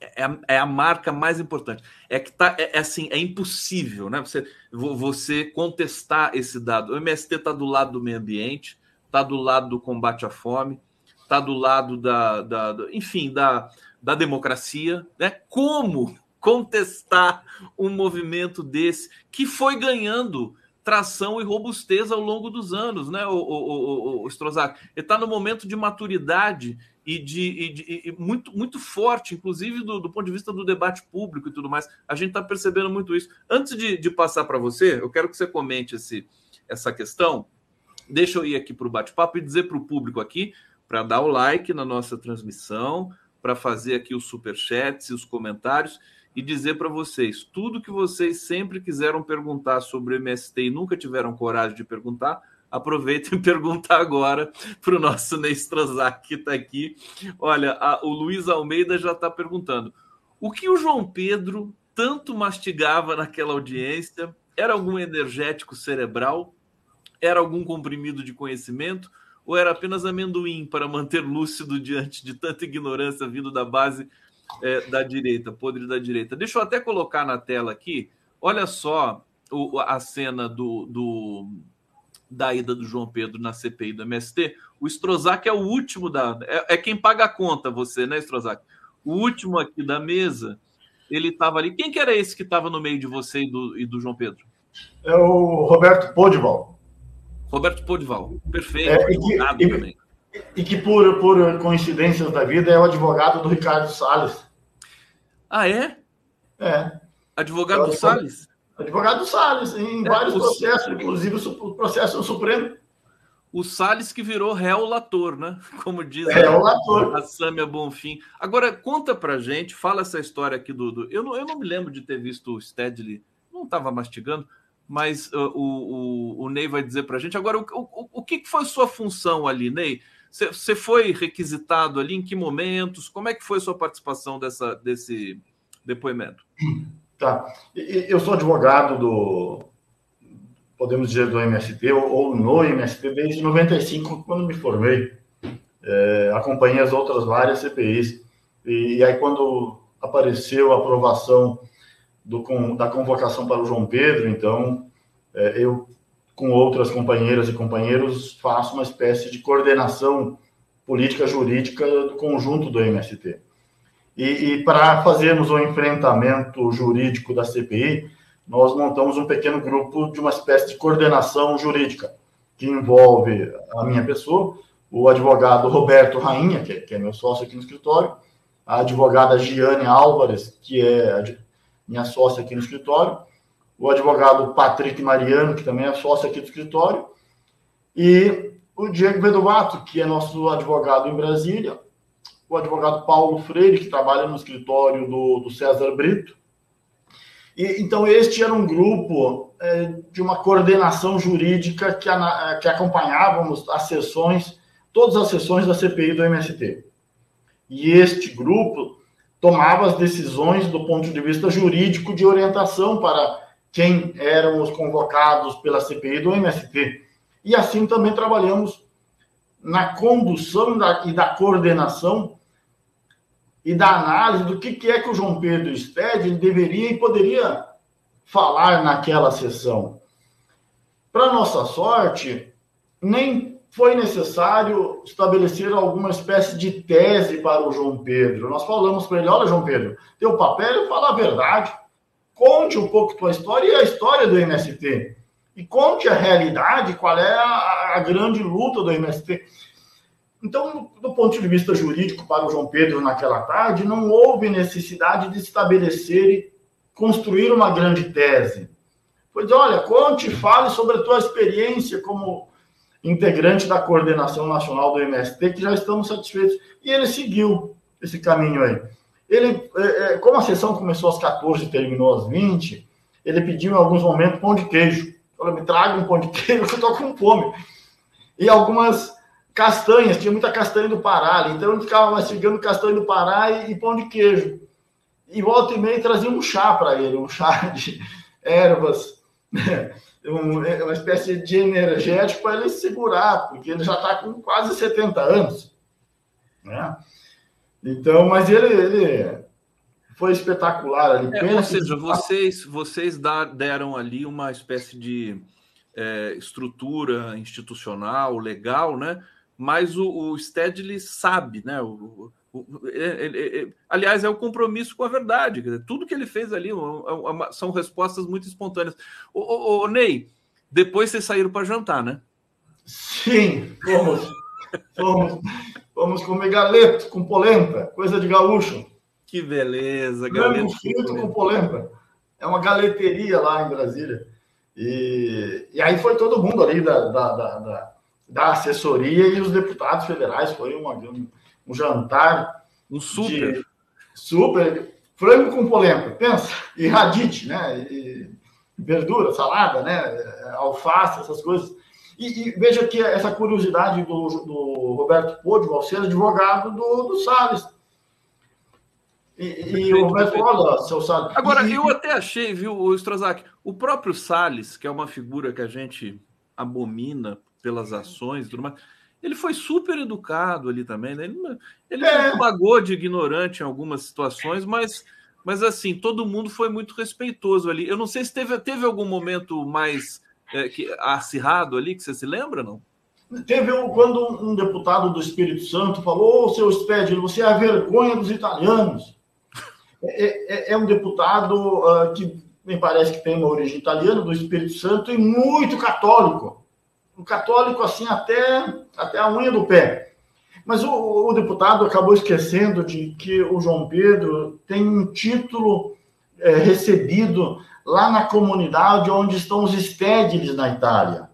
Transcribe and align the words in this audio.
é, 0.01 0.55
é, 0.55 0.59
a 0.59 0.67
marca 0.67 1.13
mais 1.13 1.41
importante. 1.41 1.83
É 2.09 2.19
que 2.19 2.31
tá, 2.31 2.55
é, 2.59 2.77
é, 2.77 2.79
assim, 2.79 3.09
é 3.11 3.19
impossível, 3.19 4.11
né? 4.11 4.21
Você, 4.21 4.47
você 4.71 5.45
contestar 5.45 6.33
esse 6.35 6.61
dado. 6.61 6.93
O 6.93 6.97
MST 6.97 7.35
está 7.35 7.53
do 7.53 7.65
lado 7.65 7.93
do 7.93 8.01
meio 8.01 8.19
ambiente, 8.19 8.79
está 9.07 9.23
do 9.23 9.37
lado 9.37 9.69
do 9.69 9.81
combate 9.81 10.27
à 10.27 10.31
fome, 10.31 10.81
está 11.23 11.41
do 11.41 11.55
lado 11.55 11.97
da, 11.97 12.43
da, 12.43 12.73
da, 12.73 12.93
enfim, 12.93 13.33
da, 13.33 13.71
da 14.03 14.15
democracia, 14.15 15.07
né? 15.19 15.31
Como 15.49 16.19
contestar 16.41 17.43
um 17.79 17.91
movimento 17.91 18.63
desse 18.63 19.11
que 19.31 19.47
foi 19.47 19.79
ganhando 19.79 20.55
tração 20.85 21.41
e 21.41 21.45
robustez 21.45 22.13
ao 22.13 22.21
longo 22.21 22.49
dos 22.49 22.73
anos, 22.73 23.11
né, 23.11 23.27
o, 23.27 23.33
o, 23.33 24.23
o, 24.23 24.25
o? 24.25 24.29
Ele 24.29 24.77
está 24.95 25.19
no 25.19 25.27
momento 25.27 25.67
de 25.67 25.75
maturidade 25.75 26.79
e 27.05 27.19
de, 27.19 27.41
e 27.41 27.73
de 27.73 28.03
e 28.05 28.13
muito, 28.17 28.57
muito 28.57 28.79
forte, 28.79 29.35
inclusive 29.35 29.83
do, 29.83 29.99
do, 29.99 30.09
ponto 30.09 30.27
de 30.27 30.31
vista 30.31 30.53
do 30.53 30.65
debate 30.65 31.03
público 31.11 31.49
e 31.49 31.53
tudo 31.53 31.69
mais. 31.69 31.89
A 32.07 32.15
gente 32.15 32.29
está 32.29 32.41
percebendo 32.41 32.89
muito 32.89 33.17
isso. 33.17 33.29
Antes 33.51 33.77
de, 33.77 33.97
de 33.97 34.11
passar 34.13 34.45
para 34.45 34.59
você, 34.59 35.01
eu 35.01 35.11
quero 35.11 35.29
que 35.29 35.37
você 35.37 35.49
comente 35.49 35.97
esse, 35.97 36.25
essa 36.69 36.93
questão. 36.93 37.47
Deixa 38.09 38.39
eu 38.39 38.47
ir 38.47 38.55
aqui 38.55 38.73
para 38.73 38.87
o 38.87 38.91
bate-papo 38.91 39.39
e 39.39 39.41
dizer 39.41 39.65
para 39.65 39.77
o 39.77 39.85
público 39.85 40.21
aqui 40.21 40.53
para 40.87 41.03
dar 41.03 41.21
o 41.21 41.27
like 41.27 41.75
na 41.75 41.85
nossa 41.85 42.17
transmissão, 42.17 43.11
para 43.47 43.55
fazer 43.55 43.95
aqui 43.95 44.13
os 44.13 44.25
superchats 44.25 45.09
e 45.09 45.15
os 45.15 45.25
comentários 45.25 46.01
e 46.35 46.43
dizer 46.43 46.75
para 46.75 46.89
vocês 46.89 47.45
tudo 47.45 47.81
que 47.81 47.93
vocês 47.93 48.41
sempre 48.41 48.81
quiseram 48.81 49.23
perguntar 49.23 49.81
sobre 49.83 50.15
o 50.15 50.17
MST 50.17 50.63
e 50.63 50.69
nunca 50.69 50.97
tiveram 50.97 51.33
coragem 51.37 51.77
de 51.77 51.85
perguntar. 51.85 52.43
Aproveitem 52.69 53.39
e 53.39 53.41
perguntar 53.41 54.01
agora 54.01 54.53
para 54.83 54.97
o 54.97 54.99
nosso 54.99 55.37
Ney 55.37 55.53
Strozak, 55.53 56.27
que 56.27 56.35
está 56.35 56.55
aqui. 56.55 56.97
Olha, 57.39 57.79
a, 57.81 58.05
o 58.05 58.11
Luiz 58.13 58.49
Almeida 58.49 58.99
já 58.99 59.13
está 59.13 59.31
perguntando: 59.31 59.95
o 60.41 60.51
que 60.51 60.69
o 60.69 60.77
João 60.77 61.09
Pedro 61.09 61.73
tanto 61.95 62.35
mastigava 62.35 63.15
naquela 63.15 63.53
audiência? 63.53 64.35
Era 64.57 64.73
algum 64.73 64.99
energético 64.99 65.77
cerebral? 65.77 66.53
Era 67.21 67.39
algum 67.39 67.63
comprimido 67.63 68.25
de 68.25 68.35
conhecimento? 68.35 69.09
Ou 69.47 69.57
era 69.57 69.71
apenas 69.71 70.05
amendoim 70.05 70.67
para 70.67 70.89
manter 70.89 71.21
lúcido 71.21 71.79
diante 71.79 72.25
de 72.25 72.35
tanta 72.35 72.65
ignorância 72.65 73.29
vindo 73.29 73.53
da 73.53 73.65
base 73.65 74.09
é, 74.63 74.81
da 74.83 75.03
direita, 75.03 75.53
podre 75.53 75.87
da 75.87 75.99
direita. 75.99 76.35
Deixa 76.35 76.59
eu 76.59 76.63
até 76.63 76.81
colocar 76.81 77.25
na 77.25 77.39
tela 77.39 77.71
aqui. 77.71 78.11
Olha 78.41 78.67
só 78.67 79.25
o, 79.51 79.79
a 79.79 80.01
cena 80.01 80.49
do, 80.49 80.87
do, 80.87 81.49
da 82.31 82.53
ida 82.55 82.75
do 82.75 82.85
João 82.85 83.07
Pedro 83.07 83.41
na 83.41 83.53
CPI 83.53 83.93
do 83.93 84.03
MST. 84.03 84.57
O 84.81 84.87
Strozak 84.87 85.49
é 85.49 85.53
o 85.53 85.61
último 85.61 86.11
da. 86.11 86.39
É, 86.43 86.75
é 86.75 86.77
quem 86.77 86.97
paga 86.97 87.25
a 87.25 87.29
conta, 87.29 87.71
você, 87.71 88.07
né, 88.07 88.19
Strozak? 88.19 88.63
O 89.05 89.15
último 89.15 89.59
aqui 89.59 89.85
da 89.85 90.01
mesa, 90.01 90.59
ele 91.11 91.29
estava 91.29 91.59
ali. 91.59 91.75
Quem 91.75 91.91
que 91.91 91.99
era 91.99 92.15
esse 92.15 92.37
que 92.37 92.43
estava 92.43 92.69
no 92.69 92.81
meio 92.81 92.99
de 92.99 93.07
você 93.07 93.41
e 93.43 93.51
do, 93.51 93.79
e 93.79 93.87
do 93.87 94.01
João 94.01 94.15
Pedro? 94.15 94.45
É 95.05 95.15
o 95.15 95.67
Roberto 95.67 96.13
Podival. 96.13 96.76
Roberto 97.51 97.85
Podival, 97.85 98.41
perfeito. 98.51 98.91
É, 98.91 99.13
e, 99.13 99.19
que, 99.19 99.65
e, 99.65 99.97
e 100.57 100.65
que, 100.65 100.79
por, 100.79 101.21
por 101.21 101.59
coincidências 101.61 102.31
da 102.31 102.45
vida, 102.45 102.71
é 102.71 102.79
o 102.79 102.85
advogado 102.85 103.43
do 103.43 103.49
Ricardo 103.49 103.89
Salles. 103.89 104.45
Ah, 105.49 105.69
é? 105.69 105.99
É. 106.59 107.01
Advogado 107.37 107.85
é 107.85 107.87
do 107.87 107.93
Salles? 107.93 108.49
Advogado 108.77 109.21
do 109.21 109.27
Salles, 109.27 109.75
em 109.75 110.05
é, 110.05 110.09
vários 110.09 110.35
processos, 110.35 110.93
inclusive 110.93 111.37
o 111.37 111.75
processo 111.75 112.23
Supremo. 112.23 112.77
O 113.53 113.63
Salles 113.63 114.13
que 114.13 114.23
virou 114.23 114.53
réu 114.53 114.85
lator, 114.85 115.37
né? 115.37 115.59
Como 115.83 116.05
diz 116.05 116.27
réu 116.27 116.61
lator. 116.61 117.17
a 117.17 117.23
Sâmia 117.23 117.65
Bonfim. 117.65 118.19
Agora, 118.39 118.73
conta 118.73 119.15
pra 119.15 119.39
gente, 119.39 119.75
fala 119.75 120.03
essa 120.03 120.19
história 120.19 120.57
aqui 120.57 120.73
do... 120.73 121.09
Eu, 121.11 121.23
não, 121.23 121.37
eu 121.37 121.47
não 121.47 121.59
me 121.59 121.67
lembro 121.67 121.91
de 121.91 122.03
ter 122.03 122.21
visto 122.21 122.55
o 122.55 122.61
Stedley, 122.61 123.23
não 123.53 123.65
estava 123.65 123.91
mastigando, 123.91 124.47
mas 124.89 125.33
uh, 125.33 125.53
o, 125.55 126.41
o, 126.41 126.45
o 126.45 126.49
Ney 126.51 126.69
vai 126.69 126.83
dizer 126.83 127.05
pra 127.05 127.19
gente. 127.19 127.37
Agora, 127.37 127.59
o, 127.59 127.65
o, 127.73 128.09
o 128.13 128.23
que 128.23 128.43
foi 128.45 128.65
sua 128.65 128.87
função 128.87 129.47
ali, 129.47 129.71
Ney? 129.71 130.01
Você 130.31 130.75
foi 130.75 131.13
requisitado 131.13 131.99
ali 131.99 132.15
em 132.15 132.23
que 132.23 132.37
momentos? 132.37 133.09
Como 133.09 133.29
é 133.29 133.35
que 133.35 133.43
foi 133.43 133.57
a 133.57 133.61
sua 133.61 133.75
participação 133.75 134.39
dessa, 134.39 134.75
desse, 134.75 135.41
depoimento. 135.87 136.45
Tá. 137.17 137.47
Eu 137.75 138.21
sou 138.21 138.35
advogado 138.35 138.99
do, 138.99 139.61
podemos 140.77 141.09
dizer, 141.09 141.29
do 141.29 141.41
MST, 141.41 141.93
ou, 141.93 142.37
no 142.37 142.63
MST, 142.65 143.15
desde 143.15 143.43
95, 143.43 144.25
quando 144.25 144.47
me 144.47 144.55
formei. 144.55 145.15
É, 145.83 146.33
acompanhei 146.35 146.81
as 146.81 146.93
outras 146.93 147.25
várias 147.25 147.61
CPIs. 147.61 148.21
E, 148.65 148.97
e, 148.97 149.05
aí, 149.05 149.15
quando 149.15 149.81
apareceu 150.03 150.73
a 150.73 150.79
aprovação 150.79 151.61
do, 152.27 152.75
da 152.75 152.89
convocação 152.89 153.47
para 153.47 153.63
o 153.63 153.65
João 153.65 153.87
Pedro, 153.87 154.29
então, 154.29 154.87
é, 155.33 155.55
eu, 155.57 155.89
com 156.35 156.51
outras 156.51 156.91
companheiras 156.91 157.49
e 157.49 157.53
companheiros, 157.53 158.33
faço 158.43 158.75
uma 158.75 158.83
espécie 158.83 159.31
de 159.31 159.39
coordenação 159.39 160.37
política 160.85 161.27
jurídica 161.27 161.87
do 161.87 162.17
conjunto 162.17 162.69
do 162.69 162.81
MST. 162.81 163.39
E, 164.17 164.25
e 164.25 164.65
para 164.65 165.03
fazermos 165.03 165.51
o 165.51 165.59
enfrentamento 165.59 166.71
jurídico 166.73 167.33
da 167.33 167.45
CPI, 167.45 168.11
nós 168.47 168.75
montamos 168.77 169.17
um 169.17 169.27
pequeno 169.27 169.61
grupo 169.61 170.11
de 170.13 170.19
uma 170.19 170.31
espécie 170.31 170.69
de 170.69 170.77
coordenação 170.77 171.57
jurídica, 171.59 172.13
que 172.57 172.67
envolve 172.67 173.53
a 173.77 173.85
minha 173.85 174.05
pessoa, 174.05 174.59
o 174.91 175.09
advogado 175.09 175.69
Roberto 175.69 176.19
Rainha, 176.19 176.63
que 176.63 176.73
é, 176.73 176.81
que 176.81 176.95
é 176.95 176.99
meu 176.99 177.13
sócio 177.13 177.45
aqui 177.45 177.55
no 177.55 177.61
escritório, 177.61 178.17
a 178.65 178.81
advogada 178.81 179.39
Giane 179.39 179.85
Álvares, 179.85 180.59
que 180.63 180.81
é 180.81 181.37
minha 181.87 182.05
sócia 182.05 182.43
aqui 182.43 182.55
no 182.55 182.61
escritório, 182.61 183.19
o 183.79 183.91
advogado 183.91 184.55
Patrick 184.55 185.01
Mariano, 185.03 185.55
que 185.55 185.63
também 185.63 185.87
é 185.87 185.95
sócio 185.95 186.29
aqui 186.29 186.41
do 186.41 186.47
escritório, 186.47 187.07
e 187.95 188.53
o 188.77 188.89
Diego 188.89 189.21
Vedovato, 189.21 189.85
que 189.85 190.01
é 190.01 190.07
nosso 190.07 190.49
advogado 190.49 191.09
em 191.09 191.17
Brasília, 191.17 191.79
o 192.49 192.57
advogado 192.57 193.07
Paulo 193.07 193.39
Freire, 193.39 193.79
que 193.79 193.89
trabalha 193.89 194.29
no 194.29 194.37
escritório 194.37 195.09
do, 195.09 195.41
do 195.41 195.51
César 195.51 195.91
Brito. 195.97 196.37
E, 197.57 197.83
então, 197.83 198.07
este 198.07 198.43
era 198.43 198.53
um 198.53 198.67
grupo 198.67 199.55
é, 199.61 199.95
de 200.13 200.21
uma 200.21 200.43
coordenação 200.43 201.19
jurídica 201.19 201.95
que, 201.95 202.09
a, 202.09 202.59
que 202.61 202.69
acompanhávamos 202.69 203.69
as 203.71 203.89
sessões, 203.89 204.61
todas 204.93 205.17
as 205.17 205.29
sessões 205.29 205.67
da 205.67 205.75
CPI 205.75 206.15
do 206.15 206.25
MST. 206.25 206.85
E 207.69 207.91
este 207.93 208.31
grupo 208.31 209.01
tomava 209.41 209.87
as 209.87 209.97
decisões 209.97 210.69
do 210.69 210.87
ponto 210.87 211.11
de 211.11 211.21
vista 211.21 211.51
jurídico 211.51 212.15
de 212.15 212.27
orientação 212.27 212.99
para 212.99 213.47
quem 213.71 214.15
eram 214.17 214.63
os 214.63 214.71
convocados 214.71 215.57
pela 215.57 215.81
CPI 215.81 216.21
do 216.21 216.33
MST. 216.33 217.05
E 217.45 217.55
assim 217.55 217.87
também 217.87 218.15
trabalhamos 218.15 218.85
na 219.63 219.95
condução 219.95 220.79
e 221.05 221.13
da 221.13 221.29
coordenação 221.35 222.39
e 223.65 223.75
da 223.75 223.97
análise 223.97 224.45
do 224.45 224.59
que, 224.59 224.75
que 224.75 224.91
é 224.91 225.01
que 225.01 225.11
o 225.11 225.15
João 225.15 225.41
Pedro 225.41 225.77
Stede 225.77 226.31
deveria 226.31 226.93
e 226.93 226.99
poderia 226.99 227.67
falar 228.25 228.83
naquela 228.83 229.31
sessão. 229.31 230.01
Para 231.13 231.33
nossa 231.33 231.65
sorte, 231.65 232.53
nem 233.03 233.56
foi 233.77 233.95
necessário 233.95 235.03
estabelecer 235.05 235.71
alguma 235.71 236.09
espécie 236.09 236.57
de 236.57 236.81
tese 236.81 237.43
para 237.43 237.69
o 237.69 237.73
João 237.73 237.99
Pedro. 237.99 238.49
Nós 238.49 238.65
falamos 238.65 239.07
para 239.07 239.19
ele: 239.19 239.29
olha, 239.29 239.47
João 239.47 239.65
Pedro, 239.65 239.99
teu 240.19 240.35
papel 240.39 240.85
é 240.85 240.89
falar 240.89 241.11
a 241.11 241.15
verdade. 241.15 241.75
Conte 242.35 242.79
um 242.79 242.89
pouco 242.89 243.15
tua 243.15 243.31
história 243.31 243.69
e 243.71 243.75
a 243.75 243.83
história 243.83 244.27
do 244.27 244.39
MST. 244.39 245.15
E 245.55 245.67
conte 245.67 246.09
a 246.09 246.15
realidade, 246.15 246.95
qual 246.95 247.19
é 247.19 247.35
a, 247.35 247.93
a 247.97 248.01
grande 248.01 248.43
luta 248.43 248.83
do 248.83 248.91
MST. 248.91 249.45
Então, 250.43 250.91
do 251.03 251.15
ponto 251.15 251.39
de 251.39 251.47
vista 251.47 251.75
jurídico, 251.75 252.27
para 252.27 252.47
o 252.47 252.51
João 252.51 252.69
Pedro 252.69 253.03
naquela 253.03 253.43
tarde, 253.43 253.85
não 253.85 254.09
houve 254.11 254.49
necessidade 254.49 255.31
de 255.31 255.39
estabelecer 255.39 256.31
e 256.31 256.53
construir 256.95 257.53
uma 257.53 257.71
grande 257.71 258.11
tese. 258.11 258.71
Pois, 259.35 259.53
olha, 259.53 259.81
conte 259.81 260.29
e 260.29 260.35
fale 260.35 260.71
sobre 260.71 260.97
a 260.97 261.03
tua 261.03 261.19
experiência 261.19 262.01
como 262.01 262.49
integrante 263.11 263.67
da 263.67 263.81
coordenação 263.81 264.47
nacional 264.47 264.93
do 264.93 265.01
MST, 265.01 265.53
que 265.53 265.63
já 265.63 265.73
estamos 265.73 266.09
satisfeitos. 266.09 266.57
E 266.83 266.91
ele 266.91 267.07
seguiu 267.07 267.77
esse 268.03 268.19
caminho 268.19 268.63
aí. 268.63 268.83
Ele, 269.29 269.71
é, 269.77 270.15
é, 270.15 270.19
como 270.19 270.37
a 270.37 270.43
sessão 270.43 270.75
começou 270.75 271.11
às 271.11 271.19
14 271.19 271.65
e 271.65 271.69
terminou 271.69 272.15
às 272.15 272.29
20, 272.29 272.87
ele 273.25 273.41
pediu 273.41 273.73
em 273.73 273.77
alguns 273.77 274.03
momentos 274.03 274.41
pão 274.41 274.55
de 274.55 274.65
queijo. 274.67 275.15
Falou, 275.37 275.55
me 275.55 275.63
traga 275.63 275.99
um 275.99 276.05
pão 276.07 276.21
de 276.21 276.29
queijo, 276.29 276.67
que 276.67 276.73
eu 276.75 276.77
estou 276.77 276.97
com 276.97 277.17
fome. 277.17 277.53
E 278.39 278.49
algumas 278.49 279.15
castanhas, 279.55 280.19
tinha 280.19 280.31
muita 280.31 280.53
castanha 280.53 280.89
do 280.89 280.99
Pará 280.99 281.45
ali, 281.45 281.57
então 281.57 281.73
eu 281.73 281.81
ficava 281.81 282.11
mastigando 282.11 282.61
castanha 282.61 282.95
do 282.95 283.07
Pará 283.07 283.51
e, 283.51 283.73
e, 283.73 283.75
pão 283.75 283.97
de 283.97 284.05
queijo. 284.07 284.61
E 285.29 285.43
volta 285.43 285.75
e 285.75 285.79
meia 285.79 286.01
trazia 286.01 286.31
um 286.31 286.43
chá 286.43 286.75
para 286.75 287.01
ele, 287.01 287.17
um 287.17 287.29
chá 287.29 287.69
de 287.71 288.01
ervas, 288.45 289.23
um, 290.27 290.59
uma 290.59 290.93
espécie 290.93 291.37
de 291.37 291.59
energético 291.59 292.43
para 292.43 292.61
ele 292.61 292.69
segurar, 292.69 293.49
porque 293.49 293.71
ele 293.71 293.85
já 293.85 293.95
está 293.95 294.17
com 294.17 294.35
quase 294.43 294.75
70 294.75 295.21
anos. 295.21 295.75
Né? 296.65 296.97
Então, 297.83 298.29
mas 298.29 298.51
ele, 298.51 298.67
ele 298.67 299.45
foi 300.17 300.33
espetacular 300.33 301.17
ali. 301.17 301.37
É, 301.37 301.55
ou 301.55 301.63
seja, 301.63 301.97
vocês, 301.97 302.65
vocês 302.65 303.19
deram 303.55 303.97
ali 303.97 304.27
uma 304.27 304.51
espécie 304.51 304.99
de 304.99 305.41
é, 305.95 306.35
estrutura 306.37 307.39
institucional, 307.39 308.39
legal, 308.39 308.97
né? 308.97 309.23
mas 309.57 309.97
o, 309.97 310.09
o 310.11 310.39
Stedley 310.39 311.01
sabe, 311.01 311.63
né? 311.65 311.81
O, 311.81 312.31
ele, 312.85 313.39
ele, 313.39 313.75
aliás, 313.89 314.25
é 314.25 314.29
o 314.29 314.37
compromisso 314.37 314.97
com 314.97 315.05
a 315.05 315.09
verdade. 315.09 315.61
Dizer, 315.61 315.85
tudo 315.85 316.07
que 316.07 316.15
ele 316.15 316.27
fez 316.27 316.53
ali 316.53 316.73
uma, 316.73 317.13
uma, 317.13 317.53
são 317.53 317.71
respostas 317.71 318.27
muito 318.27 318.47
espontâneas. 318.47 318.97
O, 319.35 319.85
o, 319.85 319.89
Ney, 319.89 320.29
depois 320.71 321.11
vocês 321.11 321.25
saíram 321.25 321.51
para 321.51 321.65
jantar, 321.65 322.03
né? 322.03 322.21
Sim, 322.85 323.77
fomos. 323.85 324.29
fomos, 324.97 325.41
fomos 325.95 326.25
comer 326.25 326.51
galeto 326.51 327.09
com 327.09 327.25
polenta, 327.25 327.87
coisa 327.89 328.21
de 328.21 328.29
gaúcho. 328.29 328.87
Que 329.27 329.43
beleza, 329.43 330.29
galeto. 330.29 330.79
frito 330.79 331.17
com 331.17 331.33
polenta. 331.33 331.91
É 332.39 332.47
uma 332.47 332.61
galeteria 332.61 333.41
lá 333.41 333.67
em 333.67 333.69
Brasília. 333.69 334.27
E, 334.77 335.69
e 335.73 335.83
aí 335.83 335.99
foi 335.99 336.17
todo 336.17 336.43
mundo 336.43 336.63
ali 336.63 336.81
da, 336.81 337.09
da, 337.09 337.37
da, 337.37 337.59
da 337.59 337.97
da 338.29 338.53
assessoria 338.53 339.29
e 339.29 339.41
os 339.41 339.51
deputados 339.51 340.07
federais. 340.07 340.53
Foi 340.53 340.75
uma, 340.75 340.95
um, 340.95 341.29
um 341.67 341.75
jantar. 341.75 342.67
Um 342.91 343.01
super. 343.01 343.55
De, 343.55 343.67
super. 344.15 344.95
Frango 345.17 345.57
com 345.57 345.69
polenta, 345.69 346.11
pensa. 346.11 346.55
E 346.77 346.87
radite, 346.87 347.49
né? 347.49 347.87
E 347.91 348.31
verdura, 348.79 349.33
salada, 349.33 349.83
né? 349.83 350.03
Alface, 350.57 351.21
essas 351.21 351.43
coisas. 351.43 351.75
E, 352.19 352.49
e, 352.49 352.51
veja 352.53 352.87
que 352.87 353.03
essa 353.03 353.31
curiosidade 353.31 354.03
do, 354.05 354.29
do 354.45 354.95
Roberto 354.95 355.43
Podwell 355.43 355.83
ser 355.83 355.99
advogado 355.99 356.71
do, 356.75 357.09
do 357.09 357.17
Salles. 357.19 357.67
E, 359.39 359.45
e 359.45 359.95
o 359.95 360.07
Roberto 360.07 360.83
seu 360.87 361.01
Salles. 361.01 361.37
Agora, 361.37 361.67
e, 361.69 361.75
eu 361.75 361.89
até 361.91 362.13
achei, 362.13 362.55
viu, 362.55 362.75
o 362.75 362.95
Strozak, 362.95 363.45
o 363.63 363.73
próprio 363.73 364.15
Salles, 364.15 364.77
que 364.77 364.87
é 364.87 364.91
uma 364.91 365.07
figura 365.07 365.53
que 365.53 365.61
a 365.61 365.67
gente 365.67 366.19
abomina 366.57 367.39
pelas 367.63 367.93
ações 367.93 368.47
e 368.47 368.51
tudo 368.51 368.63
mais. 368.63 368.75
Ele 369.23 369.35
foi 369.35 369.55
super 369.55 369.99
educado 369.99 370.69
ali 370.69 370.85
também, 370.85 371.15
né? 371.15 371.25
Ele, 371.25 371.39
ele 371.91 372.05
é. 372.05 372.37
pagou 372.37 372.81
de 372.81 372.93
ignorante 372.93 373.61
em 373.61 373.67
algumas 373.67 374.03
situações, 374.03 374.65
mas, 374.65 375.05
mas 375.45 375.63
assim, 375.63 375.95
todo 375.95 376.27
mundo 376.27 376.51
foi 376.51 376.69
muito 376.69 376.95
respeitoso 376.95 377.71
ali. 377.71 377.89
Eu 377.89 377.97
não 377.97 378.07
sei 378.07 378.25
se 378.25 378.33
teve, 378.33 378.59
teve 378.59 378.85
algum 378.85 379.05
momento 379.05 379.65
mais 379.65 380.21
é, 380.53 380.69
que, 380.69 380.95
acirrado 381.01 381.77
ali, 381.77 381.95
que 381.95 382.03
você 382.03 382.15
se 382.15 382.27
lembra, 382.27 382.63
não? 382.63 382.81
Teve 383.45 383.73
um, 383.73 383.89
quando 383.89 384.41
um 384.41 384.55
deputado 384.55 385.13
do 385.13 385.21
Espírito 385.21 385.65
Santo 385.65 386.01
falou: 386.03 386.45
Ô, 386.45 386.47
oh, 386.47 386.49
seu 386.51 386.71
Spedler, 386.71 387.21
você 387.21 387.43
é 387.43 387.47
a 387.47 387.59
vergonha 387.59 388.15
dos 388.15 388.31
italianos. 388.31 389.17
É, 390.03 390.71
é, 390.71 390.73
é 390.73 390.77
um 390.77 390.87
deputado 390.87 391.55
uh, 391.55 392.15
que 392.15 392.37
me 392.65 392.79
parece 392.79 393.13
que 393.13 393.25
tem 393.25 393.37
uma 393.37 393.49
origem 393.49 393.79
italiana, 393.79 394.21
do 394.21 394.33
Espírito 394.33 394.75
Santo, 394.75 395.11
e 395.11 395.19
muito 395.19 395.77
católico 395.79 396.66
um 397.17 397.25
católico 397.25 397.83
assim 397.83 398.07
até, 398.07 398.75
até 398.97 399.19
a 399.19 399.31
unha 399.31 399.51
do 399.51 399.65
pé. 399.65 400.15
Mas 400.65 400.83
o, 400.83 400.91
o, 400.91 401.33
deputado 401.33 401.85
acabou 401.85 402.13
esquecendo 402.13 402.85
de 402.85 403.15
que 403.19 403.41
o 403.43 403.61
João 403.61 403.89
Pedro 403.89 404.61
tem 404.67 404.87
um 404.87 405.13
título 405.13 405.97
é, 406.39 406.57
recebido 406.57 407.59
lá 407.85 408.11
na 408.11 408.25
comunidade 408.25 409.11
onde 409.11 409.37
estão 409.37 409.63
os 409.63 409.73
estédiles 409.73 410.55
na 410.55 410.71
Itália. 410.71 411.31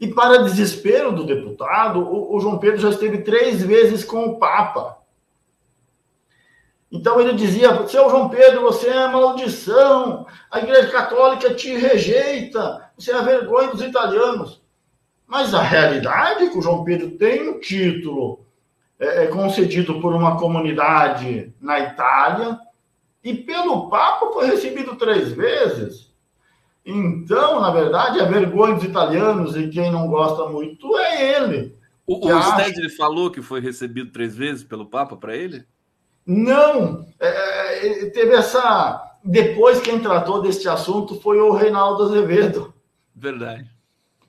E 0.00 0.08
para 0.08 0.42
desespero 0.42 1.12
do 1.12 1.26
deputado, 1.26 2.00
o, 2.00 2.34
o 2.34 2.40
João 2.40 2.58
Pedro 2.58 2.80
já 2.80 2.88
esteve 2.88 3.18
três 3.18 3.62
vezes 3.62 4.02
com 4.02 4.26
o 4.26 4.38
Papa. 4.38 4.98
Então 6.90 7.20
ele 7.20 7.34
dizia: 7.34 7.86
Seu 7.86 8.08
João 8.08 8.30
Pedro, 8.30 8.62
você 8.62 8.88
é 8.88 9.06
maldição, 9.06 10.26
a 10.50 10.58
Igreja 10.58 10.90
Católica 10.90 11.54
te 11.54 11.76
rejeita, 11.76 12.89
você 13.00 13.12
é 13.12 13.16
a 13.16 13.22
vergonha 13.22 13.70
dos 13.70 13.82
italianos. 13.82 14.60
Mas 15.26 15.54
a 15.54 15.62
realidade 15.62 16.44
é 16.44 16.50
que 16.50 16.58
o 16.58 16.62
João 16.62 16.82
Pedro 16.82 17.12
tem 17.12 17.48
um 17.48 17.60
título 17.60 18.44
é, 18.98 19.24
é, 19.24 19.26
concedido 19.28 20.00
por 20.00 20.12
uma 20.12 20.36
comunidade 20.36 21.54
na 21.60 21.80
Itália, 21.80 22.58
E 23.22 23.34
pelo 23.34 23.88
Papa 23.88 24.32
foi 24.32 24.46
recebido 24.46 24.96
três 24.96 25.32
vezes. 25.32 26.10
Então, 26.84 27.60
na 27.60 27.70
verdade, 27.70 28.18
a 28.18 28.24
vergonha 28.24 28.74
dos 28.74 28.84
italianos 28.84 29.56
e 29.56 29.68
quem 29.68 29.90
não 29.90 30.08
gosta 30.08 30.48
muito 30.48 30.96
é 30.98 31.36
ele. 31.36 31.76
O, 32.06 32.26
o 32.26 32.36
acha... 32.36 32.62
Stedley 32.62 32.90
falou 32.90 33.30
que 33.30 33.42
foi 33.42 33.60
recebido 33.60 34.10
três 34.10 34.34
vezes 34.34 34.64
pelo 34.64 34.86
Papa 34.86 35.16
para 35.16 35.36
ele? 35.36 35.64
Não, 36.26 37.06
é, 37.18 38.04
é 38.06 38.10
teve 38.10 38.34
essa. 38.34 39.16
Depois 39.22 39.80
quem 39.80 40.00
tratou 40.00 40.42
deste 40.42 40.68
assunto 40.68 41.20
foi 41.20 41.38
o 41.38 41.52
Reinaldo 41.52 42.04
Azevedo. 42.04 42.72
Verdade. 43.20 43.70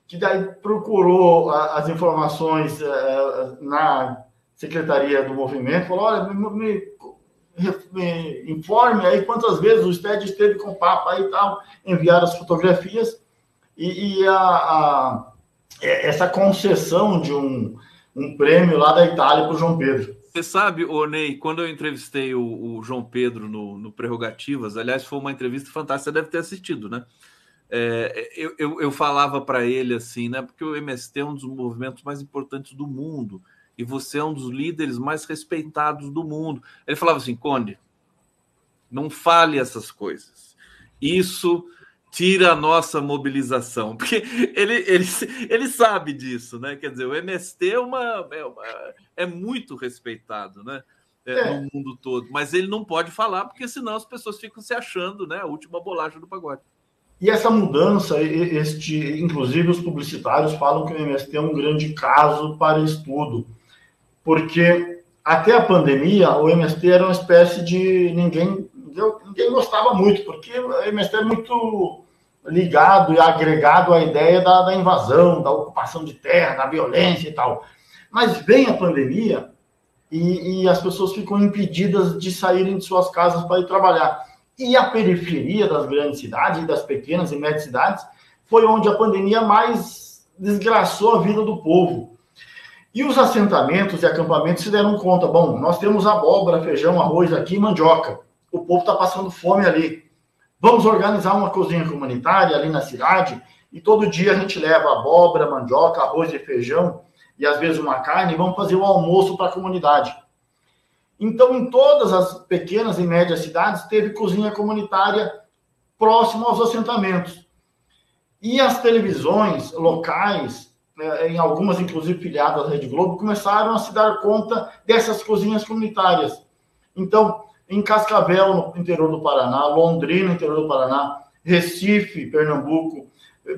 Que 0.06 0.18
daí 0.18 0.44
procurou 0.62 1.50
as 1.50 1.88
informações 1.88 2.80
é, 2.82 3.56
na 3.62 4.24
secretaria 4.54 5.24
do 5.24 5.34
movimento, 5.34 5.88
falou: 5.88 6.04
olha, 6.04 6.24
me, 6.24 6.50
me, 6.50 6.82
me 7.92 8.52
informe 8.52 9.06
aí 9.06 9.22
quantas 9.22 9.58
vezes 9.60 9.84
o 9.84 9.92
STED 9.92 10.26
esteve 10.26 10.56
com 10.56 10.72
o 10.72 10.78
Papa 10.78 11.18
e 11.18 11.30
tal, 11.30 11.60
enviaram 11.86 12.24
as 12.24 12.36
fotografias 12.36 13.20
e, 13.76 14.20
e 14.20 14.28
a, 14.28 14.38
a, 14.38 15.32
essa 15.80 16.28
concessão 16.28 17.20
de 17.20 17.32
um, 17.32 17.76
um 18.14 18.36
prêmio 18.36 18.78
lá 18.78 18.92
da 18.92 19.06
Itália 19.06 19.44
para 19.44 19.54
o 19.54 19.58
João 19.58 19.78
Pedro. 19.78 20.14
Você 20.32 20.42
sabe, 20.42 20.86
Ney, 21.08 21.36
quando 21.36 21.60
eu 21.60 21.68
entrevistei 21.68 22.34
o, 22.34 22.76
o 22.78 22.82
João 22.82 23.04
Pedro 23.04 23.48
no, 23.48 23.76
no, 23.76 23.92
Prerrogativas, 23.92 24.78
aliás, 24.78 25.04
foi 25.04 25.18
uma 25.18 25.30
entrevista 25.30 25.70
fantástica, 25.70 26.10
você 26.10 26.12
deve 26.12 26.28
ter 26.28 26.38
assistido, 26.38 26.88
né? 26.88 27.04
É, 27.74 28.30
eu, 28.36 28.54
eu, 28.58 28.80
eu, 28.82 28.90
falava 28.90 29.40
para 29.40 29.64
ele 29.64 29.94
assim, 29.94 30.28
né? 30.28 30.42
Porque 30.42 30.62
o 30.62 30.76
MST 30.76 31.20
é 31.20 31.24
um 31.24 31.32
dos 31.32 31.44
movimentos 31.44 32.02
mais 32.02 32.20
importantes 32.20 32.74
do 32.74 32.86
mundo 32.86 33.42
e 33.78 33.82
você 33.82 34.18
é 34.18 34.24
um 34.24 34.34
dos 34.34 34.50
líderes 34.50 34.98
mais 34.98 35.24
respeitados 35.24 36.10
do 36.10 36.22
mundo. 36.22 36.62
Ele 36.86 36.96
falava 36.96 37.16
assim, 37.16 37.34
Conde, 37.34 37.78
não 38.90 39.08
fale 39.08 39.58
essas 39.58 39.90
coisas. 39.90 40.54
Isso 41.00 41.66
tira 42.10 42.52
a 42.52 42.56
nossa 42.56 43.00
mobilização, 43.00 43.96
porque 43.96 44.16
ele, 44.54 44.74
ele, 44.86 45.06
ele 45.48 45.66
sabe 45.66 46.12
disso, 46.12 46.60
né? 46.60 46.76
Quer 46.76 46.90
dizer, 46.90 47.06
o 47.06 47.14
MST 47.14 47.70
é, 47.70 47.78
uma, 47.78 48.28
é, 48.30 48.44
uma, 48.44 48.62
é 49.16 49.24
muito 49.24 49.76
respeitado, 49.76 50.62
né? 50.62 50.84
É, 51.24 51.32
é. 51.32 51.54
No 51.54 51.68
mundo 51.72 51.96
todo, 51.96 52.28
mas 52.30 52.52
ele 52.52 52.66
não 52.66 52.84
pode 52.84 53.10
falar, 53.10 53.46
porque 53.46 53.66
senão 53.66 53.94
as 53.94 54.04
pessoas 54.04 54.38
ficam 54.38 54.62
se 54.62 54.74
achando, 54.74 55.26
né? 55.26 55.38
A 55.38 55.46
última 55.46 55.80
bolacha 55.80 56.20
do 56.20 56.28
pagode. 56.28 56.60
E 57.22 57.30
essa 57.30 57.48
mudança, 57.48 58.20
este, 58.20 59.22
inclusive 59.22 59.70
os 59.70 59.78
publicitários 59.78 60.54
falam 60.54 60.84
que 60.84 60.92
o 60.92 60.96
MST 60.96 61.36
é 61.36 61.40
um 61.40 61.54
grande 61.54 61.90
caso 61.90 62.56
para 62.58 62.80
estudo, 62.80 63.46
porque 64.24 65.00
até 65.24 65.52
a 65.56 65.62
pandemia 65.62 66.32
o 66.32 66.50
MST 66.50 66.90
era 66.90 67.04
uma 67.04 67.12
espécie 67.12 67.64
de 67.64 68.12
ninguém 68.12 68.68
ninguém 69.24 69.50
gostava 69.52 69.94
muito, 69.94 70.24
porque 70.24 70.58
o 70.58 70.82
MST 70.82 71.16
é 71.16 71.24
muito 71.24 72.04
ligado 72.44 73.14
e 73.14 73.20
agregado 73.20 73.94
à 73.94 74.02
ideia 74.02 74.40
da, 74.40 74.62
da, 74.62 74.74
invasão, 74.74 75.42
da 75.42 75.50
ocupação 75.52 76.04
de 76.04 76.14
terra, 76.14 76.56
da 76.56 76.66
violência 76.66 77.28
e 77.28 77.32
tal. 77.32 77.64
Mas 78.10 78.38
vem 78.38 78.66
a 78.66 78.74
pandemia 78.74 79.48
e, 80.10 80.62
e 80.62 80.68
as 80.68 80.82
pessoas 80.82 81.12
ficam 81.12 81.38
impedidas 81.38 82.18
de 82.18 82.32
saírem 82.32 82.78
de 82.78 82.84
suas 82.84 83.08
casas 83.12 83.44
para 83.44 83.60
ir 83.60 83.66
trabalhar. 83.68 84.31
E 84.58 84.76
a 84.76 84.90
periferia 84.90 85.66
das 85.68 85.86
grandes 85.86 86.20
cidades 86.20 86.62
e 86.62 86.66
das 86.66 86.82
pequenas 86.82 87.32
e 87.32 87.36
médias 87.36 87.64
cidades 87.64 88.04
foi 88.44 88.64
onde 88.64 88.88
a 88.88 88.94
pandemia 88.94 89.40
mais 89.40 90.26
desgraçou 90.38 91.16
a 91.16 91.22
vida 91.22 91.42
do 91.42 91.62
povo. 91.62 92.18
E 92.94 93.02
os 93.02 93.16
assentamentos 93.16 94.02
e 94.02 94.06
acampamentos 94.06 94.64
se 94.64 94.70
deram 94.70 94.98
conta: 94.98 95.26
bom, 95.26 95.58
nós 95.58 95.78
temos 95.78 96.06
abóbora, 96.06 96.62
feijão, 96.62 97.00
arroz 97.00 97.32
aqui, 97.32 97.58
mandioca. 97.58 98.20
O 98.50 98.60
povo 98.60 98.80
está 98.80 98.94
passando 98.94 99.30
fome 99.30 99.64
ali. 99.64 100.04
Vamos 100.60 100.84
organizar 100.84 101.34
uma 101.34 101.50
cozinha 101.50 101.88
comunitária 101.88 102.54
ali 102.54 102.68
na 102.68 102.82
cidade 102.82 103.40
e 103.72 103.80
todo 103.80 104.08
dia 104.08 104.32
a 104.32 104.34
gente 104.34 104.58
leva 104.58 104.92
abóbora, 104.92 105.50
mandioca, 105.50 106.02
arroz 106.02 106.32
e 106.32 106.38
feijão 106.38 107.00
e 107.38 107.46
às 107.46 107.58
vezes 107.58 107.80
uma 107.80 108.00
carne 108.00 108.34
e 108.34 108.36
vamos 108.36 108.54
fazer 108.54 108.76
o 108.76 108.84
almoço 108.84 109.36
para 109.36 109.46
a 109.46 109.52
comunidade. 109.52 110.14
Então, 111.22 111.54
em 111.54 111.70
todas 111.70 112.12
as 112.12 112.34
pequenas 112.46 112.98
e 112.98 113.04
médias 113.04 113.44
cidades, 113.44 113.84
teve 113.84 114.10
cozinha 114.10 114.50
comunitária 114.50 115.32
próximo 115.96 116.44
aos 116.44 116.60
assentamentos. 116.60 117.46
E 118.42 118.60
as 118.60 118.82
televisões 118.82 119.70
locais, 119.70 120.74
né, 120.96 121.28
em 121.28 121.38
algumas 121.38 121.78
inclusive 121.78 122.18
filiadas 122.18 122.66
à 122.66 122.70
Rede 122.70 122.88
Globo, 122.88 123.18
começaram 123.18 123.72
a 123.72 123.78
se 123.78 123.94
dar 123.94 124.20
conta 124.20 124.68
dessas 124.84 125.22
cozinhas 125.22 125.64
comunitárias. 125.64 126.44
Então, 126.96 127.44
em 127.68 127.80
Cascavel, 127.80 128.72
no 128.74 128.80
interior 128.80 129.08
do 129.08 129.22
Paraná, 129.22 129.68
Londrina, 129.68 130.32
interior 130.32 130.62
do 130.62 130.66
Paraná, 130.66 131.22
Recife, 131.44 132.26
Pernambuco, 132.32 133.06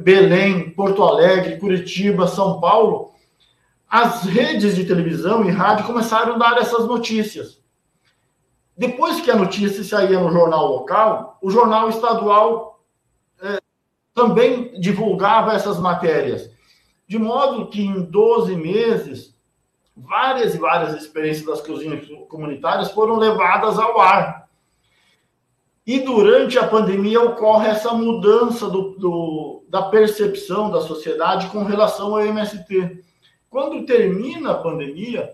Belém, 0.00 0.68
Porto 0.68 1.02
Alegre, 1.02 1.56
Curitiba, 1.56 2.26
São 2.26 2.60
Paulo, 2.60 3.13
as 3.88 4.22
redes 4.24 4.74
de 4.74 4.84
televisão 4.84 5.44
e 5.44 5.50
rádio 5.50 5.86
começaram 5.86 6.34
a 6.34 6.38
dar 6.38 6.58
essas 6.58 6.86
notícias. 6.86 7.62
Depois 8.76 9.20
que 9.20 9.30
a 9.30 9.36
notícia 9.36 9.84
saía 9.84 10.18
no 10.18 10.32
jornal 10.32 10.66
local, 10.66 11.38
o 11.40 11.50
jornal 11.50 11.88
estadual 11.88 12.84
é, 13.40 13.58
também 14.12 14.80
divulgava 14.80 15.52
essas 15.52 15.78
matérias. 15.78 16.50
De 17.06 17.18
modo 17.18 17.68
que 17.68 17.82
em 17.82 18.02
12 18.02 18.56
meses, 18.56 19.34
várias 19.96 20.54
e 20.54 20.58
várias 20.58 20.94
experiências 20.94 21.46
das 21.46 21.60
cozinhas 21.60 22.06
comunitárias 22.28 22.90
foram 22.90 23.16
levadas 23.16 23.78
ao 23.78 24.00
ar. 24.00 24.48
E 25.86 26.00
durante 26.00 26.58
a 26.58 26.66
pandemia 26.66 27.20
ocorre 27.20 27.68
essa 27.68 27.92
mudança 27.92 28.68
do, 28.68 28.96
do, 28.96 29.64
da 29.68 29.82
percepção 29.82 30.70
da 30.70 30.80
sociedade 30.80 31.48
com 31.48 31.62
relação 31.62 32.16
ao 32.16 32.24
MST. 32.24 33.04
Quando 33.54 33.86
termina 33.86 34.50
a 34.50 34.58
pandemia, 34.58 35.32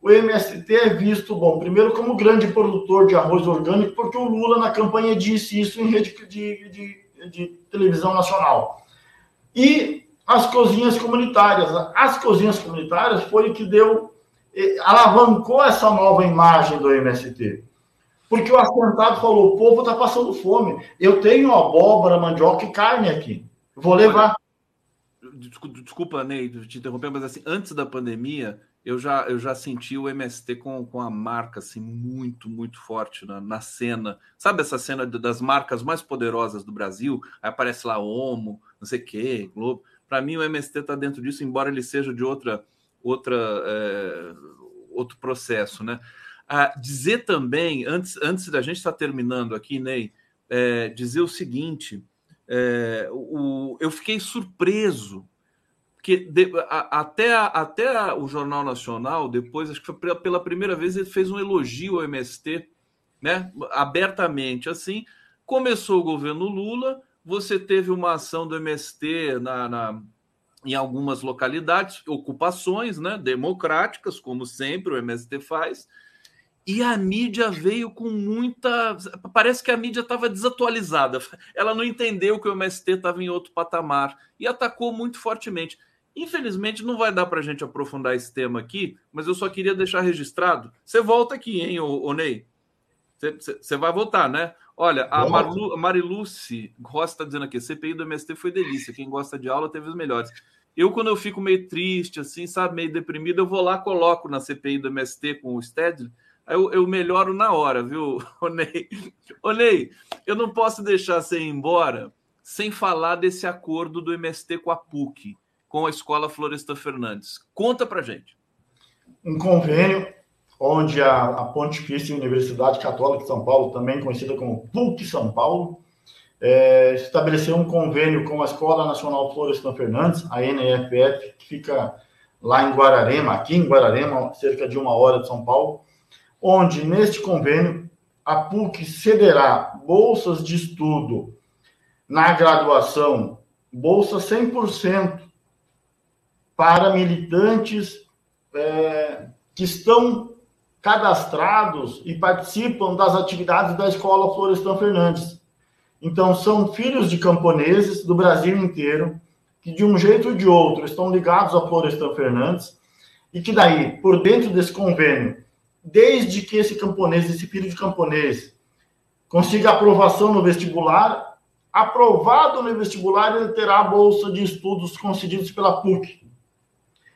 o 0.00 0.08
MST 0.08 0.74
é 0.74 0.88
visto, 0.88 1.36
bom, 1.36 1.58
primeiro 1.58 1.92
como 1.92 2.16
grande 2.16 2.46
produtor 2.46 3.06
de 3.06 3.14
arroz 3.14 3.46
orgânico, 3.46 3.94
porque 3.94 4.16
o 4.16 4.24
Lula 4.24 4.56
na 4.56 4.70
campanha 4.70 5.14
disse 5.14 5.60
isso 5.60 5.78
em 5.78 5.90
rede 5.90 6.14
de, 6.26 6.66
de, 6.70 7.28
de 7.28 7.46
televisão 7.70 8.14
nacional. 8.14 8.80
E 9.54 10.08
as 10.26 10.46
cozinhas 10.46 10.98
comunitárias. 10.98 11.68
As 11.94 12.16
cozinhas 12.16 12.58
comunitárias 12.58 13.24
foi 13.24 13.52
que 13.52 13.66
deu, 13.66 14.14
eh, 14.56 14.76
alavancou 14.80 15.62
essa 15.62 15.90
nova 15.90 16.24
imagem 16.24 16.78
do 16.78 16.90
MST. 16.90 17.64
Porque 18.30 18.50
o 18.50 18.56
assentado 18.56 19.20
falou: 19.20 19.52
o 19.52 19.58
povo 19.58 19.82
está 19.82 19.94
passando 19.94 20.32
fome. 20.32 20.82
Eu 20.98 21.20
tenho 21.20 21.52
abóbora, 21.52 22.18
mandioca 22.18 22.64
e 22.64 22.72
carne 22.72 23.10
aqui. 23.10 23.44
Vou 23.76 23.92
levar. 23.92 24.38
Desculpa, 25.38 26.24
Ney, 26.24 26.48
te 26.66 26.78
interromper, 26.78 27.10
mas 27.10 27.22
assim, 27.22 27.42
antes 27.46 27.72
da 27.72 27.86
pandemia, 27.86 28.60
eu 28.84 28.98
já, 28.98 29.22
eu 29.28 29.38
já 29.38 29.54
senti 29.54 29.96
o 29.96 30.08
MST 30.08 30.56
com, 30.56 30.84
com 30.86 31.00
a 31.00 31.10
marca 31.10 31.58
assim, 31.58 31.80
muito, 31.80 32.48
muito 32.48 32.80
forte 32.80 33.26
na, 33.26 33.40
na 33.40 33.60
cena. 33.60 34.18
Sabe 34.36 34.62
essa 34.62 34.78
cena 34.78 35.06
das 35.06 35.40
marcas 35.40 35.82
mais 35.82 36.02
poderosas 36.02 36.64
do 36.64 36.72
Brasil? 36.72 37.20
Aí 37.42 37.50
aparece 37.50 37.86
lá 37.86 37.98
Omo, 37.98 38.60
não 38.80 38.86
sei 38.86 38.98
o 38.98 39.04
quê, 39.04 39.50
Globo. 39.54 39.84
Para 40.08 40.22
mim, 40.22 40.36
o 40.36 40.42
MST 40.42 40.78
está 40.78 40.96
dentro 40.96 41.22
disso, 41.22 41.44
embora 41.44 41.68
ele 41.68 41.82
seja 41.82 42.14
de 42.14 42.24
outra, 42.24 42.64
outra 43.02 43.36
é, 43.36 44.34
outro 44.90 45.18
processo, 45.18 45.84
né? 45.84 46.00
Ah, 46.48 46.72
dizer 46.80 47.26
também, 47.26 47.84
antes, 47.84 48.16
antes 48.22 48.48
da 48.48 48.62
gente 48.62 48.78
estar 48.78 48.92
tá 48.92 48.98
terminando 48.98 49.54
aqui, 49.54 49.78
Ney, 49.78 50.12
é, 50.48 50.88
dizer 50.88 51.20
o 51.20 51.28
seguinte: 51.28 52.02
é, 52.48 53.08
o, 53.12 53.76
eu 53.78 53.90
fiquei 53.90 54.18
surpreso 54.18 55.28
que 56.02 56.16
de, 56.16 56.50
a, 56.70 57.00
até, 57.00 57.34
a, 57.34 57.46
até 57.46 57.94
a, 57.94 58.14
o 58.14 58.26
Jornal 58.26 58.64
Nacional, 58.64 59.28
depois, 59.28 59.70
acho 59.70 59.80
que 59.80 59.86
foi 59.86 60.14
pela 60.16 60.42
primeira 60.42 60.74
vez, 60.74 60.96
ele 60.96 61.04
fez 61.04 61.30
um 61.30 61.38
elogio 61.38 61.96
ao 61.96 62.04
MST, 62.04 62.68
né? 63.20 63.52
Abertamente 63.72 64.70
assim. 64.70 65.04
Começou 65.44 66.00
o 66.00 66.04
governo 66.04 66.46
Lula, 66.46 67.02
você 67.24 67.58
teve 67.58 67.90
uma 67.90 68.12
ação 68.12 68.46
do 68.46 68.56
MST 68.56 69.38
na, 69.40 69.68
na, 69.68 70.02
em 70.64 70.74
algumas 70.74 71.20
localidades, 71.20 72.02
ocupações 72.06 72.98
né, 72.98 73.18
democráticas, 73.18 74.18
como 74.18 74.46
sempre 74.46 74.94
o 74.94 74.96
MST 74.96 75.40
faz, 75.40 75.88
e 76.68 76.82
a 76.82 76.98
mídia 76.98 77.50
veio 77.50 77.90
com 77.90 78.10
muita. 78.10 78.94
Parece 79.32 79.64
que 79.64 79.70
a 79.70 79.76
mídia 79.76 80.02
estava 80.02 80.28
desatualizada. 80.28 81.18
Ela 81.54 81.74
não 81.74 81.82
entendeu 81.82 82.38
que 82.38 82.46
o 82.46 82.52
MST 82.52 82.92
estava 82.92 83.22
em 83.24 83.30
outro 83.30 83.54
patamar 83.54 84.18
e 84.38 84.46
atacou 84.46 84.92
muito 84.92 85.18
fortemente. 85.18 85.78
Infelizmente, 86.14 86.84
não 86.84 86.98
vai 86.98 87.10
dar 87.10 87.24
para 87.24 87.40
a 87.40 87.42
gente 87.42 87.64
aprofundar 87.64 88.14
esse 88.14 88.34
tema 88.34 88.60
aqui, 88.60 88.98
mas 89.10 89.26
eu 89.26 89.34
só 89.34 89.48
queria 89.48 89.74
deixar 89.74 90.02
registrado. 90.02 90.70
Você 90.84 91.00
volta 91.00 91.36
aqui, 91.36 91.58
hein, 91.58 91.80
ô, 91.80 92.12
Ney? 92.12 92.44
Você 93.18 93.76
vai 93.78 93.90
voltar, 93.90 94.28
né? 94.28 94.54
Olha, 94.76 95.08
a 95.10 95.26
Marilu, 95.26 95.74
Mariluce 95.74 96.74
está 97.02 97.24
dizendo 97.24 97.46
aqui: 97.46 97.58
CPI 97.62 97.94
do 97.94 98.02
MST 98.02 98.34
foi 98.36 98.52
delícia. 98.52 98.92
Quem 98.92 99.08
gosta 99.08 99.38
de 99.38 99.48
aula 99.48 99.72
teve 99.72 99.88
os 99.88 99.94
melhores. 99.94 100.30
Eu, 100.76 100.92
quando 100.92 101.08
eu 101.08 101.16
fico 101.16 101.40
meio 101.40 101.66
triste, 101.66 102.20
assim, 102.20 102.46
sabe, 102.46 102.74
meio 102.74 102.92
deprimido, 102.92 103.38
eu 103.38 103.46
vou 103.46 103.62
lá, 103.62 103.78
coloco 103.78 104.28
na 104.28 104.38
CPI 104.38 104.78
do 104.78 104.88
MST 104.88 105.36
com 105.36 105.56
o 105.56 105.62
Stedley. 105.62 106.12
Eu, 106.48 106.72
eu 106.72 106.86
melhoro 106.86 107.32
na 107.32 107.52
hora, 107.52 107.82
viu, 107.82 108.18
Onei? 108.40 108.88
Onei, 109.42 109.90
eu 110.26 110.34
não 110.34 110.50
posso 110.50 110.82
deixar 110.82 111.20
você 111.20 111.38
ir 111.38 111.48
embora 111.48 112.12
sem 112.42 112.70
falar 112.70 113.16
desse 113.16 113.46
acordo 113.46 114.00
do 114.00 114.12
MST 114.12 114.58
com 114.58 114.70
a 114.70 114.76
PUC, 114.76 115.36
com 115.68 115.86
a 115.86 115.90
Escola 115.90 116.28
Floresta 116.28 116.74
Fernandes. 116.74 117.38
Conta 117.54 117.84
pra 117.84 118.02
gente. 118.02 118.36
Um 119.24 119.36
convênio 119.36 120.06
onde 120.60 121.00
a, 121.00 121.24
a 121.24 121.52
Universidade 121.54 122.80
Católica 122.80 123.22
de 123.22 123.28
São 123.28 123.44
Paulo, 123.44 123.72
também 123.72 124.00
conhecida 124.00 124.34
como 124.34 124.68
PUC 124.72 125.04
São 125.04 125.30
Paulo, 125.30 125.80
é, 126.40 126.94
estabeleceu 126.94 127.56
um 127.56 127.64
convênio 127.64 128.24
com 128.24 128.40
a 128.42 128.44
Escola 128.44 128.86
Nacional 128.86 129.32
Florestan 129.34 129.74
Fernandes, 129.74 130.26
a 130.30 130.40
NFF, 130.40 131.34
que 131.38 131.46
fica 131.46 131.94
lá 132.40 132.62
em 132.62 132.72
Guararema, 132.72 133.34
aqui 133.34 133.56
em 133.56 133.66
Guararema, 133.66 134.32
cerca 134.34 134.68
de 134.68 134.78
uma 134.78 134.94
hora 134.94 135.20
de 135.20 135.26
São 135.26 135.44
Paulo, 135.44 135.82
onde 136.40 136.84
neste 136.84 137.20
convênio 137.20 137.88
a 138.24 138.36
PUC 138.36 138.84
cederá 138.84 139.80
bolsas 139.86 140.44
de 140.44 140.54
estudo 140.54 141.34
na 142.08 142.32
graduação, 142.32 143.38
bolsa 143.72 144.16
100% 144.16 145.20
para 146.56 146.92
militantes 146.92 148.06
é, 148.54 149.28
que 149.54 149.64
estão 149.64 150.34
cadastrados 150.80 152.00
e 152.04 152.14
participam 152.14 152.94
das 152.94 153.14
atividades 153.14 153.76
da 153.76 153.88
Escola 153.88 154.34
Florestan 154.34 154.76
Fernandes. 154.76 155.40
Então, 156.00 156.34
são 156.34 156.72
filhos 156.72 157.10
de 157.10 157.18
camponeses 157.18 158.04
do 158.04 158.14
Brasil 158.14 158.56
inteiro, 158.56 159.20
que 159.60 159.72
de 159.72 159.84
um 159.84 159.98
jeito 159.98 160.28
ou 160.28 160.34
de 160.34 160.46
outro 160.46 160.84
estão 160.84 161.10
ligados 161.10 161.54
a 161.54 161.66
Florestan 161.66 162.14
Fernandes, 162.14 162.78
e 163.34 163.42
que 163.42 163.52
daí, 163.52 163.98
por 164.00 164.22
dentro 164.22 164.50
desse 164.50 164.72
convênio, 164.72 165.36
desde 165.92 166.42
que 166.42 166.56
esse 166.56 166.74
camponês, 166.74 167.28
esse 167.30 167.46
filho 167.46 167.68
de 167.68 167.76
camponês, 167.76 168.54
consiga 169.28 169.70
aprovação 169.70 170.32
no 170.32 170.42
vestibular, 170.42 171.38
aprovado 171.72 172.62
no 172.62 172.74
vestibular, 172.76 173.36
ele 173.36 173.52
terá 173.52 173.80
a 173.80 173.84
bolsa 173.84 174.30
de 174.32 174.42
estudos 174.42 174.96
concedidos 174.96 175.50
pela 175.50 175.80
PUC, 175.80 176.26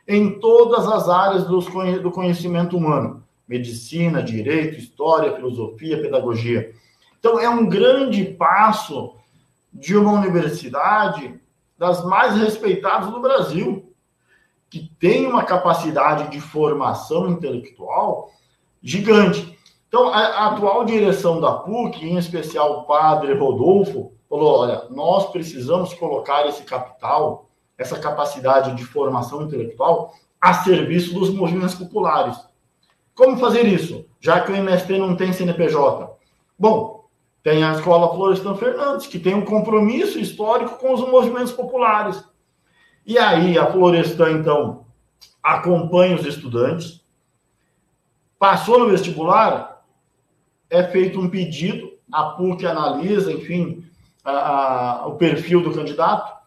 em 0.07 0.39
todas 0.39 0.87
as 0.89 1.09
áreas 1.09 1.47
do 1.47 2.11
conhecimento 2.11 2.77
humano: 2.77 3.25
medicina, 3.47 4.23
direito, 4.23 4.79
história, 4.79 5.35
filosofia, 5.35 6.01
pedagogia. 6.01 6.73
Então, 7.19 7.39
é 7.39 7.49
um 7.49 7.69
grande 7.69 8.25
passo 8.25 9.15
de 9.73 9.97
uma 9.97 10.13
universidade 10.13 11.41
das 11.79 12.05
mais 12.05 12.37
respeitadas 12.37 13.11
do 13.11 13.21
Brasil, 13.21 13.95
que 14.69 14.91
tem 14.99 15.27
uma 15.27 15.45
capacidade 15.45 16.31
de 16.31 16.41
formação 16.41 17.31
intelectual 17.31 18.31
gigante. 18.83 19.59
Então, 19.89 20.09
a, 20.09 20.49
atual 20.49 20.85
direção 20.85 21.41
da 21.41 21.53
PUC, 21.53 22.05
em 22.05 22.17
especial 22.17 22.81
o 22.81 22.83
padre 22.85 23.35
Rodolfo, 23.35 24.13
falou: 24.29 24.61
olha, 24.61 24.85
nós 24.91 25.31
precisamos 25.31 25.93
colocar 25.95 26.47
esse 26.47 26.63
capital, 26.63 27.49
essa 27.77 27.99
capacidade 27.99 28.75
de 28.75 28.85
formação 28.85 29.43
intelectual, 29.43 30.15
a 30.41 30.55
serviço 30.55 31.15
dos 31.15 31.31
movimentos 31.31 31.75
populares. 31.75 32.37
Como 33.15 33.37
fazer 33.37 33.67
isso? 33.67 34.07
Já 34.19 34.41
que 34.41 34.51
o 34.51 34.57
MST 34.57 34.99
não 34.99 35.15
tem 35.15 35.33
CNPJ. 35.33 36.11
Bom, 36.59 37.05
tem 37.43 37.63
a 37.63 37.73
Escola 37.73 38.15
Florestan 38.15 38.55
Fernandes, 38.55 39.07
que 39.07 39.19
tem 39.19 39.35
um 39.35 39.45
compromisso 39.45 40.19
histórico 40.19 40.79
com 40.79 40.95
os 40.95 41.01
movimentos 41.01 41.53
populares. 41.53 42.25
E 43.05 43.19
aí 43.19 43.59
a 43.59 43.67
Florestan, 43.67 44.31
então, 44.31 44.87
acompanha 45.43 46.15
os 46.15 46.25
estudantes, 46.25 47.02
passou 48.43 48.77
no 48.77 48.91
vestibular, 48.91 49.85
é 50.69 50.83
feito 50.83 51.21
um 51.21 51.31
pedido, 51.31 51.93
a 52.11 52.25
PUC 52.31 52.67
analisa, 52.67 53.33
enfim, 53.33 53.85
a, 54.25 54.33
a, 54.33 55.07
o 55.07 55.15
perfil 55.15 55.63
do 55.63 55.73
candidato, 55.73 56.43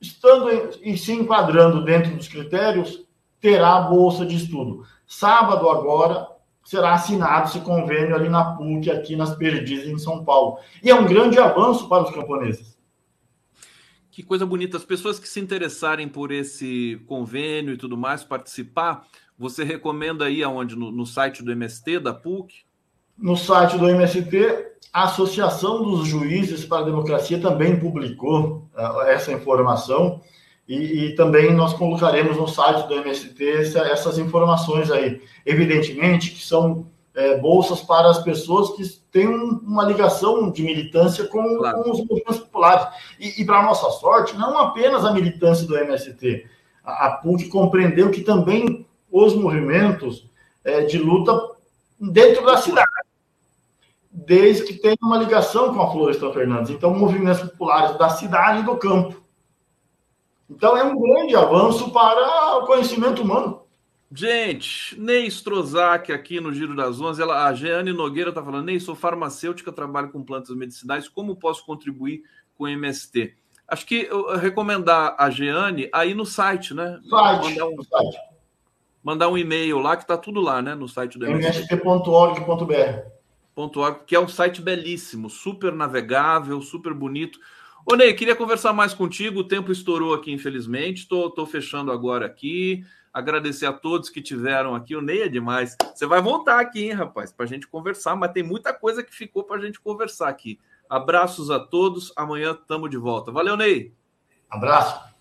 estando 0.00 0.48
e 0.82 0.96
se 0.96 1.12
enquadrando 1.12 1.84
dentro 1.84 2.16
dos 2.16 2.28
critérios, 2.28 3.04
terá 3.42 3.76
a 3.76 3.80
bolsa 3.82 4.24
de 4.24 4.36
estudo. 4.36 4.86
Sábado 5.06 5.68
agora, 5.68 6.26
será 6.64 6.94
assinado 6.94 7.50
esse 7.50 7.60
convênio 7.60 8.16
ali 8.16 8.30
na 8.30 8.56
PUC, 8.56 8.90
aqui 8.90 9.14
nas 9.14 9.36
Perdizes, 9.36 9.86
em 9.86 9.98
São 9.98 10.24
Paulo. 10.24 10.56
E 10.82 10.88
é 10.88 10.94
um 10.94 11.04
grande 11.04 11.38
avanço 11.38 11.90
para 11.90 12.04
os 12.04 12.10
camponeses. 12.10 12.74
Que 14.10 14.22
coisa 14.22 14.46
bonita. 14.46 14.78
As 14.78 14.84
pessoas 14.84 15.18
que 15.18 15.28
se 15.28 15.40
interessarem 15.40 16.08
por 16.08 16.32
esse 16.32 17.02
convênio 17.06 17.74
e 17.74 17.76
tudo 17.76 17.98
mais, 17.98 18.24
participar, 18.24 19.04
você 19.38 19.64
recomenda 19.64 20.26
aí 20.26 20.42
aonde? 20.42 20.76
No, 20.76 20.90
no 20.90 21.06
site 21.06 21.42
do 21.42 21.52
MST, 21.52 21.98
da 21.98 22.14
PUC? 22.14 22.64
No 23.16 23.36
site 23.36 23.78
do 23.78 23.88
MST, 23.88 24.74
a 24.92 25.04
Associação 25.04 25.82
dos 25.82 26.06
Juízes 26.06 26.64
para 26.64 26.82
a 26.82 26.84
Democracia 26.84 27.40
também 27.40 27.78
publicou 27.78 28.68
uh, 28.76 29.00
essa 29.02 29.32
informação. 29.32 30.20
E, 30.66 30.76
e, 30.76 31.14
também 31.14 31.52
nós 31.52 31.74
colocaremos 31.74 32.38
no 32.38 32.48
site 32.48 32.88
do 32.88 32.94
MST 32.94 33.50
essa, 33.50 33.80
essas 33.80 34.18
informações 34.18 34.90
aí. 34.90 35.20
Evidentemente 35.44 36.30
que 36.30 36.42
são 36.42 36.86
é, 37.14 37.36
bolsas 37.38 37.82
para 37.82 38.08
as 38.08 38.22
pessoas 38.22 38.70
que 38.70 38.82
têm 39.12 39.28
uma 39.28 39.84
ligação 39.84 40.50
de 40.50 40.62
militância 40.62 41.26
com, 41.28 41.58
claro. 41.58 41.82
com 41.82 41.90
os 41.90 41.98
movimentos 41.98 42.38
populares. 42.38 42.86
E, 43.20 43.42
e 43.42 43.44
para 43.44 43.62
nossa 43.62 43.90
sorte, 43.90 44.36
não 44.36 44.56
apenas 44.58 45.04
a 45.04 45.12
militância 45.12 45.66
do 45.66 45.76
MST. 45.76 46.46
A, 46.82 47.06
a 47.06 47.10
PUC 47.16 47.48
compreendeu 47.48 48.10
que 48.10 48.22
também 48.22 48.86
os 49.14 49.32
movimentos 49.32 50.28
é, 50.64 50.80
de 50.80 50.98
luta 50.98 51.32
dentro 52.00 52.44
da 52.44 52.56
cidade, 52.56 52.90
desde 54.10 54.64
que 54.64 54.74
tenha 54.74 54.96
uma 55.00 55.18
ligação 55.18 55.72
com 55.72 55.80
a 55.80 55.92
Floresta 55.92 56.32
Fernandes. 56.32 56.70
Então, 56.70 56.92
movimentos 56.92 57.48
populares 57.50 57.96
da 57.96 58.08
cidade 58.08 58.60
e 58.60 58.64
do 58.64 58.76
campo. 58.76 59.22
Então 60.50 60.76
é 60.76 60.82
um 60.82 61.00
grande 61.00 61.34
avanço 61.34 61.90
para 61.90 62.58
o 62.58 62.66
conhecimento 62.66 63.22
humano. 63.22 63.62
Gente, 64.12 64.98
Ney 65.00 65.26
Strozak 65.26 66.12
aqui 66.12 66.40
no 66.40 66.52
Giro 66.52 66.76
das 66.76 67.00
Onze, 67.00 67.22
ela, 67.22 67.46
a 67.46 67.54
Jeane 67.54 67.92
Nogueira 67.92 68.28
está 68.28 68.42
falando, 68.42 68.66
Ney, 68.66 68.78
sou 68.78 68.94
farmacêutica, 68.94 69.72
trabalho 69.72 70.10
com 70.10 70.22
plantas 70.22 70.54
medicinais, 70.54 71.08
como 71.08 71.36
posso 71.36 71.64
contribuir 71.64 72.22
com 72.56 72.64
o 72.64 72.68
MST? 72.68 73.34
Acho 73.66 73.86
que 73.86 74.06
eu 74.10 74.36
recomendar 74.36 75.16
a 75.18 75.30
Jeane 75.30 75.88
aí 75.92 76.14
no 76.14 76.26
site, 76.26 76.74
né? 76.74 77.00
Site, 77.08 77.62
um, 77.62 77.82
site. 77.82 78.33
Mandar 79.04 79.28
um 79.28 79.36
e-mail 79.36 79.78
lá, 79.80 79.96
que 79.96 80.02
está 80.04 80.16
tudo 80.16 80.40
lá, 80.40 80.62
né? 80.62 80.74
No 80.74 80.88
site 80.88 81.18
do 81.18 81.26
mst.org.br. 81.26 82.74
Que 84.06 84.16
é 84.16 84.20
um 84.20 84.26
site 84.26 84.62
belíssimo, 84.62 85.28
super 85.28 85.72
navegável, 85.72 86.60
super 86.62 86.94
bonito. 86.94 87.38
Ô, 87.84 87.94
Ney, 87.96 88.14
queria 88.14 88.34
conversar 88.34 88.72
mais 88.72 88.94
contigo. 88.94 89.40
O 89.40 89.44
tempo 89.44 89.70
estourou 89.70 90.14
aqui, 90.14 90.32
infelizmente. 90.32 91.02
Estou 91.02 91.46
fechando 91.46 91.92
agora 91.92 92.24
aqui. 92.24 92.82
Agradecer 93.12 93.66
a 93.66 93.72
todos 93.74 94.08
que 94.08 94.22
tiveram 94.22 94.74
aqui. 94.74 94.96
O 94.96 95.02
Ney 95.02 95.22
é 95.22 95.28
demais. 95.28 95.76
Você 95.94 96.06
vai 96.06 96.22
voltar 96.22 96.58
aqui, 96.58 96.84
hein, 96.86 96.92
rapaz, 96.92 97.30
para 97.30 97.44
a 97.44 97.48
gente 97.48 97.68
conversar, 97.68 98.16
mas 98.16 98.32
tem 98.32 98.42
muita 98.42 98.72
coisa 98.72 99.04
que 99.04 99.14
ficou 99.14 99.44
para 99.44 99.58
a 99.58 99.60
gente 99.60 99.78
conversar 99.78 100.30
aqui. 100.30 100.58
Abraços 100.88 101.50
a 101.50 101.60
todos. 101.60 102.10
Amanhã 102.16 102.52
estamos 102.52 102.88
de 102.88 102.96
volta. 102.96 103.30
Valeu, 103.30 103.56
Ney. 103.56 103.92
Abraço. 104.50 105.13